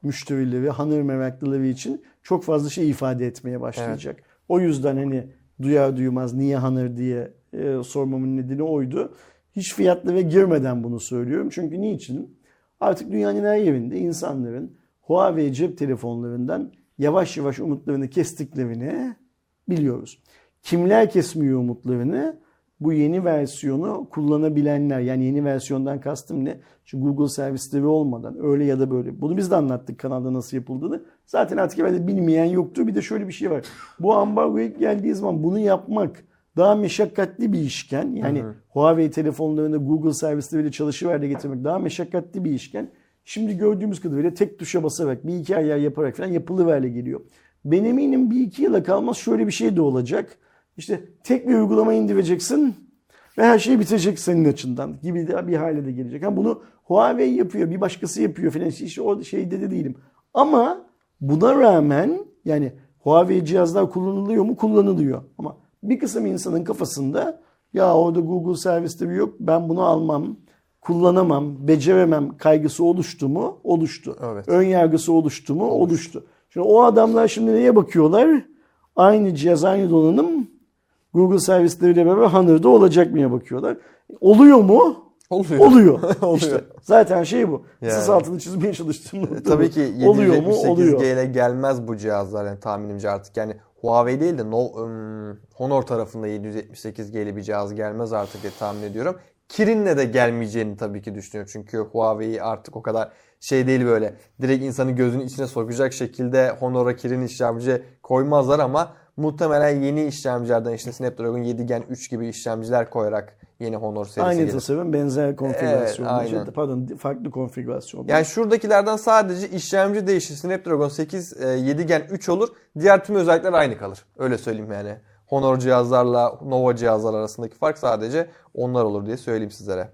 müşterileri, 0.02 0.68
Honor 0.68 1.02
meraklıları 1.02 1.66
için 1.66 2.02
çok 2.22 2.44
fazla 2.44 2.70
şey 2.70 2.90
ifade 2.90 3.26
etmeye 3.26 3.60
başlayacak. 3.60 4.22
O 4.48 4.60
yüzden 4.60 4.96
hani 4.96 5.26
duyar 5.62 5.96
duymaz 5.96 6.34
niye 6.34 6.58
Honor 6.58 6.96
diye 6.96 7.32
e, 7.52 7.82
sormamın 7.84 8.36
nedeni 8.36 8.62
oydu. 8.62 9.14
Hiç 9.56 9.74
fiyatlara 9.74 10.20
girmeden 10.20 10.84
bunu 10.84 11.00
söylüyorum. 11.00 11.48
Çünkü 11.52 11.80
niçin? 11.80 12.38
Artık 12.80 13.12
dünyanın 13.12 13.44
her 13.44 13.56
yerinde 13.56 13.98
insanların 13.98 14.76
Huawei 15.00 15.52
cep 15.52 15.78
telefonlarından 15.78 16.72
yavaş 16.98 17.36
yavaş 17.36 17.58
umutlarını 17.58 18.08
kestiklerini 18.08 19.16
biliyoruz. 19.70 20.18
Kimler 20.62 21.10
kesmiyor 21.10 21.58
umutlarını? 21.58 22.40
Bu 22.80 22.92
yeni 22.92 23.24
versiyonu 23.24 24.08
kullanabilenler. 24.10 25.00
Yani 25.00 25.24
yeni 25.24 25.44
versiyondan 25.44 26.00
kastım 26.00 26.44
ne? 26.44 26.60
Şu 26.84 27.00
Google 27.00 27.28
servisleri 27.28 27.86
olmadan 27.86 28.36
öyle 28.44 28.64
ya 28.64 28.80
da 28.80 28.90
böyle. 28.90 29.20
Bunu 29.20 29.36
biz 29.36 29.50
de 29.50 29.56
anlattık 29.56 29.98
kanalda 29.98 30.32
nasıl 30.32 30.56
yapıldığını. 30.56 31.02
Zaten 31.26 31.56
artık 31.56 31.78
evvel 31.78 32.06
bilmeyen 32.06 32.44
yoktur. 32.44 32.86
Bir 32.86 32.94
de 32.94 33.02
şöyle 33.02 33.28
bir 33.28 33.32
şey 33.32 33.50
var. 33.50 33.64
Bu 34.00 34.14
ambargo 34.14 34.60
ilk 34.60 34.78
geldiği 34.78 35.14
zaman 35.14 35.42
bunu 35.42 35.58
yapmak 35.58 36.24
daha 36.56 36.74
meşakkatli 36.74 37.52
bir 37.52 37.58
işken. 37.58 38.12
Yani 38.14 38.44
Huawei 38.68 39.10
telefonlarında 39.10 39.76
Google 39.76 40.12
servisleriyle 40.12 40.70
çalışıver 40.70 41.22
de 41.22 41.28
getirmek 41.28 41.64
daha 41.64 41.78
meşakkatli 41.78 42.44
bir 42.44 42.50
işken. 42.50 42.90
Şimdi 43.24 43.56
gördüğümüz 43.56 44.00
kadarıyla 44.00 44.34
tek 44.34 44.58
tuşa 44.58 44.82
basarak 44.82 45.26
bir 45.26 45.34
iki 45.34 45.56
ayar 45.56 45.76
yaparak 45.76 46.16
falan 46.16 46.28
yapılıverle 46.28 46.88
geliyor. 46.88 47.20
Ben 47.64 47.84
eminim 47.84 48.30
bir 48.30 48.40
iki 48.40 48.62
yıla 48.62 48.82
kalmaz 48.82 49.16
şöyle 49.16 49.46
bir 49.46 49.52
şey 49.52 49.76
de 49.76 49.82
olacak. 49.82 50.38
İşte 50.76 51.04
tek 51.24 51.48
bir 51.48 51.54
uygulama 51.54 51.94
indireceksin 51.94 52.74
ve 53.38 53.44
her 53.44 53.58
şey 53.58 53.80
bitecek 53.80 54.18
senin 54.18 54.44
açından 54.44 55.00
gibi 55.02 55.28
de 55.28 55.46
bir 55.48 55.56
hale 55.56 55.86
de 55.86 55.92
gelecek. 55.92 56.24
Ha 56.24 56.36
bunu 56.36 56.62
Huawei 56.84 57.34
yapıyor, 57.34 57.70
bir 57.70 57.80
başkası 57.80 58.22
yapıyor 58.22 58.52
falan. 58.52 58.66
Hiç 58.66 58.98
o 58.98 59.22
şeyde 59.22 59.60
de 59.60 59.70
değilim. 59.70 59.94
Ama 60.34 60.86
buna 61.20 61.60
rağmen 61.60 62.18
yani 62.44 62.72
Huawei 62.98 63.44
cihazlar 63.44 63.90
kullanılıyor 63.90 64.44
mu? 64.44 64.56
Kullanılıyor. 64.56 65.22
Ama 65.38 65.56
bir 65.82 65.98
kısım 65.98 66.26
insanın 66.26 66.64
kafasında 66.64 67.40
ya 67.72 67.94
orada 67.94 68.20
Google 68.20 68.56
servisleri 68.56 69.16
yok 69.16 69.34
ben 69.40 69.68
bunu 69.68 69.82
almam, 69.82 70.36
kullanamam, 70.80 71.68
beceremem 71.68 72.36
kaygısı 72.36 72.84
oluştu 72.84 73.28
mu? 73.28 73.60
Oluştu. 73.64 74.16
Evet. 74.32 74.48
Ön 74.48 74.62
yargısı 74.62 75.12
oluştu 75.12 75.54
mu? 75.54 75.64
Oluştu. 75.64 76.24
Şimdi 76.50 76.66
o 76.68 76.82
adamlar 76.82 77.28
şimdi 77.28 77.52
neye 77.52 77.76
bakıyorlar? 77.76 78.44
Aynı 78.96 79.34
cihaz, 79.34 79.64
aynı 79.64 79.90
donanım 79.90 80.50
Google 81.14 81.38
servisleriyle 81.38 82.06
beraber 82.06 82.26
Honor'da 82.26 82.68
olacak 82.68 83.12
mıya 83.12 83.32
bakıyorlar. 83.32 83.76
Oluyor 84.20 84.58
mu? 84.58 85.04
Oluyor. 85.30 85.60
Oluyor. 85.60 86.02
Oluyor. 86.22 86.36
İşte 86.36 86.64
zaten 86.82 87.22
şey 87.22 87.48
bu. 87.50 87.62
Yani. 87.82 87.92
Siz 87.92 88.10
altını 88.10 88.38
çizmeye 88.38 88.72
çalıştığım 88.74 89.20
nokta 89.22 89.36
E, 89.36 89.42
Tabii 89.42 89.70
ki 89.70 89.94
Oluyor 90.06 90.42
mu? 90.42 90.50
778G 90.50 90.68
Oluyor. 90.68 91.00
ile 91.02 91.26
gelmez 91.26 91.88
bu 91.88 91.96
cihazlar 91.96 92.44
yani 92.46 92.60
tahminimce 92.60 93.10
artık. 93.10 93.36
Yani 93.36 93.56
Huawei 93.80 94.20
değil 94.20 94.38
de 94.38 94.50
no, 94.50 94.82
ım, 94.82 95.40
Honor 95.54 95.82
tarafında 95.82 96.28
778G 96.28 97.22
ile 97.22 97.36
bir 97.36 97.42
cihaz 97.42 97.74
gelmez 97.74 98.12
artık 98.12 98.42
diye 98.42 98.52
tahmin 98.58 98.82
ediyorum. 98.82 99.16
Kirin'le 99.48 99.96
de 99.96 100.04
gelmeyeceğini 100.04 100.76
tabii 100.76 101.02
ki 101.02 101.14
düşünüyorum. 101.14 101.50
Çünkü 101.52 101.78
Huawei 101.78 102.42
artık 102.42 102.76
o 102.76 102.82
kadar 102.82 103.10
şey 103.40 103.66
değil 103.66 103.86
böyle. 103.86 104.14
Direkt 104.42 104.64
insanın 104.64 104.96
gözünün 104.96 105.26
içine 105.26 105.46
sokacak 105.46 105.92
şekilde 105.92 106.50
Honor'a 106.50 106.96
Kirin 106.96 107.22
işlemci 107.22 107.82
koymazlar 108.02 108.58
ama 108.58 108.92
muhtemelen 109.16 109.82
yeni 109.82 110.04
işlemcilerden 110.06 110.72
işte 110.72 110.92
Snapdragon 110.92 111.38
7 111.38 111.66
Gen 111.66 111.82
3 111.90 112.10
gibi 112.10 112.28
işlemciler 112.28 112.90
koyarak 112.90 113.36
yeni 113.60 113.76
Honor 113.76 114.04
serisi 114.04 114.22
Aynı 114.22 114.40
gelir. 114.40 114.52
tasarım 114.52 114.92
benzer 114.92 115.36
konfigürasyonda. 115.36 116.10
aynen. 116.12 116.46
Pardon 116.46 116.86
farklı 116.86 117.30
konfigürasyonda. 117.30 118.12
Yani 118.12 118.24
şuradakilerden 118.24 118.96
sadece 118.96 119.48
işlemci 119.48 120.06
değişir. 120.06 120.34
Snapdragon 120.34 120.88
8 120.88 121.42
e, 121.42 121.48
7 121.48 121.86
Gen 121.86 122.02
3 122.10 122.28
olur. 122.28 122.48
Diğer 122.78 123.04
tüm 123.04 123.16
özellikler 123.16 123.52
aynı 123.52 123.78
kalır. 123.78 124.04
Öyle 124.18 124.38
söyleyeyim 124.38 124.72
yani. 124.72 124.96
Honor 125.26 125.58
cihazlarla 125.58 126.38
Nova 126.44 126.76
cihazlar 126.76 127.14
arasındaki 127.14 127.56
fark 127.56 127.78
sadece 127.78 128.30
onlar 128.54 128.84
olur 128.84 129.06
diye 129.06 129.16
söyleyeyim 129.16 129.50
sizlere. 129.50 129.88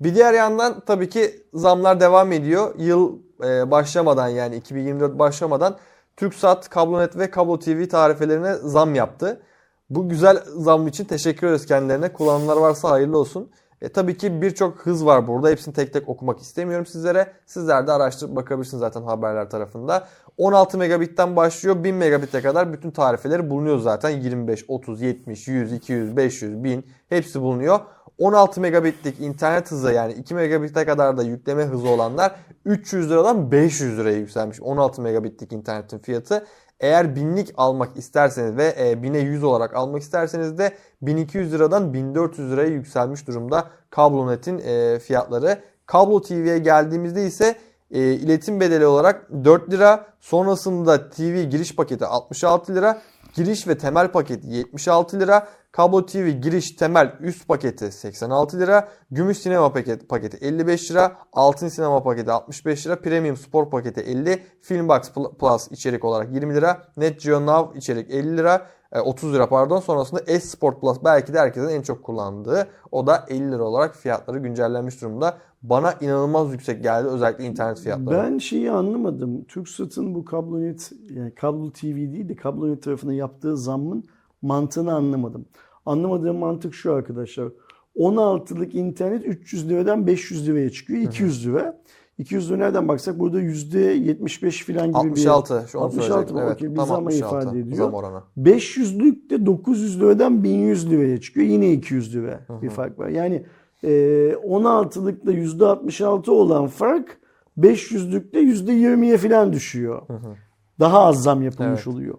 Bir 0.00 0.14
diğer 0.14 0.34
yandan 0.34 0.80
tabii 0.80 1.08
ki 1.08 1.46
zamlar 1.54 2.00
devam 2.00 2.32
ediyor. 2.32 2.74
Yıl 2.78 3.18
e, 3.44 3.70
başlamadan 3.70 4.28
yani 4.28 4.56
2024 4.56 5.18
başlamadan 5.18 5.76
TürkSat, 6.16 6.68
Kablonet 6.68 7.16
ve 7.16 7.30
Kablo 7.30 7.58
TV 7.58 7.88
tarifelerine 7.88 8.54
zam 8.54 8.94
yaptı. 8.94 9.42
Bu 9.90 10.08
güzel 10.08 10.42
zam 10.56 10.86
için 10.86 11.04
teşekkür 11.04 11.46
ederiz 11.46 11.66
kendilerine. 11.66 12.12
Kullananlar 12.12 12.56
varsa 12.56 12.90
hayırlı 12.90 13.18
olsun. 13.18 13.50
E, 13.82 13.88
tabii 13.88 14.16
ki 14.16 14.42
birçok 14.42 14.78
hız 14.78 15.06
var 15.06 15.28
burada. 15.28 15.48
Hepsini 15.48 15.74
tek 15.74 15.92
tek 15.92 16.08
okumak 16.08 16.40
istemiyorum 16.40 16.86
sizlere. 16.86 17.32
Sizler 17.46 17.86
de 17.86 17.92
araştırıp 17.92 18.36
bakabilirsiniz 18.36 18.80
zaten 18.80 19.02
haberler 19.02 19.50
tarafında. 19.50 20.08
16 20.36 20.78
megabitten 20.78 21.36
başlıyor 21.36 21.84
1000 21.84 21.94
megabite 21.94 22.42
kadar 22.42 22.72
bütün 22.72 22.90
tarifeleri 22.90 23.50
bulunuyor 23.50 23.78
zaten. 23.78 24.10
25, 24.10 24.64
30, 24.68 25.00
70, 25.02 25.48
100, 25.48 25.72
200, 25.72 26.16
500, 26.16 26.64
1000 26.64 26.86
hepsi 27.08 27.40
bulunuyor. 27.40 27.80
16 28.18 28.60
megabitlik 28.60 29.20
internet 29.20 29.70
hızı 29.70 29.92
yani 29.92 30.12
2 30.12 30.34
megabite 30.34 30.84
kadar 30.84 31.16
da 31.16 31.22
yükleme 31.22 31.64
hızı 31.64 31.88
olanlar 31.88 32.34
300 32.64 33.10
liradan 33.10 33.52
500 33.52 33.98
liraya 33.98 34.16
yükselmiş. 34.18 34.60
16 34.60 35.02
megabitlik 35.02 35.52
internetin 35.52 35.98
fiyatı. 35.98 36.46
Eğer 36.80 37.16
binlik 37.16 37.52
almak 37.56 37.96
isterseniz 37.96 38.56
ve 38.56 38.66
e, 38.66 38.92
1000'e 38.92 39.20
100 39.20 39.44
olarak 39.44 39.76
almak 39.76 40.02
isterseniz 40.02 40.58
de 40.58 40.72
1200 41.02 41.52
liradan 41.52 41.94
1400 41.94 42.52
liraya 42.52 42.68
yükselmiş 42.68 43.26
durumda 43.26 43.70
Kablonet'in 43.90 44.58
e, 44.58 44.98
fiyatları. 44.98 45.58
Kablo 45.86 46.22
TV'ye 46.22 46.58
geldiğimizde 46.58 47.26
ise 47.26 47.56
e, 47.90 48.00
iletim 48.00 48.60
bedeli 48.60 48.86
olarak 48.86 49.30
4 49.44 49.70
lira. 49.70 50.06
Sonrasında 50.20 51.10
TV 51.10 51.42
giriş 51.42 51.76
paketi 51.76 52.06
66 52.06 52.74
lira. 52.74 53.02
Giriş 53.34 53.68
ve 53.68 53.78
temel 53.78 54.12
paketi 54.12 54.48
76 54.48 55.20
lira. 55.20 55.48
Kablo 55.72 56.06
TV 56.06 56.28
giriş 56.28 56.70
temel 56.70 57.16
üst 57.20 57.48
paketi 57.48 57.92
86 57.92 58.60
lira. 58.60 58.88
Gümüş 59.10 59.38
sinema 59.38 59.72
paketi, 59.72 60.06
paketi 60.06 60.36
55 60.36 60.90
lira. 60.90 61.16
Altın 61.32 61.68
sinema 61.68 62.02
paketi 62.02 62.32
65 62.32 62.86
lira. 62.86 63.00
Premium 63.00 63.36
spor 63.36 63.70
paketi 63.70 64.00
50. 64.00 64.42
Filmbox 64.62 65.10
Plus 65.40 65.68
içerik 65.70 66.04
olarak 66.04 66.32
20 66.32 66.54
lira. 66.54 66.82
Net 66.96 67.22
Geo 67.22 67.46
Now 67.46 67.78
içerik 67.78 68.10
50 68.10 68.36
lira. 68.36 68.66
E, 68.92 69.00
30 69.00 69.34
lira 69.34 69.48
pardon 69.48 69.80
sonrasında 69.80 70.20
S-Sport 70.26 70.80
Plus 70.80 70.98
belki 71.04 71.34
de 71.34 71.38
herkesin 71.38 71.68
en 71.68 71.82
çok 71.82 72.02
kullandığı 72.02 72.68
o 72.92 73.06
da 73.06 73.24
50 73.28 73.52
lira 73.52 73.62
olarak 73.62 73.96
fiyatları 73.96 74.38
güncellenmiş 74.38 75.02
durumda. 75.02 75.38
Bana 75.62 75.92
inanılmaz 76.00 76.52
yüksek 76.52 76.82
geldi 76.82 77.08
özellikle 77.08 77.44
internet 77.44 77.80
fiyatları. 77.80 78.18
Ben 78.18 78.38
şeyi 78.38 78.70
anlamadım. 78.70 79.44
TürkSat'ın 79.44 80.14
bu 80.14 80.24
kablonet 80.24 80.92
yani 81.10 81.34
kablo 81.34 81.70
TV 81.70 81.84
değil 81.84 82.28
de 82.28 82.36
kablonet 82.36 82.82
tarafına 82.82 83.14
yaptığı 83.14 83.56
zammın 83.56 84.04
mantığını 84.42 84.94
anlamadım. 84.94 85.46
Anlamadığım 85.86 86.36
mantık 86.36 86.74
şu 86.74 86.92
arkadaşlar. 86.92 87.48
16'lık 87.96 88.74
internet 88.74 89.26
300 89.26 89.68
liradan 89.68 90.06
500 90.06 90.48
liraya 90.48 90.70
çıkıyor. 90.70 91.02
200 91.02 91.46
lira. 91.46 91.60
Hı 91.60 91.68
hı. 91.68 91.76
200'lü 92.18 92.58
nereden 92.58 92.88
baksak 92.88 93.18
burada 93.18 93.40
%75 93.40 94.64
falan 94.72 94.86
gibi 94.86 94.96
66, 94.96 95.14
bir... 95.14 95.26
66. 95.26 95.68
Şu 95.68 95.80
66 95.80 96.34
mı? 96.34 96.40
Evet. 96.44 96.62
Bir 96.62 96.76
zam 96.76 97.08
ifade 97.08 97.58
ediyor. 97.58 97.76
Zam 97.76 97.94
oranı. 97.94 98.22
500'lük 98.38 99.30
de 99.30 99.46
900 99.46 100.00
liradan 100.00 100.44
1100 100.44 100.90
liraya 100.90 101.20
çıkıyor. 101.20 101.46
Yine 101.46 101.72
200 101.72 102.14
lira 102.14 102.40
Hı-hı. 102.46 102.62
bir 102.62 102.70
fark 102.70 102.98
var. 102.98 103.08
Yani 103.08 103.46
e, 103.82 103.88
16'lıkta 104.32 105.32
%66 105.32 106.30
olan 106.30 106.66
fark 106.66 107.18
500'lükte 107.58 108.38
%20'ye 108.38 109.16
falan 109.16 109.52
düşüyor. 109.52 110.02
Hı-hı. 110.06 110.34
Daha 110.80 111.00
az 111.00 111.22
zam 111.22 111.42
yapılmış 111.42 111.80
evet. 111.86 111.86
oluyor. 111.86 112.14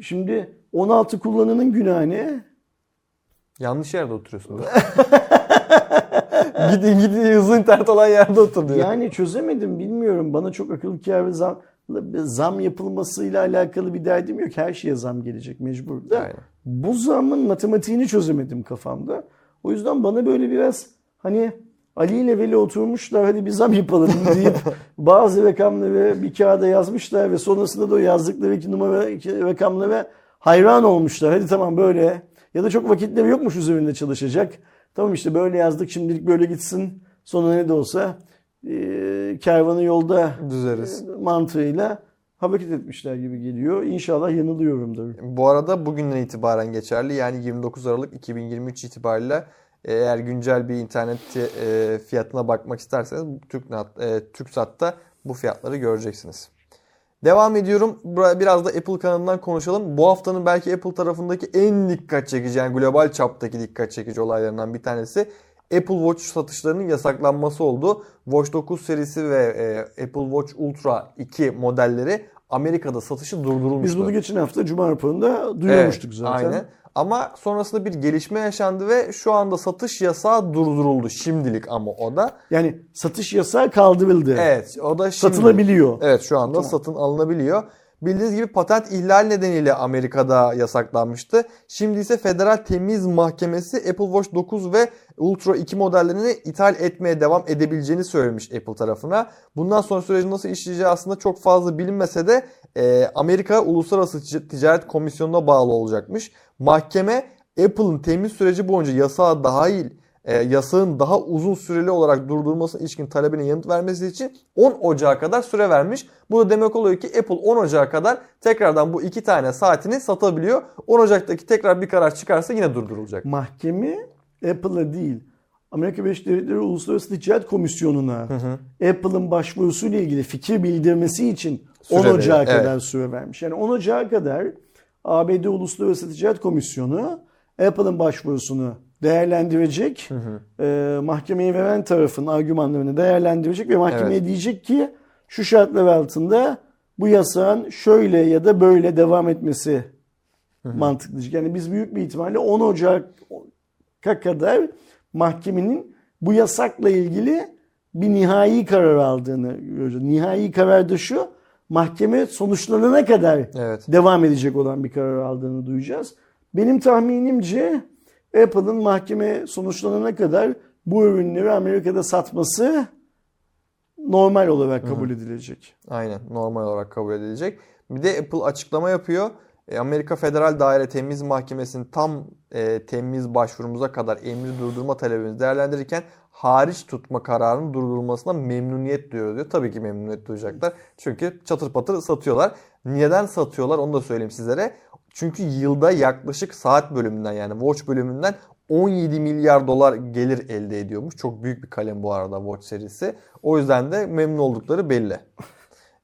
Şimdi 0.00 0.58
16 0.72 1.18
kullanının 1.18 1.72
günahı 1.72 2.10
ne? 2.10 2.44
Yanlış 3.58 3.94
yerde 3.94 4.12
oturuyorsun. 4.12 4.60
gidin 6.70 6.98
gidin 6.98 7.32
hızlı 7.32 7.58
internet 7.58 7.88
olan 7.88 8.06
yerde 8.06 8.40
otur 8.40 8.68
diyor. 8.68 8.78
Yani 8.78 9.10
çözemedim 9.10 9.78
bilmiyorum. 9.78 10.32
Bana 10.32 10.52
çok 10.52 10.70
akıl 10.70 10.98
kâr 11.02 11.26
ve 11.26 11.32
zam, 11.32 11.60
zam 12.14 12.60
yapılmasıyla 12.60 13.40
alakalı 13.40 13.94
bir 13.94 14.04
derdim 14.04 14.40
yok. 14.40 14.50
Her 14.56 14.72
şeye 14.72 14.94
zam 14.94 15.22
gelecek 15.22 15.60
mecbur 15.60 16.10
da. 16.10 16.18
Aynen. 16.18 16.36
Bu 16.64 16.94
zamın 16.94 17.46
matematiğini 17.46 18.06
çözemedim 18.06 18.62
kafamda. 18.62 19.24
O 19.64 19.72
yüzden 19.72 20.04
bana 20.04 20.26
böyle 20.26 20.50
biraz 20.50 20.86
hani 21.18 21.52
Ali 21.96 22.20
ile 22.20 22.38
Veli 22.38 22.56
oturmuşlar 22.56 23.24
hadi 23.24 23.46
bir 23.46 23.50
zam 23.50 23.72
yapalım 23.72 24.10
deyip 24.34 24.56
bazı 24.98 25.44
rakamları 25.44 26.22
bir 26.22 26.34
kağıda 26.34 26.66
yazmışlar 26.66 27.30
ve 27.30 27.38
sonrasında 27.38 27.90
da 27.90 27.94
o 27.94 27.98
yazdıkları 27.98 28.54
iki 28.54 28.70
numara 28.70 29.08
iki 29.08 29.42
rakamlara 29.42 30.10
hayran 30.38 30.84
olmuşlar. 30.84 31.32
Hadi 31.32 31.46
tamam 31.46 31.76
böyle 31.76 32.22
ya 32.54 32.64
da 32.64 32.70
çok 32.70 32.88
vakitleri 32.88 33.28
yokmuş 33.28 33.56
üzerinde 33.56 33.94
çalışacak. 33.94 34.54
Tamam 34.94 35.14
işte 35.14 35.34
böyle 35.34 35.58
yazdık 35.58 35.90
şimdilik 35.90 36.26
böyle 36.26 36.44
gitsin. 36.44 37.02
Sonra 37.24 37.54
ne 37.54 37.68
de 37.68 37.72
olsa 37.72 38.18
e, 38.68 39.38
kervanı 39.40 39.82
yolda 39.82 40.34
Düzeriz. 40.50 41.02
e, 41.08 41.12
mantığıyla 41.22 42.02
hareket 42.36 42.70
etmişler 42.70 43.14
gibi 43.14 43.40
geliyor. 43.40 43.82
İnşallah 43.82 44.30
yanılıyorumdur. 44.36 45.14
Bu 45.22 45.48
arada 45.48 45.86
bugünden 45.86 46.16
itibaren 46.16 46.72
geçerli. 46.72 47.14
Yani 47.14 47.44
29 47.44 47.86
Aralık 47.86 48.14
2023 48.14 48.84
itibariyle 48.84 49.44
eğer 49.84 50.18
güncel 50.18 50.68
bir 50.68 50.74
internet 50.74 51.18
e, 51.36 51.98
fiyatına 51.98 52.48
bakmak 52.48 52.80
isterseniz 52.80 53.40
Türknat, 53.48 54.02
e, 54.02 54.20
TürkSat'ta 54.32 54.94
bu 55.24 55.34
fiyatları 55.34 55.76
göreceksiniz. 55.76 56.48
Devam 57.24 57.56
ediyorum. 57.56 57.98
Biraz 58.40 58.64
da 58.64 58.68
Apple 58.68 58.98
kanalından 58.98 59.40
konuşalım. 59.40 59.96
Bu 59.96 60.08
haftanın 60.08 60.46
belki 60.46 60.74
Apple 60.74 60.94
tarafındaki 60.94 61.46
en 61.54 61.88
dikkat 61.88 62.28
çekici 62.28 62.58
yani 62.58 62.74
global 62.74 63.12
çaptaki 63.12 63.60
dikkat 63.60 63.92
çekici 63.92 64.20
olaylarından 64.20 64.74
bir 64.74 64.82
tanesi 64.82 65.20
Apple 65.76 65.98
Watch 65.98 66.22
satışlarının 66.22 66.88
yasaklanması 66.88 67.64
oldu. 67.64 68.04
Watch 68.24 68.52
9 68.52 68.80
serisi 68.80 69.30
ve 69.30 69.42
e, 69.98 70.02
Apple 70.04 70.30
Watch 70.30 70.52
Ultra 70.56 71.14
2 71.18 71.50
modelleri 71.50 72.26
Amerika'da 72.50 73.00
satışı 73.00 73.44
durdurulmuştu. 73.44 73.84
Biz 73.84 73.98
bunu 73.98 74.12
geçen 74.12 74.36
hafta 74.36 74.66
Cuma 74.66 74.90
raporunda 74.90 75.60
duyurmuştuk 75.60 76.10
Evet, 76.10 76.18
zaten. 76.18 76.46
Aynen. 76.46 76.64
Ama 76.94 77.32
sonrasında 77.36 77.84
bir 77.84 77.94
gelişme 77.94 78.40
yaşandı 78.40 78.88
ve 78.88 79.12
şu 79.12 79.32
anda 79.32 79.58
satış 79.58 80.00
yasağı 80.00 80.54
durduruldu 80.54 81.08
şimdilik 81.10 81.64
ama 81.68 81.90
o 81.90 82.16
da. 82.16 82.30
Yani 82.50 82.82
satış 82.92 83.32
yasağı 83.32 83.70
kaldırıldı. 83.70 84.36
Evet 84.40 84.76
o 84.82 84.98
da 84.98 85.10
şimdi. 85.10 85.34
Satılabiliyor. 85.34 85.98
Evet 86.02 86.22
şu 86.22 86.38
anda 86.38 86.54
Tamam. 86.54 86.70
satın 86.70 86.94
alınabiliyor. 86.94 87.62
Bildiğiniz 88.06 88.34
gibi 88.34 88.46
patent 88.46 88.92
ihlal 88.92 89.20
nedeniyle 89.20 89.74
Amerika'da 89.74 90.54
yasaklanmıştı. 90.54 91.44
Şimdi 91.68 91.98
ise 91.98 92.16
Federal 92.16 92.56
Temiz 92.56 93.06
Mahkemesi 93.06 93.76
Apple 93.76 94.04
Watch 94.04 94.34
9 94.34 94.72
ve 94.72 94.90
Ultra 95.18 95.56
2 95.56 95.76
modellerini 95.76 96.30
ithal 96.44 96.74
etmeye 96.74 97.20
devam 97.20 97.44
edebileceğini 97.46 98.04
söylemiş 98.04 98.52
Apple 98.52 98.74
tarafına. 98.74 99.30
Bundan 99.56 99.80
sonra 99.80 100.02
sürecin 100.02 100.30
nasıl 100.30 100.48
işleyeceği 100.48 100.88
aslında 100.88 101.16
çok 101.16 101.40
fazla 101.40 101.78
bilinmese 101.78 102.26
de 102.26 102.44
e, 102.76 103.10
Amerika 103.14 103.62
Uluslararası 103.62 104.18
Tic- 104.18 104.48
Ticaret 104.48 104.86
Komisyonu'na 104.86 105.46
bağlı 105.46 105.72
olacakmış. 105.72 106.32
Mahkeme 106.58 107.24
Apple'ın 107.64 107.98
temiz 107.98 108.32
süreci 108.32 108.68
boyunca 108.68 108.92
yasağa 108.92 109.44
dahil 109.44 109.90
e, 110.24 110.36
yasağın 110.36 110.98
daha 110.98 111.20
uzun 111.20 111.54
süreli 111.54 111.90
olarak 111.90 112.28
durdurulmasına 112.28 112.80
ilişkin 112.80 113.06
talebine 113.06 113.46
yanıt 113.46 113.68
vermesi 113.68 114.06
için 114.06 114.36
10 114.56 114.72
Ocağı 114.80 115.18
kadar 115.18 115.42
süre 115.42 115.70
vermiş. 115.70 116.06
Bu 116.30 116.40
da 116.40 116.50
demek 116.50 116.76
oluyor 116.76 116.96
ki 116.96 117.06
Apple 117.18 117.34
10 117.34 117.56
Ocağı 117.56 117.90
kadar 117.90 118.18
tekrardan 118.40 118.92
bu 118.92 119.02
iki 119.02 119.20
tane 119.20 119.52
saatini 119.52 120.00
satabiliyor. 120.00 120.62
10 120.86 121.00
Ocak'taki 121.00 121.46
tekrar 121.46 121.82
bir 121.82 121.88
karar 121.88 122.14
çıkarsa 122.14 122.52
yine 122.52 122.74
durdurulacak. 122.74 123.24
Mahkeme 123.24 123.98
Apple'a 124.50 124.92
değil 124.92 125.20
Amerika 125.70 126.04
Birleşik 126.04 126.26
Devletleri 126.26 126.58
Uluslararası 126.58 127.20
Ticaret 127.20 127.46
Komisyonu'na 127.46 128.28
Apple'ın 128.90 129.30
başvurusuyla 129.30 130.00
ilgili 130.00 130.22
fikir 130.22 130.62
bildirmesi 130.62 131.28
için 131.28 131.62
Süre 131.82 131.98
10 131.98 132.04
veriyor, 132.04 132.18
Ocağı 132.18 132.44
evet. 132.44 132.56
kadar 132.56 132.80
süre 132.80 133.12
vermiş. 133.12 133.42
Yani 133.42 133.54
10 133.54 133.68
Ocağı 133.68 134.10
kadar 134.10 134.46
ABD 135.04 135.44
Uluslararası 135.44 136.12
Ticaret 136.12 136.40
Komisyonu 136.40 137.20
Apple'ın 137.58 137.98
başvurusunu 137.98 138.74
değerlendirecek. 139.02 140.08
Ee, 140.60 140.98
mahkemeye 141.02 141.54
veren 141.54 141.84
tarafın 141.84 142.26
argümanlarını 142.26 142.96
değerlendirecek 142.96 143.68
ve 143.68 143.76
mahkemeye 143.76 144.16
Evet. 144.18 144.26
diyecek 144.28 144.64
ki 144.64 144.90
şu 145.28 145.44
şartlar 145.44 145.86
altında 145.86 146.58
bu 146.98 147.08
yasağın 147.08 147.70
şöyle 147.70 148.18
ya 148.18 148.44
da 148.44 148.60
böyle 148.60 148.96
devam 148.96 149.28
etmesi 149.28 149.84
mantıklı. 150.64 151.12
diyecek. 151.12 151.34
Yani 151.34 151.54
biz 151.54 151.72
büyük 151.72 151.94
bir 151.94 152.02
ihtimalle 152.02 152.38
10 152.38 152.60
Ocak'a 152.60 154.20
kadar 154.20 154.60
mahkemenin 155.12 155.96
bu 156.20 156.32
yasakla 156.32 156.90
ilgili 156.90 157.40
bir 157.94 158.08
nihai 158.08 158.64
karar 158.64 158.96
aldığını 158.96 159.52
göreceğiz. 159.56 160.04
Nihai 160.06 160.50
karar 160.50 160.88
da 160.88 160.98
şu, 160.98 161.28
mahkeme 161.68 162.26
sonuçlanana 162.26 163.04
kadar 163.04 163.38
Evet. 163.58 163.84
devam 163.88 164.24
edecek 164.24 164.56
olan 164.56 164.84
bir 164.84 164.90
karar 164.90 165.18
aldığını 165.22 165.66
duyacağız. 165.66 166.14
Benim 166.54 166.80
tahminimce 166.80 167.80
Apple'ın 168.42 168.82
mahkeme 168.82 169.46
sonuçlanana 169.46 170.14
kadar 170.14 170.52
bu 170.86 171.04
ürünleri 171.04 171.50
Amerika'da 171.50 172.02
satması 172.02 172.86
normal 173.98 174.48
olarak 174.48 174.86
kabul 174.86 175.10
edilecek. 175.10 175.74
Aynen 175.88 176.20
normal 176.30 176.66
olarak 176.66 176.92
kabul 176.92 177.12
edilecek. 177.12 177.58
Bir 177.90 178.02
de 178.02 178.18
Apple 178.20 178.42
açıklama 178.42 178.90
yapıyor. 178.90 179.30
E, 179.68 179.78
Amerika 179.78 180.16
Federal 180.16 180.60
Daire 180.60 180.88
Temiz 180.88 181.22
Mahkemesi'nin 181.22 181.84
tam 181.84 182.24
e, 182.52 182.86
temiz 182.86 183.34
başvurumuza 183.34 183.92
kadar 183.92 184.18
emri 184.22 184.58
durdurma 184.58 184.96
talebimizi 184.96 185.38
değerlendirirken 185.38 186.02
hariç 186.30 186.86
tutma 186.86 187.22
kararının 187.22 187.74
durdurulmasına 187.74 188.32
memnuniyet 188.32 189.12
duyuyor 189.12 189.34
diyor. 189.34 189.50
Tabii 189.50 189.70
ki 189.70 189.80
memnuniyet 189.80 190.26
duyacaklar. 190.26 190.72
Çünkü 190.96 191.40
çatır 191.44 191.72
patır 191.72 192.00
satıyorlar. 192.00 192.54
Neden 192.84 193.26
satıyorlar 193.26 193.78
onu 193.78 193.92
da 193.92 194.00
söyleyeyim 194.00 194.30
sizlere. 194.30 194.74
Çünkü 195.14 195.42
yılda 195.42 195.90
yaklaşık 195.90 196.54
saat 196.54 196.94
bölümünden 196.94 197.32
yani 197.32 197.52
watch 197.52 197.88
bölümünden 197.88 198.34
17 198.68 199.20
milyar 199.20 199.66
dolar 199.66 199.94
gelir 199.94 200.48
elde 200.48 200.80
ediyormuş. 200.80 201.16
Çok 201.16 201.42
büyük 201.42 201.62
bir 201.62 201.70
kalem 201.70 202.02
bu 202.02 202.12
arada 202.12 202.38
Watch 202.38 202.66
serisi. 202.66 203.14
O 203.42 203.58
yüzden 203.58 203.92
de 203.92 204.06
memnun 204.06 204.38
oldukları 204.38 204.90
belli. 204.90 205.20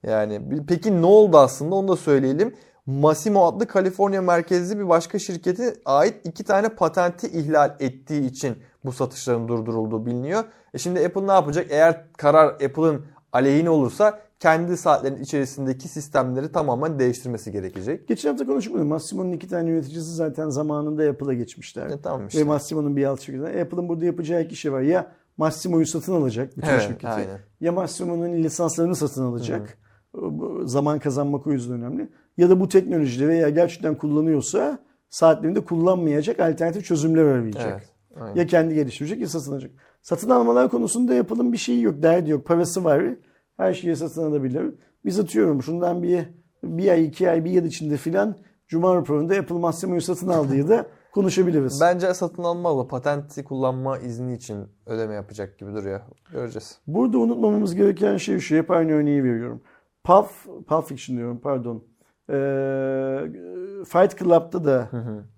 Yani 0.03 0.43
peki 0.69 1.03
ne 1.03 1.07
oldu 1.07 1.39
aslında 1.39 1.75
onu 1.75 1.89
da 1.89 1.97
söyleyelim. 1.97 2.55
Massimo 2.87 3.47
adlı 3.47 3.67
Kaliforniya 3.67 4.23
merkezli 4.23 4.79
bir 4.79 4.89
başka 4.89 5.19
şirkete 5.19 5.75
ait 5.85 6.15
iki 6.25 6.45
tane 6.45 6.69
patenti 6.69 7.27
ihlal 7.27 7.77
ettiği 7.81 8.27
için 8.27 8.59
bu 8.85 8.93
satışların 8.93 9.49
durdurulduğu 9.49 10.07
biliniyor. 10.07 10.45
E 10.75 10.79
şimdi 10.79 11.07
Apple 11.07 11.27
ne 11.27 11.33
yapacak? 11.33 11.67
Eğer 11.71 12.05
karar 12.17 12.47
Apple'ın 12.47 13.07
aleyhine 13.33 13.71
olursa 13.71 14.21
kendi 14.41 14.77
saatlerin 14.77 15.23
içerisindeki 15.23 15.89
sistemleri 15.89 16.53
tamamen 16.53 16.99
değiştirmesi 16.99 17.53
gerekecek. 17.53 18.09
Geçen 18.09 18.29
hafta 18.31 18.47
konuşmadım. 18.47 18.89
Massimo'nun 18.89 19.33
iki 19.33 19.49
tane 19.49 19.71
yöneticisi 19.71 20.15
zaten 20.15 20.49
zamanında 20.49 21.11
Apple'a 21.11 21.35
geçmişler. 21.35 21.87
E 21.87 22.01
tamam 22.03 22.23
Ve 22.23 22.27
işte. 22.27 22.45
Massimo'nun 22.45 22.97
bir 22.97 23.05
alt 23.05 23.21
şirketi. 23.21 23.61
Apple'ın 23.61 23.89
burada 23.89 24.05
yapacağı 24.05 24.43
iki 24.43 24.57
şey 24.57 24.73
var. 24.73 24.81
Ya 24.81 25.13
Massimo'yu 25.37 25.87
satın 25.87 26.13
alacak 26.13 26.57
bütün 26.57 26.69
Evet, 26.69 26.83
şirketi. 26.83 27.09
aynen. 27.09 27.39
Ya 27.61 27.73
Massimo'nun 27.73 28.33
lisanslarını 28.33 28.97
satın 28.97 29.25
alacak. 29.25 29.79
Bu 30.15 30.63
Zaman 30.65 30.99
kazanmak 30.99 31.47
o 31.47 31.53
yüzden 31.53 31.75
önemli. 31.83 32.09
Ya 32.37 32.51
da 32.51 32.61
bu 32.61 32.69
teknolojileri 32.69 33.29
veya 33.29 33.49
gerçekten 33.49 33.95
kullanıyorsa 33.95 34.79
saatlerinde 35.11 35.65
kullanmayacak 35.65 36.41
alternatif 36.41 36.85
çözümler 36.85 37.25
arayacak. 37.25 37.67
Evet. 37.67 37.89
aynen. 38.21 38.37
Ya 38.37 38.47
kendi 38.47 38.75
geliştirecek 38.75 39.21
ya 39.21 39.29
satın 39.29 39.53
alacak. 39.53 39.71
Satın 40.03 40.31
almalar 40.31 40.71
konusunda 40.71 41.15
yapalım 41.15 41.53
bir 41.53 41.59
şey 41.59 41.81
yok. 41.81 42.03
Derdi 42.03 42.31
yok. 42.31 42.47
Parası 42.47 42.85
var. 42.85 43.05
Her 43.61 43.75
şeyi 43.75 43.97
satın. 43.97 44.79
Biz 45.05 45.21
atıyorum 45.21 45.63
şundan 45.63 46.03
bir, 46.03 46.25
bir 46.63 46.89
ay, 46.89 47.05
iki 47.05 47.31
ay, 47.31 47.45
bir 47.45 47.51
yıl 47.51 47.65
içinde 47.65 47.97
filan 47.97 48.37
Cuma 48.69 48.95
raporunda 48.95 49.35
Apple 49.35 49.59
Massimo'yu 49.59 50.01
satın 50.01 50.29
aldığı 50.29 50.69
da 50.69 50.87
konuşabiliriz. 51.13 51.81
Bence 51.81 52.15
satın 52.15 52.43
almalı. 52.43 52.89
Patenti 52.89 53.45
kullanma 53.45 53.99
izni 53.99 54.35
için 54.35 54.69
ödeme 54.87 55.15
yapacak 55.15 55.59
gibi 55.59 55.75
duruyor. 55.75 56.01
Göreceğiz. 56.33 56.79
Burada 56.87 57.19
unutmamamız 57.19 57.75
gereken 57.75 58.17
şey 58.17 58.39
şu. 58.39 58.57
Hep 58.57 58.71
aynı 58.71 58.93
örneği 58.93 59.25
veriyorum. 59.25 59.63
Pulp, 60.05 60.29
Pulp 60.69 60.85
Fiction 60.85 61.17
diyorum 61.17 61.41
pardon. 61.41 61.85
Ee, 62.31 63.21
Fight 63.85 64.19
Club'da 64.19 64.65
da 64.65 64.91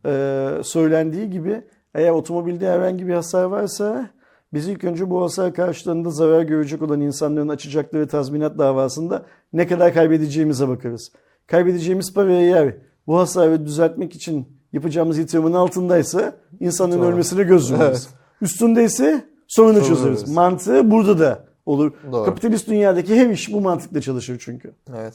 e, 0.07 0.63
söylendiği 0.63 1.31
gibi 1.31 1.65
eğer 1.95 2.11
otomobilde 2.11 2.71
herhangi 2.71 3.07
bir 3.07 3.15
hasar 3.15 3.45
varsa 3.45 4.11
biz 4.55 4.69
ilk 4.69 4.85
önce 4.85 5.11
bu 5.11 5.23
hasar 5.23 5.55
karşılığında 5.55 6.11
zarar 6.11 6.43
görecek 6.43 6.83
olan 6.83 7.01
insanların 7.01 7.49
açacakları 7.49 8.09
tazminat 8.09 8.59
davasında 8.59 9.27
ne 9.53 9.67
kadar 9.67 9.95
kaybedeceğimize 9.95 10.69
bakarız. 10.69 11.13
Kaybedeceğimiz 11.47 12.15
para 12.15 12.33
eğer 12.33 12.77
bu 13.07 13.19
hasarı 13.19 13.67
düzeltmek 13.67 14.15
için 14.15 14.47
yapacağımız 14.73 15.19
yatırımın 15.19 15.53
altındaysa 15.53 16.37
insanların 16.61 17.01
Doğru. 17.01 17.09
ölmesine 17.09 17.43
göz 17.43 17.71
yumarız. 17.71 18.09
Evet. 18.11 18.19
Üstündeyse 18.43 19.25
sorunu 19.49 19.73
Sorun 19.73 19.89
çözeriz. 19.89 20.19
çözeriz. 20.19 20.35
Mantığı 20.35 20.91
burada 20.91 21.19
da 21.19 21.45
olur. 21.67 21.93
Doğru. 22.13 22.25
Kapitalist 22.25 22.69
dünyadaki 22.69 23.21
her 23.21 23.31
iş 23.31 23.53
bu 23.53 23.61
mantıkla 23.61 24.01
çalışır 24.01 24.39
çünkü. 24.45 24.75
Evet. 24.97 25.15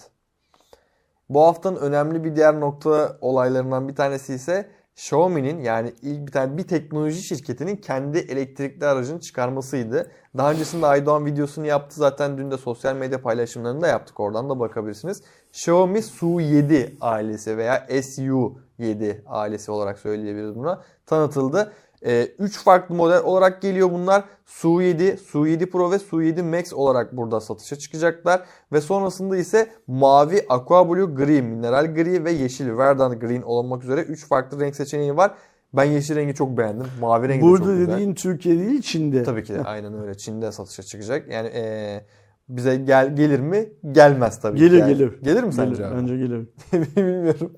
Bu 1.30 1.42
haftanın 1.42 1.76
önemli 1.76 2.24
bir 2.24 2.36
diğer 2.36 2.60
nokta 2.60 3.18
olaylarından 3.22 3.88
bir 3.88 3.96
tanesi 3.96 4.34
ise 4.34 4.70
Xiaomi'nin 4.98 5.62
yani 5.62 5.94
ilk 6.02 6.28
bir 6.28 6.32
tane 6.32 6.58
bir 6.58 6.64
teknoloji 6.64 7.24
şirketinin 7.24 7.76
kendi 7.76 8.18
elektrikli 8.18 8.86
aracını 8.86 9.20
çıkarmasıydı. 9.20 10.12
Daha 10.38 10.52
öncesinde 10.52 10.86
Aydoğan 10.86 11.26
videosunu 11.26 11.66
yaptı 11.66 11.96
zaten 11.96 12.38
dün 12.38 12.52
de 12.52 12.58
sosyal 12.58 12.96
medya 12.96 13.22
paylaşımlarını 13.22 13.82
da 13.82 13.88
yaptık 13.88 14.20
oradan 14.20 14.50
da 14.50 14.60
bakabilirsiniz. 14.60 15.22
Xiaomi 15.52 16.00
Su7 16.00 16.92
ailesi 17.02 17.58
veya 17.58 17.86
SU7 17.90 19.22
ailesi 19.26 19.72
olarak 19.72 20.00
söyleyebiliriz 20.00 20.56
buna 20.56 20.82
tanıtıldı. 21.06 21.74
3 22.40 22.58
farklı 22.64 22.96
model 22.96 23.24
olarak 23.24 23.62
geliyor 23.62 23.92
bunlar. 23.92 24.24
Su7, 24.48 25.18
Su7 25.18 25.66
Pro 25.66 25.92
ve 25.92 25.96
Su7 25.96 26.44
Max 26.58 26.74
olarak 26.74 27.18
burada 27.18 27.40
satışa 27.40 27.76
çıkacaklar. 27.76 28.42
Ve 28.74 28.82
sonrasında 28.82 29.38
ise 29.38 29.68
mavi, 29.88 30.46
aqua 30.50 30.90
blue, 30.90 31.06
gri, 31.16 31.42
mineral 31.42 31.96
gri 31.96 32.26
ve 32.26 32.32
yeşil, 32.32 32.78
verdant 32.78 33.22
green 33.22 33.42
olmak 33.42 33.84
üzere 33.84 34.02
3 34.02 34.28
farklı 34.28 34.60
renk 34.60 34.76
seçeneği 34.76 35.18
var. 35.18 35.32
Ben 35.74 35.84
yeşil 35.84 36.16
rengi 36.16 36.34
çok 36.34 36.58
beğendim. 36.58 36.88
Mavi 37.02 37.28
rengi 37.30 37.42
Burada 37.42 37.64
de 37.64 37.68
çok 37.70 37.78
güzel. 37.78 37.94
dediğin 37.94 38.14
Türkiye 38.14 38.58
değil 38.60 38.82
Çin'de. 38.82 39.24
Tabii 39.24 39.44
ki 39.44 39.54
de 39.54 39.62
aynen 39.66 40.02
öyle. 40.02 40.18
Çin'de 40.18 40.52
satışa 40.52 40.84
çıkacak. 40.84 41.32
Yani 41.32 41.48
eee, 41.48 42.06
bize 42.50 42.76
gel 42.76 43.16
gelir 43.16 43.40
mi? 43.40 43.70
Gelmez 43.92 44.42
tabii 44.42 44.58
ki. 44.58 44.64
Gelir 44.66 44.78
yani. 44.80 44.94
gelir. 44.94 45.22
Gelir 45.24 45.44
mi 45.44 45.50
Gelir, 45.50 45.52
sence? 45.52 45.84
Bence 45.96 46.18
gelir. 46.18 46.48
Bilmiyorum. 46.96 47.52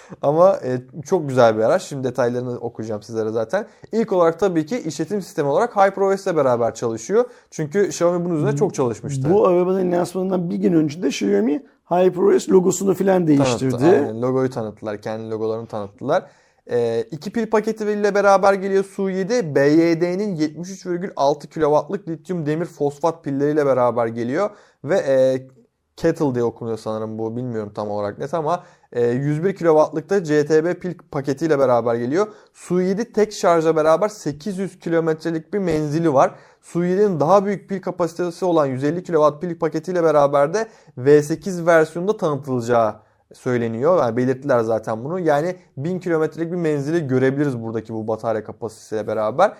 Ama 0.22 0.56
e, 0.64 0.82
çok 1.04 1.28
güzel 1.28 1.56
bir 1.56 1.62
araç. 1.62 1.82
Şimdi 1.82 2.04
detaylarını 2.04 2.58
okuyacağım 2.58 3.02
sizlere 3.02 3.28
zaten. 3.28 3.66
İlk 3.92 4.12
olarak 4.12 4.38
tabii 4.40 4.66
ki 4.66 4.78
işletim 4.78 5.22
sistemi 5.22 5.48
olarak 5.48 5.76
HyperOS 5.76 6.26
ile 6.26 6.36
beraber 6.36 6.74
çalışıyor. 6.74 7.24
Çünkü 7.50 7.86
Xiaomi 7.86 8.24
bunun 8.24 8.36
üzerine 8.36 8.56
çok 8.56 8.74
çalışmıştı. 8.74 9.30
Bu 9.30 9.46
arabanın 9.46 9.92
lansmanından 9.92 10.50
bir 10.50 10.56
gün 10.56 10.72
önce 10.72 11.02
de 11.02 11.08
Xiaomi 11.08 11.62
HyperOS 11.90 12.48
logosunu 12.48 12.94
falan 12.94 13.26
değiştirdi. 13.26 13.70
Tanıttı, 13.70 13.86
aynen. 13.86 14.22
Logoyu 14.22 14.50
tanıttılar. 14.50 15.02
Kendi 15.02 15.30
logolarını 15.30 15.66
tanıttılar. 15.66 16.24
E, 16.70 17.04
iki 17.10 17.30
pil 17.30 17.50
paketi 17.50 17.84
ile 17.84 18.14
beraber 18.14 18.54
geliyor 18.54 18.84
Su7. 18.84 19.54
BYD'nin 19.54 20.36
73,6 20.36 21.48
kW'lık 21.48 22.08
lityum 22.08 22.46
demir 22.46 22.64
fosfat 22.64 23.24
pilleriyle 23.24 23.66
beraber 23.66 24.06
geliyor. 24.06 24.50
Ve 24.84 24.96
e, 24.96 25.46
Kettle 26.02 26.34
diye 26.34 26.44
okunuyor 26.44 26.78
sanırım 26.78 27.18
bu. 27.18 27.36
Bilmiyorum 27.36 27.72
tam 27.74 27.90
olarak 27.90 28.18
net 28.18 28.34
ama 28.34 28.64
e, 28.92 29.06
101 29.06 29.56
kW'lıkta 29.56 30.24
CTB 30.24 30.80
pil 30.80 30.94
paketiyle 31.10 31.58
beraber 31.58 31.94
geliyor. 31.94 32.26
Su7 32.54 33.12
tek 33.12 33.32
şarja 33.32 33.76
beraber 33.76 34.08
800 34.08 34.78
kilometrelik 34.78 35.54
bir 35.54 35.58
menzili 35.58 36.14
var. 36.14 36.34
Su7'nin 36.62 37.20
daha 37.20 37.44
büyük 37.44 37.68
pil 37.68 37.82
kapasitesi 37.82 38.44
olan 38.44 38.66
150 38.66 39.04
kW 39.04 39.40
pil 39.40 39.58
paketiyle 39.58 40.02
beraber 40.02 40.54
de 40.54 40.68
V8 40.98 41.66
versiyonunda 41.66 42.16
tanıtılacağı 42.16 42.94
söyleniyor. 43.34 43.98
Yani 43.98 44.16
belirttiler 44.16 44.60
zaten 44.60 45.04
bunu. 45.04 45.18
Yani 45.18 45.56
1000 45.76 45.98
kilometrelik 45.98 46.52
bir 46.52 46.56
menzili 46.56 47.06
görebiliriz 47.06 47.62
buradaki 47.62 47.94
bu 47.94 48.08
batarya 48.08 48.44
kapasitesiyle 48.44 49.06
beraber. 49.06 49.52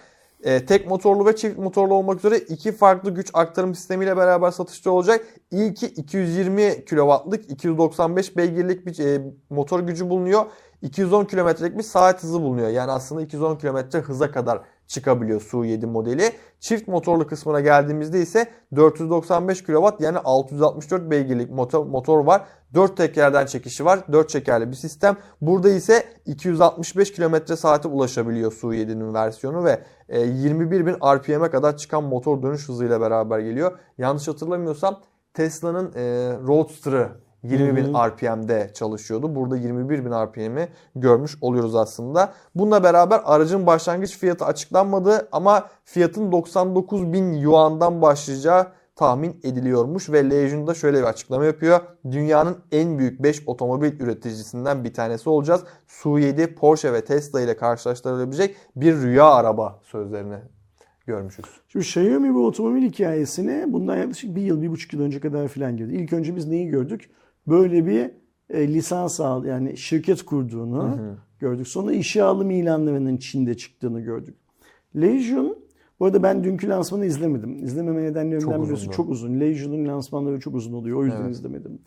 E, 0.42 0.66
tek 0.66 0.86
motorlu 0.86 1.26
ve 1.26 1.36
çift 1.36 1.58
motorlu 1.58 1.94
olmak 1.94 2.18
üzere 2.18 2.38
iki 2.38 2.72
farklı 2.72 3.10
güç 3.10 3.30
aktarım 3.32 3.74
sistemiyle 3.74 4.16
beraber 4.16 4.50
satışta 4.50 4.90
olacak. 4.90 5.26
İlki 5.50 5.86
220 5.86 6.84
kW'lık 6.84 7.50
295 7.50 8.36
beygirlik 8.36 8.86
bir 8.86 8.98
e, 8.98 9.22
motor 9.50 9.80
gücü 9.80 10.10
bulunuyor. 10.10 10.44
210 10.82 11.24
kilometrelik 11.24 11.78
bir 11.78 11.82
saat 11.82 12.22
hızı 12.22 12.42
bulunuyor. 12.42 12.68
Yani 12.68 12.92
aslında 12.92 13.22
210 13.22 13.56
kilometre 13.56 13.98
hıza 13.98 14.30
kadar 14.30 14.62
çıkabiliyor 14.86 15.40
Su7 15.40 15.86
modeli. 15.86 16.32
Çift 16.60 16.88
motorlu 16.88 17.26
kısmına 17.26 17.60
geldiğimizde 17.60 18.20
ise 18.20 18.46
495 18.76 19.64
kW 19.64 19.88
yani 20.00 20.18
664 20.18 21.10
beygirlik 21.10 21.50
motor, 21.50 21.86
motor 21.86 22.26
var. 22.26 22.44
4 22.74 22.96
tekerden 22.96 23.46
çekişi 23.46 23.84
var. 23.84 24.00
4 24.12 24.28
çekerli 24.28 24.70
bir 24.70 24.76
sistem. 24.76 25.16
Burada 25.40 25.70
ise 25.70 26.04
265 26.26 27.12
km 27.12 27.54
saate 27.56 27.88
ulaşabiliyor 27.88 28.52
Su7'nin 28.52 29.14
versiyonu 29.14 29.64
ve 29.64 29.82
21.000 30.18 31.18
RPM'e 31.18 31.50
kadar 31.50 31.76
çıkan 31.76 32.04
motor 32.04 32.42
dönüş 32.42 32.68
hızıyla 32.68 33.00
beraber 33.00 33.38
geliyor. 33.38 33.78
Yanlış 33.98 34.28
hatırlamıyorsam 34.28 35.00
Tesla'nın 35.34 35.92
e, 35.96 36.02
Roadster'ı 36.46 37.08
20.000 37.44 38.10
RPM'de 38.10 38.70
çalışıyordu. 38.74 39.34
Burada 39.34 39.58
21.000 39.58 40.26
RPM'i 40.26 40.68
görmüş 40.96 41.38
oluyoruz 41.40 41.74
aslında. 41.74 42.32
Bununla 42.54 42.84
beraber 42.84 43.20
aracın 43.24 43.66
başlangıç 43.66 44.18
fiyatı 44.18 44.44
açıklanmadı 44.44 45.28
ama 45.32 45.68
fiyatın 45.84 46.30
99.000 46.30 47.36
yuandan 47.38 48.02
başlayacağı 48.02 48.66
tahmin 48.96 49.40
ediliyormuş 49.42 50.10
ve 50.10 50.30
Legion 50.30 50.66
da 50.66 50.74
şöyle 50.74 50.98
bir 50.98 51.04
açıklama 51.04 51.44
yapıyor. 51.44 51.80
Dünyanın 52.10 52.56
en 52.72 52.98
büyük 52.98 53.22
5 53.22 53.42
otomobil 53.46 54.00
üreticisinden 54.00 54.84
bir 54.84 54.94
tanesi 54.94 55.28
olacağız. 55.28 55.64
Su7, 55.88 56.54
Porsche 56.54 56.92
ve 56.92 57.04
Tesla 57.04 57.40
ile 57.40 57.56
karşılaştırılabilecek 57.56 58.56
bir 58.76 58.94
rüya 58.94 59.24
araba 59.24 59.80
sözlerini 59.82 60.38
görmüşüz. 61.06 61.44
Şimdi 61.68 61.84
Xiaomi 61.84 62.34
bu 62.34 62.46
otomobil 62.46 62.82
hikayesine 62.82 63.72
bundan 63.72 63.96
yaklaşık 63.96 64.36
bir 64.36 64.42
yıl, 64.42 64.62
bir 64.62 64.70
buçuk 64.70 64.92
yıl 64.92 65.00
önce 65.00 65.20
kadar 65.20 65.48
falan 65.48 65.76
girdi. 65.76 65.94
İlk 65.94 66.12
önce 66.12 66.36
biz 66.36 66.46
neyi 66.46 66.68
gördük? 66.68 67.10
Böyle 67.46 67.86
bir 67.86 68.10
e, 68.50 68.68
lisans 68.68 69.20
al 69.20 69.44
yani 69.44 69.76
şirket 69.76 70.22
kurduğunu 70.22 71.16
gördük. 71.38 71.68
Sonra 71.68 71.92
işe 71.92 72.22
alım 72.22 72.50
ilanlarının 72.50 73.16
Çin'de 73.16 73.56
çıktığını 73.56 74.00
gördük. 74.00 74.36
Legion 74.96 75.56
bu 76.02 76.06
arada 76.06 76.22
ben 76.22 76.44
dünkü 76.44 76.68
lansmanı 76.68 77.06
izlemedim. 77.06 77.64
İzlememe 77.64 78.02
nedenlerimden 78.02 78.68
birisi 78.68 78.90
çok 78.90 79.10
uzun. 79.10 79.40
Legion'un 79.40 79.88
lansmanları 79.88 80.40
çok 80.40 80.54
uzun 80.54 80.72
oluyor. 80.72 80.98
O 80.98 81.04
yüzden 81.04 81.22
Evet. 81.22 81.34
izlemedim. 81.34 81.78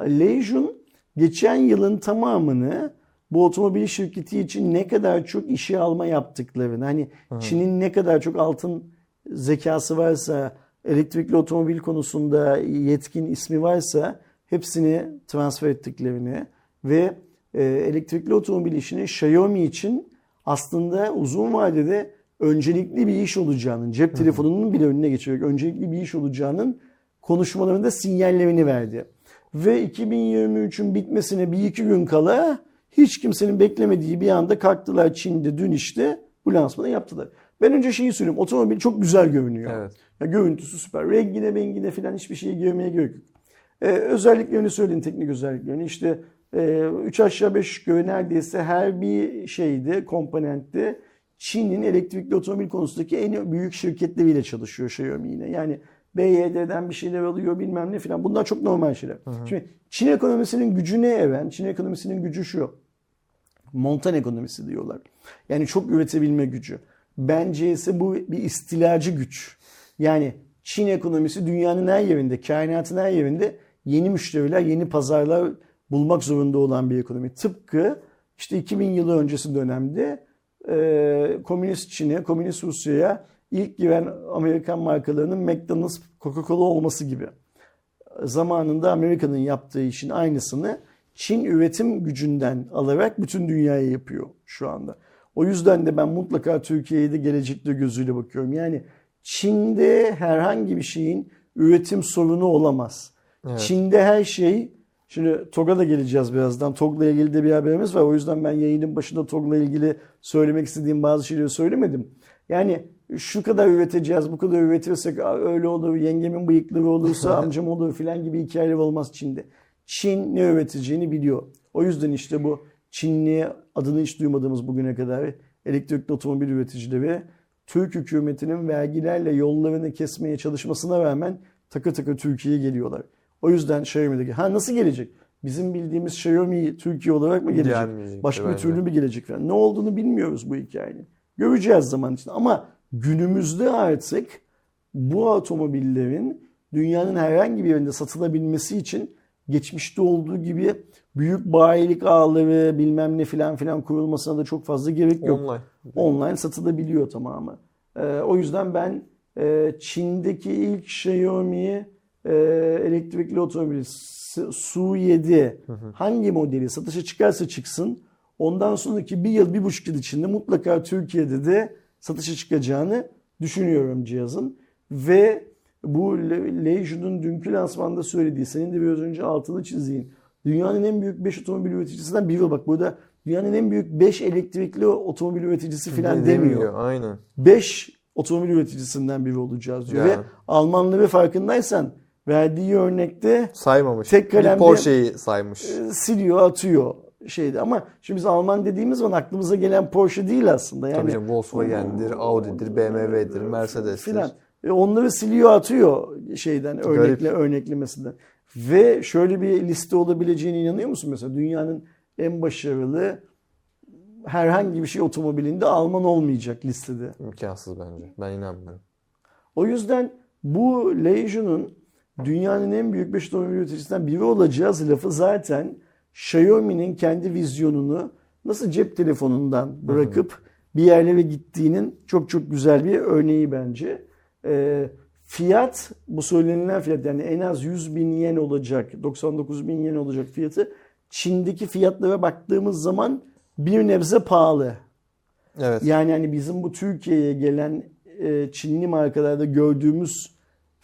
Legion 0.00 0.72
geçen 1.16 1.54
yılın 1.54 1.98
tamamını 1.98 2.92
bu 3.30 3.44
otomobil 3.44 3.86
şirketi 3.86 4.40
için 4.40 4.74
ne 4.74 4.86
kadar 4.86 5.26
çok 5.26 5.50
işe 5.50 5.78
alma 5.78 6.06
yaptıklarını, 6.06 6.84
hani 6.84 7.08
Çin'in 7.40 7.80
ne 7.80 7.92
kadar 7.92 8.20
çok 8.20 8.36
altın 8.36 8.84
zekası 9.30 9.96
varsa, 9.96 10.56
elektrikli 10.84 11.36
otomobil 11.36 11.78
konusunda 11.78 12.56
yetkin 12.56 13.26
ismi 13.26 13.62
varsa 13.62 14.20
hepsini 14.46 15.06
transfer 15.28 15.68
ettiklerini 15.68 16.46
ve 16.84 17.14
e, 17.54 17.62
elektrikli 17.64 18.34
otomobil 18.34 18.72
işini 18.72 19.02
Xiaomi 19.02 19.64
için 19.64 20.12
aslında 20.46 21.12
uzun 21.12 21.52
vadede 21.52 22.21
öncelikli 22.42 23.06
bir 23.06 23.14
iş 23.14 23.36
olacağının, 23.36 23.92
cep 23.92 24.16
telefonunun 24.16 24.72
bile 24.72 24.86
önüne 24.86 25.08
geçerek 25.08 25.42
öncelikli 25.42 25.92
bir 25.92 26.02
iş 26.02 26.14
olacağının 26.14 26.80
konuşmalarında 27.20 27.90
sinyallerini 27.90 28.66
verdi. 28.66 29.04
Ve 29.54 29.84
2023'ün 29.86 30.94
bitmesine 30.94 31.52
bir 31.52 31.64
iki 31.64 31.84
gün 31.84 32.06
kala 32.06 32.58
hiç 32.90 33.20
kimsenin 33.20 33.60
beklemediği 33.60 34.20
bir 34.20 34.28
anda 34.28 34.58
kalktılar 34.58 35.14
Çin'de 35.14 35.58
dün 35.58 35.72
işte 35.72 36.20
bu 36.44 36.54
lansmanı 36.54 36.88
yaptılar. 36.88 37.28
Ben 37.60 37.72
önce 37.72 37.92
şeyi 37.92 38.12
söyleyeyim. 38.12 38.38
Otomobil 38.38 38.78
çok 38.78 39.02
güzel 39.02 39.28
görünüyor. 39.28 39.72
Evet. 39.74 39.92
Ya 40.20 40.26
görüntüsü 40.26 40.78
süper. 40.78 41.10
Rengine 41.10 41.50
mengine 41.50 41.90
falan 41.90 42.14
hiçbir 42.14 42.34
şeyi 42.34 42.58
görmeye 42.58 42.90
gerek 42.90 43.14
yok. 43.14 43.24
Ee, 43.82 43.86
özelliklerini 43.86 44.70
söyleyin 44.70 45.00
teknik 45.00 45.28
özelliklerini. 45.28 45.84
İşte 45.84 46.18
3 47.06 47.20
aşağı 47.20 47.54
5 47.54 47.78
yukarı 47.78 48.06
neredeyse 48.06 48.62
her 48.62 49.00
bir 49.00 49.46
şeyde, 49.46 50.04
komponentte 50.04 50.98
Çin'in 51.42 51.82
elektrikli 51.82 52.34
otomobil 52.34 52.68
konusundaki 52.68 53.16
en 53.16 53.52
büyük 53.52 53.72
şirketleriyle 53.72 54.42
çalışıyor 54.42 54.88
Xiaomi 54.90 55.30
yine. 55.30 55.50
Yani 55.50 55.80
BYD'den 56.16 56.90
bir 56.90 56.94
şeyler 56.94 57.22
alıyor 57.22 57.58
bilmem 57.58 57.92
ne 57.92 57.98
filan. 57.98 58.24
Bunlar 58.24 58.44
çok 58.44 58.62
normal 58.62 58.94
şeyler. 58.94 59.16
Şimdi 59.48 59.68
Çin 59.90 60.06
ekonomisinin 60.06 60.74
gücü 60.74 61.02
ne 61.02 61.08
Even? 61.08 61.48
Çin 61.48 61.66
ekonomisinin 61.66 62.22
gücü 62.22 62.44
şu. 62.44 62.74
Montan 63.72 64.14
ekonomisi 64.14 64.68
diyorlar. 64.68 64.98
Yani 65.48 65.66
çok 65.66 65.90
üretebilme 65.90 66.46
gücü. 66.46 66.78
Bence 67.18 67.72
ise 67.72 68.00
bu 68.00 68.14
bir 68.14 68.38
istilacı 68.38 69.10
güç. 69.10 69.56
Yani 69.98 70.34
Çin 70.62 70.86
ekonomisi 70.86 71.46
dünyanın 71.46 71.88
her 71.88 72.00
yerinde, 72.00 72.40
kainatın 72.40 72.96
her 72.96 73.10
yerinde 73.10 73.56
yeni 73.84 74.10
müşteriler, 74.10 74.60
yeni 74.60 74.88
pazarlar 74.88 75.52
bulmak 75.90 76.24
zorunda 76.24 76.58
olan 76.58 76.90
bir 76.90 76.98
ekonomi. 76.98 77.34
Tıpkı 77.34 78.02
işte 78.38 78.58
2000 78.58 78.90
yılı 78.90 79.18
öncesi 79.18 79.54
dönemde 79.54 80.31
e, 80.68 81.38
komünist 81.44 81.90
Çin'e, 81.90 82.22
komünist 82.22 82.64
Rusya'ya 82.64 83.24
ilk 83.50 83.78
giren 83.78 84.08
Amerikan 84.32 84.78
markalarının 84.78 85.38
McDonald's, 85.38 86.00
Coca-Cola 86.20 86.64
olması 86.64 87.04
gibi. 87.04 87.26
Zamanında 88.22 88.92
Amerika'nın 88.92 89.36
yaptığı 89.36 89.82
işin 89.82 90.10
aynısını 90.10 90.80
Çin 91.14 91.44
üretim 91.44 92.04
gücünden 92.04 92.68
alarak 92.72 93.20
bütün 93.20 93.48
dünyaya 93.48 93.90
yapıyor 93.90 94.26
şu 94.44 94.68
anda. 94.68 94.98
O 95.34 95.44
yüzden 95.44 95.86
de 95.86 95.96
ben 95.96 96.08
mutlaka 96.08 96.62
Türkiye'ye 96.62 97.12
de 97.12 97.16
gelecekte 97.16 97.72
gözüyle 97.72 98.14
bakıyorum. 98.14 98.52
Yani 98.52 98.84
Çin'de 99.22 100.14
herhangi 100.14 100.76
bir 100.76 100.82
şeyin 100.82 101.32
üretim 101.56 102.02
sorunu 102.02 102.44
olamaz. 102.44 103.12
Evet. 103.46 103.58
Çin'de 103.58 104.04
her 104.04 104.24
şey 104.24 104.72
Şimdi 105.12 105.50
TOG'a 105.50 105.78
da 105.78 105.84
geleceğiz 105.84 106.34
birazdan. 106.34 106.74
TOG'la 106.74 107.06
ilgili 107.06 107.34
de 107.34 107.44
bir 107.44 107.50
haberimiz 107.50 107.94
var. 107.94 108.02
O 108.02 108.14
yüzden 108.14 108.44
ben 108.44 108.52
yayının 108.52 108.96
başında 108.96 109.26
TOG'la 109.26 109.56
ilgili 109.56 109.96
söylemek 110.20 110.66
istediğim 110.66 111.02
bazı 111.02 111.26
şeyleri 111.26 111.48
söylemedim. 111.48 112.08
Yani 112.48 112.86
şu 113.16 113.42
kadar 113.42 113.68
üreteceğiz, 113.68 114.32
bu 114.32 114.38
kadar 114.38 114.62
üretirsek 114.62 115.18
"Aa, 115.18 115.34
öyle 115.38 115.68
olur, 115.68 115.96
yengemin 115.96 116.48
bıyıkları 116.48 116.86
olursa 116.88 117.36
amcam 117.38 117.68
olur 117.68 117.94
filan 117.94 118.24
gibi 118.24 118.42
hikayeler 118.44 118.74
olmaz 118.74 119.12
Çin'de. 119.12 119.44
Çin 119.86 120.36
ne 120.36 120.40
üreteceğini 120.40 121.12
biliyor. 121.12 121.42
O 121.74 121.82
yüzden 121.82 122.12
işte 122.12 122.44
bu 122.44 122.60
Çinli 122.90 123.48
adını 123.74 124.00
hiç 124.00 124.20
duymadığımız 124.20 124.68
bugüne 124.68 124.94
kadar 124.94 125.34
elektrikli 125.66 126.12
otomobil 126.12 126.48
üreticileri 126.48 127.22
Türk 127.66 127.94
hükümetinin 127.94 128.68
vergilerle 128.68 129.32
yollarını 129.32 129.92
kesmeye 129.92 130.36
çalışmasına 130.36 131.04
rağmen 131.04 131.40
takır 131.70 131.94
takır 131.94 132.16
Türkiye'ye 132.16 132.60
geliyorlar. 132.60 133.02
O 133.42 133.50
yüzden 133.50 133.82
Xiaomi'deki 133.82 134.32
ha 134.32 134.52
nasıl 134.52 134.74
gelecek? 134.74 135.12
Bizim 135.44 135.74
bildiğimiz 135.74 136.12
Xiaomi 136.12 136.76
Türkiye 136.76 137.12
olarak 137.12 137.42
mı 137.42 137.52
gelecek? 137.52 137.74
Gelmeyecek 137.74 138.22
Başka 138.22 138.50
bir 138.50 138.56
türlü 138.56 138.82
mü 138.82 138.90
gelecek 138.90 139.26
falan. 139.26 139.48
Ne 139.48 139.52
olduğunu 139.52 139.96
bilmiyoruz 139.96 140.50
bu 140.50 140.56
hikayenin. 140.56 141.06
Göreceğiz 141.36 141.84
zaman 141.84 142.14
içinde. 142.14 142.34
Ama 142.34 142.68
günümüzde 142.92 143.70
artık 143.70 144.40
bu 144.94 145.30
otomobillerin 145.30 146.50
dünyanın 146.72 147.16
herhangi 147.16 147.64
bir 147.64 147.68
yerinde 147.68 147.92
satılabilmesi 147.92 148.76
için 148.76 149.16
geçmişte 149.48 150.02
olduğu 150.02 150.36
gibi 150.36 150.74
büyük 151.16 151.44
bayilik 151.44 152.02
ağları 152.02 152.78
bilmem 152.78 153.18
ne 153.18 153.24
filan 153.24 153.56
filan 153.56 153.82
kurulmasına 153.82 154.38
da 154.38 154.44
çok 154.44 154.64
fazla 154.64 154.90
gerek 154.90 155.26
yok. 155.26 155.40
Online. 155.40 155.62
Online 155.94 156.36
satılabiliyor 156.36 157.10
tamamı. 157.10 157.58
Ee, 157.96 158.20
o 158.20 158.36
yüzden 158.36 158.74
ben 158.74 159.02
e, 159.38 159.74
Çin'deki 159.80 160.52
ilk 160.52 160.84
Xiaomi 160.84 161.88
e, 162.24 162.34
elektrikli 162.86 163.40
otomobil 163.40 163.82
S- 163.84 164.40
Su7 164.42 165.56
hangi 165.94 166.32
modeli 166.32 166.68
satışa 166.68 167.02
çıkarsa 167.04 167.48
çıksın 167.48 167.98
ondan 168.38 168.74
sonraki 168.74 169.24
bir 169.24 169.30
yıl 169.30 169.54
bir 169.54 169.64
buçuk 169.64 169.88
yıl 169.88 169.94
içinde 169.94 170.26
mutlaka 170.26 170.82
Türkiye'de 170.82 171.44
de 171.44 171.76
satışa 172.00 172.34
çıkacağını 172.34 173.08
düşünüyorum 173.40 174.04
cihazın. 174.04 174.56
Ve 174.90 175.44
bu 175.84 176.18
Le- 176.18 176.64
Leisure 176.64 177.22
dünkü 177.22 177.52
lansmanda 177.52 178.02
söylediği 178.02 178.46
senin 178.46 178.72
de 178.72 178.80
biraz 178.80 179.00
önce 179.00 179.22
altını 179.22 179.62
çizdiğin 179.62 180.12
dünyanın 180.46 180.82
en 180.82 181.02
büyük 181.02 181.24
5 181.24 181.38
otomobil 181.42 181.70
üreticisinden 181.70 182.28
biri 182.28 182.50
bak 182.50 182.66
burada 182.66 182.98
dünyanın 183.26 183.52
en 183.52 183.70
büyük 183.70 184.00
5 184.00 184.22
elektrikli 184.22 184.86
otomobil 184.86 185.42
üreticisi 185.42 185.90
falan 185.90 186.22
De- 186.22 186.26
demiyor. 186.26 186.74
Aynen. 186.76 187.16
5 187.38 187.90
otomobil 188.14 188.48
üreticisinden 188.50 189.26
biri 189.26 189.38
olacağız 189.38 189.90
diyor. 189.90 190.06
Yani. 190.06 190.18
Ve 190.18 190.24
Almanları 190.48 191.06
farkındaysan 191.06 191.92
verdiği 192.28 192.74
örnekte 192.76 193.50
Saymamış. 193.52 194.08
Tek 194.08 194.24
Bir 194.32 194.38
kalemde- 194.38 194.58
Porsche'yi 194.58 195.18
saymış. 195.18 195.64
e, 195.64 195.90
siliyor 195.92 196.42
atıyor 196.42 196.94
şeydi 197.26 197.60
ama 197.60 197.84
şimdi 198.02 198.18
biz 198.18 198.26
Alman 198.26 198.64
dediğimiz 198.64 198.98
zaman 198.98 199.18
aklımıza 199.18 199.54
gelen 199.56 199.90
Porsche 199.90 200.28
değil 200.28 200.52
aslında. 200.52 200.88
Yani 200.88 201.00
Tabii 201.00 201.12
canım 201.12 201.28
Volkswagen'dir, 201.28 202.10
Audi'dir, 202.18 202.76
BMW'dir, 202.76 203.40
Mercedes'tir. 203.40 204.12
filan. 204.12 204.30
E, 204.64 204.70
onları 204.70 205.10
siliyor 205.10 205.50
atıyor 205.52 206.16
şeyden 206.36 206.76
Garip. 206.76 206.86
örnekle 206.98 207.28
örneklemesinden. 207.30 208.12
Ve 208.56 209.02
şöyle 209.02 209.40
bir 209.40 209.62
liste 209.68 209.96
olabileceğine 209.96 210.60
inanıyor 210.62 210.88
musun 210.88 211.10
mesela 211.10 211.34
dünyanın 211.34 211.84
en 212.18 212.42
başarılı 212.42 213.18
herhangi 214.26 214.82
bir 214.82 214.86
şey 214.86 215.02
otomobilinde 215.02 215.66
Alman 215.66 216.04
olmayacak 216.04 216.64
listede. 216.64 217.12
İmkansız 217.20 217.80
bence. 217.80 218.12
Ben 218.20 218.32
inanmıyorum. 218.32 218.80
O 219.56 219.66
yüzden 219.66 220.12
bu 220.44 220.94
Leisure 221.04 221.60
dünyanın 222.24 222.72
en 222.72 222.92
büyük 222.92 223.12
5 223.12 223.28
otomobil 223.28 223.54
üreticisinden 223.54 224.06
biri 224.06 224.22
olacağız 224.22 224.90
lafı 224.90 225.12
zaten 225.12 225.76
Xiaomi'nin 226.12 226.94
kendi 226.94 227.34
vizyonunu 227.34 228.12
nasıl 228.44 228.70
cep 228.70 228.96
telefonundan 228.96 229.76
bırakıp 229.82 230.42
bir 230.76 230.82
yerlere 230.82 231.22
gittiğinin 231.22 232.00
çok 232.06 232.30
çok 232.30 232.50
güzel 232.50 232.84
bir 232.84 232.98
örneği 232.98 233.52
bence. 233.52 234.02
Ee, 234.44 234.90
fiyat 235.24 235.92
bu 236.08 236.22
söylenilen 236.22 236.80
fiyat 236.80 237.04
yani 237.04 237.22
en 237.22 237.40
az 237.40 237.64
100 237.64 237.96
bin 237.96 238.12
yen 238.12 238.36
olacak 238.36 239.02
99 239.02 239.68
bin 239.68 239.82
yen 239.82 239.94
olacak 239.94 240.28
fiyatı 240.28 240.72
Çin'deki 241.10 241.66
fiyatlara 241.66 242.22
baktığımız 242.22 242.82
zaman 242.82 243.22
bir 243.58 243.86
nebze 243.86 244.18
pahalı. 244.18 244.76
Evet. 245.60 245.82
Yani 245.84 246.12
hani 246.12 246.32
bizim 246.32 246.62
bu 246.62 246.72
Türkiye'ye 246.72 247.32
gelen 247.32 247.84
e, 248.18 248.52
Çinli 248.52 248.86
markalarda 248.86 249.44
gördüğümüz 249.44 250.31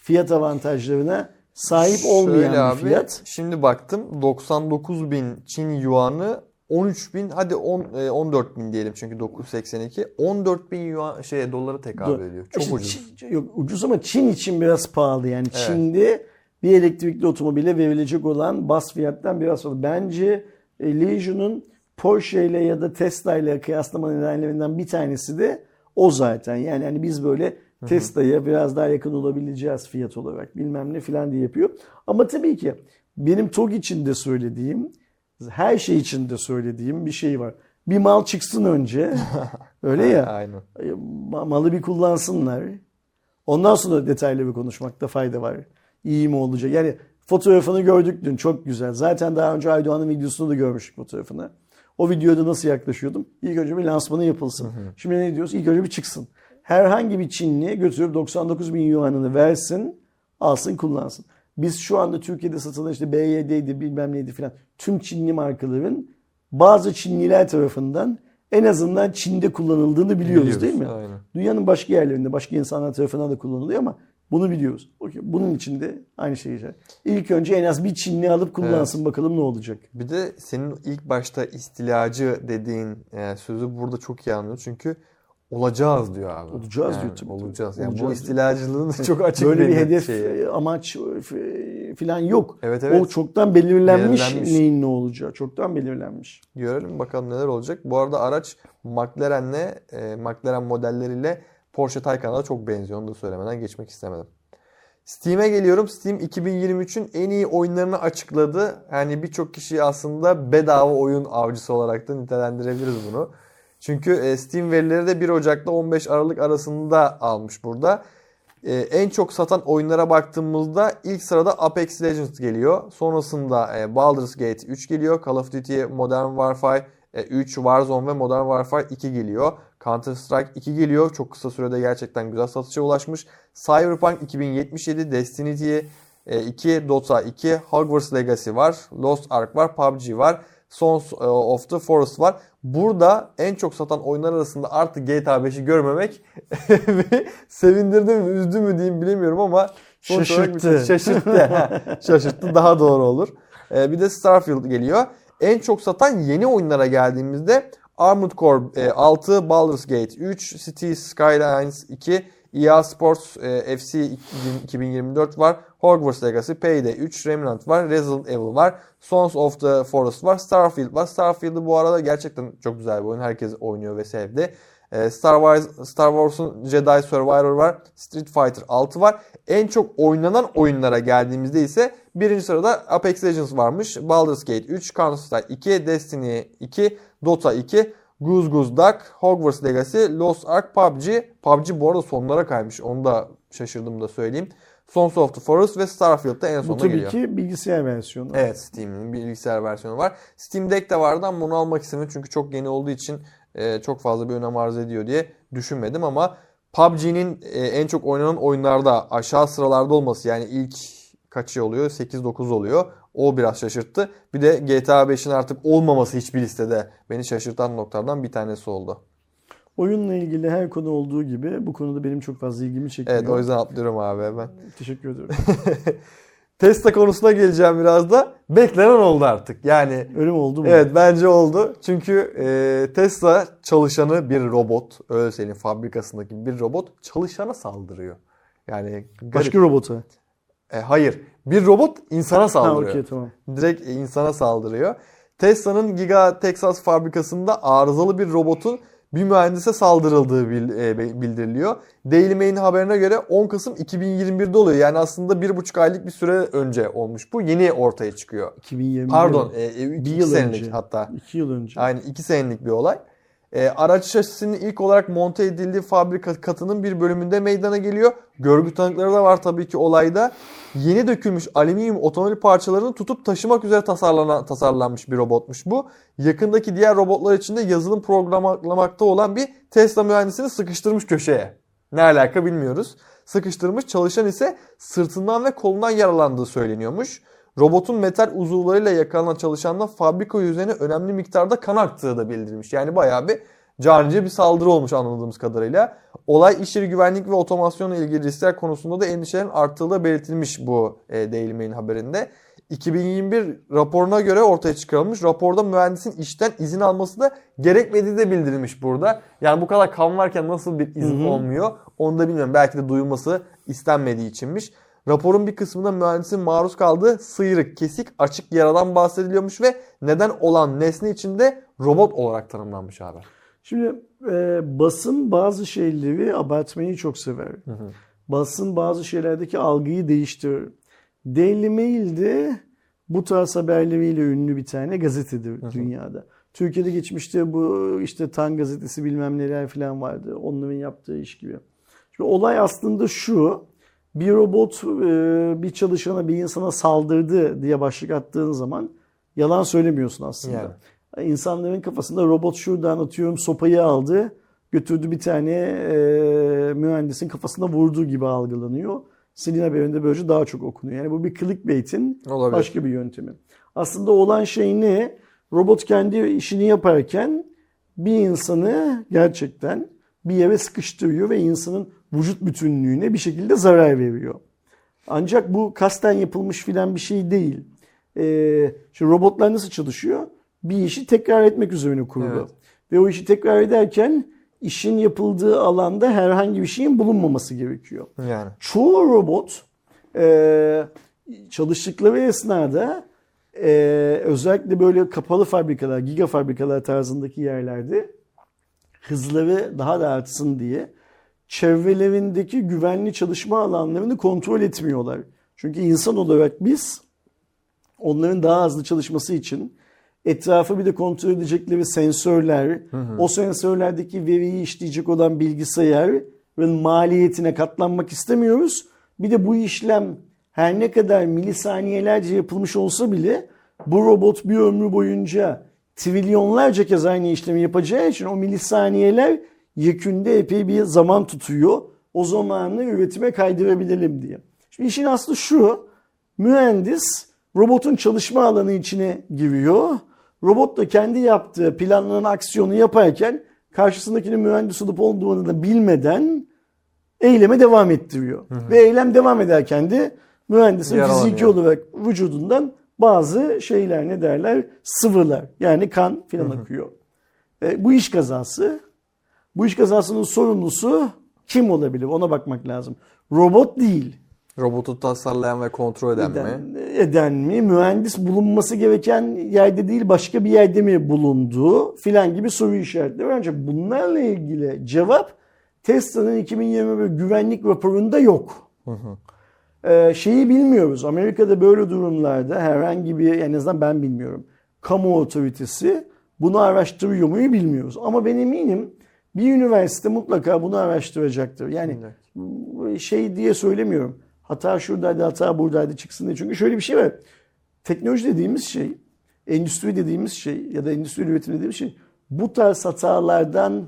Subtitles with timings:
[0.08, 3.22] fiyat avantajlarına sahip olmayan Şöyle bir abi, fiyat.
[3.24, 9.20] Şimdi baktım 99 bin Çin yuanı 13 bin hadi 10, e, 14 bin diyelim çünkü
[9.20, 12.46] 982 14 bin yuan şey dolara tekabül ediyor.
[12.50, 13.12] Çok İşte ucuz.
[13.16, 15.28] Çin- yok, ucuz ama Çin için biraz pahalı.
[15.28, 16.26] Yani Çin'de
[16.62, 19.82] bir elektrikli otomobile verilecek olan bas fiyattan biraz fazla.
[19.82, 20.44] Bence
[20.80, 21.64] e, Leisure'un
[21.96, 25.64] Porsche ile ya da Tesla ile kıyaslama nedenlerinden bir tanesi de
[25.96, 26.56] o zaten.
[26.56, 27.56] Yani hani biz böyle
[27.86, 31.70] Tesla'ya biraz daha yakın olabileceğiz fiyat olarak bilmem ne filan diye yapıyor.
[32.06, 32.74] Ama tabii ki
[33.16, 34.92] benim TOG için de söylediğim
[35.48, 37.54] her şey için de söylediğim bir şey var.
[37.86, 39.14] Bir mal çıksın önce.
[39.82, 40.26] Öyle ya.
[40.26, 40.60] Aynen.
[41.30, 42.64] Ma- malı bir kullansınlar.
[43.46, 45.56] Ondan sonra detaylı bir konuşmakta fayda var.
[46.04, 46.72] İyi mi olacak?
[46.72, 46.96] Yani
[47.26, 48.92] fotoğrafını gördük dün çok güzel.
[48.92, 51.50] Zaten daha önce Aydoğan'ın videosunu da görmüştük fotoğrafını.
[51.98, 53.26] O videoda nasıl yaklaşıyordum?
[53.42, 54.70] İlk önce bir lansmanı yapılsın.
[54.96, 55.54] Şimdi ne diyoruz?
[55.54, 56.28] İlk önce bir çıksın.
[56.68, 60.00] Herhangi bir Çinli götürüp 99 bin yuanını versin,
[60.40, 61.24] alsın kullansın.
[61.58, 66.08] Biz şu anda Türkiye'de satılan işte BYD'ydi bilmem neydi filan tüm Çinli markaların
[66.52, 68.18] bazı Çinliler tarafından
[68.52, 70.86] en azından Çin'de kullanıldığını biliyoruz, değil mi?
[70.86, 71.18] Aynen.
[71.34, 73.98] Dünyanın başka yerlerinde, başka insanlar tarafından da kullanılıyor ama
[74.30, 74.90] bunu biliyoruz.
[75.22, 76.60] Bunun için de aynı şey.
[77.04, 79.78] İlk önce en az bir Çinli alıp kullansın bakalım ne olacak.
[79.94, 84.60] Bir de senin ilk başta istilacı dediğin e, sözü burada çok iyi anlıyor.
[84.64, 84.96] Çünkü
[85.50, 86.50] olacağız diyor abi.
[86.56, 87.32] Olacağız Yani diyor tabii.
[87.32, 87.78] Olacağız.
[87.78, 88.12] Yani bu Olacağız diyor.
[88.38, 90.24] istilacılığın çok açık Böyle bir hedef, şeyi.
[90.24, 92.58] e, amaç e, falan yok.
[92.62, 93.02] Evet, evet.
[93.02, 94.52] O çoktan belirlenmiş, Belirlenmiş.
[94.52, 95.32] neyin ne olacağı.
[95.32, 96.40] Çoktan belirlenmiş.
[96.54, 97.80] Görelim bakalım neler olacak.
[97.84, 101.42] Bu arada araç McLaren'le e, McLaren modelleriyle
[101.72, 103.00] Porsche Taycan'a çok benziyor.
[103.00, 104.26] Onu da söylemeden geçmek istemedim.
[105.04, 105.88] Steam'e geliyorum.
[105.88, 108.84] Steam 2023'ün en iyi oyunlarını açıkladı.
[108.92, 113.30] Yani birçok kişi aslında bedava oyun avcısı olarak da nitelendirebiliriz bunu.
[113.80, 118.02] Çünkü e, Steam verileri de 1 Ocak'la 15 Aralık arasında almış burada.
[118.64, 122.92] E, en çok satan oyunlara baktığımızda ilk sırada Apex Legends geliyor.
[122.92, 125.24] Sonrasında e, Baldur's Gate 3 geliyor.
[125.24, 129.52] Call of Duty Modern Warfare e, 3, Warzone ve Modern Warfare 2 geliyor.
[129.84, 131.12] Counter Strike 2 geliyor.
[131.12, 133.26] Çok kısa sürede gerçekten güzel satışa ulaşmış.
[133.54, 135.82] Cyberpunk 2077, Destiny
[136.46, 138.76] 2, Dota 2, Hogwarts Legacy var.
[139.02, 140.40] Lost Ark var, PUBG var.
[140.68, 142.40] Sons of the Forest var.
[142.62, 146.22] Burada en çok satan oyunlar arasında artık GTA 5'i görmemek
[147.48, 150.84] sevindirdi mi, üzdü mü diyeyim bilemiyorum ama bir- Şaşırttı.
[150.86, 151.50] Şaşırttı.
[152.06, 153.28] Şaşırttı daha doğru olur.
[153.74, 155.06] Ee, bir de Starfield geliyor.
[155.40, 161.84] En çok satan yeni oyunlara geldiğimizde Armored Core e, 6, Baldur's Gate 3, Cities Skylines
[161.90, 162.24] 2,
[162.64, 164.10] EA Sports e, FC
[164.64, 165.60] 2024 var.
[165.78, 170.94] Hogwarts Legacy, Payday 3, Remnant var, Resident Evil var, Sons of the Forest var, Starfield
[170.94, 171.06] var.
[171.06, 173.20] Starfield'ı bu arada gerçekten çok güzel bir oyun.
[173.20, 174.54] Herkes oynuyor ve sevdi.
[174.92, 177.78] E, Star Wars Star Wars'un Jedi Survivor var.
[177.94, 179.20] Street Fighter 6 var.
[179.48, 183.96] En çok oynanan oyunlara geldiğimizde ise birinci sırada Apex Legends varmış.
[184.02, 190.48] Baldur's Gate 3, Counter-Strike 2, Destiny 2, Dota 2, Goose Goose Duck, Hogwarts Legacy, Lost
[190.48, 191.08] Ark, PUBG.
[191.42, 192.80] PUBG bu arada sonlara kaymış.
[192.80, 194.48] Onu da şaşırdım da söyleyeyim.
[194.88, 197.10] Sons of the Forest ve Starfield da en Bu sonunda tabii geliyor.
[197.10, 198.30] ki bilgisayar versiyonu.
[198.34, 200.16] Evet Steam'in bilgisayar versiyonu var.
[200.36, 203.22] Steam Deck de vardı ama bunu almak istemedim çünkü çok yeni olduğu için
[203.54, 206.36] e, çok fazla bir önem arz ediyor diye düşünmedim ama
[206.72, 210.74] PUBG'nin e, en çok oynanan oyunlarda aşağı sıralarda olması yani ilk
[211.30, 211.90] kaçı oluyor?
[211.90, 212.92] 8-9 oluyor.
[213.14, 214.10] O biraz şaşırttı.
[214.34, 219.04] Bir de GTA 5'in artık olmaması hiçbir listede beni şaşırtan noktalardan bir tanesi oldu.
[219.76, 223.18] Oyunla ilgili her konu olduğu gibi bu konuda benim çok fazla ilgimi çekiyor.
[223.18, 224.48] Evet o yüzden atlıyorum abi hemen.
[224.78, 225.28] Teşekkür ederim.
[226.58, 228.32] Tesla konusuna geleceğim biraz da.
[228.50, 229.64] Beklenen oldu artık.
[229.64, 230.68] Yani Öyle mi oldu mu?
[230.68, 231.76] Evet bence oldu.
[231.82, 238.16] Çünkü e, Tesla çalışanı bir robot, öyle söyleyeyim fabrikasındaki bir robot çalışana saldırıyor.
[238.68, 239.34] Yani garip.
[239.34, 240.02] Başka robota.
[240.72, 241.20] E, hayır,
[241.50, 242.90] bir robot insana Ha saldırıyor.
[242.90, 243.30] okey tamam.
[243.56, 244.94] Direkt insana saldırıyor.
[245.38, 248.80] Tesla'nın Giga Texas fabrikasında arızalı bir robotun
[249.14, 250.42] bir mühendise saldırıldığı
[250.80, 251.76] e, bildiriliyor.
[252.10, 254.78] Daily Mail'in haberine göre 10 Kasım 2021'de oluyor.
[254.78, 257.40] Yani aslında bir buçuk aylık bir süre önce olmuş bu.
[257.42, 258.52] Yeni ortaya çıkıyor.
[258.56, 259.10] 2021.
[259.10, 260.70] Pardon, e, e, senelik önce.
[260.70, 261.10] hatta.
[261.16, 261.80] İki yıl önce.
[261.80, 262.98] Aynen 2 senelik bir olay.
[263.52, 268.12] E, araç şasisinin ilk olarak monte edildiği fabrika katının bir bölümünde meydana geliyor.
[268.38, 270.32] Görgü tanıkları da var tabii ki olayda.
[270.74, 275.90] Yeni dökülmüş alüminyum otomobil parçalarını tutup taşımak üzere tasarlanan, tasarlanmış bir robotmuş bu.
[276.18, 281.58] Yakındaki diğer robotlar içinde yazılım programlamakta olan bir Tesla mühendisini sıkıştırmış köşeye.
[281.92, 282.96] Ne alaka bilmiyoruz.
[283.24, 287.22] Sıkıştırmış çalışan ise sırtından ve kolundan yaralandığı söyleniyormuş.
[287.58, 292.72] Robotun metal uzuvlarıyla yakalanan çalışanla fabrika üzerine önemli miktarda kan aktığı da bildirilmiş.
[292.72, 293.38] Yani bayağı bir
[293.80, 295.98] canice bir saldırı olmuş anladığımız kadarıyla.
[296.26, 300.98] Olay iş yeri güvenlik ve otomasyonla ilgili riskler konusunda da endişelerin arttığı da belirtilmiş bu
[301.08, 302.30] e, Daily Mail'in haberinde.
[302.70, 305.22] 2021 raporuna göre ortaya çıkarılmış.
[305.22, 307.30] Raporda mühendisin işten izin alması da
[307.60, 309.20] gerekmediği de bildirilmiş burada.
[309.40, 311.28] Yani bu kadar kan varken nasıl bir izin Hı hı.
[311.28, 312.54] olmuyor onu da bilmiyorum.
[312.54, 314.72] Belki de duyulması istenmediği içinmiş.
[315.08, 321.10] Raporun bir kısmında mühendisin maruz kaldığı sıyrık, kesik, açık yaradan bahsediliyormuş ve neden olan nesne
[321.10, 323.18] içinde robot olarak tanımlanmış abi.
[323.62, 327.48] Şimdi e, basın bazı şeyleri abartmayı çok sever.
[328.28, 330.68] Basın bazı şeylerdeki algıyı değiştirir.
[331.26, 332.60] Daily Mail de
[333.08, 336.26] bu tarz haberleriyle ünlü bir tane gazetedir dünyada.
[336.54, 340.36] Türkiye'de geçmişte bu işte Tan gazetesi bilmem neler falan vardı.
[340.36, 341.56] Onların yaptığı iş gibi.
[342.16, 343.68] Şimdi olay aslında şu.
[344.20, 348.90] Bir robot e, bir çalışana bir insana saldırdı diye başlık attığın zaman
[349.36, 350.56] yalan söylemiyorsun aslında.
[350.56, 351.30] Yani.
[351.30, 354.32] İnsanların kafasında robot şuradan atıyorum sopayı aldı
[354.72, 355.96] götürdü bir tane e,
[356.74, 359.00] mühendisin kafasına vurduğu gibi algılanıyor.
[359.34, 360.98] Senin haberinde böylece daha çok okunuyor.
[360.98, 362.58] Yani bu bir clickbait'in Olabilir.
[362.58, 363.32] başka bir yöntemi.
[363.74, 365.18] Aslında olan şey ne?
[365.52, 367.44] Robot kendi işini yaparken
[367.96, 369.88] bir insanı gerçekten
[370.24, 374.34] bir yere sıkıştırıyor ve insanın vücut bütünlüğüne bir şekilde zarar veriyor.
[375.06, 377.60] Ancak bu kasten yapılmış filan bir şey değil.
[378.16, 380.26] Ee, şimdi robotlar nasıl çalışıyor?
[380.64, 382.38] Bir işi tekrar etmek üzerine kurulu.
[382.38, 382.50] Evet.
[382.92, 384.24] Ve o işi tekrar ederken
[384.60, 388.06] işin yapıldığı alanda herhangi bir şeyin bulunmaması gerekiyor.
[388.28, 388.50] Yani.
[388.60, 389.64] Çoğu robot
[390.16, 390.84] e,
[391.50, 393.04] çalıştıkları esnada
[393.62, 393.70] e,
[394.24, 398.10] özellikle böyle kapalı fabrikalar, giga fabrikalar tarzındaki yerlerde
[399.00, 400.90] hızları daha da artsın diye
[401.48, 405.20] çevrelerindeki güvenli çalışma alanlarını kontrol etmiyorlar.
[405.56, 407.00] Çünkü insan olarak biz
[407.98, 409.76] onların daha hızlı çalışması için
[410.24, 412.80] etrafı bir de kontrol edecekleri sensörler,
[413.18, 416.10] o sensörlerdeki veriyi işleyecek olan bilgisayar
[416.58, 418.86] ve maliyetine katlanmak istemiyoruz.
[419.18, 420.16] Bir de bu işlem
[420.52, 423.48] her ne kadar milisaniyelerce yapılmış olsa bile
[423.86, 425.66] bu robot bir ömrü boyunca
[425.96, 429.40] trilyonlarca kez aynı işlemi yapacağı için o milisaniyeler
[429.78, 431.82] yekünde epey bir zaman tutuyor.
[432.14, 434.38] O zamanı üretime kaydırabilelim diye.
[434.70, 435.88] Şimdi işin aslı şu.
[436.38, 437.26] Mühendis
[437.56, 439.88] robotun çalışma alanı içine giriyor.
[440.42, 446.46] Robot da kendi yaptığı planlanan aksiyonu yaparken karşısındakinin mühendis olup olmadığını da bilmeden
[447.20, 448.44] eyleme devam ettiriyor.
[448.50, 450.16] Ve eylem devam ederken de
[450.48, 451.24] mühendisin Yaralanıyor.
[451.24, 456.88] fiziki olarak vücudundan bazı şeyler ne derler sıvılar yani kan filan akıyor.
[457.62, 458.87] E, bu iş kazası.
[459.56, 461.08] Bu iş kazasının sorumlusu
[461.46, 462.04] kim olabilir?
[462.04, 462.96] Ona bakmak lazım.
[463.32, 464.16] Robot değil.
[464.58, 466.38] Robotu tasarlayan ve kontrol eden mi?
[466.38, 467.62] Eden, eden mi?
[467.62, 473.34] Mühendis bulunması gereken yerde değil başka bir yerde mi bulunduğu filan gibi soru işaretleri.
[473.34, 475.32] Ancak bunlarla ilgili cevap
[475.82, 478.70] Tesla'nın 2021 güvenlik raporunda yok.
[479.84, 481.04] Ee, şeyi bilmiyoruz.
[481.04, 484.46] Amerika'da böyle durumlarda herhangi bir en azından ben bilmiyorum.
[484.80, 486.08] Kamu otoritesi
[486.40, 487.96] bunu araştırıyor muyu bilmiyoruz.
[488.02, 488.90] Ama ben eminim
[489.36, 491.68] bir üniversite mutlaka bunu araştıracaktır.
[491.68, 491.98] Yani
[492.98, 494.18] şey diye söylemiyorum.
[494.42, 496.36] Hata şuradaydı, hata buradaydı çıksın diye.
[496.36, 497.12] Çünkü şöyle bir şey var.
[497.84, 498.98] Teknoloji dediğimiz şey,
[499.46, 501.96] endüstri dediğimiz şey ya da endüstri üretimi dediğimiz şey
[502.30, 503.86] bu tarz hatalardan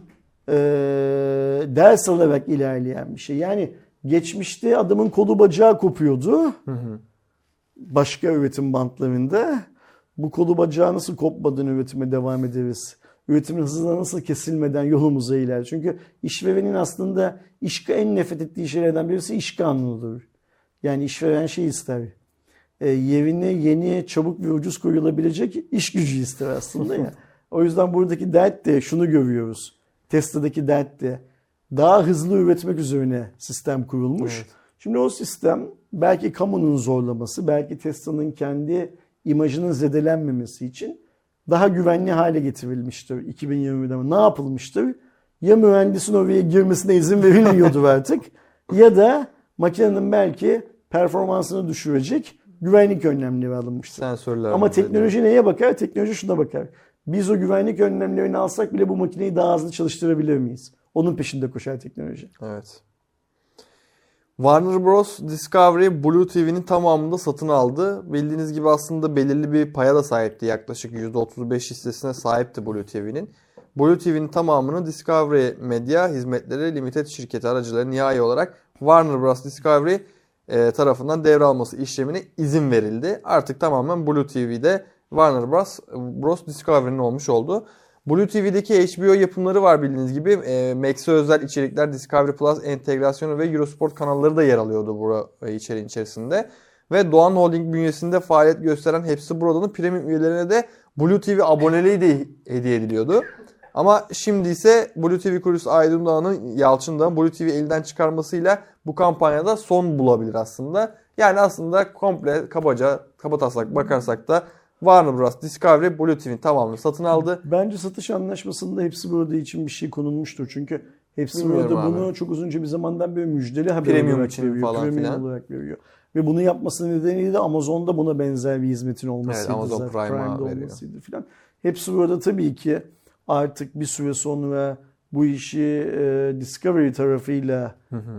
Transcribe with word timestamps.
e, 0.49 0.55
ders 1.67 2.09
alarak 2.09 2.49
ilerleyen 2.49 3.15
bir 3.15 3.21
şey. 3.21 3.37
Yani 3.37 3.73
geçmişte 4.05 4.77
adamın 4.77 5.11
kolu 5.11 5.39
bacağı 5.39 5.79
kopuyordu. 5.79 6.53
Başka 7.77 8.27
üretim 8.33 8.73
bantlarında. 8.73 9.63
Bu 10.19 10.31
kolu 10.31 10.59
bacağı 10.59 10.95
nasıl 10.95 11.17
kopmadan 11.17 11.67
üretime 11.67 12.13
devam 12.13 12.45
ederiz? 12.45 12.97
Üretimin 13.29 13.63
hızına 13.63 13.97
nasıl 13.97 14.21
kesilmeden 14.21 14.85
yolumuza 14.85 15.37
iler? 15.37 15.65
Çünkü 15.65 15.99
işverenin 16.23 16.75
aslında 16.75 17.41
iş, 17.61 17.89
en 17.89 18.17
nefret 18.17 18.41
ettiği 18.41 18.69
şeylerden 18.69 19.09
birisi 19.09 19.35
iş 19.35 19.57
kanunudur. 19.57 20.29
Yani 20.83 21.05
işveren 21.05 21.47
şey 21.47 21.67
ister. 21.67 22.03
E, 22.81 22.89
yerine 22.89 23.47
yeni, 23.47 24.07
çabuk 24.07 24.41
ve 24.41 24.53
ucuz 24.53 24.79
koyulabilecek 24.79 25.57
iş 25.73 25.93
gücü 25.93 26.21
ister 26.21 26.51
aslında 26.51 26.97
ya. 26.97 27.15
O 27.51 27.65
yüzden 27.65 27.95
buradaki 27.95 28.33
dert 28.33 28.67
de 28.67 28.81
şunu 28.81 29.11
görüyoruz. 29.11 29.81
Tesla'daki 30.09 30.69
dert 30.69 31.01
de 31.01 31.21
daha 31.77 32.07
hızlı 32.07 32.37
üretmek 32.37 32.79
üzerine 32.79 33.31
sistem 33.39 33.87
kurulmuş. 33.87 34.47
Şimdi 34.79 34.99
o 34.99 35.09
sistem 35.09 35.67
belki 35.93 36.33
kamunun 36.33 36.77
zorlaması, 36.77 37.49
belki 37.49 37.79
Tesla'nın 37.79 38.31
kendi 38.31 38.95
imajının 39.25 39.73
zedelenmemesi 39.73 40.67
için 40.67 41.01
daha 41.51 41.69
güvenli 41.69 42.13
hale 42.13 42.41
getirilmiştir 42.41 43.15
2020'de. 43.15 44.11
Ne 44.11 44.23
yapılmıştır? 44.23 44.95
Ya 45.41 45.57
mühendisin 45.57 46.15
oraya 46.15 46.41
girmesine 46.41 46.95
izin 46.97 47.23
verilmiyordu 47.23 47.87
artık 47.87 48.25
ya 48.73 48.97
da 48.97 49.27
makinenin 49.59 50.13
belki 50.13 50.63
performansını 50.91 51.69
düşürecek 51.69 52.41
güvenlik 52.61 53.05
önlemleri 53.05 53.55
alınmıştır. 53.55 54.03
Sensörler. 54.03 54.51
Ama 54.51 54.67
var 54.67 54.73
dedi. 54.73 54.83
teknoloji 54.83 55.23
neye 55.23 55.45
bakar? 55.45 55.77
Teknoloji 55.77 56.15
şuna 56.15 56.39
bakar. 56.39 56.67
Biz 57.07 57.31
o 57.31 57.39
güvenlik 57.39 57.81
önlemlerini 57.81 58.37
alsak 58.37 58.73
bile 58.75 58.89
bu 58.89 58.97
makineyi 58.97 59.37
daha 59.37 59.55
hızlı 59.55 59.71
çalıştırabilir 59.71 60.39
miyiz? 60.39 60.75
Onun 60.95 61.17
peşinde 61.17 61.51
koşar 61.51 61.81
teknoloji. 61.81 62.31
Evet. 62.43 62.83
Warner 64.41 64.85
Bros. 64.85 65.19
Discovery 65.19 66.05
Blue 66.05 66.27
TV'nin 66.27 66.63
tamamını 66.63 67.13
da 67.13 67.19
satın 67.19 67.49
aldı. 67.49 68.13
Bildiğiniz 68.13 68.53
gibi 68.53 68.69
aslında 68.71 69.17
belirli 69.17 69.53
bir 69.53 69.73
paya 69.73 69.95
da 69.95 70.03
sahipti. 70.03 70.47
Yaklaşık 70.47 70.93
%35 70.93 71.71
hissesine 71.71 72.15
sahipti 72.15 72.67
Blue 72.67 72.87
TV'nin. 72.87 73.31
Blue 73.77 73.99
TV'nin 73.99 74.29
tamamını 74.29 74.87
Discovery 74.87 75.55
Media 75.61 76.09
Hizmetleri 76.09 76.75
Limited 76.75 77.07
şirketi 77.07 77.49
aracıları 77.49 77.91
nihai 77.91 78.21
olarak 78.21 78.55
Warner 78.79 79.23
Bros. 79.23 79.45
Discovery 79.45 79.97
e, 80.49 80.71
tarafından 80.71 81.25
devralması 81.25 81.77
işlemine 81.77 82.23
izin 82.37 82.71
verildi. 82.71 83.21
Artık 83.25 83.61
tamamen 83.61 84.07
Blue 84.07 84.27
TV'de 84.27 84.85
Warner 85.11 85.51
Bros. 85.51 85.79
Bros. 85.97 86.47
Discovery'nin 86.47 86.99
olmuş 86.99 87.29
oldu. 87.29 87.67
Blue 88.07 88.27
TV'deki 88.27 88.87
HBO 88.87 89.15
yapımları 89.15 89.63
var 89.63 89.83
bildiğiniz 89.83 90.13
gibi. 90.13 90.33
E, 90.33 90.75
Max'e 90.75 91.13
özel 91.13 91.43
içerikler, 91.43 91.93
Discovery 91.93 92.33
Plus 92.33 92.65
entegrasyonu 92.65 93.39
ve 93.39 93.47
Eurosport 93.47 93.95
kanalları 93.95 94.37
da 94.37 94.43
yer 94.43 94.59
alıyordu 94.59 94.99
bu 94.99 95.31
e, 95.47 95.55
içeriğin 95.55 95.87
içerisinde. 95.87 96.51
Ve 96.93 97.13
Doğan 97.13 97.33
Holding 97.33 97.75
bünyesinde 97.75 98.21
faaliyet 98.21 98.63
gösteren 98.63 99.05
hepsi 99.05 99.41
buradanın 99.41 99.73
premium 99.73 100.09
üyelerine 100.09 100.51
de 100.51 100.69
Blue 100.97 101.21
TV 101.21 101.41
aboneliği 101.43 102.01
de 102.01 102.29
hediye 102.47 102.77
ediliyordu. 102.77 103.23
Ama 103.75 104.07
şimdi 104.13 104.49
ise 104.49 104.93
Blue 104.97 105.19
TV 105.19 105.41
kurucusu 105.41 105.71
Aydın 105.71 106.07
Doğan'ın 106.07 106.57
Yalçın 106.57 106.99
Dağ'ın 106.99 107.17
Blue 107.17 107.33
TV 107.33 107.43
elden 107.43 107.83
çıkarmasıyla 107.83 108.63
bu 108.87 108.95
kampanyada 108.95 109.57
son 109.57 109.99
bulabilir 109.99 110.35
aslında. 110.35 110.95
Yani 111.17 111.41
aslında 111.41 111.93
komple 111.93 112.49
kabaca, 112.49 113.01
kaba 113.19 113.39
taslak 113.39 113.75
bakarsak 113.75 114.29
da 114.29 114.43
Warner 114.81 115.19
Bros. 115.19 115.41
Discovery 115.43 115.99
Blue 115.99 116.19
TV'nin 116.19 116.37
tamamını 116.37 116.77
satın 116.77 117.05
aldı. 117.05 117.41
Bence 117.45 117.79
satış 117.79 118.11
anlaşmasında 118.11 118.83
hepsi 118.83 119.11
burada 119.11 119.35
için 119.37 119.67
bir 119.67 119.71
şey 119.71 119.91
konulmuştur. 119.91 120.49
Çünkü 120.53 120.83
hepsi 121.15 121.39
Bilmiyorum 121.39 121.71
burada 121.71 121.81
abi. 121.83 121.97
bunu 121.97 122.15
çok 122.15 122.31
uzunca 122.31 122.63
bir 122.63 122.67
zamandan 122.67 123.17
beri 123.17 123.27
müjdeli 123.27 123.73
haber 123.73 123.93
Premium 123.93 124.15
olarak 124.17 124.33
için 124.33 124.43
veriyor. 124.51 124.61
falan 124.69 124.83
Premium 124.83 125.05
filan. 125.05 125.23
olarak 125.23 125.51
veriyor. 125.51 125.77
Ve 126.17 126.27
bunu 126.27 126.43
yapması 126.43 126.89
nedeniyle 126.99 127.33
de 127.33 127.39
Amazon'da 127.39 127.97
buna 127.97 128.19
benzer 128.19 128.63
bir 128.63 128.67
hizmetin 128.67 129.09
olmasıydı. 129.09 129.47
Evet, 129.53 129.57
Amazon. 129.57 129.89
Prime'a 129.89 130.09
Prime'da 130.09 130.45
veriyor. 130.45 130.57
olmasıydı 130.67 131.01
filan. 131.01 131.25
Hepsi 131.63 131.95
burada 131.95 132.19
tabii 132.19 132.55
ki 132.55 132.83
artık 133.29 133.81
bir 133.81 133.85
süre 133.87 134.15
sonra 134.15 134.77
bu 135.13 135.25
işi 135.25 135.93
e, 135.99 136.33
Discovery 136.41 136.93
tarafıyla 136.93 137.75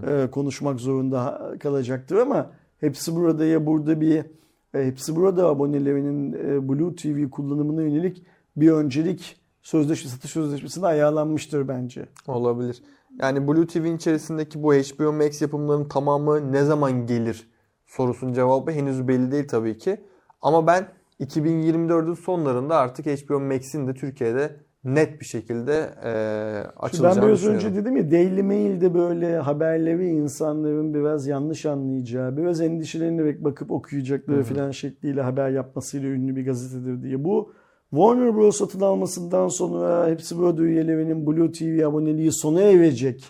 e, 0.08 0.28
konuşmak 0.32 0.80
zorunda 0.80 1.52
kalacaktır 1.60 2.16
ama 2.18 2.50
hepsi 2.80 3.16
burada 3.16 3.46
ya 3.46 3.66
burada 3.66 4.02
bir 4.02 4.26
hepsi 4.72 5.15
burada 5.15 5.48
abonelerinin 5.48 6.34
e, 6.34 6.69
Blue 6.69 6.95
TV 6.95 7.30
kullanımına 7.30 7.81
yönelik 7.81 8.23
bir 8.56 8.72
öncelik 8.72 9.38
sözleşme 9.61 10.10
satış 10.10 10.31
sözleşmesinde 10.31 10.85
ayarlanmıştır 10.88 11.68
bence. 11.68 12.06
Olabilir. 12.27 12.84
Yani 13.19 13.48
Blue 13.48 13.68
TV'nin 13.68 13.98
içerisindeki 13.98 14.64
bu 14.64 14.73
HBO 14.73 15.14
Max 15.14 15.41
yapımlarının 15.41 15.88
tamamı 15.88 16.52
ne 16.52 16.64
zaman 16.64 17.07
gelir 17.07 17.52
sorusunun 17.85 18.34
cevabı 18.34 18.72
henüz 18.72 19.07
belli 19.07 19.31
değil 19.31 19.48
tabii 19.48 19.77
ki. 19.77 20.02
Ama 20.41 20.68
ben 20.68 20.88
2024'ün 21.19 22.14
sonlarında 22.14 22.77
artık 22.77 23.06
HBO 23.06 23.39
Max'in 23.39 23.88
de 23.88 23.93
Türkiye'de 23.93 24.56
net 24.84 25.20
bir 25.20 25.26
şekilde 25.26 25.94
e, 26.03 26.12
Şimdi 26.64 26.78
açılacağını 26.80 27.22
ben 27.22 27.28
biraz 27.28 27.45
önce 27.45 27.76
dedim 27.76 27.98
ya 27.98 28.12
Daily 28.12 28.41
Mail'de 28.41 28.94
böyle 28.94 29.38
haberleri 29.38 30.08
insanların 30.08 30.94
biraz 30.94 31.28
yanlış 31.28 31.66
anlayacağı, 31.66 32.38
biraz 32.38 32.62
endişelenerek 32.62 33.44
bakıp 33.44 33.72
okuyacakları 33.72 34.44
filan 34.44 34.72
şekliyle 34.72 35.22
haber 35.22 35.49
yapmasıyla 35.49 36.10
ünlü 36.10 36.36
bir 36.36 36.45
gazetedir 36.45 37.03
diye. 37.03 37.24
Bu 37.24 37.53
Warner 37.90 38.36
Bros. 38.36 38.58
satın 38.58 38.82
almasından 38.82 39.48
sonra 39.48 40.08
hepsi 40.08 40.38
burada 40.38 40.62
üyelerinin 40.62 41.28
Blue 41.28 41.52
TV 41.52 41.86
aboneliği 41.88 42.32
sona 42.32 42.62
erecek. 42.62 43.24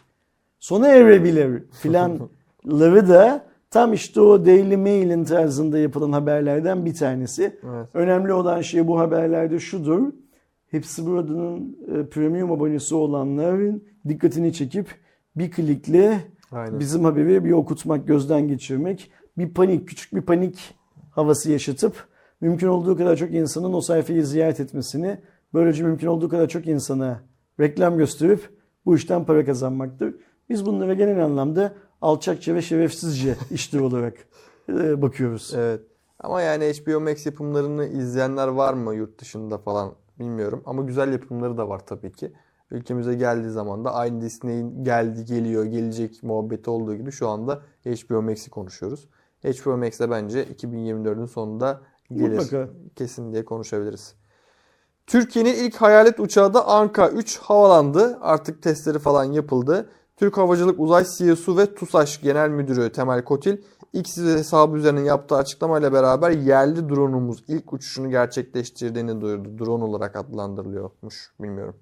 Sona 0.59 0.87
erebilir 0.87 1.63
filanları 1.71 3.09
da 3.09 3.45
tam 3.71 3.93
işte 3.93 4.21
o 4.21 4.45
Daily 4.45 4.77
Mail'in 4.77 5.23
tarzında 5.23 5.79
yapılan 5.79 6.11
haberlerden 6.11 6.85
bir 6.85 6.93
tanesi. 6.93 7.43
Evet. 7.43 7.87
Önemli 7.93 8.33
olan 8.33 8.61
şey 8.61 8.87
bu 8.87 8.99
haberlerde 8.99 9.59
şudur. 9.59 10.11
Hepsi 10.71 11.05
buradanın 11.05 11.77
e, 11.87 12.09
premium 12.09 12.51
abonesi 12.51 12.95
olanların 12.95 13.83
dikkatini 14.07 14.53
çekip 14.53 14.87
bir 15.35 15.51
klikle 15.51 16.21
Aynen. 16.51 16.79
bizim 16.79 17.03
haberi 17.03 17.45
bir 17.45 17.51
okutmak, 17.51 18.07
gözden 18.07 18.47
geçirmek, 18.47 19.11
bir 19.37 19.53
panik, 19.53 19.87
küçük 19.87 20.15
bir 20.15 20.21
panik 20.21 20.75
havası 21.11 21.51
yaşatıp 21.51 22.07
mümkün 22.41 22.67
olduğu 22.67 22.97
kadar 22.97 23.15
çok 23.15 23.31
insanın 23.31 23.73
o 23.73 23.81
sayfayı 23.81 24.25
ziyaret 24.25 24.59
etmesini, 24.59 25.17
böylece 25.53 25.83
mümkün 25.83 26.07
olduğu 26.07 26.29
kadar 26.29 26.47
çok 26.47 26.67
insana 26.67 27.23
reklam 27.59 27.97
gösterip 27.97 28.49
bu 28.85 28.95
işten 28.95 29.25
para 29.25 29.45
kazanmaktır. 29.45 30.15
Biz 30.49 30.65
bunlara 30.65 30.93
genel 30.93 31.25
anlamda 31.25 31.73
alçakça 32.01 32.55
ve 32.55 32.61
şerefsizce 32.61 33.35
işler 33.51 33.79
olarak 33.79 34.13
e, 34.69 35.01
bakıyoruz. 35.01 35.53
Evet. 35.57 35.81
Ama 36.19 36.41
yani 36.41 36.65
HBO 36.73 36.99
Max 36.99 37.25
yapımlarını 37.25 37.85
izleyenler 37.85 38.47
var 38.47 38.73
mı 38.73 38.95
yurt 38.95 39.21
dışında 39.21 39.57
falan 39.57 39.93
bilmiyorum. 40.21 40.63
Ama 40.65 40.81
güzel 40.81 41.11
yapımları 41.13 41.57
da 41.57 41.69
var 41.69 41.85
tabii 41.85 42.11
ki. 42.11 42.33
Ülkemize 42.71 43.15
geldiği 43.15 43.49
zaman 43.49 43.85
da 43.85 43.93
aynı 43.93 44.21
Disney'in 44.21 44.83
geldi, 44.83 45.25
geliyor, 45.25 45.65
gelecek 45.65 46.23
muhabbeti 46.23 46.69
olduğu 46.69 46.95
gibi 46.95 47.11
şu 47.11 47.27
anda 47.27 47.61
HBO 47.85 48.21
Max'i 48.21 48.49
konuşuyoruz. 48.49 49.07
HBO 49.43 49.77
Max 49.77 49.99
de 49.99 50.11
bence 50.11 50.43
2024'ün 50.43 51.25
sonunda 51.25 51.81
gelir. 52.13 52.37
Mutlaka. 52.37 52.69
Kesin 52.95 53.33
diye 53.33 53.45
konuşabiliriz. 53.45 54.15
Türkiye'nin 55.07 55.53
ilk 55.53 55.75
hayalet 55.75 56.19
uçağı 56.19 56.53
da 56.53 56.67
Anka 56.67 57.09
3 57.09 57.37
havalandı. 57.37 58.17
Artık 58.21 58.61
testleri 58.63 58.99
falan 58.99 59.23
yapıldı. 59.23 59.89
Türk 60.17 60.37
Havacılık 60.37 60.79
Uzay 60.79 61.05
CEO'su 61.17 61.57
ve 61.57 61.75
TUSAŞ 61.75 62.21
Genel 62.21 62.49
Müdürü 62.49 62.91
Temel 62.91 63.23
Kotil 63.23 63.57
X 63.93 64.17
hesabı 64.17 64.77
üzerinden 64.77 65.03
yaptığı 65.03 65.35
açıklamayla 65.35 65.93
beraber 65.93 66.31
yerli 66.31 66.89
drone'umuz 66.89 67.43
ilk 67.47 67.73
uçuşunu 67.73 68.09
gerçekleştirdiğini 68.09 69.21
duyurdu. 69.21 69.65
Drone 69.65 69.83
olarak 69.83 70.15
adlandırılıyormuş 70.15 71.31
bilmiyorum. 71.39 71.75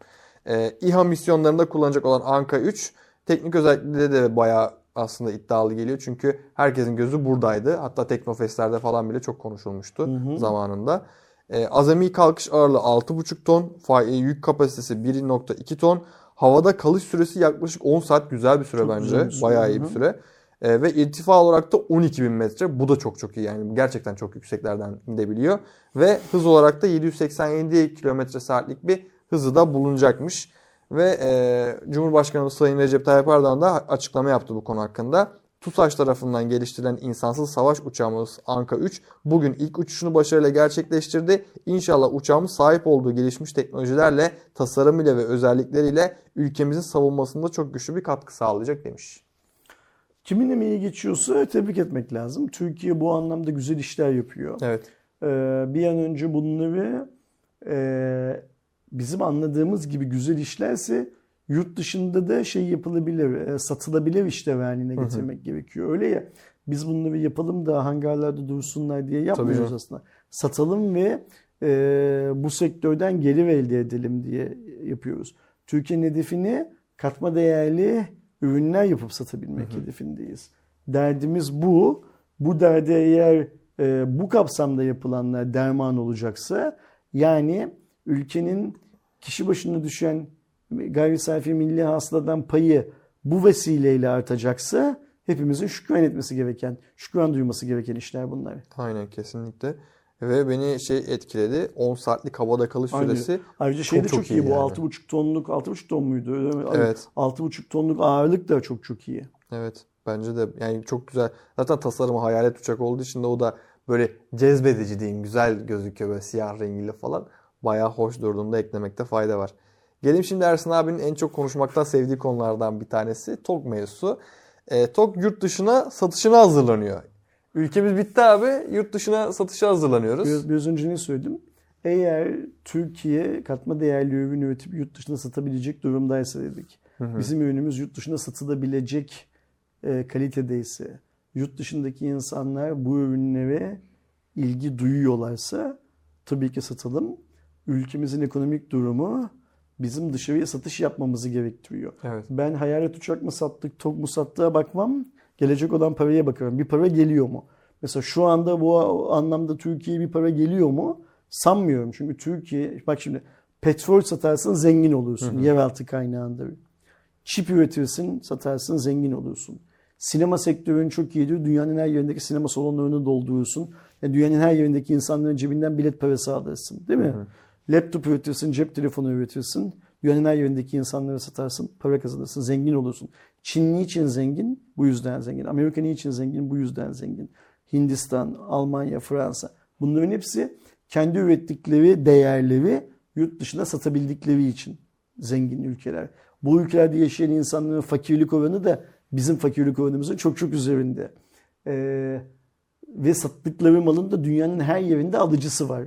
Ee, 0.48 0.78
İHA 0.82 1.04
misyonlarında 1.04 1.70
kullanacak 1.70 2.06
olan 2.06 2.22
Anka 2.26 2.60
3 2.60 2.94
Teknik 3.30 3.56
özellikleri 3.56 4.12
de 4.12 4.36
bayağı 4.36 4.72
aslında 4.96 5.32
iddialı 5.32 5.74
geliyor. 5.74 6.02
Çünkü 6.06 6.40
herkesin 6.54 6.96
gözü 6.96 7.26
buradaydı. 7.26 7.76
Hatta 7.76 8.08
Teknofest'lerde 8.08 8.80
falan 8.80 9.10
bile 9.10 9.22
çok 9.22 9.40
konuşulmuştu 9.40 10.10
zamanında. 10.38 11.06
Ee, 11.50 11.68
azami 11.68 12.12
kalkış 12.12 12.54
ağırlığı 12.54 12.78
6,5 12.78 13.44
ton, 13.44 13.78
yük 14.12 14.44
kapasitesi 14.44 14.94
1,2 14.94 15.78
ton. 15.78 16.04
Havada 16.36 16.78
kalış 16.78 17.04
süresi 17.04 17.40
yaklaşık 17.40 17.86
10 17.86 18.00
saat 18.00 18.30
güzel 18.30 18.60
bir 18.60 18.66
süre 18.66 18.82
Çok 18.82 18.90
bence. 18.90 19.26
bir 19.26 19.32
süre, 19.32 19.42
Bayağı 19.42 19.70
iyi 19.70 19.80
hı 19.80 19.84
bir 19.84 19.90
hı. 19.90 19.94
Ee, 20.62 20.82
ve 20.82 20.94
irtifa 20.94 21.44
olarak 21.44 21.72
da 21.72 21.78
12.000 21.78 22.30
metre. 22.30 22.80
Bu 22.80 22.88
da 22.88 22.96
çok 22.96 23.20
çok 23.20 23.38
iyi 23.38 23.46
yani. 23.46 23.76
Gerçekten 23.76 24.16
çok 24.16 24.36
yükseklerden 24.36 25.00
gidebiliyor. 25.08 25.60
Ve 25.96 26.20
hız 26.32 26.46
olarak 26.46 26.82
da 26.82 26.88
787 26.88 27.96
kilometre 27.96 28.40
saatlik 28.40 28.88
bir 28.88 29.08
hızı 29.30 29.56
da 29.56 29.74
bulunacakmış. 29.74 30.52
Ve 30.92 31.18
e, 31.22 31.92
Cumhurbaşkanı 31.92 32.52
Sayın 32.52 32.78
Recep 32.78 33.06
Tayyip 33.06 33.28
Erdoğan 33.28 33.62
da 33.62 33.88
açıklama 33.88 34.30
yaptı 34.30 34.56
bu 34.56 34.64
konu 34.64 34.82
hakkında. 34.82 35.32
TUSAŞ 35.62 35.96
tarafından 35.96 36.50
geliştirilen 36.50 36.98
insansız 37.02 37.50
savaş 37.50 37.80
uçağımız 37.80 38.40
Anka 38.46 38.76
3 38.76 39.02
bugün 39.26 39.54
ilk 39.54 39.80
uçuşunu 39.80 40.14
başarıyla 40.14 40.50
gerçekleştirdi. 40.50 41.46
İnşallah 41.66 42.14
uçağımız 42.14 42.52
sahip 42.52 42.88
olduğu 42.88 43.12
gelişmiş 43.12 43.54
teknolojilerle, 43.54 44.32
tasarımıyla 44.56 45.18
ve 45.18 45.26
özellikleriyle 45.26 46.18
ülkemizin 46.36 46.82
savunmasında 46.82 47.50
çok 47.50 47.74
güçlü 47.74 47.96
bir 47.96 48.04
katkı 48.04 48.36
sağlayacak 48.36 48.86
demiş. 48.86 49.29
Kimin 50.30 50.50
emeği 50.50 50.80
geçiyorsa 50.80 51.46
tebrik 51.46 51.78
etmek 51.78 52.14
lazım. 52.14 52.48
Türkiye 52.48 53.00
bu 53.00 53.14
anlamda 53.14 53.52
güzel 53.52 53.78
işler 53.78 54.10
yapıyor. 54.12 54.60
Evet. 54.62 54.92
Ee, 55.24 55.66
bir 55.74 55.88
an 55.88 55.98
önce 55.98 56.34
bunları 56.34 57.10
e, 57.68 58.44
bizim 58.92 59.22
anladığımız 59.22 59.88
gibi 59.88 60.06
güzel 60.06 60.38
işlerse 60.38 61.10
yurt 61.48 61.78
dışında 61.78 62.28
da 62.28 62.44
şey 62.44 62.66
yapılabilir, 62.66 63.34
e, 63.34 63.60
satılabilir 63.60 64.26
işler 64.26 64.56
haline 64.56 64.96
getirmek 64.96 65.46
gerekiyor. 65.46 65.92
Öyle 65.92 66.08
ya 66.08 66.24
biz 66.68 66.88
bunları 66.88 67.18
yapalım 67.18 67.66
da 67.66 67.86
hangarlarda 67.86 68.48
dursunlar 68.48 69.08
diye 69.08 69.22
yapmıyoruz 69.22 69.58
canım. 69.58 69.76
aslında. 69.76 70.02
Satalım 70.30 70.96
ve 70.96 71.24
e, 71.64 72.32
bu 72.36 72.50
sektörden 72.50 73.22
gelir 73.22 73.48
elde 73.48 73.80
edelim 73.80 74.24
diye 74.24 74.58
yapıyoruz. 74.84 75.36
Türkiye'nin 75.68 76.06
hedefini 76.06 76.68
katma 76.98 77.36
değerli 77.36 78.19
ürünler 78.42 78.84
yapıp 78.84 79.14
satabilmek 79.14 79.74
hedefindeyiz. 79.76 80.52
Derdimiz 80.88 81.62
bu. 81.62 82.06
Bu 82.40 82.60
derde 82.60 83.04
eğer 83.04 83.48
e, 83.80 84.20
bu 84.20 84.30
kapsamda 84.30 84.84
yapılanlar 84.84 85.54
derman 85.54 85.98
olacaksa 85.98 86.78
yani 87.14 87.74
ülkenin 88.06 88.78
kişi 89.22 89.48
başına 89.48 89.84
düşen 89.84 90.28
gayri 90.72 91.20
safi 91.20 91.54
milli 91.54 91.84
hasıladan 91.84 92.48
payı 92.48 92.92
bu 93.24 93.46
vesileyle 93.46 94.10
artacaksa 94.10 95.00
hepimizin 95.26 95.68
şükran 95.68 96.04
etmesi 96.04 96.36
gereken, 96.36 96.78
şükran 96.96 97.34
duyması 97.34 97.66
gereken 97.66 97.96
işler 97.96 98.32
bunlar. 98.32 98.56
Aynen 98.78 99.10
kesinlikle. 99.10 99.76
Ve 100.22 100.50
beni 100.50 100.80
şey 100.80 100.98
etkiledi. 100.98 101.72
10 101.76 101.96
saatlik 101.96 102.40
havada 102.40 102.70
kalış 102.70 102.94
Aynen. 102.94 103.08
süresi. 103.08 103.42
Ayrıca 103.60 103.84
şey 103.84 104.04
de 104.04 104.08
çok 104.08 104.20
çok, 104.20 104.32
iyi, 104.32 104.46
bu 104.46 104.50
yani. 104.50 104.60
6,5 104.60 105.08
tonluk 105.08 105.48
6,5 105.48 105.88
ton 105.88 106.04
muydu 106.04 106.36
öyle 106.36 106.58
mi? 106.58 106.64
Evet. 106.76 107.08
6,5 107.16 107.68
tonluk 107.70 108.00
ağırlık 108.02 108.50
da 108.50 108.62
çok 108.62 108.84
çok 108.84 109.08
iyi. 109.08 109.26
Evet 109.52 109.86
bence 110.06 110.36
de 110.36 110.50
yani 110.60 110.84
çok 110.86 111.08
güzel. 111.08 111.30
Zaten 111.60 111.80
tasarımı 111.80 112.20
hayalet 112.20 112.60
uçak 112.60 112.82
olduğu 112.82 113.02
için 113.02 113.24
de 113.24 113.28
o 113.28 113.40
da 113.40 113.58
böyle 113.88 114.12
cezbedici 114.36 115.00
diyeyim. 115.00 115.24
Güzel 115.24 115.60
gözüküyor 115.60 116.10
böyle 116.10 116.22
siyah 116.22 116.60
rengiyle 116.60 116.92
falan. 116.92 117.28
Bayağı 117.64 117.90
hoş 117.90 118.22
durduğunda 118.22 118.60
eklemekte 118.60 119.06
fayda 119.06 119.40
var. 119.40 119.54
Gelelim 120.04 120.24
şimdi 120.24 120.44
Ersin 120.44 120.70
abinin 120.70 121.00
en 121.00 121.14
çok 121.14 121.34
konuşmaktan 121.34 121.84
sevdiği 121.84 122.18
konulardan 122.18 122.82
bir 122.82 122.90
tanesi 122.90 123.44
TOG 123.44 123.66
mevzusu. 123.66 124.20
E, 124.68 124.92
TOG 124.92 125.18
yurt 125.18 125.42
dışına 125.42 125.92
satışına 125.92 126.38
hazırlanıyor. 126.40 127.04
Ülkemiz 127.56 127.98
bitti 127.98 128.22
abi. 128.22 128.76
Yurt 128.76 128.94
dışına 128.94 129.34
satışa 129.34 129.70
hazırlanıyoruz. 129.70 130.28
Biraz, 130.28 130.50
biraz 130.50 130.68
önce 130.68 130.90
ne 130.90 130.98
söyledim? 130.98 131.42
Eğer 131.84 132.36
Türkiye 132.66 133.44
katma 133.44 133.80
değerli 133.80 134.16
ürün 134.16 134.42
üretip 134.42 134.74
yurt 134.74 134.98
dışına 134.98 135.18
satabilecek 135.18 135.84
durumdaysa 135.84 136.42
dedik. 136.42 136.80
Bizim 137.00 137.42
ürünümüz 137.42 137.80
yurt 137.80 137.98
dışına 137.98 138.18
satılabilecek 138.18 139.28
e, 139.84 140.08
kalitedeyse, 140.08 141.00
yurt 141.36 141.58
dışındaki 141.58 142.06
insanlar 142.06 142.86
bu 142.86 143.00
ürünlere 143.00 143.82
ilgi 144.36 144.78
duyuyorlarsa 144.78 145.80
tabii 146.26 146.52
ki 146.52 146.62
satalım. 146.62 147.18
Ülkemizin 147.68 148.22
ekonomik 148.22 148.70
durumu 148.70 149.30
bizim 149.80 150.14
dışarıya 150.14 150.46
satış 150.46 150.80
yapmamızı 150.80 151.30
gerektiriyor. 151.30 151.94
Evet. 152.04 152.26
Ben 152.30 152.54
hayalet 152.54 152.98
uçak 152.98 153.24
mı 153.24 153.32
sattık, 153.32 153.80
tok 153.80 153.98
mu 153.98 154.08
sattığa 154.08 154.54
bakmam. 154.54 155.06
Gelecek 155.40 155.74
olan 155.74 155.96
paraya 155.96 156.26
bakarım. 156.26 156.60
Bir 156.60 156.66
para 156.66 156.88
geliyor 156.88 157.30
mu? 157.30 157.46
Mesela 157.82 158.04
şu 158.04 158.24
anda 158.24 158.62
bu 158.62 159.14
anlamda 159.14 159.58
Türkiye'ye 159.58 160.02
bir 160.02 160.12
para 160.12 160.30
geliyor 160.30 160.70
mu? 160.70 161.02
Sanmıyorum. 161.30 161.92
Çünkü 161.92 162.18
Türkiye, 162.18 162.84
bak 162.88 163.02
şimdi 163.02 163.22
petrol 163.62 164.02
satarsın 164.02 164.54
zengin 164.54 164.92
olursun. 164.92 165.40
Yeraltı 165.44 165.86
kaynağında. 165.86 166.44
Çip 167.24 167.50
üretirsin, 167.50 168.20
satarsın 168.20 168.78
zengin 168.78 169.12
olursun. 169.12 169.60
Sinema 169.98 170.38
sektörün 170.38 170.90
çok 170.90 171.16
iyidir. 171.16 171.46
Dünyanın 171.46 171.78
her 171.78 171.88
yerindeki 171.88 172.20
sinema 172.20 172.48
salonlarını 172.48 173.06
doldurursun. 173.06 173.70
Yani 174.02 174.14
dünyanın 174.14 174.40
her 174.40 174.54
yerindeki 174.54 174.94
insanların 174.94 175.36
cebinden 175.36 175.78
bilet 175.78 176.00
parası 176.00 176.36
alırsın. 176.36 176.88
Değil 176.88 177.00
mi? 177.00 177.14
Laptop 177.70 178.08
üretirsin, 178.08 178.52
cep 178.52 178.76
telefonu 178.76 179.12
üretirsin. 179.12 179.74
Dünyanın 180.04 180.26
her 180.26 180.36
yerindeki 180.36 180.78
insanlara 180.78 181.20
satarsın, 181.20 181.72
para 181.80 182.00
kazanırsın, 182.00 182.42
zengin 182.42 182.74
olursun. 182.74 183.10
Çin 183.44 183.74
niçin 183.74 184.06
zengin? 184.06 184.64
Bu 184.78 184.88
yüzden 184.88 185.20
zengin. 185.20 185.46
Amerika 185.46 185.82
niçin 185.82 186.12
zengin? 186.12 186.50
Bu 186.50 186.58
yüzden 186.58 186.92
zengin. 186.92 187.32
Hindistan, 187.74 188.38
Almanya, 188.48 189.00
Fransa. 189.00 189.52
Bunların 189.80 190.12
hepsi 190.12 190.58
kendi 190.90 191.18
ürettikleri 191.18 192.06
değerleri 192.06 192.90
yurt 193.16 193.40
dışına 193.40 193.66
satabildikleri 193.66 194.48
için 194.48 194.78
zengin 195.18 195.64
ülkeler. 195.64 196.10
Bu 196.44 196.62
ülkelerde 196.62 196.98
yaşayan 196.98 197.32
insanların 197.32 197.82
fakirlik 197.82 198.34
oranı 198.34 198.64
da 198.64 198.84
bizim 199.12 199.36
fakirlik 199.36 199.80
oranımızın 199.80 200.18
çok 200.18 200.38
çok 200.38 200.54
üzerinde. 200.54 201.12
Ee, 201.68 202.22
ve 202.88 203.14
sattıkları 203.14 203.82
malın 203.82 204.12
da 204.12 204.24
dünyanın 204.24 204.60
her 204.60 204.80
yerinde 204.80 205.18
alıcısı 205.18 205.70
var. 205.70 205.84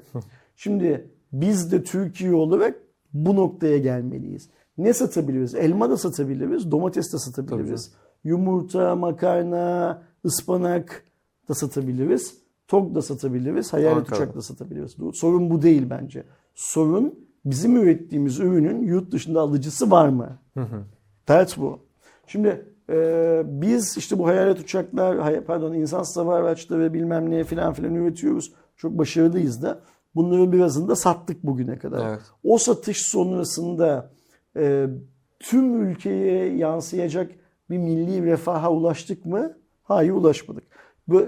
Şimdi 0.56 1.10
biz 1.32 1.72
de 1.72 1.84
Türkiye 1.84 2.34
olarak 2.34 2.76
bu 3.12 3.36
noktaya 3.36 3.78
gelmeliyiz. 3.78 4.48
Ne 4.78 4.94
satabiliriz? 4.94 5.54
Elma 5.54 5.90
da 5.90 5.96
satabiliriz, 5.96 6.70
domates 6.70 7.12
de 7.12 7.18
satabiliriz. 7.18 7.92
Yumurta, 8.24 8.96
makarna, 8.96 10.02
ıspanak 10.24 11.04
da 11.48 11.54
satabiliriz. 11.54 12.34
Tok 12.68 12.94
da 12.94 13.02
satabiliriz, 13.02 13.72
hayalet 13.72 14.08
uçak 14.16 14.34
da 14.36 14.42
satabiliriz. 14.42 14.96
Sorun 15.14 15.50
bu 15.50 15.62
değil 15.62 15.86
bence. 15.90 16.24
Sorun 16.54 17.14
bizim 17.44 17.76
ürettiğimiz 17.76 18.40
ürünün 18.40 18.82
yurt 18.82 19.12
dışında 19.12 19.40
alıcısı 19.40 19.90
var 19.90 20.08
mı? 20.08 20.38
Dert 21.28 21.58
bu. 21.58 21.78
Şimdi 22.26 22.66
e, 22.90 23.42
biz 23.46 23.96
işte 23.96 24.18
bu 24.18 24.26
hayalet 24.26 24.60
uçaklar, 24.60 25.18
hay- 25.18 25.40
pardon 25.44 25.74
insansız 25.74 26.16
hava 26.16 26.34
araçları 26.34 26.80
ve 26.80 26.94
bilmem 26.94 27.30
ne 27.30 27.44
filan 27.44 27.72
filan 27.72 27.94
üretiyoruz. 27.94 28.52
Çok 28.76 28.98
başarılıyız 28.98 29.62
da. 29.62 29.80
Bunların 30.14 30.52
birazını 30.52 30.88
da 30.88 30.96
sattık 30.96 31.42
bugüne 31.42 31.78
kadar. 31.78 32.08
Evet. 32.10 32.20
O 32.44 32.58
satış 32.58 33.02
sonrasında 33.06 34.10
e, 34.56 34.86
tüm 35.40 35.82
ülkeye 35.82 36.56
yansıyacak 36.56 37.30
bir 37.70 37.78
milli 37.78 38.26
refaha 38.26 38.70
ulaştık 38.70 39.26
mı? 39.26 39.52
Hayır 39.82 40.12
ulaşmadık. 40.12 40.64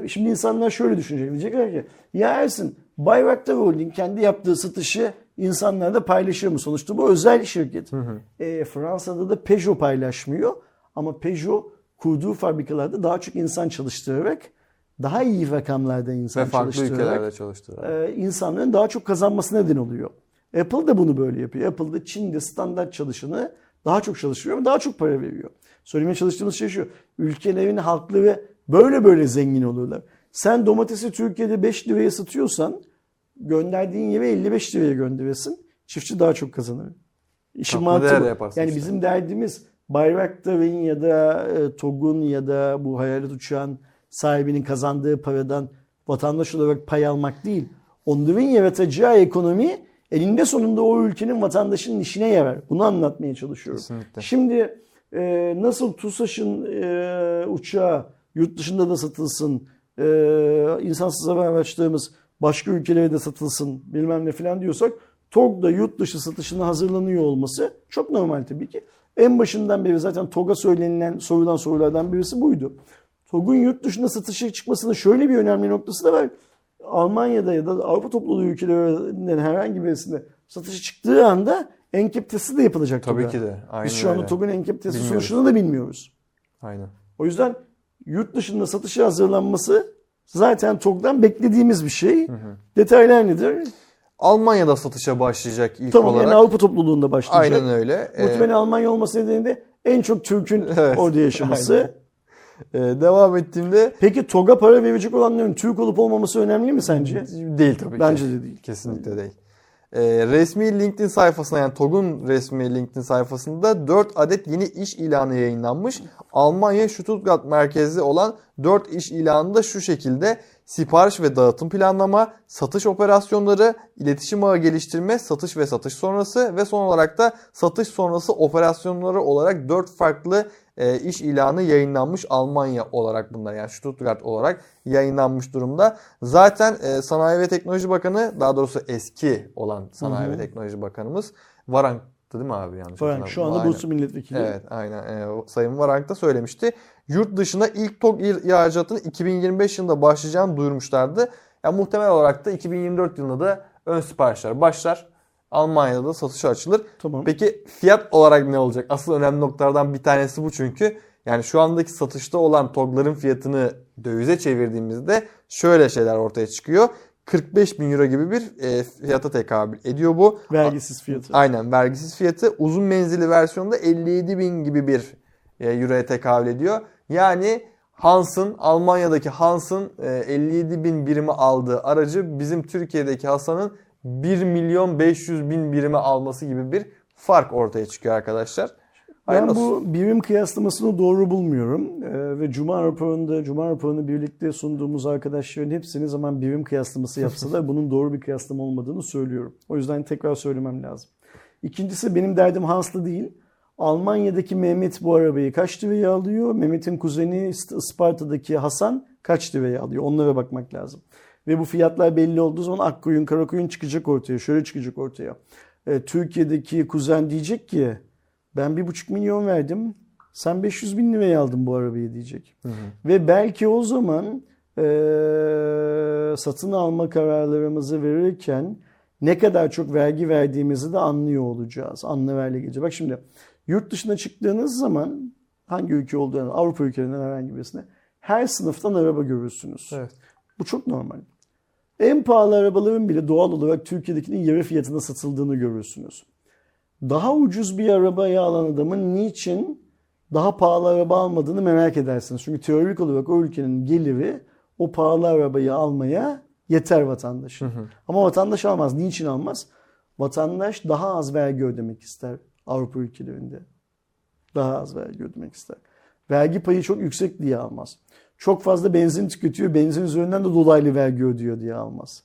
Şimdi 0.07 0.29
insanlar 0.31 0.71
şöyle 0.71 0.97
düşünecek. 0.97 1.31
Diyecekler 1.31 1.71
ki 1.73 1.87
ya 2.15 2.29
Ersin 2.29 2.77
Bayraktar 2.99 3.57
Holding 3.57 3.95
kendi 3.95 4.21
yaptığı 4.21 4.57
satışı 4.57 5.13
insanlarla 5.37 6.05
paylaşıyor 6.05 6.53
mu? 6.53 6.59
Sonuçta 6.59 6.97
bu 6.99 7.11
özel 7.11 7.45
şirket. 7.45 7.91
E, 8.41 8.65
Fransa'da 8.65 9.29
da 9.31 9.43
Peugeot 9.43 9.81
paylaşmıyor. 9.81 10.57
Ama 10.97 11.19
Peugeot 11.19 11.73
kurduğu 11.97 12.33
fabrikalarda 12.35 13.03
daha 13.03 13.21
çok 13.21 13.37
insan 13.37 13.69
çalıştırarak 13.69 14.43
daha 15.03 15.23
iyi 15.23 15.51
rakamlarda 15.51 16.13
insan 16.13 16.43
Ve 16.43 16.47
farklı 16.47 16.73
çalıştırarak 16.73 17.07
ülkelerde 17.13 17.31
çalıştılar. 17.31 18.03
e, 18.09 18.15
insanların 18.15 18.73
daha 18.73 18.89
çok 18.89 19.05
kazanması 19.05 19.55
neden 19.55 19.77
oluyor. 19.77 20.11
Apple 20.61 20.87
da 20.87 20.99
bunu 20.99 21.17
böyle 21.17 21.41
yapıyor. 21.41 21.73
Apple 21.73 21.93
da 21.93 22.05
Çin'de 22.05 22.41
standart 22.41 22.93
çalışanı 22.93 23.53
daha 23.85 24.01
çok 24.01 24.19
çalışıyor 24.19 24.57
ama 24.57 24.65
daha 24.65 24.79
çok 24.79 24.99
para 24.99 25.21
veriyor. 25.21 25.51
Söylemeye 25.85 26.15
çalıştığımız 26.15 26.55
şey 26.55 26.69
şu. 26.69 26.89
Ülkelerin 27.19 27.77
halkları 27.77 28.47
böyle 28.69 29.05
böyle 29.05 29.27
zengin 29.27 29.63
olurlar. 29.63 30.03
Sen 30.33 30.67
domatesi 30.67 31.11
Türkiye'de 31.11 31.63
5 31.63 31.89
liraya 31.89 32.11
satıyorsan 32.11 32.83
gönderdiğin 33.37 34.11
yere 34.11 34.31
55 34.31 34.75
liraya 34.75 34.93
gönderesin. 34.93 35.67
Çiftçi 35.87 36.19
daha 36.19 36.35
çok 36.35 36.53
kazanır. 36.53 36.93
İşin 37.55 37.79
Katma 37.79 37.99
mantığı 37.99 38.37
bu. 38.41 38.45
Yani 38.57 38.69
işte. 38.69 38.77
bizim 38.77 39.03
derdimiz 39.03 39.67
Bayraktar'ın 39.89 40.83
ya 40.83 41.03
da 41.03 41.47
e, 41.49 41.77
TOG'un 41.77 42.21
ya 42.21 42.47
da 42.47 42.85
bu 42.85 42.99
hayalet 42.99 43.33
uçağın 43.33 43.79
sahibinin 44.11 44.63
kazandığı 44.63 45.23
paradan 45.23 45.69
vatandaş 46.09 46.55
olarak 46.55 46.87
pay 46.87 47.07
almak 47.07 47.45
değil. 47.45 47.69
Onların 48.07 48.41
yaratacağı 48.41 49.17
ekonomi 49.17 49.79
elinde 50.15 50.45
sonunda 50.45 50.83
o 50.83 51.03
ülkenin 51.03 51.43
vatandaşının 51.43 52.01
işine 52.01 52.29
yarar. 52.29 52.59
Bunu 52.71 52.85
anlatmaya 52.85 53.35
çalışıyorum. 53.35 53.81
Kesinlikle. 53.81 54.23
Şimdi 54.23 54.79
e, 55.13 55.55
nasıl 55.57 55.93
TUSAŞ'ın 55.93 56.65
e, 56.83 57.47
uçağı 57.47 58.07
yurt 58.35 58.59
dışında 58.59 58.91
da 58.91 58.97
satılsın, 58.97 59.69
e, 59.99 60.05
insansız 60.83 61.29
hava 61.29 61.49
araçlarımız 61.49 62.15
başka 62.41 62.71
ülkelere 62.71 63.13
de 63.13 63.19
satılsın 63.19 63.83
bilmem 63.87 64.25
ne 64.27 64.33
falan 64.33 64.61
diyorsak 64.61 64.93
TOG 65.31 65.63
da 65.63 65.71
yurt 65.71 65.99
dışı 65.99 66.21
satışına 66.23 66.67
hazırlanıyor 66.67 67.23
olması 67.23 67.75
çok 67.89 68.11
normal 68.11 68.45
tabii 68.49 68.67
ki. 68.67 68.85
En 69.17 69.39
başından 69.39 69.85
beri 69.85 70.01
zaten 70.01 70.31
TOG'a 70.31 70.55
söylenilen 70.55 71.19
sorulan 71.19 71.57
sorulardan 71.57 72.13
birisi 72.13 72.41
buydu. 72.41 72.73
TOG'un 73.31 73.55
yurt 73.55 73.85
dışında 73.85 74.09
satışa 74.09 74.53
çıkmasının 74.53 74.93
şöyle 74.93 75.29
bir 75.29 75.37
önemli 75.37 75.69
noktası 75.69 76.05
da 76.05 76.13
var. 76.13 76.29
Almanya'da 76.87 77.55
ya 77.55 77.67
da 77.67 77.71
Avrupa 77.71 78.11
topluluğu 78.11 78.45
ülkelerinden 78.45 79.39
herhangi 79.39 79.85
birisinde 79.85 80.23
satışa 80.49 80.83
çıktığı 80.83 81.27
anda 81.27 81.69
enkeptesi 81.93 82.57
de 82.57 82.63
yapılacak. 82.63 83.03
Tabii 83.03 83.21
TOG'a. 83.23 83.31
ki 83.33 83.41
de. 83.41 83.57
Aynen 83.71 83.87
Biz 83.87 83.93
şu 83.93 84.11
anda. 84.11 84.27
TOG'un 84.27 84.49
enkeptesi 84.49 84.99
sonuçlarını 84.99 85.47
da 85.47 85.55
bilmiyoruz. 85.55 86.13
Aynen. 86.63 86.87
O 87.19 87.25
yüzden 87.25 87.55
yurt 88.07 88.35
dışında 88.37 88.67
satışa 88.67 89.05
hazırlanması 89.07 89.87
zaten 90.27 90.79
TOG'dan 90.79 91.23
beklediğimiz 91.23 91.85
bir 91.85 91.91
şey. 91.91 92.29
Detaylar 92.77 93.27
nedir? 93.27 93.69
Almanya'da 94.19 94.77
satışa 94.77 95.21
başlayacak 95.21 95.77
ilk 95.79 95.93
Tamam 95.93 96.09
olarak. 96.15 96.27
yani 96.27 96.35
Avrupa 96.35 96.59
topluluğunda 96.59 97.13
başlayacak. 97.13 97.59
Aynen 97.59 97.75
öyle. 97.75 98.13
Ee, 98.17 98.23
Muhtemelen 98.23 98.53
Almanya 98.55 98.91
olması 98.91 99.19
nedeniyle 99.27 99.63
en 99.85 100.03
çok 100.03 100.25
Türk'ün 100.25 100.63
Evet, 100.79 100.99
orada 100.99 101.21
yaşaması. 101.21 101.75
aynen. 101.75 101.91
E, 102.75 102.79
devam 102.79 103.37
ettiğimde 103.37 103.95
Peki 104.01 104.27
TOG'a 104.27 104.59
para 104.59 104.83
verecek 104.83 105.15
olanların 105.15 105.55
Türk 105.55 105.79
olup 105.79 105.99
olmaması 105.99 106.41
önemli 106.41 106.73
mi 106.73 106.83
sence? 106.83 107.27
değil 107.59 107.79
tabii 107.79 107.95
ki. 107.95 108.01
Bence 108.01 108.25
de 108.25 108.43
değil. 108.43 108.63
Kesinlikle 108.63 109.17
değil. 109.17 109.33
Ee, 109.95 110.27
resmi 110.27 110.81
LinkedIn 110.81 111.09
sayfasına 111.09 111.59
yani 111.59 111.75
TOG'un 111.75 112.29
resmi 112.29 112.75
LinkedIn 112.75 113.01
sayfasında 113.01 113.89
4 113.89 114.13
adet 114.17 114.47
yeni 114.47 114.65
iş 114.65 114.95
ilanı 114.95 115.35
yayınlanmış. 115.35 116.03
Almanya 116.33 116.89
Stuttgart 116.89 117.45
merkezli 117.45 118.01
olan 118.01 118.35
4 118.63 118.95
iş 118.95 119.13
ilanı 119.13 119.55
da 119.55 119.63
şu 119.63 119.81
şekilde 119.81 120.41
sipariş 120.65 121.21
ve 121.21 121.37
dağıtım 121.37 121.69
planlama, 121.69 122.33
satış 122.47 122.87
operasyonları, 122.87 123.75
iletişim 123.97 124.45
ağı 124.45 124.57
geliştirme, 124.57 125.19
satış 125.19 125.57
ve 125.57 125.67
satış 125.67 125.95
sonrası 125.95 126.57
ve 126.57 126.65
son 126.65 126.87
olarak 126.87 127.19
da 127.19 127.33
satış 127.53 127.89
sonrası 127.89 128.33
operasyonları 128.33 129.21
olarak 129.23 129.69
4 129.69 129.91
farklı 129.91 130.49
e, 130.77 130.99
iş 130.99 131.21
ilanı 131.21 131.63
yayınlanmış 131.63 132.27
Almanya 132.31 132.89
olarak 132.93 133.35
bunlar 133.35 133.55
yani 133.55 133.69
Stuttgart 133.69 134.23
olarak 134.23 134.61
yayınlanmış 134.85 135.55
durumda. 135.55 135.97
Zaten 136.23 136.77
e, 136.83 137.03
Sanayi 137.03 137.41
ve 137.41 137.49
Teknoloji 137.49 137.91
Bakanı 137.91 138.35
daha 138.41 138.57
doğrusu 138.57 138.81
eski 138.89 139.53
olan 139.57 139.89
Sanayi 139.93 140.27
Hı 140.27 140.29
hı. 140.29 140.33
ve 140.33 140.39
Teknoloji 140.39 140.83
Bakanımız 140.83 141.33
Varank'tı 141.69 142.39
değil 142.39 142.45
mi 142.45 142.55
abi 142.55 142.77
yanlış 142.77 143.01
Frank 143.01 143.29
şu 143.29 143.45
anda. 143.45 143.65
Bursa 143.65 143.89
milletvekili. 143.89 144.39
Evet 144.39 144.63
aynen 144.71 145.03
e, 145.03 145.43
Sayın 145.47 145.79
Varank 145.79 146.09
da 146.09 146.15
söylemişti. 146.15 146.73
Yurt 147.09 147.37
dışına 147.37 147.67
ilk 147.67 148.01
TOG 148.01 148.21
ihracatının 148.21 148.99
2025 148.99 149.79
yılında 149.79 150.03
başlayacağını 150.03 150.57
duyurmuşlardı. 150.57 151.31
Yani 151.65 151.77
muhtemel 151.77 152.11
olarak 152.11 152.45
da 152.45 152.51
2024 152.51 153.19
yılında 153.19 153.45
da 153.45 153.65
ön 153.87 154.01
siparişler 154.01 154.61
başlar. 154.61 155.14
Almanya'da 155.55 156.05
da 156.05 156.15
satışa 156.15 156.49
açılır. 156.49 156.83
Tamam. 156.99 157.25
Peki 157.25 157.65
fiyat 157.81 158.09
olarak 158.11 158.49
ne 158.49 158.59
olacak? 158.59 158.87
Asıl 158.89 159.13
önemli 159.13 159.41
noktalardan 159.41 159.95
bir 159.95 160.03
tanesi 160.03 160.43
bu 160.43 160.51
çünkü. 160.51 160.99
Yani 161.27 161.45
şu 161.45 161.61
andaki 161.61 161.93
satışta 161.93 162.39
olan 162.39 162.73
TOG'ların 162.73 163.15
fiyatını 163.15 163.73
dövize 164.05 164.39
çevirdiğimizde 164.39 165.29
şöyle 165.49 165.89
şeyler 165.89 166.17
ortaya 166.17 166.47
çıkıyor. 166.47 166.89
45 167.25 167.81
bin 167.81 167.93
euro 167.93 168.05
gibi 168.05 168.31
bir 168.31 168.43
e, 168.61 168.85
fiyata 168.85 169.31
tekabül 169.31 169.79
ediyor 169.85 170.17
bu. 170.17 170.41
Vergisiz 170.53 171.03
fiyatı. 171.03 171.33
Aynen 171.33 171.73
vergisiz 171.73 172.17
fiyatı 172.17 172.55
uzun 172.59 172.85
menzilli 172.85 173.31
versiyonda 173.31 173.77
57 173.77 174.39
bin 174.39 174.65
gibi 174.65 174.89
bir 174.89 175.15
e, 175.61 175.71
euroya 175.71 176.07
tekabül 176.07 176.47
ediyor. 176.47 176.81
Yani 177.09 177.63
Hans'ın 177.93 178.55
Almanya'daki 178.59 179.29
Hans'ın 179.29 179.93
e, 179.99 180.09
57 180.09 180.85
bin 180.85 181.07
birimi 181.07 181.33
aldığı 181.33 181.83
aracı 181.83 182.39
bizim 182.39 182.63
Türkiye'deki 182.63 183.29
Hasan'ın 183.29 183.73
1 184.05 184.45
milyon 184.45 184.99
500 184.99 185.51
bin 185.51 185.73
birime 185.73 185.99
alması 185.99 186.47
gibi 186.47 186.73
bir 186.73 186.87
fark 187.15 187.53
ortaya 187.53 187.87
çıkıyor 187.87 188.15
arkadaşlar. 188.15 188.71
Ben 189.29 189.49
olsun. 189.49 189.57
bu 189.57 189.95
birim 189.95 190.21
kıyaslamasını 190.21 190.99
doğru 190.99 191.31
bulmuyorum. 191.31 192.03
Ee, 192.03 192.39
ve 192.41 192.51
Cuma 192.51 192.83
raporunda, 192.83 193.45
Cuma 193.45 193.71
raporunu 193.71 194.09
birlikte 194.09 194.53
sunduğumuz 194.53 195.07
arkadaşların 195.07 195.71
hepsini 195.71 196.09
zaman 196.09 196.41
birim 196.41 196.65
kıyaslaması 196.65 197.21
yapsalar 197.21 197.69
bunun 197.69 197.91
doğru 197.91 198.13
bir 198.13 198.21
kıyaslama 198.21 198.63
olmadığını 198.63 199.03
söylüyorum. 199.03 199.55
O 199.69 199.77
yüzden 199.77 200.03
tekrar 200.03 200.35
söylemem 200.35 200.83
lazım. 200.83 201.11
İkincisi 201.63 202.15
benim 202.15 202.37
derdim 202.37 202.65
Hans'lı 202.65 203.05
değil. 203.05 203.33
Almanya'daki 203.79 204.57
Mehmet 204.57 205.03
bu 205.03 205.15
arabayı 205.15 205.53
kaç 205.53 205.85
liraya 205.85 206.11
alıyor? 206.11 206.55
Mehmet'in 206.55 206.99
kuzeni 206.99 207.49
Isparta'daki 207.49 208.57
Hasan 208.57 209.07
kaç 209.23 209.55
liraya 209.55 209.83
alıyor? 209.83 210.03
Onlara 210.03 210.37
bakmak 210.37 210.75
lazım. 210.75 211.01
Ve 211.47 211.59
bu 211.59 211.65
fiyatlar 211.65 212.17
belli 212.17 212.41
olduğu 212.41 212.63
zaman 212.63 212.87
Akkoyun, 212.87 213.25
Karakoyun 213.25 213.69
çıkacak 213.69 214.09
ortaya. 214.09 214.39
Şöyle 214.39 214.65
çıkacak 214.65 214.99
ortaya. 214.99 215.37
Ee, 215.87 216.01
Türkiye'deki 216.01 216.87
kuzen 216.87 217.31
diyecek 217.31 217.69
ki 217.69 217.99
ben 218.57 218.77
bir 218.77 218.87
buçuk 218.87 219.11
milyon 219.11 219.47
verdim. 219.47 219.95
Sen 220.33 220.63
500 220.63 220.99
bin 220.99 221.13
liraya 221.13 221.41
aldın 221.41 221.67
bu 221.67 221.75
arabayı 221.75 222.15
diyecek. 222.15 222.57
Ve 223.05 223.29
belki 223.29 223.69
o 223.69 223.83
zaman 223.83 224.43
eee, 224.79 226.35
satın 226.37 226.73
alma 226.73 227.09
kararlarımızı 227.09 228.03
verirken 228.03 228.77
ne 229.21 229.39
kadar 229.39 229.71
çok 229.71 229.95
vergi 229.95 230.29
verdiğimizi 230.29 230.93
de 230.93 230.99
anlıyor 230.99 231.43
olacağız. 231.43 232.05
Anlıverle 232.05 232.61
gelecek. 232.61 232.83
Bak 232.83 232.93
şimdi 232.93 233.19
yurt 233.67 233.93
dışına 233.93 234.17
çıktığınız 234.17 234.79
zaman 234.79 235.35
hangi 235.67 235.93
ülke 235.93 236.17
olduğunu 236.17 236.53
Avrupa 236.53 236.85
ülkelerinden 236.85 237.21
herhangi 237.21 237.55
birisine 237.55 237.85
her 238.21 238.47
sınıftan 238.47 238.95
araba 238.95 239.23
görürsünüz. 239.23 239.91
Evet. 239.95 240.11
Bu 240.59 240.65
çok 240.65 240.87
normal. 240.87 241.21
En 242.01 242.23
pahalı 242.23 242.57
arabaların 242.57 243.09
bile 243.09 243.29
doğal 243.29 243.53
olarak 243.53 243.87
Türkiye'dekinin 243.87 244.39
yarı 244.39 244.63
fiyatına 244.63 245.01
satıldığını 245.01 245.55
görürsünüz. 245.55 246.25
Daha 247.03 247.35
ucuz 247.35 247.79
bir 247.79 247.89
arabayı 247.89 248.41
alan 248.41 248.73
adamın 248.73 249.15
niçin 249.15 249.85
daha 250.35 250.57
pahalı 250.57 250.89
araba 250.89 251.17
almadığını 251.19 251.63
merak 251.63 251.97
edersiniz. 251.97 252.43
Çünkü 252.43 252.61
teorik 252.61 253.01
olarak 253.01 253.29
o 253.29 253.43
ülkenin 253.43 253.87
geliri 253.87 254.41
o 254.79 254.93
pahalı 254.93 255.29
arabayı 255.29 255.75
almaya 255.75 256.43
yeter 256.69 257.01
vatandaşın. 257.01 257.73
Ama 258.09 258.23
vatandaş 258.23 258.65
almaz. 258.65 258.95
Niçin 258.95 259.27
almaz? 259.27 259.67
Vatandaş 260.19 260.85
daha 260.85 261.15
az 261.15 261.35
vergi 261.35 261.65
ödemek 261.65 262.01
ister 262.01 262.37
Avrupa 262.67 262.99
ülkelerinde. 263.01 263.63
Daha 264.55 264.79
az 264.79 264.97
vergi 264.97 265.25
ödemek 265.25 265.55
ister. 265.55 265.77
Vergi 266.31 266.61
payı 266.61 266.83
çok 266.83 267.01
yüksek 267.01 267.39
diye 267.43 267.57
almaz. 267.57 267.99
Çok 268.39 268.63
fazla 268.63 268.95
benzin 268.95 269.29
tüketiyor. 269.29 269.75
Benzin 269.75 270.03
üzerinden 270.03 270.41
de 270.45 270.49
dolaylı 270.49 270.95
vergi 270.95 271.25
ödüyor 271.25 271.61
diye 271.61 271.75
almaz. 271.75 272.23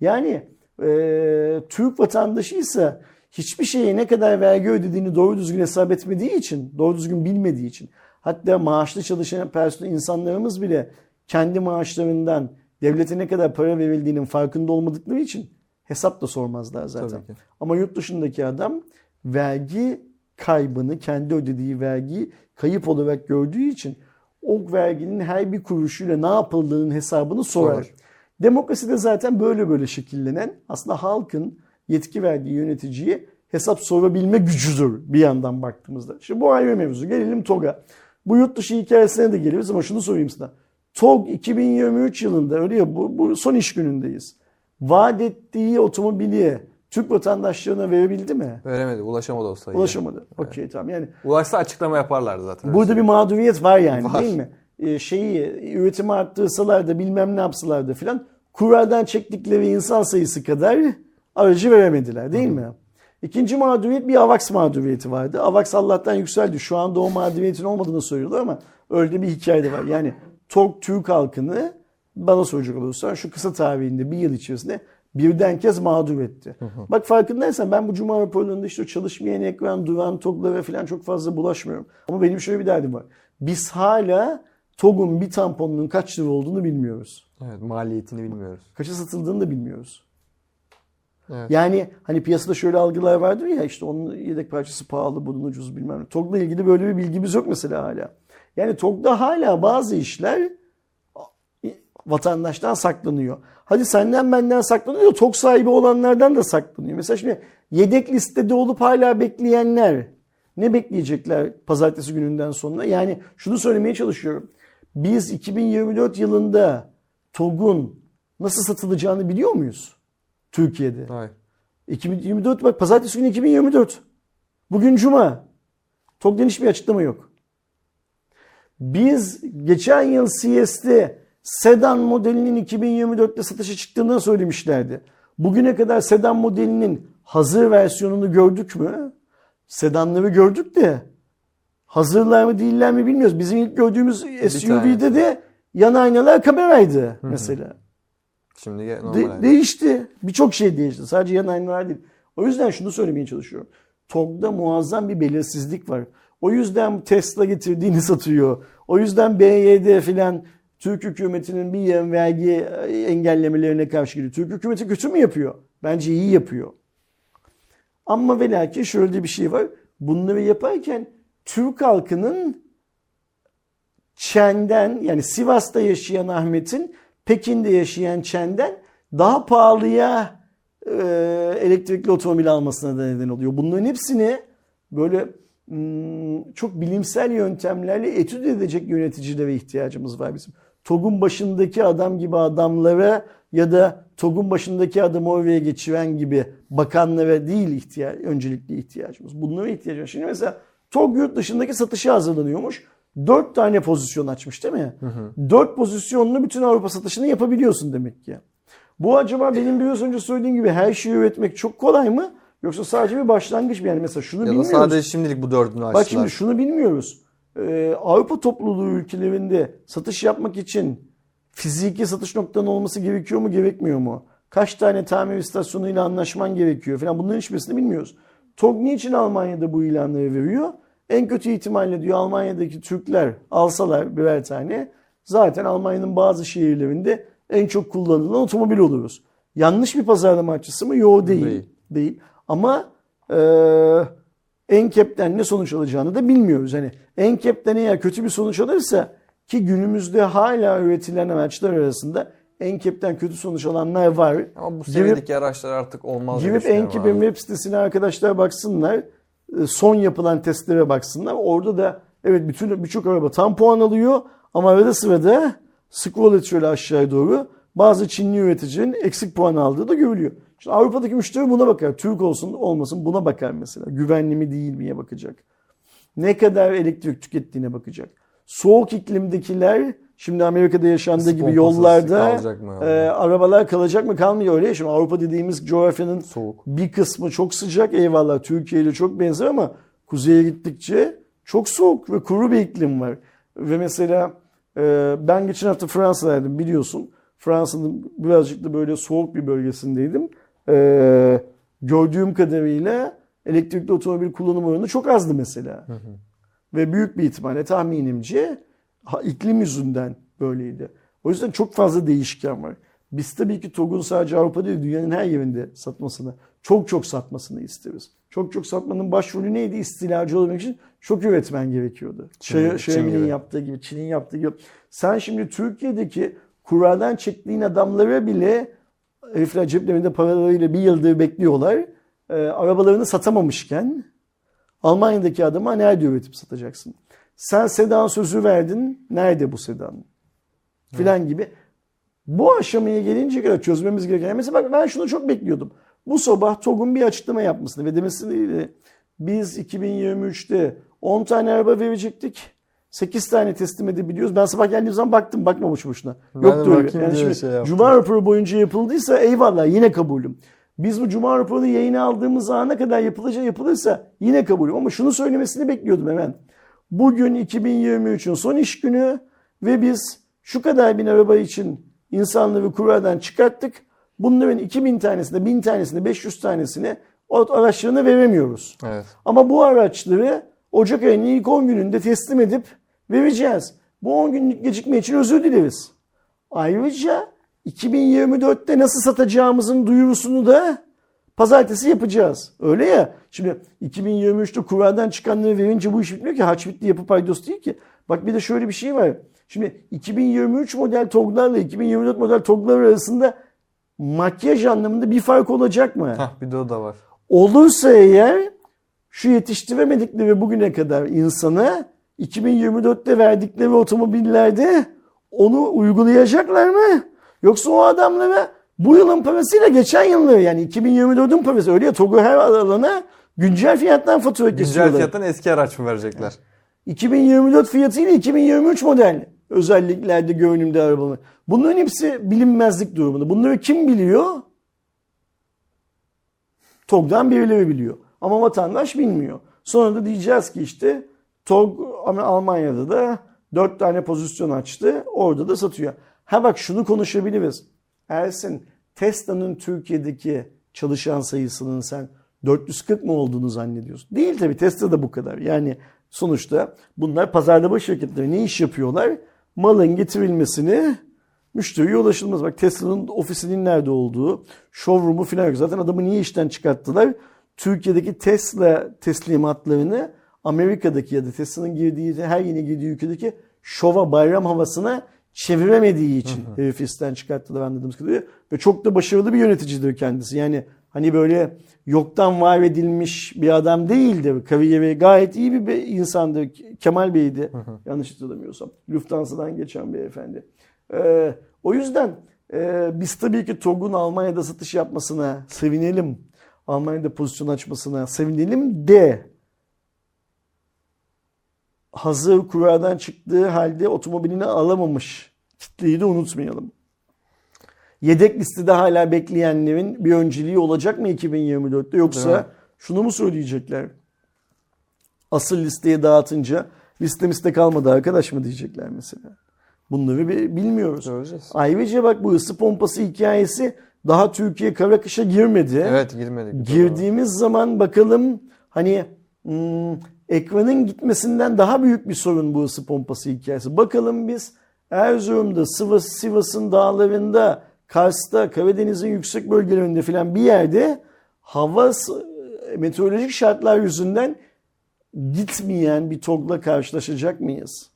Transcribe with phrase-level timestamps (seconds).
[0.00, 0.46] Yani
[0.82, 6.96] e, Türk vatandaşıysa hiçbir şeye ne kadar vergi ödediğini doğru düzgün hesap etmediği için, doğru
[6.96, 7.90] düzgün bilmediği için,
[8.20, 10.90] hatta maaşlı çalışan personel insanlarımız bile
[11.28, 12.50] kendi maaşlarından
[12.82, 15.50] devlete ne kadar para verildiğinin farkında olmadıkları için
[15.84, 17.20] hesap da sormazlar zaten.
[17.60, 18.82] Ama yurt dışındaki adam
[19.24, 20.00] vergi
[20.36, 23.98] kaybını, kendi ödediği vergiyi kayıp olarak gördüğü için
[24.42, 27.74] o verginin her bir kuruşuyla ne yapıldığının hesabını sorar.
[27.74, 27.94] Sorar.
[28.42, 31.58] Demokraside zaten böyle böyle şekillenen aslında halkın
[31.88, 36.16] yetki verdiği yöneticiye hesap sorabilme gücüdür bir yandan baktığımızda.
[36.20, 37.08] Şimdi bu ayrı mevzu.
[37.08, 37.84] Gelelim TOG'a.
[38.26, 40.52] Bu yurt dışı hikayesine de geliriz ama şunu sorayım sana.
[40.94, 44.36] TOG 2023 yılında öyle ya bu, bu son iş günündeyiz.
[44.80, 48.60] Vaat ettiği otomobili Türk vatandaşlarına verebildi mi?
[48.66, 49.02] Veremedi.
[49.02, 49.78] Ulaşamadı o sayıya.
[49.80, 50.26] Ulaşamadı.
[50.38, 50.88] Okey tamam.
[50.88, 52.74] Yani Ulaşsa açıklama yaparlardı zaten.
[52.74, 54.22] Burada bir mağduriyet var yani Var.
[54.22, 54.48] değil mi?
[54.78, 60.78] Ee, şeyi üretimi arttırsalar da bilmem ne yapsalar da filan kuraldan çektikleri insan sayısı kadar
[61.34, 62.68] aracı veremediler değil mi?
[63.22, 65.42] İkinci mağduriyet bir AVAX mağduriyeti vardı.
[65.42, 66.60] AVAX Allah'tan yükseldi.
[66.60, 68.58] Şu anda o mağduriyetin olmadığını söylüyorlar ama
[68.90, 69.84] öyle bir hikaye de var.
[69.84, 70.14] Yani
[70.48, 71.72] TOG Türk halkını
[72.16, 74.80] bana soracak olursan şu kısa tarihinde bir yıl içerisinde
[75.14, 76.56] birden kez mağdur etti.
[76.88, 81.86] Bak farkındaysan ben bu cuma raporlarında işte çalışmayan ekran, duran TOG'lara falan çok fazla bulaşmıyorum.
[82.08, 83.04] Ama benim şöyle bir derdim var.
[83.40, 84.44] Biz hala
[84.76, 87.26] TOG'un bir tamponunun kaç lira olduğunu bilmiyoruz.
[87.44, 88.64] Evet maliyetini bilmiyoruz.
[88.74, 90.04] Kaça satıldığını da bilmiyoruz.
[91.30, 91.50] Evet.
[91.50, 96.00] Yani hani piyasada şöyle algılar vardır ya işte onun yedek parçası pahalı, bunun ucuz bilmem
[96.00, 96.06] ne.
[96.06, 98.10] TOG'la ilgili böyle bir bilgimiz yok mesela hala.
[98.56, 100.52] Yani TOG'da hala bazı işler
[102.06, 103.38] vatandaştan saklanıyor.
[103.72, 106.96] Hadi senden benden saklanıyor, TOG sahibi olanlardan da saklanıyor.
[106.96, 110.06] Mesela şimdi yedek listede olup hala bekleyenler
[110.56, 112.84] ne bekleyecekler pazartesi gününden sonra?
[112.84, 114.50] Yani şunu söylemeye çalışıyorum.
[114.94, 116.90] Biz 2024 yılında
[117.32, 118.00] TOG'un
[118.40, 119.96] nasıl satılacağını biliyor muyuz?
[120.52, 121.06] Türkiye'de.
[121.06, 121.30] Hayır.
[121.88, 124.00] 2024 bak pazartesi günü 2024.
[124.70, 125.44] Bugün cuma.
[126.20, 127.30] TOG'dan hiçbir açıklama yok.
[128.80, 135.00] Biz geçen yıl CS'de sedan modelinin 2024'te satışa çıktığını söylemişlerdi.
[135.38, 139.12] Bugüne kadar sedan modelinin hazır versiyonunu gördük mü?
[139.68, 141.02] Sedanları gördük de
[141.86, 143.38] hazırlar mı değiller mi bilmiyoruz.
[143.38, 145.42] Bizim ilk gördüğümüz SUV'de de
[145.74, 147.76] yan aynalar kameraydı mesela.
[148.56, 149.42] Şimdi ge- De- normal.
[149.42, 150.06] değişti.
[150.22, 151.06] Birçok şey değişti.
[151.06, 152.00] Sadece yan aynalar değil.
[152.36, 153.68] O yüzden şunu söylemeye çalışıyorum.
[154.08, 156.04] TOG'da muazzam bir belirsizlik var.
[156.40, 158.64] O yüzden Tesla getirdiğini satıyor.
[158.88, 160.42] O yüzden BYD filan
[160.82, 164.32] Türk hükümetinin bir yığın vergi e, engellemelerine karşı gidiyor.
[164.32, 165.54] Türk hükümeti kötü mü yapıyor?
[165.82, 166.72] Bence iyi yapıyor.
[168.06, 169.66] Ama ve lakin şöyle bir şey var.
[170.00, 171.10] Bunları yaparken
[171.44, 172.62] Türk halkının
[174.16, 176.94] Çen'den yani Sivas'ta yaşayan Ahmet'in
[177.24, 178.78] Pekin'de yaşayan Çen'den
[179.12, 180.40] daha pahalıya
[180.86, 180.92] e,
[181.60, 183.56] elektrikli otomobil almasına da neden oluyor.
[183.56, 184.40] Bunların hepsini
[184.92, 185.28] böyle
[185.68, 190.54] hmm, çok bilimsel yöntemlerle etüt edecek yöneticilere ihtiyacımız var bizim.
[190.84, 197.68] TOG'un başındaki adam gibi adamlara ya da TOG'un başındaki adamı oraya geçiren gibi bakanlara değil
[197.68, 199.40] ihtiyaç, öncelikli ihtiyacımız.
[199.42, 200.10] Bunlara ihtiyacımız.
[200.10, 200.56] Şimdi mesela
[200.90, 202.84] TOG yurt dışındaki satışa hazırlanıyormuş.
[203.26, 204.92] Dört tane pozisyon açmış değil mi?
[205.50, 208.38] Dört pozisyonlu bütün Avrupa satışını yapabiliyorsun demek ki.
[208.98, 212.32] Bu acaba benim biraz önce söylediğim gibi her şeyi üretmek çok kolay mı?
[212.62, 213.88] Yoksa sadece bir başlangıç mı?
[213.88, 214.70] Yani mesela şunu Ya bilmiyoruz.
[214.70, 215.94] sadece şimdilik bu dördünü açtılar.
[215.94, 217.21] Bak şimdi şunu bilmiyoruz.
[217.58, 221.12] Ee, Avrupa topluluğu ülkelerinde satış yapmak için
[221.50, 224.24] fiziki satış noktanın olması gerekiyor mu gerekmiyor mu?
[224.50, 228.16] Kaç tane tamir istasyonuyla anlaşman gerekiyor falan bunların hiçbirisini bilmiyoruz.
[228.56, 230.68] TOG niçin Almanya'da bu ilanları veriyor?
[231.10, 234.92] En kötü ihtimalle diyor Almanya'daki Türkler alsalar birer tane
[235.24, 239.22] zaten Almanya'nın bazı şehirlerinde en çok kullanılan otomobil oluruz.
[239.54, 240.96] Yanlış bir pazarlama açısı mı?
[240.96, 241.44] Yok değil.
[241.44, 241.68] Değil.
[241.90, 242.20] Değil.
[242.48, 242.92] Ama
[243.30, 244.08] eee
[244.76, 246.74] Enkep'ten ne sonuç alacağını da bilmiyoruz.
[246.74, 249.12] Hani Enkep'ten eğer kötü bir sonuç alırsa
[249.46, 254.36] ki günümüzde hala üretilen araçlar arasında Enkep'ten kötü sonuç alanlar var.
[254.56, 256.42] Ama bu Girip- seviyedeki araçlar artık olmaz.
[256.42, 258.96] Girip Enkep'in web sitesine arkadaşlar baksınlar.
[259.62, 261.34] E, Son yapılan testlere baksınlar.
[261.38, 264.20] Orada da evet bütün birçok araba tam puan alıyor
[264.54, 265.54] ama arada sırada
[265.90, 270.32] scroll et şöyle aşağıya doğru bazı Çinli üreticinin eksik puan aldığı da görülüyor.
[270.62, 271.96] Şimdi Avrupa'daki müşteri buna bakar.
[271.96, 273.86] Türk olsun olmasın buna bakar mesela.
[273.90, 275.36] Güvenli mi değil miye bakacak.
[276.16, 278.08] Ne kadar elektrik tükettiğine bakacak.
[278.46, 282.40] Soğuk iklimdekiler şimdi Amerika'da yaşandığı Isı gibi yollarda
[282.82, 284.74] e, arabalar kalacak mı kalmıyor öyle.
[284.74, 286.66] Şimdi Avrupa dediğimiz coğrafyanın Soğuk.
[286.66, 289.72] bir kısmı çok sıcak eyvallah Türkiye ile çok benzer ama
[290.06, 293.18] kuzeye gittikçe çok soğuk ve kuru bir iklim var.
[293.56, 294.32] Ve mesela
[294.76, 297.10] e, ben geçen hafta Fransa'daydım biliyorsun.
[297.38, 300.28] Fransa'nın birazcık da böyle soğuk bir bölgesindeydim.
[300.68, 301.44] E,
[301.82, 305.86] gördüğüm kadarıyla elektrikli otomobil kullanım oranı çok azdı mesela.
[306.74, 308.64] Ve büyük bir ihtimalle tahminimce
[309.04, 310.88] ha, iklim yüzünden böyleydi.
[311.24, 312.74] O yüzden çok fazla değişken var.
[313.12, 318.10] Biz tabii ki TOG'un sadece Avrupa değil dünyanın her yerinde satmasını, çok çok satmasını isteriz.
[318.30, 319.76] Çok çok satmanın başrolü neydi?
[319.76, 322.30] İstilacı olmak için çok üretmen gerekiyordu.
[322.40, 323.28] Şey- Xiaomi'nin gibi.
[323.28, 324.50] yaptığı gibi, Çin'in yaptığı gibi.
[324.90, 328.72] Sen şimdi Türkiye'deki kuraldan çektiğin adamlara bile
[329.34, 331.86] herifler ceplerinde paralarıyla bir yıldır bekliyorlar.
[332.30, 334.04] Ee, arabalarını satamamışken
[334.82, 336.94] Almanya'daki adama nerede üretip satacaksın?
[337.36, 339.06] Sen sedan sözü verdin.
[339.10, 340.04] Nerede bu sedan?
[340.94, 341.48] Filan gibi.
[342.26, 344.36] Bu aşamaya gelince kadar çözmemiz gereken.
[344.36, 345.72] Mesela bak ben şunu çok bekliyordum.
[346.06, 348.68] Bu sabah TOG'un bir açıklama yapmasını ve demesini
[349.20, 352.50] biz 2023'te 10 tane araba verecektik.
[352.92, 354.36] 8 tane teslim edebiliyoruz.
[354.36, 356.16] Ben sabah geldiğim zaman baktım bakmamış boşuna.
[356.34, 357.50] Yok bakayım Yani şimdi şey.
[357.64, 360.38] Cuma raporu boyunca yapıldıysa eyvallah yine kabulüm.
[360.78, 364.76] Biz bu Cuma raporunu yayına aldığımız ana kadar yapılacak yapılırsa yine kabulüm.
[364.76, 366.34] Ama şunu söylemesini bekliyordum hemen.
[366.90, 369.20] Bugün 2023'ün son iş günü
[369.62, 373.74] ve biz şu kadar bin araba için insanları kuradan çıkarttık.
[374.18, 376.96] Bunların 2000 tanesini, 1000 tanesini, 500 tanesini
[377.28, 378.78] o araçlarına veremiyoruz.
[378.84, 379.04] Evet.
[379.24, 380.42] Ama bu araçları
[380.72, 382.64] Ocak ayının ilk 10 gününde teslim edip
[383.12, 383.74] vereceğiz.
[384.02, 385.90] Bu 10 günlük gecikme için özür dileriz.
[386.50, 387.28] Ayrıca
[387.66, 390.82] 2024'te nasıl satacağımızın duyurusunu da
[391.36, 392.52] pazartesi yapacağız.
[392.60, 393.14] Öyle ya.
[393.30, 396.42] Şimdi 2023'te kurardan çıkanları verince bu iş bitmiyor ki.
[396.42, 397.78] Harç bitti yapı paydos değil ki.
[398.08, 399.16] Bak bir de şöyle bir şey var.
[399.48, 403.34] Şimdi 2023 model TOG'larla 2024 model TOG'lar arasında
[403.98, 406.14] makyaj anlamında bir fark olacak mı?
[406.14, 406.96] Hah bir de o da var.
[407.28, 408.50] Olursa eğer
[409.10, 414.86] şu yetiştiremedikleri bugüne kadar insana 2024'te verdikleri otomobillerde
[415.30, 417.04] onu uygulayacaklar mı?
[417.42, 422.34] Yoksa o adamlara bu yılın parasıyla geçen yılları yani 2024'ün parası öyle ya TOG'u her
[422.36, 423.02] alana
[423.36, 424.96] güncel fiyattan fatura Güncel kesiyorlar.
[424.96, 426.32] fiyattan eski araç mı verecekler?
[426.86, 431.18] 2024 fiyatıyla 2023 model özelliklerde görünümde arabamı.
[431.48, 433.30] Bunların hepsi bilinmezlik durumunda.
[433.30, 434.26] Bunları kim biliyor?
[436.88, 437.96] TOG'dan birileri biliyor.
[438.20, 439.40] Ama vatandaş bilmiyor.
[439.64, 441.06] Sonra da diyeceğiz ki işte
[441.44, 443.18] TOG Almanya'da da
[443.54, 445.04] 4 tane pozisyon açtı.
[445.14, 445.94] Orada da satıyor.
[446.24, 447.66] Ha bak şunu konuşabiliriz.
[448.08, 452.08] Ersin Tesla'nın Türkiye'deki çalışan sayısının sen
[452.44, 454.16] 440 mı olduğunu zannediyorsun?
[454.16, 455.38] Değil tabii Tesla da bu kadar.
[455.38, 455.78] Yani
[456.10, 459.18] sonuçta bunlar pazarlama şirketleri ne iş yapıyorlar?
[459.56, 460.96] Malın getirilmesini
[461.54, 462.42] müşteriye ulaşılmaz.
[462.42, 465.56] Bak Tesla'nın ofisinin nerede olduğu, showroom'u falan yok.
[465.56, 467.14] Zaten adamı niye işten çıkarttılar?
[467.56, 470.12] Türkiye'deki Tesla teslimatlarını
[470.44, 473.32] Amerika'daki ya da Tesla'nın girdiği her yeni girdiği ülkedeki
[473.62, 478.22] şova bayram havasına çeviremediği için herif işten çıkarttılar anladığımız kadarıyla.
[478.52, 480.38] Ve çok da başarılı bir yöneticidir kendisi.
[480.38, 481.56] Yani hani böyle
[481.86, 484.44] yoktan var edilmiş bir adam değildir.
[484.44, 486.48] Kariyeri gayet iyi bir insandır.
[486.80, 487.50] Kemal Bey'di
[487.86, 488.70] yanlış hatırlamıyorsam.
[488.90, 490.46] Lufthansa'dan geçen beyefendi.
[490.94, 492.10] Ee, o yüzden
[492.52, 496.18] e, biz tabii ki TOG'un Almanya'da satış yapmasına sevinelim.
[496.66, 499.31] Almanya'da pozisyon açmasına sevinelim de
[501.92, 506.72] hazır kurardan çıktığı halde otomobilini alamamış kitleyi de unutmayalım.
[508.00, 512.46] Yedek listede hala bekleyenlerin bir önceliği olacak mı 2024'te Değil yoksa
[512.78, 513.86] şunu mu söyleyecekler?
[515.30, 516.66] Asıl listeye dağıtınca
[517.00, 519.36] listemizde kalmadı arkadaş mı diyecekler mesela.
[519.90, 521.04] Bunları bi- bilmiyoruz.
[521.04, 521.50] Göreceğiz.
[521.54, 525.86] Ayrıca bak bu ısı pompası hikayesi daha Türkiye kara kışa girmedi.
[525.88, 526.66] Evet girmedik.
[526.66, 528.40] Girdiğimiz zaman bakalım
[528.70, 529.04] hani
[529.42, 530.00] hmm,
[530.32, 533.76] ekranın gitmesinden daha büyük bir sorun bu ısı pompası hikayesi.
[533.76, 534.52] Bakalım biz
[534.90, 541.02] Erzurum'da, Sivas, Sivas'ın dağlarında, Kars'ta, Karadeniz'in yüksek bölgelerinde filan bir yerde
[541.40, 541.92] hava
[542.78, 544.36] meteorolojik şartlar yüzünden
[545.32, 547.90] gitmeyen bir TOG'la karşılaşacak mıyız?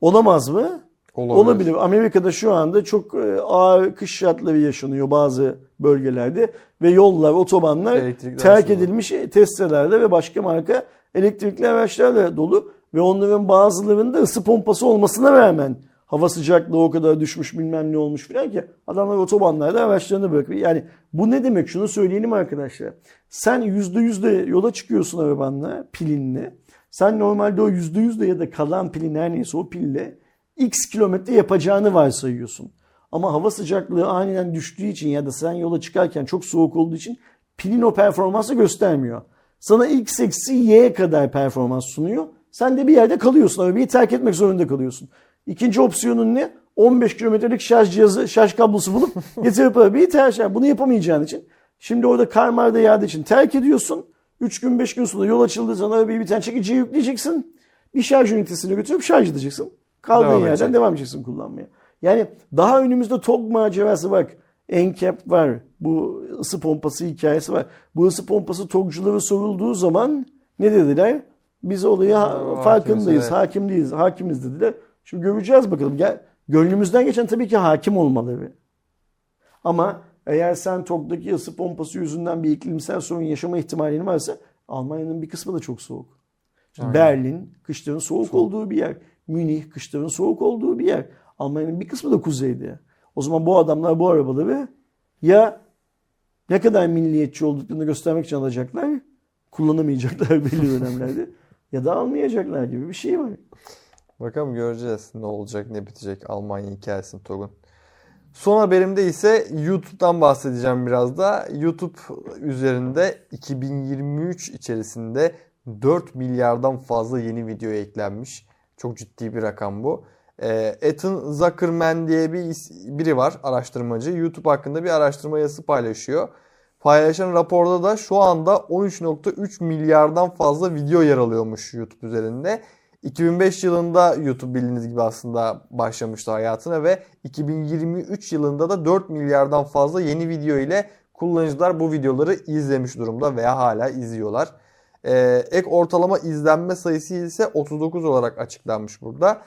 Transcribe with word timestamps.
Olamaz 0.00 0.48
mı? 0.48 0.82
Olabilir. 1.14 1.36
Olabilir. 1.36 1.84
Amerika'da 1.84 2.32
şu 2.32 2.52
anda 2.52 2.84
çok 2.84 3.14
e, 3.14 3.40
ağır 3.40 3.94
kış 3.94 4.14
şartları 4.18 4.58
yaşanıyor 4.58 5.10
bazı 5.10 5.58
bölgelerde 5.80 6.52
ve 6.82 6.90
yollar, 6.90 7.32
otobanlar 7.32 7.96
Elektrikli 7.96 8.36
terk 8.36 8.46
araçlar. 8.46 8.76
edilmiş 8.76 9.12
Tesla'larla 9.32 10.00
ve 10.00 10.10
başka 10.10 10.42
marka 10.42 10.84
elektrikli 11.16 11.68
araçlarla 11.68 12.36
dolu 12.36 12.72
ve 12.94 13.00
onların 13.00 13.48
bazılarında 13.48 14.18
ısı 14.18 14.44
pompası 14.44 14.86
olmasına 14.86 15.32
rağmen 15.32 15.76
hava 16.06 16.28
sıcaklığı 16.28 16.78
o 16.78 16.90
kadar 16.90 17.20
düşmüş 17.20 17.58
bilmem 17.58 17.92
ne 17.92 17.98
olmuş 17.98 18.28
filan 18.28 18.50
ki 18.50 18.64
adamlar 18.86 19.16
otobanlarda 19.16 19.84
araçlarını 19.84 20.32
bırakıyor. 20.32 20.60
Yani 20.60 20.84
bu 21.12 21.30
ne 21.30 21.44
demek? 21.44 21.68
Şunu 21.68 21.88
söyleyelim 21.88 22.32
arkadaşlar. 22.32 22.92
Sen 23.28 23.62
%100 23.62 24.22
de 24.22 24.50
yola 24.50 24.72
çıkıyorsun 24.72 25.18
arabanla, 25.18 25.88
pilinle. 25.92 26.56
Sen 26.90 27.18
normalde 27.18 27.62
o 27.62 27.68
%100 27.68 28.20
de 28.20 28.26
ya 28.26 28.38
da 28.38 28.50
kalan 28.50 28.92
pilin 28.92 29.14
her 29.14 29.32
neyse 29.32 29.56
o 29.56 29.68
pille 29.68 30.18
x 30.56 30.86
kilometre 30.92 31.34
yapacağını 31.34 31.94
varsayıyorsun. 31.94 32.72
Ama 33.12 33.32
hava 33.32 33.50
sıcaklığı 33.50 34.06
aniden 34.06 34.54
düştüğü 34.54 34.86
için 34.86 35.08
ya 35.08 35.26
da 35.26 35.32
sen 35.32 35.52
yola 35.52 35.80
çıkarken 35.80 36.24
çok 36.24 36.44
soğuk 36.44 36.76
olduğu 36.76 36.96
için 36.96 37.18
pilin 37.56 37.82
o 37.82 37.94
performansı 37.94 38.54
göstermiyor. 38.54 39.22
Sana 39.60 39.86
x 39.86 40.20
eksi 40.20 40.54
y 40.54 40.92
kadar 40.92 41.32
performans 41.32 41.84
sunuyor. 41.84 42.26
Sen 42.50 42.76
de 42.76 42.86
bir 42.86 42.92
yerde 42.94 43.18
kalıyorsun. 43.18 43.62
Arabayı 43.64 43.88
terk 43.88 44.12
etmek 44.12 44.34
zorunda 44.34 44.66
kalıyorsun. 44.66 45.08
İkinci 45.46 45.80
opsiyonun 45.80 46.34
ne? 46.34 46.50
15 46.76 47.16
kilometrelik 47.16 47.60
şarj 47.60 47.90
cihazı, 47.94 48.28
şarj 48.28 48.54
kablosu 48.54 48.94
bulup 48.94 49.14
getirip 49.42 49.76
arabayı 49.76 50.10
terk 50.10 50.40
et. 50.40 50.54
Bunu 50.54 50.66
yapamayacağın 50.66 51.24
için. 51.24 51.44
Şimdi 51.78 52.06
orada 52.06 52.28
kar 52.28 52.48
marda 52.48 52.78
yağdığı 52.78 53.04
için 53.04 53.22
terk 53.22 53.54
ediyorsun. 53.54 54.06
3 54.40 54.60
gün 54.60 54.78
5 54.78 54.94
gün 54.94 55.04
sonra 55.04 55.26
yol 55.26 55.40
açıldığı 55.40 55.74
zaman 55.74 55.98
arabayı 55.98 56.20
bir 56.20 56.26
tane 56.26 56.40
çekiciye 56.42 56.78
yükleyeceksin. 56.78 57.56
Bir 57.94 58.02
şarj 58.02 58.32
ünitesine 58.32 58.74
götürüp 58.74 59.02
şarj 59.02 59.30
edeceksin. 59.30 59.72
Kaldığın 60.02 60.28
Devam 60.28 60.40
yerden 60.40 60.50
edecek. 60.52 60.74
devam 60.74 60.92
edeceksin 60.94 61.22
kullanmaya. 61.22 61.66
Yani 62.02 62.26
daha 62.56 62.80
önümüzde 62.80 63.20
TOG 63.20 63.50
macerası 63.50 64.10
bak. 64.10 64.36
NCAP 64.72 65.18
var. 65.30 65.50
Bu 65.80 66.24
ısı 66.40 66.60
pompası 66.60 67.04
hikayesi 67.04 67.52
var. 67.52 67.66
Bu 67.94 68.06
ısı 68.06 68.26
pompası 68.26 68.68
TOG'culara 68.68 69.20
sorulduğu 69.20 69.74
zaman 69.74 70.26
ne 70.58 70.72
dediler? 70.72 71.22
Biz 71.62 71.84
olaya 71.84 72.20
Ha, 72.20 72.62
farkındayız, 72.62 73.06
hakimiz, 73.06 73.22
evet. 73.22 73.32
hakim 73.32 73.68
değiliz, 73.68 73.92
hakimiz 73.92 74.44
dediler. 74.44 74.74
Şimdi 75.04 75.22
göreceğiz 75.22 75.70
bakalım. 75.70 75.96
Gel, 75.96 76.20
gönlümüzden 76.48 77.04
geçen 77.04 77.26
tabii 77.26 77.48
ki 77.48 77.56
hakim 77.56 77.96
olmaları. 77.96 78.52
Ama 79.64 80.00
eğer 80.26 80.54
sen 80.54 80.84
TOG'daki 80.84 81.34
ısı 81.34 81.56
pompası 81.56 81.98
yüzünden 81.98 82.42
bir 82.42 82.50
iklimsel 82.50 83.00
sorun 83.00 83.22
yaşama 83.22 83.58
ihtimalin 83.58 84.06
varsa 84.06 84.36
Almanya'nın 84.68 85.22
bir 85.22 85.28
kısmı 85.28 85.54
da 85.54 85.58
çok 85.58 85.82
soğuk. 85.82 86.18
İşte 86.72 86.94
Berlin 86.94 87.52
kışların 87.62 87.98
soğuk, 87.98 88.34
olduğu 88.34 88.70
bir 88.70 88.76
yer. 88.76 88.96
Münih 89.28 89.70
kışların 89.70 90.08
soğuk 90.08 90.42
olduğu 90.42 90.78
bir 90.78 90.86
yer. 90.86 91.06
Almanya'nın 91.38 91.80
bir 91.80 91.88
kısmı 91.88 92.12
da 92.12 92.20
kuzeyde. 92.20 92.78
O 93.16 93.22
zaman 93.22 93.46
bu 93.46 93.58
adamlar 93.58 93.98
bu 93.98 94.08
arabaları 94.08 94.68
ya 95.22 95.60
ne 96.50 96.60
kadar 96.60 96.86
milliyetçi 96.86 97.44
olduklarını 97.44 97.84
göstermek 97.84 98.26
için 98.26 98.36
alacaklar, 98.36 99.00
kullanamayacaklar 99.50 100.30
belli 100.44 100.80
dönemlerde 100.80 101.30
ya 101.72 101.84
da 101.84 101.96
almayacaklar 101.96 102.64
gibi 102.64 102.88
bir 102.88 102.94
şey 102.94 103.18
var. 103.18 103.30
Bakalım 104.20 104.54
göreceğiz 104.54 105.10
ne 105.14 105.26
olacak 105.26 105.70
ne 105.70 105.86
bitecek 105.86 106.30
Almanya 106.30 106.70
hikayesini 106.70 107.22
TOG'un. 107.22 107.50
Son 108.32 108.58
haberimde 108.58 109.06
ise 109.06 109.46
YouTube'dan 109.52 110.20
bahsedeceğim 110.20 110.86
biraz 110.86 111.18
da. 111.18 111.48
YouTube 111.52 111.98
üzerinde 112.40 113.18
2023 113.32 114.48
içerisinde 114.48 115.34
4 115.82 116.14
milyardan 116.14 116.78
fazla 116.78 117.20
yeni 117.20 117.46
video 117.46 117.70
eklenmiş. 117.70 118.46
Çok 118.76 118.96
ciddi 118.96 119.34
bir 119.34 119.42
rakam 119.42 119.84
bu. 119.84 120.04
E, 120.42 120.76
Ethan 120.80 121.32
Zuckerman 121.32 122.08
diye 122.08 122.32
bir 122.32 122.56
biri 122.98 123.16
var 123.16 123.34
araştırmacı. 123.42 124.10
YouTube 124.10 124.48
hakkında 124.48 124.84
bir 124.84 124.90
araştırma 124.90 125.38
yazısı 125.38 125.62
paylaşıyor. 125.62 126.28
Paylaşan 126.80 127.32
raporda 127.32 127.82
da 127.82 127.96
şu 127.96 128.16
anda 128.16 128.54
13.3 128.54 129.64
milyardan 129.64 130.30
fazla 130.30 130.74
video 130.74 131.02
yer 131.02 131.18
alıyormuş 131.18 131.74
YouTube 131.74 132.06
üzerinde. 132.06 132.62
2005 133.02 133.64
yılında 133.64 134.14
YouTube 134.14 134.54
bildiğiniz 134.54 134.88
gibi 134.88 135.02
aslında 135.02 135.62
başlamıştı 135.70 136.30
hayatına 136.30 136.82
ve 136.82 137.02
2023 137.24 138.32
yılında 138.32 138.70
da 138.70 138.84
4 138.84 139.10
milyardan 139.10 139.64
fazla 139.64 140.00
yeni 140.00 140.28
video 140.28 140.56
ile 140.56 140.90
kullanıcılar 141.14 141.80
bu 141.80 141.92
videoları 141.92 142.34
izlemiş 142.34 142.96
durumda 142.96 143.36
veya 143.36 143.56
hala 143.56 143.88
izliyorlar. 143.88 144.48
Ee, 145.04 145.44
ek 145.50 145.70
ortalama 145.70 146.18
izlenme 146.18 146.76
sayısı 146.76 147.14
ise 147.14 147.46
39 147.46 148.04
olarak 148.04 148.38
açıklanmış 148.38 149.02
burada. 149.02 149.42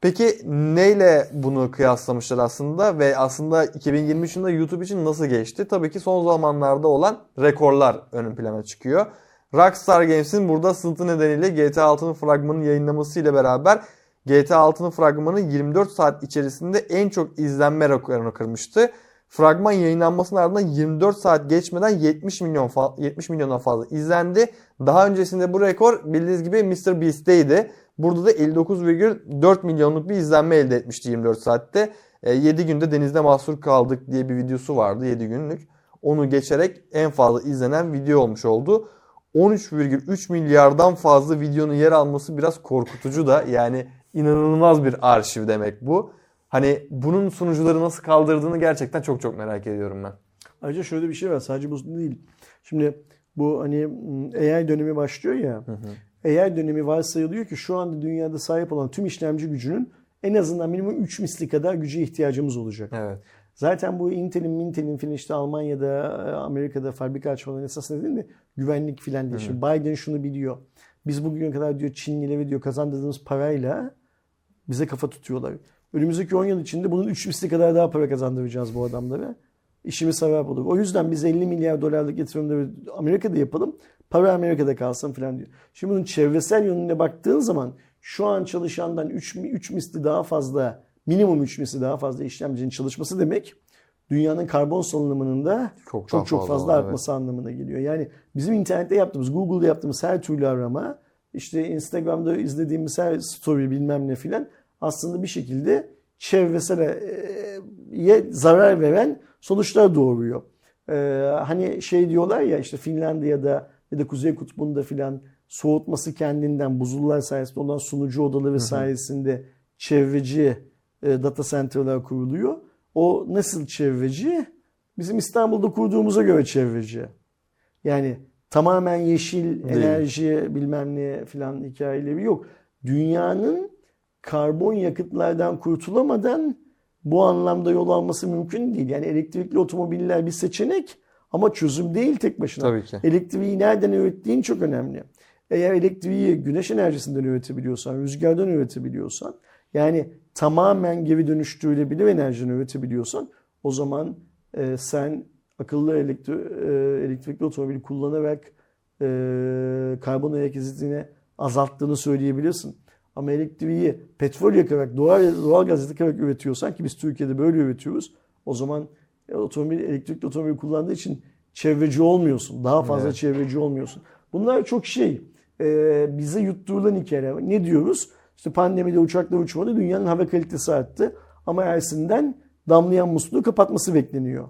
Peki 0.00 0.40
neyle 0.44 1.28
bunu 1.32 1.70
kıyaslamışlar 1.70 2.38
aslında 2.38 2.98
ve 2.98 3.16
aslında 3.16 3.64
2023 3.64 4.36
yılında 4.36 4.50
YouTube 4.50 4.84
için 4.84 5.04
nasıl 5.04 5.26
geçti? 5.26 5.68
Tabii 5.68 5.90
ki 5.90 6.00
son 6.00 6.24
zamanlarda 6.24 6.88
olan 6.88 7.18
rekorlar 7.38 8.00
ön 8.12 8.34
plana 8.34 8.62
çıkıyor. 8.64 9.06
Rockstar 9.54 10.02
Games'in 10.02 10.48
burada 10.48 10.74
sıkıntı 10.74 11.06
nedeniyle 11.06 11.48
GTA 11.48 11.82
6'nın 11.82 12.12
fragmanını 12.12 12.64
yayınlaması 12.64 13.20
ile 13.20 13.34
beraber 13.34 13.80
GTA 14.26 14.56
6'nın 14.56 14.90
fragmanı 14.90 15.40
24 15.40 15.90
saat 15.90 16.22
içerisinde 16.22 16.78
en 16.78 17.08
çok 17.08 17.38
izlenme 17.38 17.88
rekorunu 17.88 18.32
kırmıştı. 18.32 18.90
Fragman 19.28 19.72
yayınlanmasının 19.72 20.40
ardından 20.40 20.60
24 20.66 21.16
saat 21.16 21.50
geçmeden 21.50 21.88
70 21.88 22.40
milyon 22.40 22.68
fa- 22.68 23.02
70 23.02 23.30
milyondan 23.30 23.58
fazla 23.58 23.86
izlendi. 23.86 24.46
Daha 24.80 25.06
öncesinde 25.06 25.52
bu 25.52 25.60
rekor 25.60 26.12
bildiğiniz 26.12 26.42
gibi 26.42 26.62
Mr. 26.62 27.00
Burada 27.98 28.24
da 28.24 28.32
59,4 28.32 29.66
milyonluk 29.66 30.08
bir 30.08 30.14
izlenme 30.14 30.56
elde 30.56 30.76
etmişti 30.76 31.10
24 31.10 31.38
saatte. 31.38 31.92
7 32.26 32.66
günde 32.66 32.92
denizde 32.92 33.20
mahsur 33.20 33.60
kaldık 33.60 34.10
diye 34.10 34.28
bir 34.28 34.36
videosu 34.36 34.76
vardı 34.76 35.06
7 35.06 35.26
günlük. 35.28 35.68
Onu 36.02 36.30
geçerek 36.30 36.82
en 36.92 37.10
fazla 37.10 37.42
izlenen 37.42 37.92
video 37.92 38.20
olmuş 38.20 38.44
oldu. 38.44 38.88
13,3 39.34 40.32
milyardan 40.32 40.94
fazla 40.94 41.40
videonun 41.40 41.74
yer 41.74 41.92
alması 41.92 42.38
biraz 42.38 42.62
korkutucu 42.62 43.26
da 43.26 43.42
yani 43.42 43.86
inanılmaz 44.14 44.84
bir 44.84 44.96
arşiv 45.00 45.48
demek 45.48 45.82
bu. 45.82 46.12
Hani 46.48 46.86
bunun 46.90 47.28
sunucuları 47.28 47.80
nasıl 47.80 48.02
kaldırdığını 48.02 48.58
gerçekten 48.58 49.02
çok 49.02 49.20
çok 49.20 49.38
merak 49.38 49.66
ediyorum 49.66 50.04
ben. 50.04 50.12
Ayrıca 50.62 50.82
şöyle 50.82 51.08
bir 51.08 51.14
şey 51.14 51.30
var. 51.30 51.40
Sadece 51.40 51.70
bu 51.70 51.96
değil. 51.96 52.22
Şimdi 52.62 53.04
bu 53.36 53.60
hani 53.60 53.86
m, 53.86 54.38
AI 54.38 54.68
dönemi 54.68 54.96
başlıyor 54.96 55.36
ya. 55.36 55.64
AI 56.26 56.56
dönemi 56.56 56.86
varsayılıyor 56.86 57.46
ki 57.46 57.56
şu 57.56 57.76
anda 57.76 58.02
dünyada 58.02 58.38
sahip 58.38 58.72
olan 58.72 58.90
tüm 58.90 59.06
işlemci 59.06 59.48
gücünün 59.48 59.92
en 60.22 60.34
azından 60.34 60.70
minimum 60.70 61.02
3 61.02 61.20
misli 61.20 61.48
kadar 61.48 61.74
güce 61.74 62.02
ihtiyacımız 62.02 62.56
olacak. 62.56 62.92
Evet. 62.94 63.18
Zaten 63.54 63.98
bu 63.98 64.12
Intel'in, 64.12 64.50
Mintel'in 64.50 64.96
filan 64.96 65.14
işte 65.14 65.34
Almanya'da, 65.34 66.12
Amerika'da 66.38 66.92
fabrika 66.92 67.30
açmaların 67.30 67.64
esas 67.64 67.90
nedeni 67.90 68.16
de 68.16 68.26
güvenlik 68.56 69.00
filan 69.00 69.28
diye. 69.28 69.38
Şimdi 69.38 69.58
Biden 69.58 69.94
şunu 69.94 70.22
biliyor. 70.22 70.56
Biz 71.06 71.24
bugüne 71.24 71.50
kadar 71.50 71.80
diyor 71.80 71.92
Çinlilere 71.92 72.48
diyor 72.48 72.60
kazandırdığımız 72.60 73.24
parayla 73.24 73.94
bize 74.68 74.86
kafa 74.86 75.10
tutuyorlar. 75.10 75.54
Önümüzdeki 75.92 76.36
10 76.36 76.44
yıl 76.44 76.60
içinde 76.60 76.90
bunun 76.90 77.08
3 77.08 77.26
misli 77.26 77.48
kadar 77.48 77.74
daha 77.74 77.90
para 77.90 78.08
kazandıracağız 78.08 78.74
bu 78.74 78.84
adamlara. 78.84 79.36
İşimiz 79.84 80.18
sevap 80.18 80.48
olur. 80.48 80.66
O 80.66 80.76
yüzden 80.76 81.10
biz 81.10 81.24
50 81.24 81.46
milyar 81.46 81.80
dolarlık 81.80 82.18
yatırımları 82.18 82.70
Amerika'da 82.96 83.38
yapalım. 83.38 83.76
Para 84.10 84.32
Amerika'da 84.32 84.76
kalsın 84.76 85.12
falan 85.12 85.38
diyor. 85.38 85.48
Şimdi 85.74 85.92
bunun 85.92 86.04
çevresel 86.04 86.64
yönüne 86.64 86.98
baktığın 86.98 87.40
zaman 87.40 87.72
şu 88.00 88.26
an 88.26 88.44
çalışandan 88.44 89.10
3, 89.10 89.36
3 89.36 89.70
misli 89.70 90.04
daha 90.04 90.22
fazla 90.22 90.82
minimum 91.06 91.42
3 91.42 91.58
misli 91.58 91.80
daha 91.80 91.96
fazla 91.96 92.24
işlemcinin 92.24 92.70
çalışması 92.70 93.20
demek 93.20 93.54
dünyanın 94.10 94.46
karbon 94.46 94.82
salınımının 94.82 95.44
da 95.44 95.70
Çok 95.90 96.08
çok 96.08 96.26
çok, 96.26 96.40
fazla 96.40 96.54
fazla, 96.54 96.72
artması 96.72 97.12
anlamına 97.12 97.50
geliyor. 97.50 97.80
Yani 97.80 98.08
bizim 98.36 98.54
internette 98.54 98.94
yaptığımız, 98.94 99.32
Google'da 99.32 99.66
yaptığımız 99.66 100.02
her 100.02 100.22
türlü 100.22 100.46
arama, 100.46 100.98
işte 101.34 101.68
Instagram'da 101.68 102.36
izlediğimiz 102.36 102.98
her 102.98 103.18
story 103.18 103.70
bilmem 103.70 104.08
ne 104.08 104.14
filan 104.14 104.48
aslında 104.80 105.22
bir 105.22 105.28
şekilde 105.28 105.88
çevresel 106.18 106.78
e, 106.78 108.24
zarar 108.30 108.80
veren 108.80 109.20
sonuçlar 109.40 109.94
doğuruyor. 109.94 110.42
Ee, 110.88 110.94
hani 111.46 111.82
şey 111.82 112.08
diyorlar 112.08 112.40
ya 112.40 112.58
işte 112.58 112.76
Finlandiya'da 112.76 113.70
ya 113.92 113.98
da 113.98 114.06
Kuzey 114.06 114.34
Kutbu'nda 114.34 114.82
filan 114.82 115.20
soğutması 115.48 116.14
kendinden 116.14 116.80
buzullar 116.80 117.20
sayesinde 117.20 117.60
ondan 117.60 117.78
sunucu 117.78 118.22
odaları 118.22 118.60
sayesinde 118.60 119.44
çevreci 119.78 120.58
e, 121.02 121.22
data 121.22 121.42
center'lar 121.42 122.04
kuruluyor. 122.04 122.56
O 122.94 123.26
nasıl 123.28 123.66
çevreci? 123.66 124.46
Bizim 124.98 125.18
İstanbul'da 125.18 125.70
kurduğumuza 125.70 126.22
göre 126.22 126.44
çevreci. 126.44 127.06
Yani 127.84 128.18
tamamen 128.50 128.96
yeşil 128.96 129.44
Değil. 129.44 129.76
enerji 129.76 130.46
bilmem 130.54 130.96
ne 130.96 131.24
filan 131.24 131.64
hikayeleri 131.64 132.22
yok. 132.22 132.46
Dünyanın 132.84 133.70
karbon 134.22 134.72
yakıtlardan 134.72 135.60
kurtulamadan 135.60 136.56
bu 137.04 137.24
anlamda 137.24 137.70
yol 137.70 137.90
alması 137.90 138.28
mümkün 138.28 138.74
değil. 138.74 138.88
Yani 138.88 139.06
elektrikli 139.06 139.58
otomobiller 139.58 140.26
bir 140.26 140.30
seçenek 140.30 140.98
ama 141.30 141.52
çözüm 141.52 141.94
değil 141.94 142.16
tek 142.16 142.40
başına. 142.40 142.64
Tabii 142.64 142.84
ki. 142.84 142.96
Elektriği 143.04 143.58
nereden 143.58 143.92
ürettiğin 143.92 144.42
çok 144.42 144.62
önemli. 144.62 145.04
Eğer 145.50 145.74
elektriği 145.74 146.36
güneş 146.36 146.70
enerjisinden 146.70 147.24
üretebiliyorsan, 147.24 148.02
rüzgardan 148.02 148.48
üretebiliyorsan, 148.48 149.34
yani 149.74 150.08
tamamen 150.34 151.04
geri 151.04 151.26
dönüştürülebilir 151.26 152.06
enerjiden 152.06 152.48
üretebiliyorsan 152.48 153.30
o 153.62 153.70
zaman 153.70 154.16
e, 154.54 154.76
sen 154.76 155.24
akıllı 155.58 155.98
elektri, 155.98 156.32
e, 156.32 157.04
elektrikli 157.04 157.44
otomobili 157.44 157.82
kullanarak 157.82 158.44
e, 159.00 159.06
karbon 160.00 160.32
ayak 160.32 160.56
izini 160.56 161.06
azalttığını 161.38 161.96
söyleyebilirsin. 161.96 162.76
Ama 163.16 163.32
elektriği 163.32 164.00
petrol 164.18 164.54
yakarak, 164.54 164.96
doğal, 164.96 165.36
doğal 165.44 165.66
gaz 165.66 165.90
yakarak 165.90 166.20
üretiyorsan 166.20 166.74
ki 166.74 166.84
biz 166.84 166.96
Türkiye'de 166.96 167.38
böyle 167.38 167.58
üretiyoruz. 167.58 168.12
O 168.46 168.54
zaman 168.54 168.88
e, 169.28 169.36
otomobil, 169.36 169.78
elektrikli 169.80 170.26
otomobil 170.26 170.56
kullandığı 170.56 170.92
için 170.92 171.22
çevreci 171.54 172.02
olmuyorsun. 172.02 172.64
Daha 172.64 172.82
fazla 172.82 173.06
Evet. 173.06 173.16
çevreci 173.16 173.58
olmuyorsun. 173.58 174.02
Bunlar 174.32 174.64
çok 174.64 174.86
şey. 174.86 175.22
e, 175.60 176.18
bize 176.18 176.40
yutturulan 176.40 176.96
hikayeler. 176.96 177.34
Ne 177.34 177.64
diyoruz? 177.64 178.10
İşte 178.36 178.52
pandemide 178.52 178.98
uçaklar 178.98 179.38
uçmadı. 179.38 179.76
Dünyanın 179.76 180.06
hava 180.06 180.26
kalitesi 180.26 180.74
arttı. 180.74 181.16
Ama 181.46 181.64
Ersin'den 181.64 182.34
damlayan 182.68 183.08
musluğu 183.08 183.42
kapatması 183.42 183.94
bekleniyor. 183.94 184.48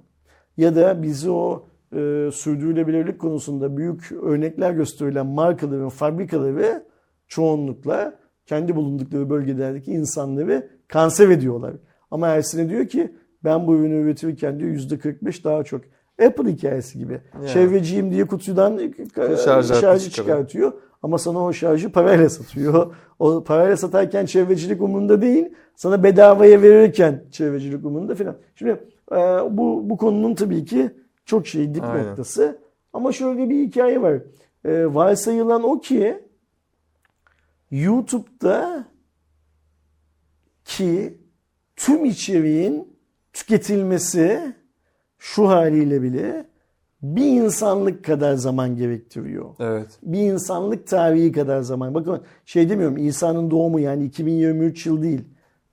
Ya 0.57 0.77
da 0.77 1.03
bizi 1.03 1.31
o 1.31 1.69
e, 1.93 2.31
sürdürülebilirlik 2.33 3.19
konusunda 3.19 3.77
büyük 3.77 4.13
örnekler 4.13 4.71
gösterilen 4.73 5.27
markaların 5.27 5.89
fabrikaları 5.89 6.85
çoğunlukla 7.29 8.19
kendi 8.47 8.77
bulundukları 8.77 9.31
bölgelerdeki 9.31 9.93
insanları 9.93 10.69
kanser 10.89 11.29
ediyorlar. 11.29 11.75
Ama 12.11 12.29
Ersin'e 12.29 12.69
diyor 12.69 12.87
ki 12.87 13.15
ben 13.47 13.67
bu 13.67 13.75
ürünü 13.77 13.95
üretirken 13.95 14.61
diyor 14.61 14.71
%45 14.71 15.45
daha 15.45 15.65
çok. 15.65 15.81
Apple 16.27 16.53
hikayesi 16.53 16.99
gibi. 16.99 17.21
Ya. 17.43 17.49
Çevreciyim 17.49 18.11
diye 18.11 18.27
kutudan 18.27 18.79
Şarj 19.15 19.41
şarjı, 19.45 19.89
aleti 19.89 20.11
çıkarıyor. 20.11 20.11
çıkartıyor. 20.11 20.73
Ama 21.03 21.19
sana 21.19 21.45
o 21.45 21.53
şarjı 21.53 21.93
parayla 21.93 22.29
satıyor. 22.29 22.95
O 23.19 23.45
parayla 23.45 23.77
satarken 23.77 24.27
çevrecilik 24.27 24.83
umurunda 24.83 25.23
değil. 25.23 25.49
Sana 25.77 26.03
bedavaya 26.03 26.63
verirken 26.63 27.25
çevrecilik 27.31 27.85
umurunda 27.85 28.15
filan. 28.15 28.37
Şimdi 28.55 28.71
e, 29.13 29.17
bu, 29.51 29.91
bu 29.91 29.97
konunun 29.97 30.35
tabii 30.35 30.65
ki 30.65 30.91
çok 31.25 31.47
şey 31.47 31.75
dip 31.75 31.85
Aynen. 31.85 32.07
noktası. 32.07 32.59
Ama 32.93 33.13
şöyle 33.13 33.51
bir 33.51 33.67
hikaye 33.67 34.03
var. 34.03 34.19
E, 34.65 34.95
varsayılan 34.95 35.63
o 35.63 35.81
ki 35.81 36.19
YouTube'da 37.71 38.85
ki 40.65 41.19
tüm 41.77 42.05
içeriğin 42.05 42.96
tüketilmesi 43.37 44.55
şu 45.19 45.49
haliyle 45.49 46.03
bile 46.03 46.45
bir 47.03 47.27
insanlık 47.27 48.05
kadar 48.05 48.35
zaman 48.35 48.77
gerektiriyor. 48.77 49.55
Evet. 49.61 49.99
Bir 50.03 50.19
insanlık 50.19 50.87
tarihi 50.87 51.33
kadar 51.33 51.61
zaman. 51.61 51.95
Bakın 51.95 52.21
şey 52.45 52.69
demiyorum 52.69 52.97
İsa'nın 52.97 53.51
doğumu 53.51 53.81
yani 53.81 54.05
2023 54.05 54.87
yıl 54.87 55.03
değil. 55.03 55.25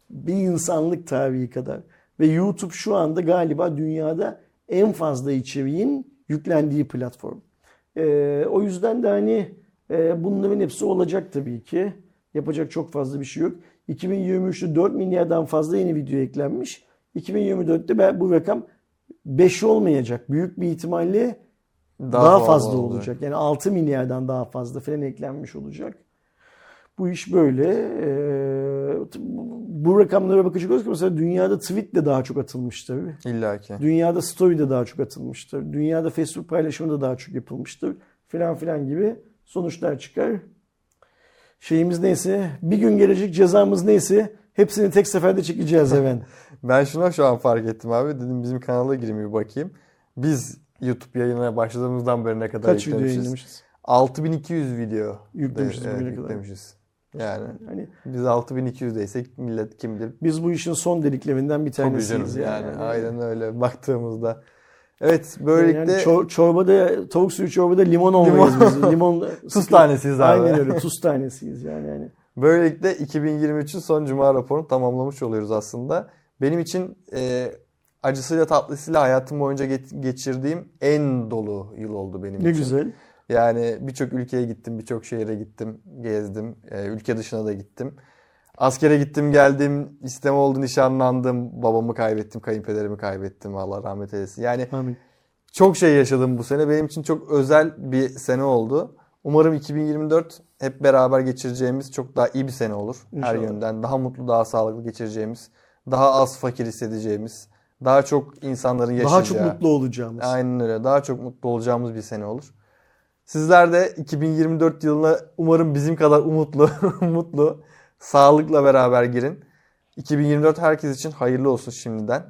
Bir 0.10 0.34
insanlık 0.34 1.07
tarihi 1.07 1.49
kadar. 1.49 1.80
Ve 2.19 2.27
YouTube 2.27 2.73
şu 2.73 2.95
anda 2.95 3.22
galiba 3.22 3.77
dünyada 3.77 4.40
en 4.69 4.91
fazla 4.91 5.31
içeriğin 5.31 6.14
yüklendiği 6.30 6.88
platform. 6.88 7.38
Ee, 7.98 8.45
o 8.49 8.61
yüzden 8.61 9.03
de 9.03 9.07
hani 9.07 9.56
e, 9.91 10.23
bunların 10.23 10.60
hepsi 10.60 10.85
olacak 10.85 11.34
tabii 11.34 11.64
ki. 11.64 11.94
Yapacak 12.34 12.72
çok 12.72 12.91
fazla 12.91 13.19
bir 13.19 13.26
şey 13.26 13.44
yok. 13.44 13.56
2023'te 13.90 14.76
4 14.76 14.94
milyardan 14.94 15.45
fazla 15.45 15.77
yeni 15.77 15.95
video 15.95 16.19
eklenmiş. 16.19 16.85
2024'te 17.15 17.98
ben- 17.98 18.19
bu 18.19 18.31
rakam 18.31 18.65
5 19.26 19.64
olmayacak. 19.64 20.31
Büyük 20.31 20.60
bir 20.60 20.68
ihtimalle 20.68 21.40
daha, 22.02 22.40
fazla 22.40 22.77
olacak. 22.77 23.22
Yani 23.22 23.35
6 23.35 23.72
milyardan 23.72 24.27
daha 24.27 24.45
fazla 24.45 24.80
falan 24.80 25.02
eklenmiş 25.02 25.56
olacak. 25.56 25.98
Bu 26.98 27.10
iş 27.10 27.34
böyle. 27.34 27.69
Ee, 28.02 28.98
bu 29.68 29.99
rakamlara 29.99 30.45
bakacak 30.45 30.72
olursak 30.72 30.88
mesela 30.88 31.18
dünyada 31.18 31.60
tweet 31.60 31.95
de 31.95 32.06
daha 32.06 32.23
çok 32.23 32.38
atılmıştır. 32.38 32.99
İlla 33.26 33.57
ki. 33.57 33.73
Dünyada 33.81 34.22
story 34.22 34.60
de 34.60 34.69
daha 34.69 34.85
çok 34.85 34.99
atılmıştır. 34.99 35.73
Dünyada 35.73 36.10
Facebook 36.10 36.49
paylaşımı 36.49 36.91
da 36.91 37.02
daha 37.02 37.18
çok 37.18 37.35
yapılmıştır. 37.35 37.95
Filan 38.27 38.56
filan 38.56 38.88
gibi 38.88 39.15
sonuçlar 39.45 39.99
çıkar. 39.99 40.31
Şeyimiz 41.60 41.99
neyse, 41.99 42.49
bir 42.61 42.77
gün 42.77 42.98
gelecek 42.98 43.34
cezamız 43.35 43.84
neyse 43.84 44.34
hepsini 44.53 44.91
tek 44.91 45.07
seferde 45.07 45.43
çekeceğiz 45.43 45.91
hemen. 45.95 46.21
Ben 46.63 46.84
şuna 46.84 47.11
şu 47.11 47.25
an 47.25 47.38
fark 47.38 47.65
ettim 47.67 47.91
abi. 47.91 48.15
Dedim 48.15 48.43
bizim 48.43 48.59
kanala 48.59 48.95
gireyim 48.95 49.19
bir 49.27 49.34
bakayım. 49.34 49.71
Biz 50.17 50.57
YouTube 50.81 51.19
yayına 51.19 51.55
başladığımızdan 51.55 52.25
beri 52.25 52.39
ne 52.39 52.49
kadar 52.49 52.71
Kaç 52.73 52.81
video 52.88 52.91
yüklemişiz? 52.91 53.15
yayınlamışız? 53.17 53.63
6200 53.84 54.77
video 54.77 55.17
Yüklemişiz 55.34 55.84
de- 55.85 55.89
evet, 55.89 55.99
bugüne 56.01 56.15
kadar. 56.15 56.21
yüklemişiz. 56.30 56.75
Yani 57.17 57.47
Hani 57.67 57.88
biz 58.05 58.21
6200'deysek 58.21 59.25
millet 59.38 59.77
kim 59.77 59.95
bilir 59.95 60.09
biz 60.23 60.43
bu 60.43 60.51
işin 60.51 60.73
son 60.73 61.03
deliklerinden 61.03 61.65
bir 61.65 61.71
tanesiyiz 61.71 62.35
canım 62.35 62.51
yani. 62.51 62.65
yani. 62.67 62.77
Aynen 62.84 63.21
öyle 63.21 63.61
baktığımızda. 63.61 64.41
Evet 65.01 65.35
Yani 65.39 65.47
böylelikle 65.47 65.93
çor- 66.03 66.27
çorbada, 66.27 67.09
tavuk 67.09 67.34
suyu 67.34 67.51
çorbada 67.51 67.81
limon 67.81 68.13
olmayız 68.13 68.55
Limon. 68.55 68.67
biz. 68.84 68.91
Limon 68.91 69.27
tuz 69.53 69.67
tanesiyiz 69.67 70.19
abi. 70.19 70.41
Aynen 70.41 70.59
öyle 70.59 70.77
tuz 70.77 70.99
tanesiyiz 71.01 71.63
yani. 71.63 71.88
yani. 71.88 72.09
Böylelikle 72.38 72.93
2023'ün 72.93 73.80
son 73.80 74.05
cuma 74.05 74.34
raporunu 74.34 74.68
tamamlamış 74.68 75.23
oluyoruz 75.23 75.51
aslında. 75.51 76.10
Benim 76.41 76.60
için 76.60 76.97
e, 77.15 77.51
acısıyla 78.03 78.45
tatlısıyla 78.45 79.01
hayatım 79.01 79.39
boyunca 79.39 79.65
ge- 79.65 79.99
geçirdiğim 80.01 80.69
en 80.81 81.31
dolu 81.31 81.73
yıl 81.77 81.93
oldu 81.93 82.23
benim 82.23 82.43
Ne 82.43 82.49
için. 82.49 82.64
güzel. 82.64 82.91
Yani 83.30 83.77
birçok 83.81 84.14
ülkeye 84.14 84.45
gittim, 84.45 84.80
birçok 84.80 85.05
şehire 85.05 85.35
gittim, 85.35 85.81
gezdim. 86.01 86.55
E, 86.72 86.85
ülke 86.85 87.18
dışına 87.18 87.45
da 87.45 87.53
gittim. 87.53 87.95
Askere 88.57 88.97
gittim, 88.97 89.31
geldim, 89.31 89.89
isteme 90.03 90.35
oldu, 90.38 90.61
nişanlandım. 90.61 91.64
Babamı 91.64 91.93
kaybettim, 91.95 92.41
kayınpederimi 92.41 92.97
kaybettim. 92.97 93.55
Allah 93.55 93.84
rahmet 93.84 94.14
eylesin. 94.14 94.41
Yani 94.41 94.68
Amin. 94.72 94.97
çok 95.51 95.77
şey 95.77 95.95
yaşadım 95.95 96.38
bu 96.38 96.43
sene. 96.43 96.69
Benim 96.69 96.85
için 96.85 97.03
çok 97.03 97.31
özel 97.31 97.91
bir 97.91 98.10
sene 98.10 98.43
oldu. 98.43 98.95
Umarım 99.23 99.53
2024 99.53 100.41
hep 100.64 100.84
beraber 100.84 101.19
geçireceğimiz 101.19 101.91
çok 101.91 102.15
daha 102.15 102.27
iyi 102.27 102.48
bir 102.48 102.52
sene 102.52 102.73
olur. 102.73 102.95
Her 103.11 103.18
İnşallah. 103.18 103.44
yönden. 103.44 103.84
Daha 103.84 103.98
mutlu, 103.98 104.27
daha 104.27 104.45
sağlıklı 104.45 104.84
geçireceğimiz, 104.84 105.49
daha 105.91 106.14
az 106.14 106.38
fakir 106.38 106.65
hissedeceğimiz, 106.65 107.48
daha 107.84 108.02
çok 108.02 108.44
insanların 108.44 108.91
yaşayacağı. 108.91 109.14
Daha 109.14 109.23
çok 109.23 109.41
mutlu 109.41 109.68
olacağımız. 109.68 110.26
Aynen 110.26 110.60
öyle. 110.60 110.84
Daha 110.84 111.03
çok 111.03 111.22
mutlu 111.22 111.49
olacağımız 111.49 111.95
bir 111.95 112.02
sene 112.02 112.26
olur. 112.26 112.53
Sizler 113.26 113.73
de 113.73 113.94
2024 113.98 114.84
yılına 114.84 115.19
umarım 115.38 115.76
bizim 115.76 115.95
kadar 115.95 116.19
umutlu, 116.19 116.69
mutlu, 117.02 117.64
sağlıkla 117.99 118.64
beraber 118.64 119.03
girin. 119.03 119.45
2024 119.98 120.57
herkes 120.60 120.98
için 120.98 121.11
hayırlı 121.11 121.49
olsun 121.52 121.72
şimdiden. 121.72 122.23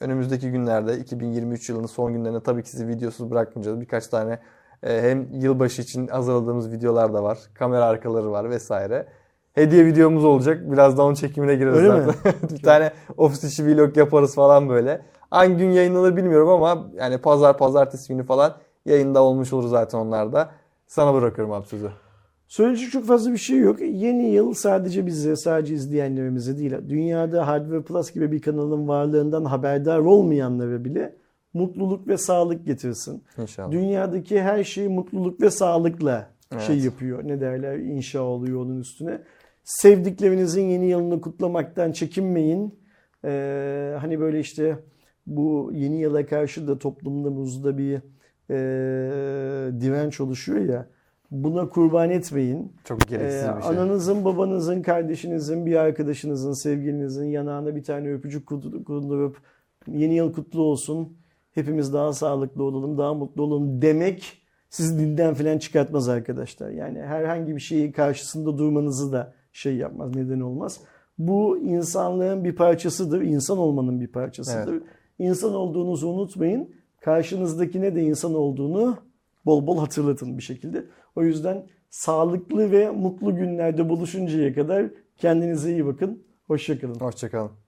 Önümüzdeki 0.00 0.50
günlerde 0.50 0.98
2023 0.98 1.68
yılının 1.68 1.86
son 1.86 2.12
günlerinde 2.12 2.42
tabii 2.42 2.62
ki 2.62 2.70
sizi 2.70 2.88
videosuz 2.88 3.30
bırakmayacağız. 3.30 3.80
Birkaç 3.80 4.06
tane 4.06 4.38
hem 4.84 5.28
yılbaşı 5.32 5.82
için 5.82 6.06
hazırladığımız 6.06 6.72
videolar 6.72 7.14
da 7.14 7.22
var. 7.22 7.38
Kamera 7.54 7.84
arkaları 7.84 8.30
var 8.30 8.50
vesaire. 8.50 9.06
Hediye 9.52 9.86
videomuz 9.86 10.24
olacak. 10.24 10.72
Biraz 10.72 10.98
da 10.98 11.04
onun 11.04 11.14
çekimine 11.14 11.54
gireriz 11.54 11.76
Öyle 11.76 11.88
zaten. 11.88 12.32
bir 12.50 12.62
tane 12.62 12.92
ofis 13.16 13.44
içi 13.44 13.66
vlog 13.66 13.96
yaparız 13.96 14.34
falan 14.34 14.68
böyle. 14.68 15.02
Hangi 15.30 15.56
gün 15.56 15.70
yayınlanır 15.70 16.16
bilmiyorum 16.16 16.48
ama 16.48 16.90
yani 16.94 17.18
pazar 17.18 17.58
pazartesi 17.58 18.12
günü 18.12 18.24
falan 18.24 18.54
yayında 18.86 19.22
olmuş 19.22 19.52
olur 19.52 19.68
zaten 19.68 19.98
onlar 19.98 20.32
da. 20.32 20.50
Sana 20.86 21.14
bırakıyorum 21.14 21.52
abi 21.52 21.66
sözü. 21.66 21.90
Söyleyecek 22.48 22.90
çok 22.92 23.04
fazla 23.04 23.32
bir 23.32 23.36
şey 23.38 23.58
yok. 23.58 23.80
Yeni 23.80 24.30
yıl 24.30 24.54
sadece 24.54 25.06
bize, 25.06 25.36
sadece 25.36 25.74
izleyenlerimize 25.74 26.58
değil, 26.58 26.74
dünyada 26.88 27.46
Hardware 27.46 27.82
Plus 27.82 28.12
gibi 28.12 28.32
bir 28.32 28.42
kanalın 28.42 28.88
varlığından 28.88 29.44
haberdar 29.44 29.98
olmayanlara 29.98 30.84
bile 30.84 31.16
mutluluk 31.54 32.08
ve 32.08 32.16
sağlık 32.16 32.66
getirsin. 32.66 33.22
İnşallah. 33.38 33.70
Dünyadaki 33.70 34.42
her 34.42 34.64
şey 34.64 34.88
mutluluk 34.88 35.40
ve 35.40 35.50
sağlıkla 35.50 36.30
şey 36.66 36.74
Evet. 36.74 36.84
yapıyor. 36.84 37.28
Ne 37.28 37.40
derler? 37.40 37.78
inşa 37.78 38.22
oluyor 38.22 38.60
onun 38.60 38.80
üstüne. 38.80 39.20
Sevdiklerinizin 39.64 40.62
yeni 40.64 40.86
yılını 40.86 41.20
kutlamaktan 41.20 41.92
çekinmeyin. 41.92 42.74
Ee, 43.24 43.96
hani 44.00 44.20
böyle 44.20 44.40
işte 44.40 44.78
bu 45.26 45.70
yeni 45.74 46.00
yıla 46.00 46.26
karşı 46.26 46.68
da 46.68 46.78
toplumumuzda 46.78 47.78
bir 47.78 47.94
e, 48.50 48.56
direnç 49.80 50.20
oluşuyor 50.20 50.60
ya. 50.60 50.86
Buna 51.30 51.68
kurban 51.68 52.10
etmeyin. 52.10 52.72
Çok 52.84 53.00
gereksiz 53.00 53.44
Ee, 53.44 53.56
bir 53.56 53.62
şey. 53.62 53.70
Ananızın, 53.70 54.24
babanızın, 54.24 54.82
kardeşinizin, 54.82 55.66
bir 55.66 55.76
arkadaşınızın, 55.76 56.52
sevgilinizin 56.52 57.24
yanağına 57.26 57.76
bir 57.76 57.82
tane 57.84 58.12
öpücük 58.12 58.46
kundurup 58.86 59.36
yeni 59.88 60.14
yıl 60.14 60.32
kutlu 60.32 60.62
olsun. 60.62 61.16
Hepimiz 61.54 61.92
daha 61.92 62.12
sağlıklı 62.12 62.64
olalım, 62.64 62.98
daha 62.98 63.14
mutlu 63.14 63.42
olalım 63.42 63.82
demek 63.82 64.42
sizi 64.70 64.98
dinden 64.98 65.34
falan 65.34 65.58
çıkartmaz 65.58 66.08
arkadaşlar. 66.08 66.70
Yani 66.70 66.98
herhangi 66.98 67.54
bir 67.56 67.60
şeyi 67.60 67.92
karşısında 67.92 68.58
durmanızı 68.58 69.12
da 69.12 69.34
şey 69.52 69.76
yapmaz, 69.76 70.14
neden 70.14 70.40
olmaz. 70.40 70.80
Bu 71.18 71.58
insanlığın 71.58 72.44
bir 72.44 72.56
parçasıdır, 72.56 73.22
insan 73.22 73.58
olmanın 73.58 74.00
bir 74.00 74.06
parçasıdır. 74.06 74.82
İnsan 75.18 75.54
olduğunuzu 75.54 76.08
unutmayın. 76.08 76.74
Karşınızdakine 77.00 77.94
de 77.94 78.02
insan 78.02 78.34
olduğunu 78.34 78.96
bol 79.46 79.66
bol 79.66 79.78
hatırlatın 79.78 80.38
bir 80.38 80.42
şekilde. 80.42 80.84
O 81.16 81.22
yüzden 81.22 81.66
sağlıklı 81.90 82.70
ve 82.70 82.90
mutlu 82.90 83.36
günlerde 83.36 83.88
buluşuncaya 83.88 84.54
kadar 84.54 84.86
kendinize 85.16 85.72
iyi 85.72 85.86
bakın. 85.86 86.22
Hoşçakalın. 86.46 87.00
Hoşçakalın. 87.00 87.63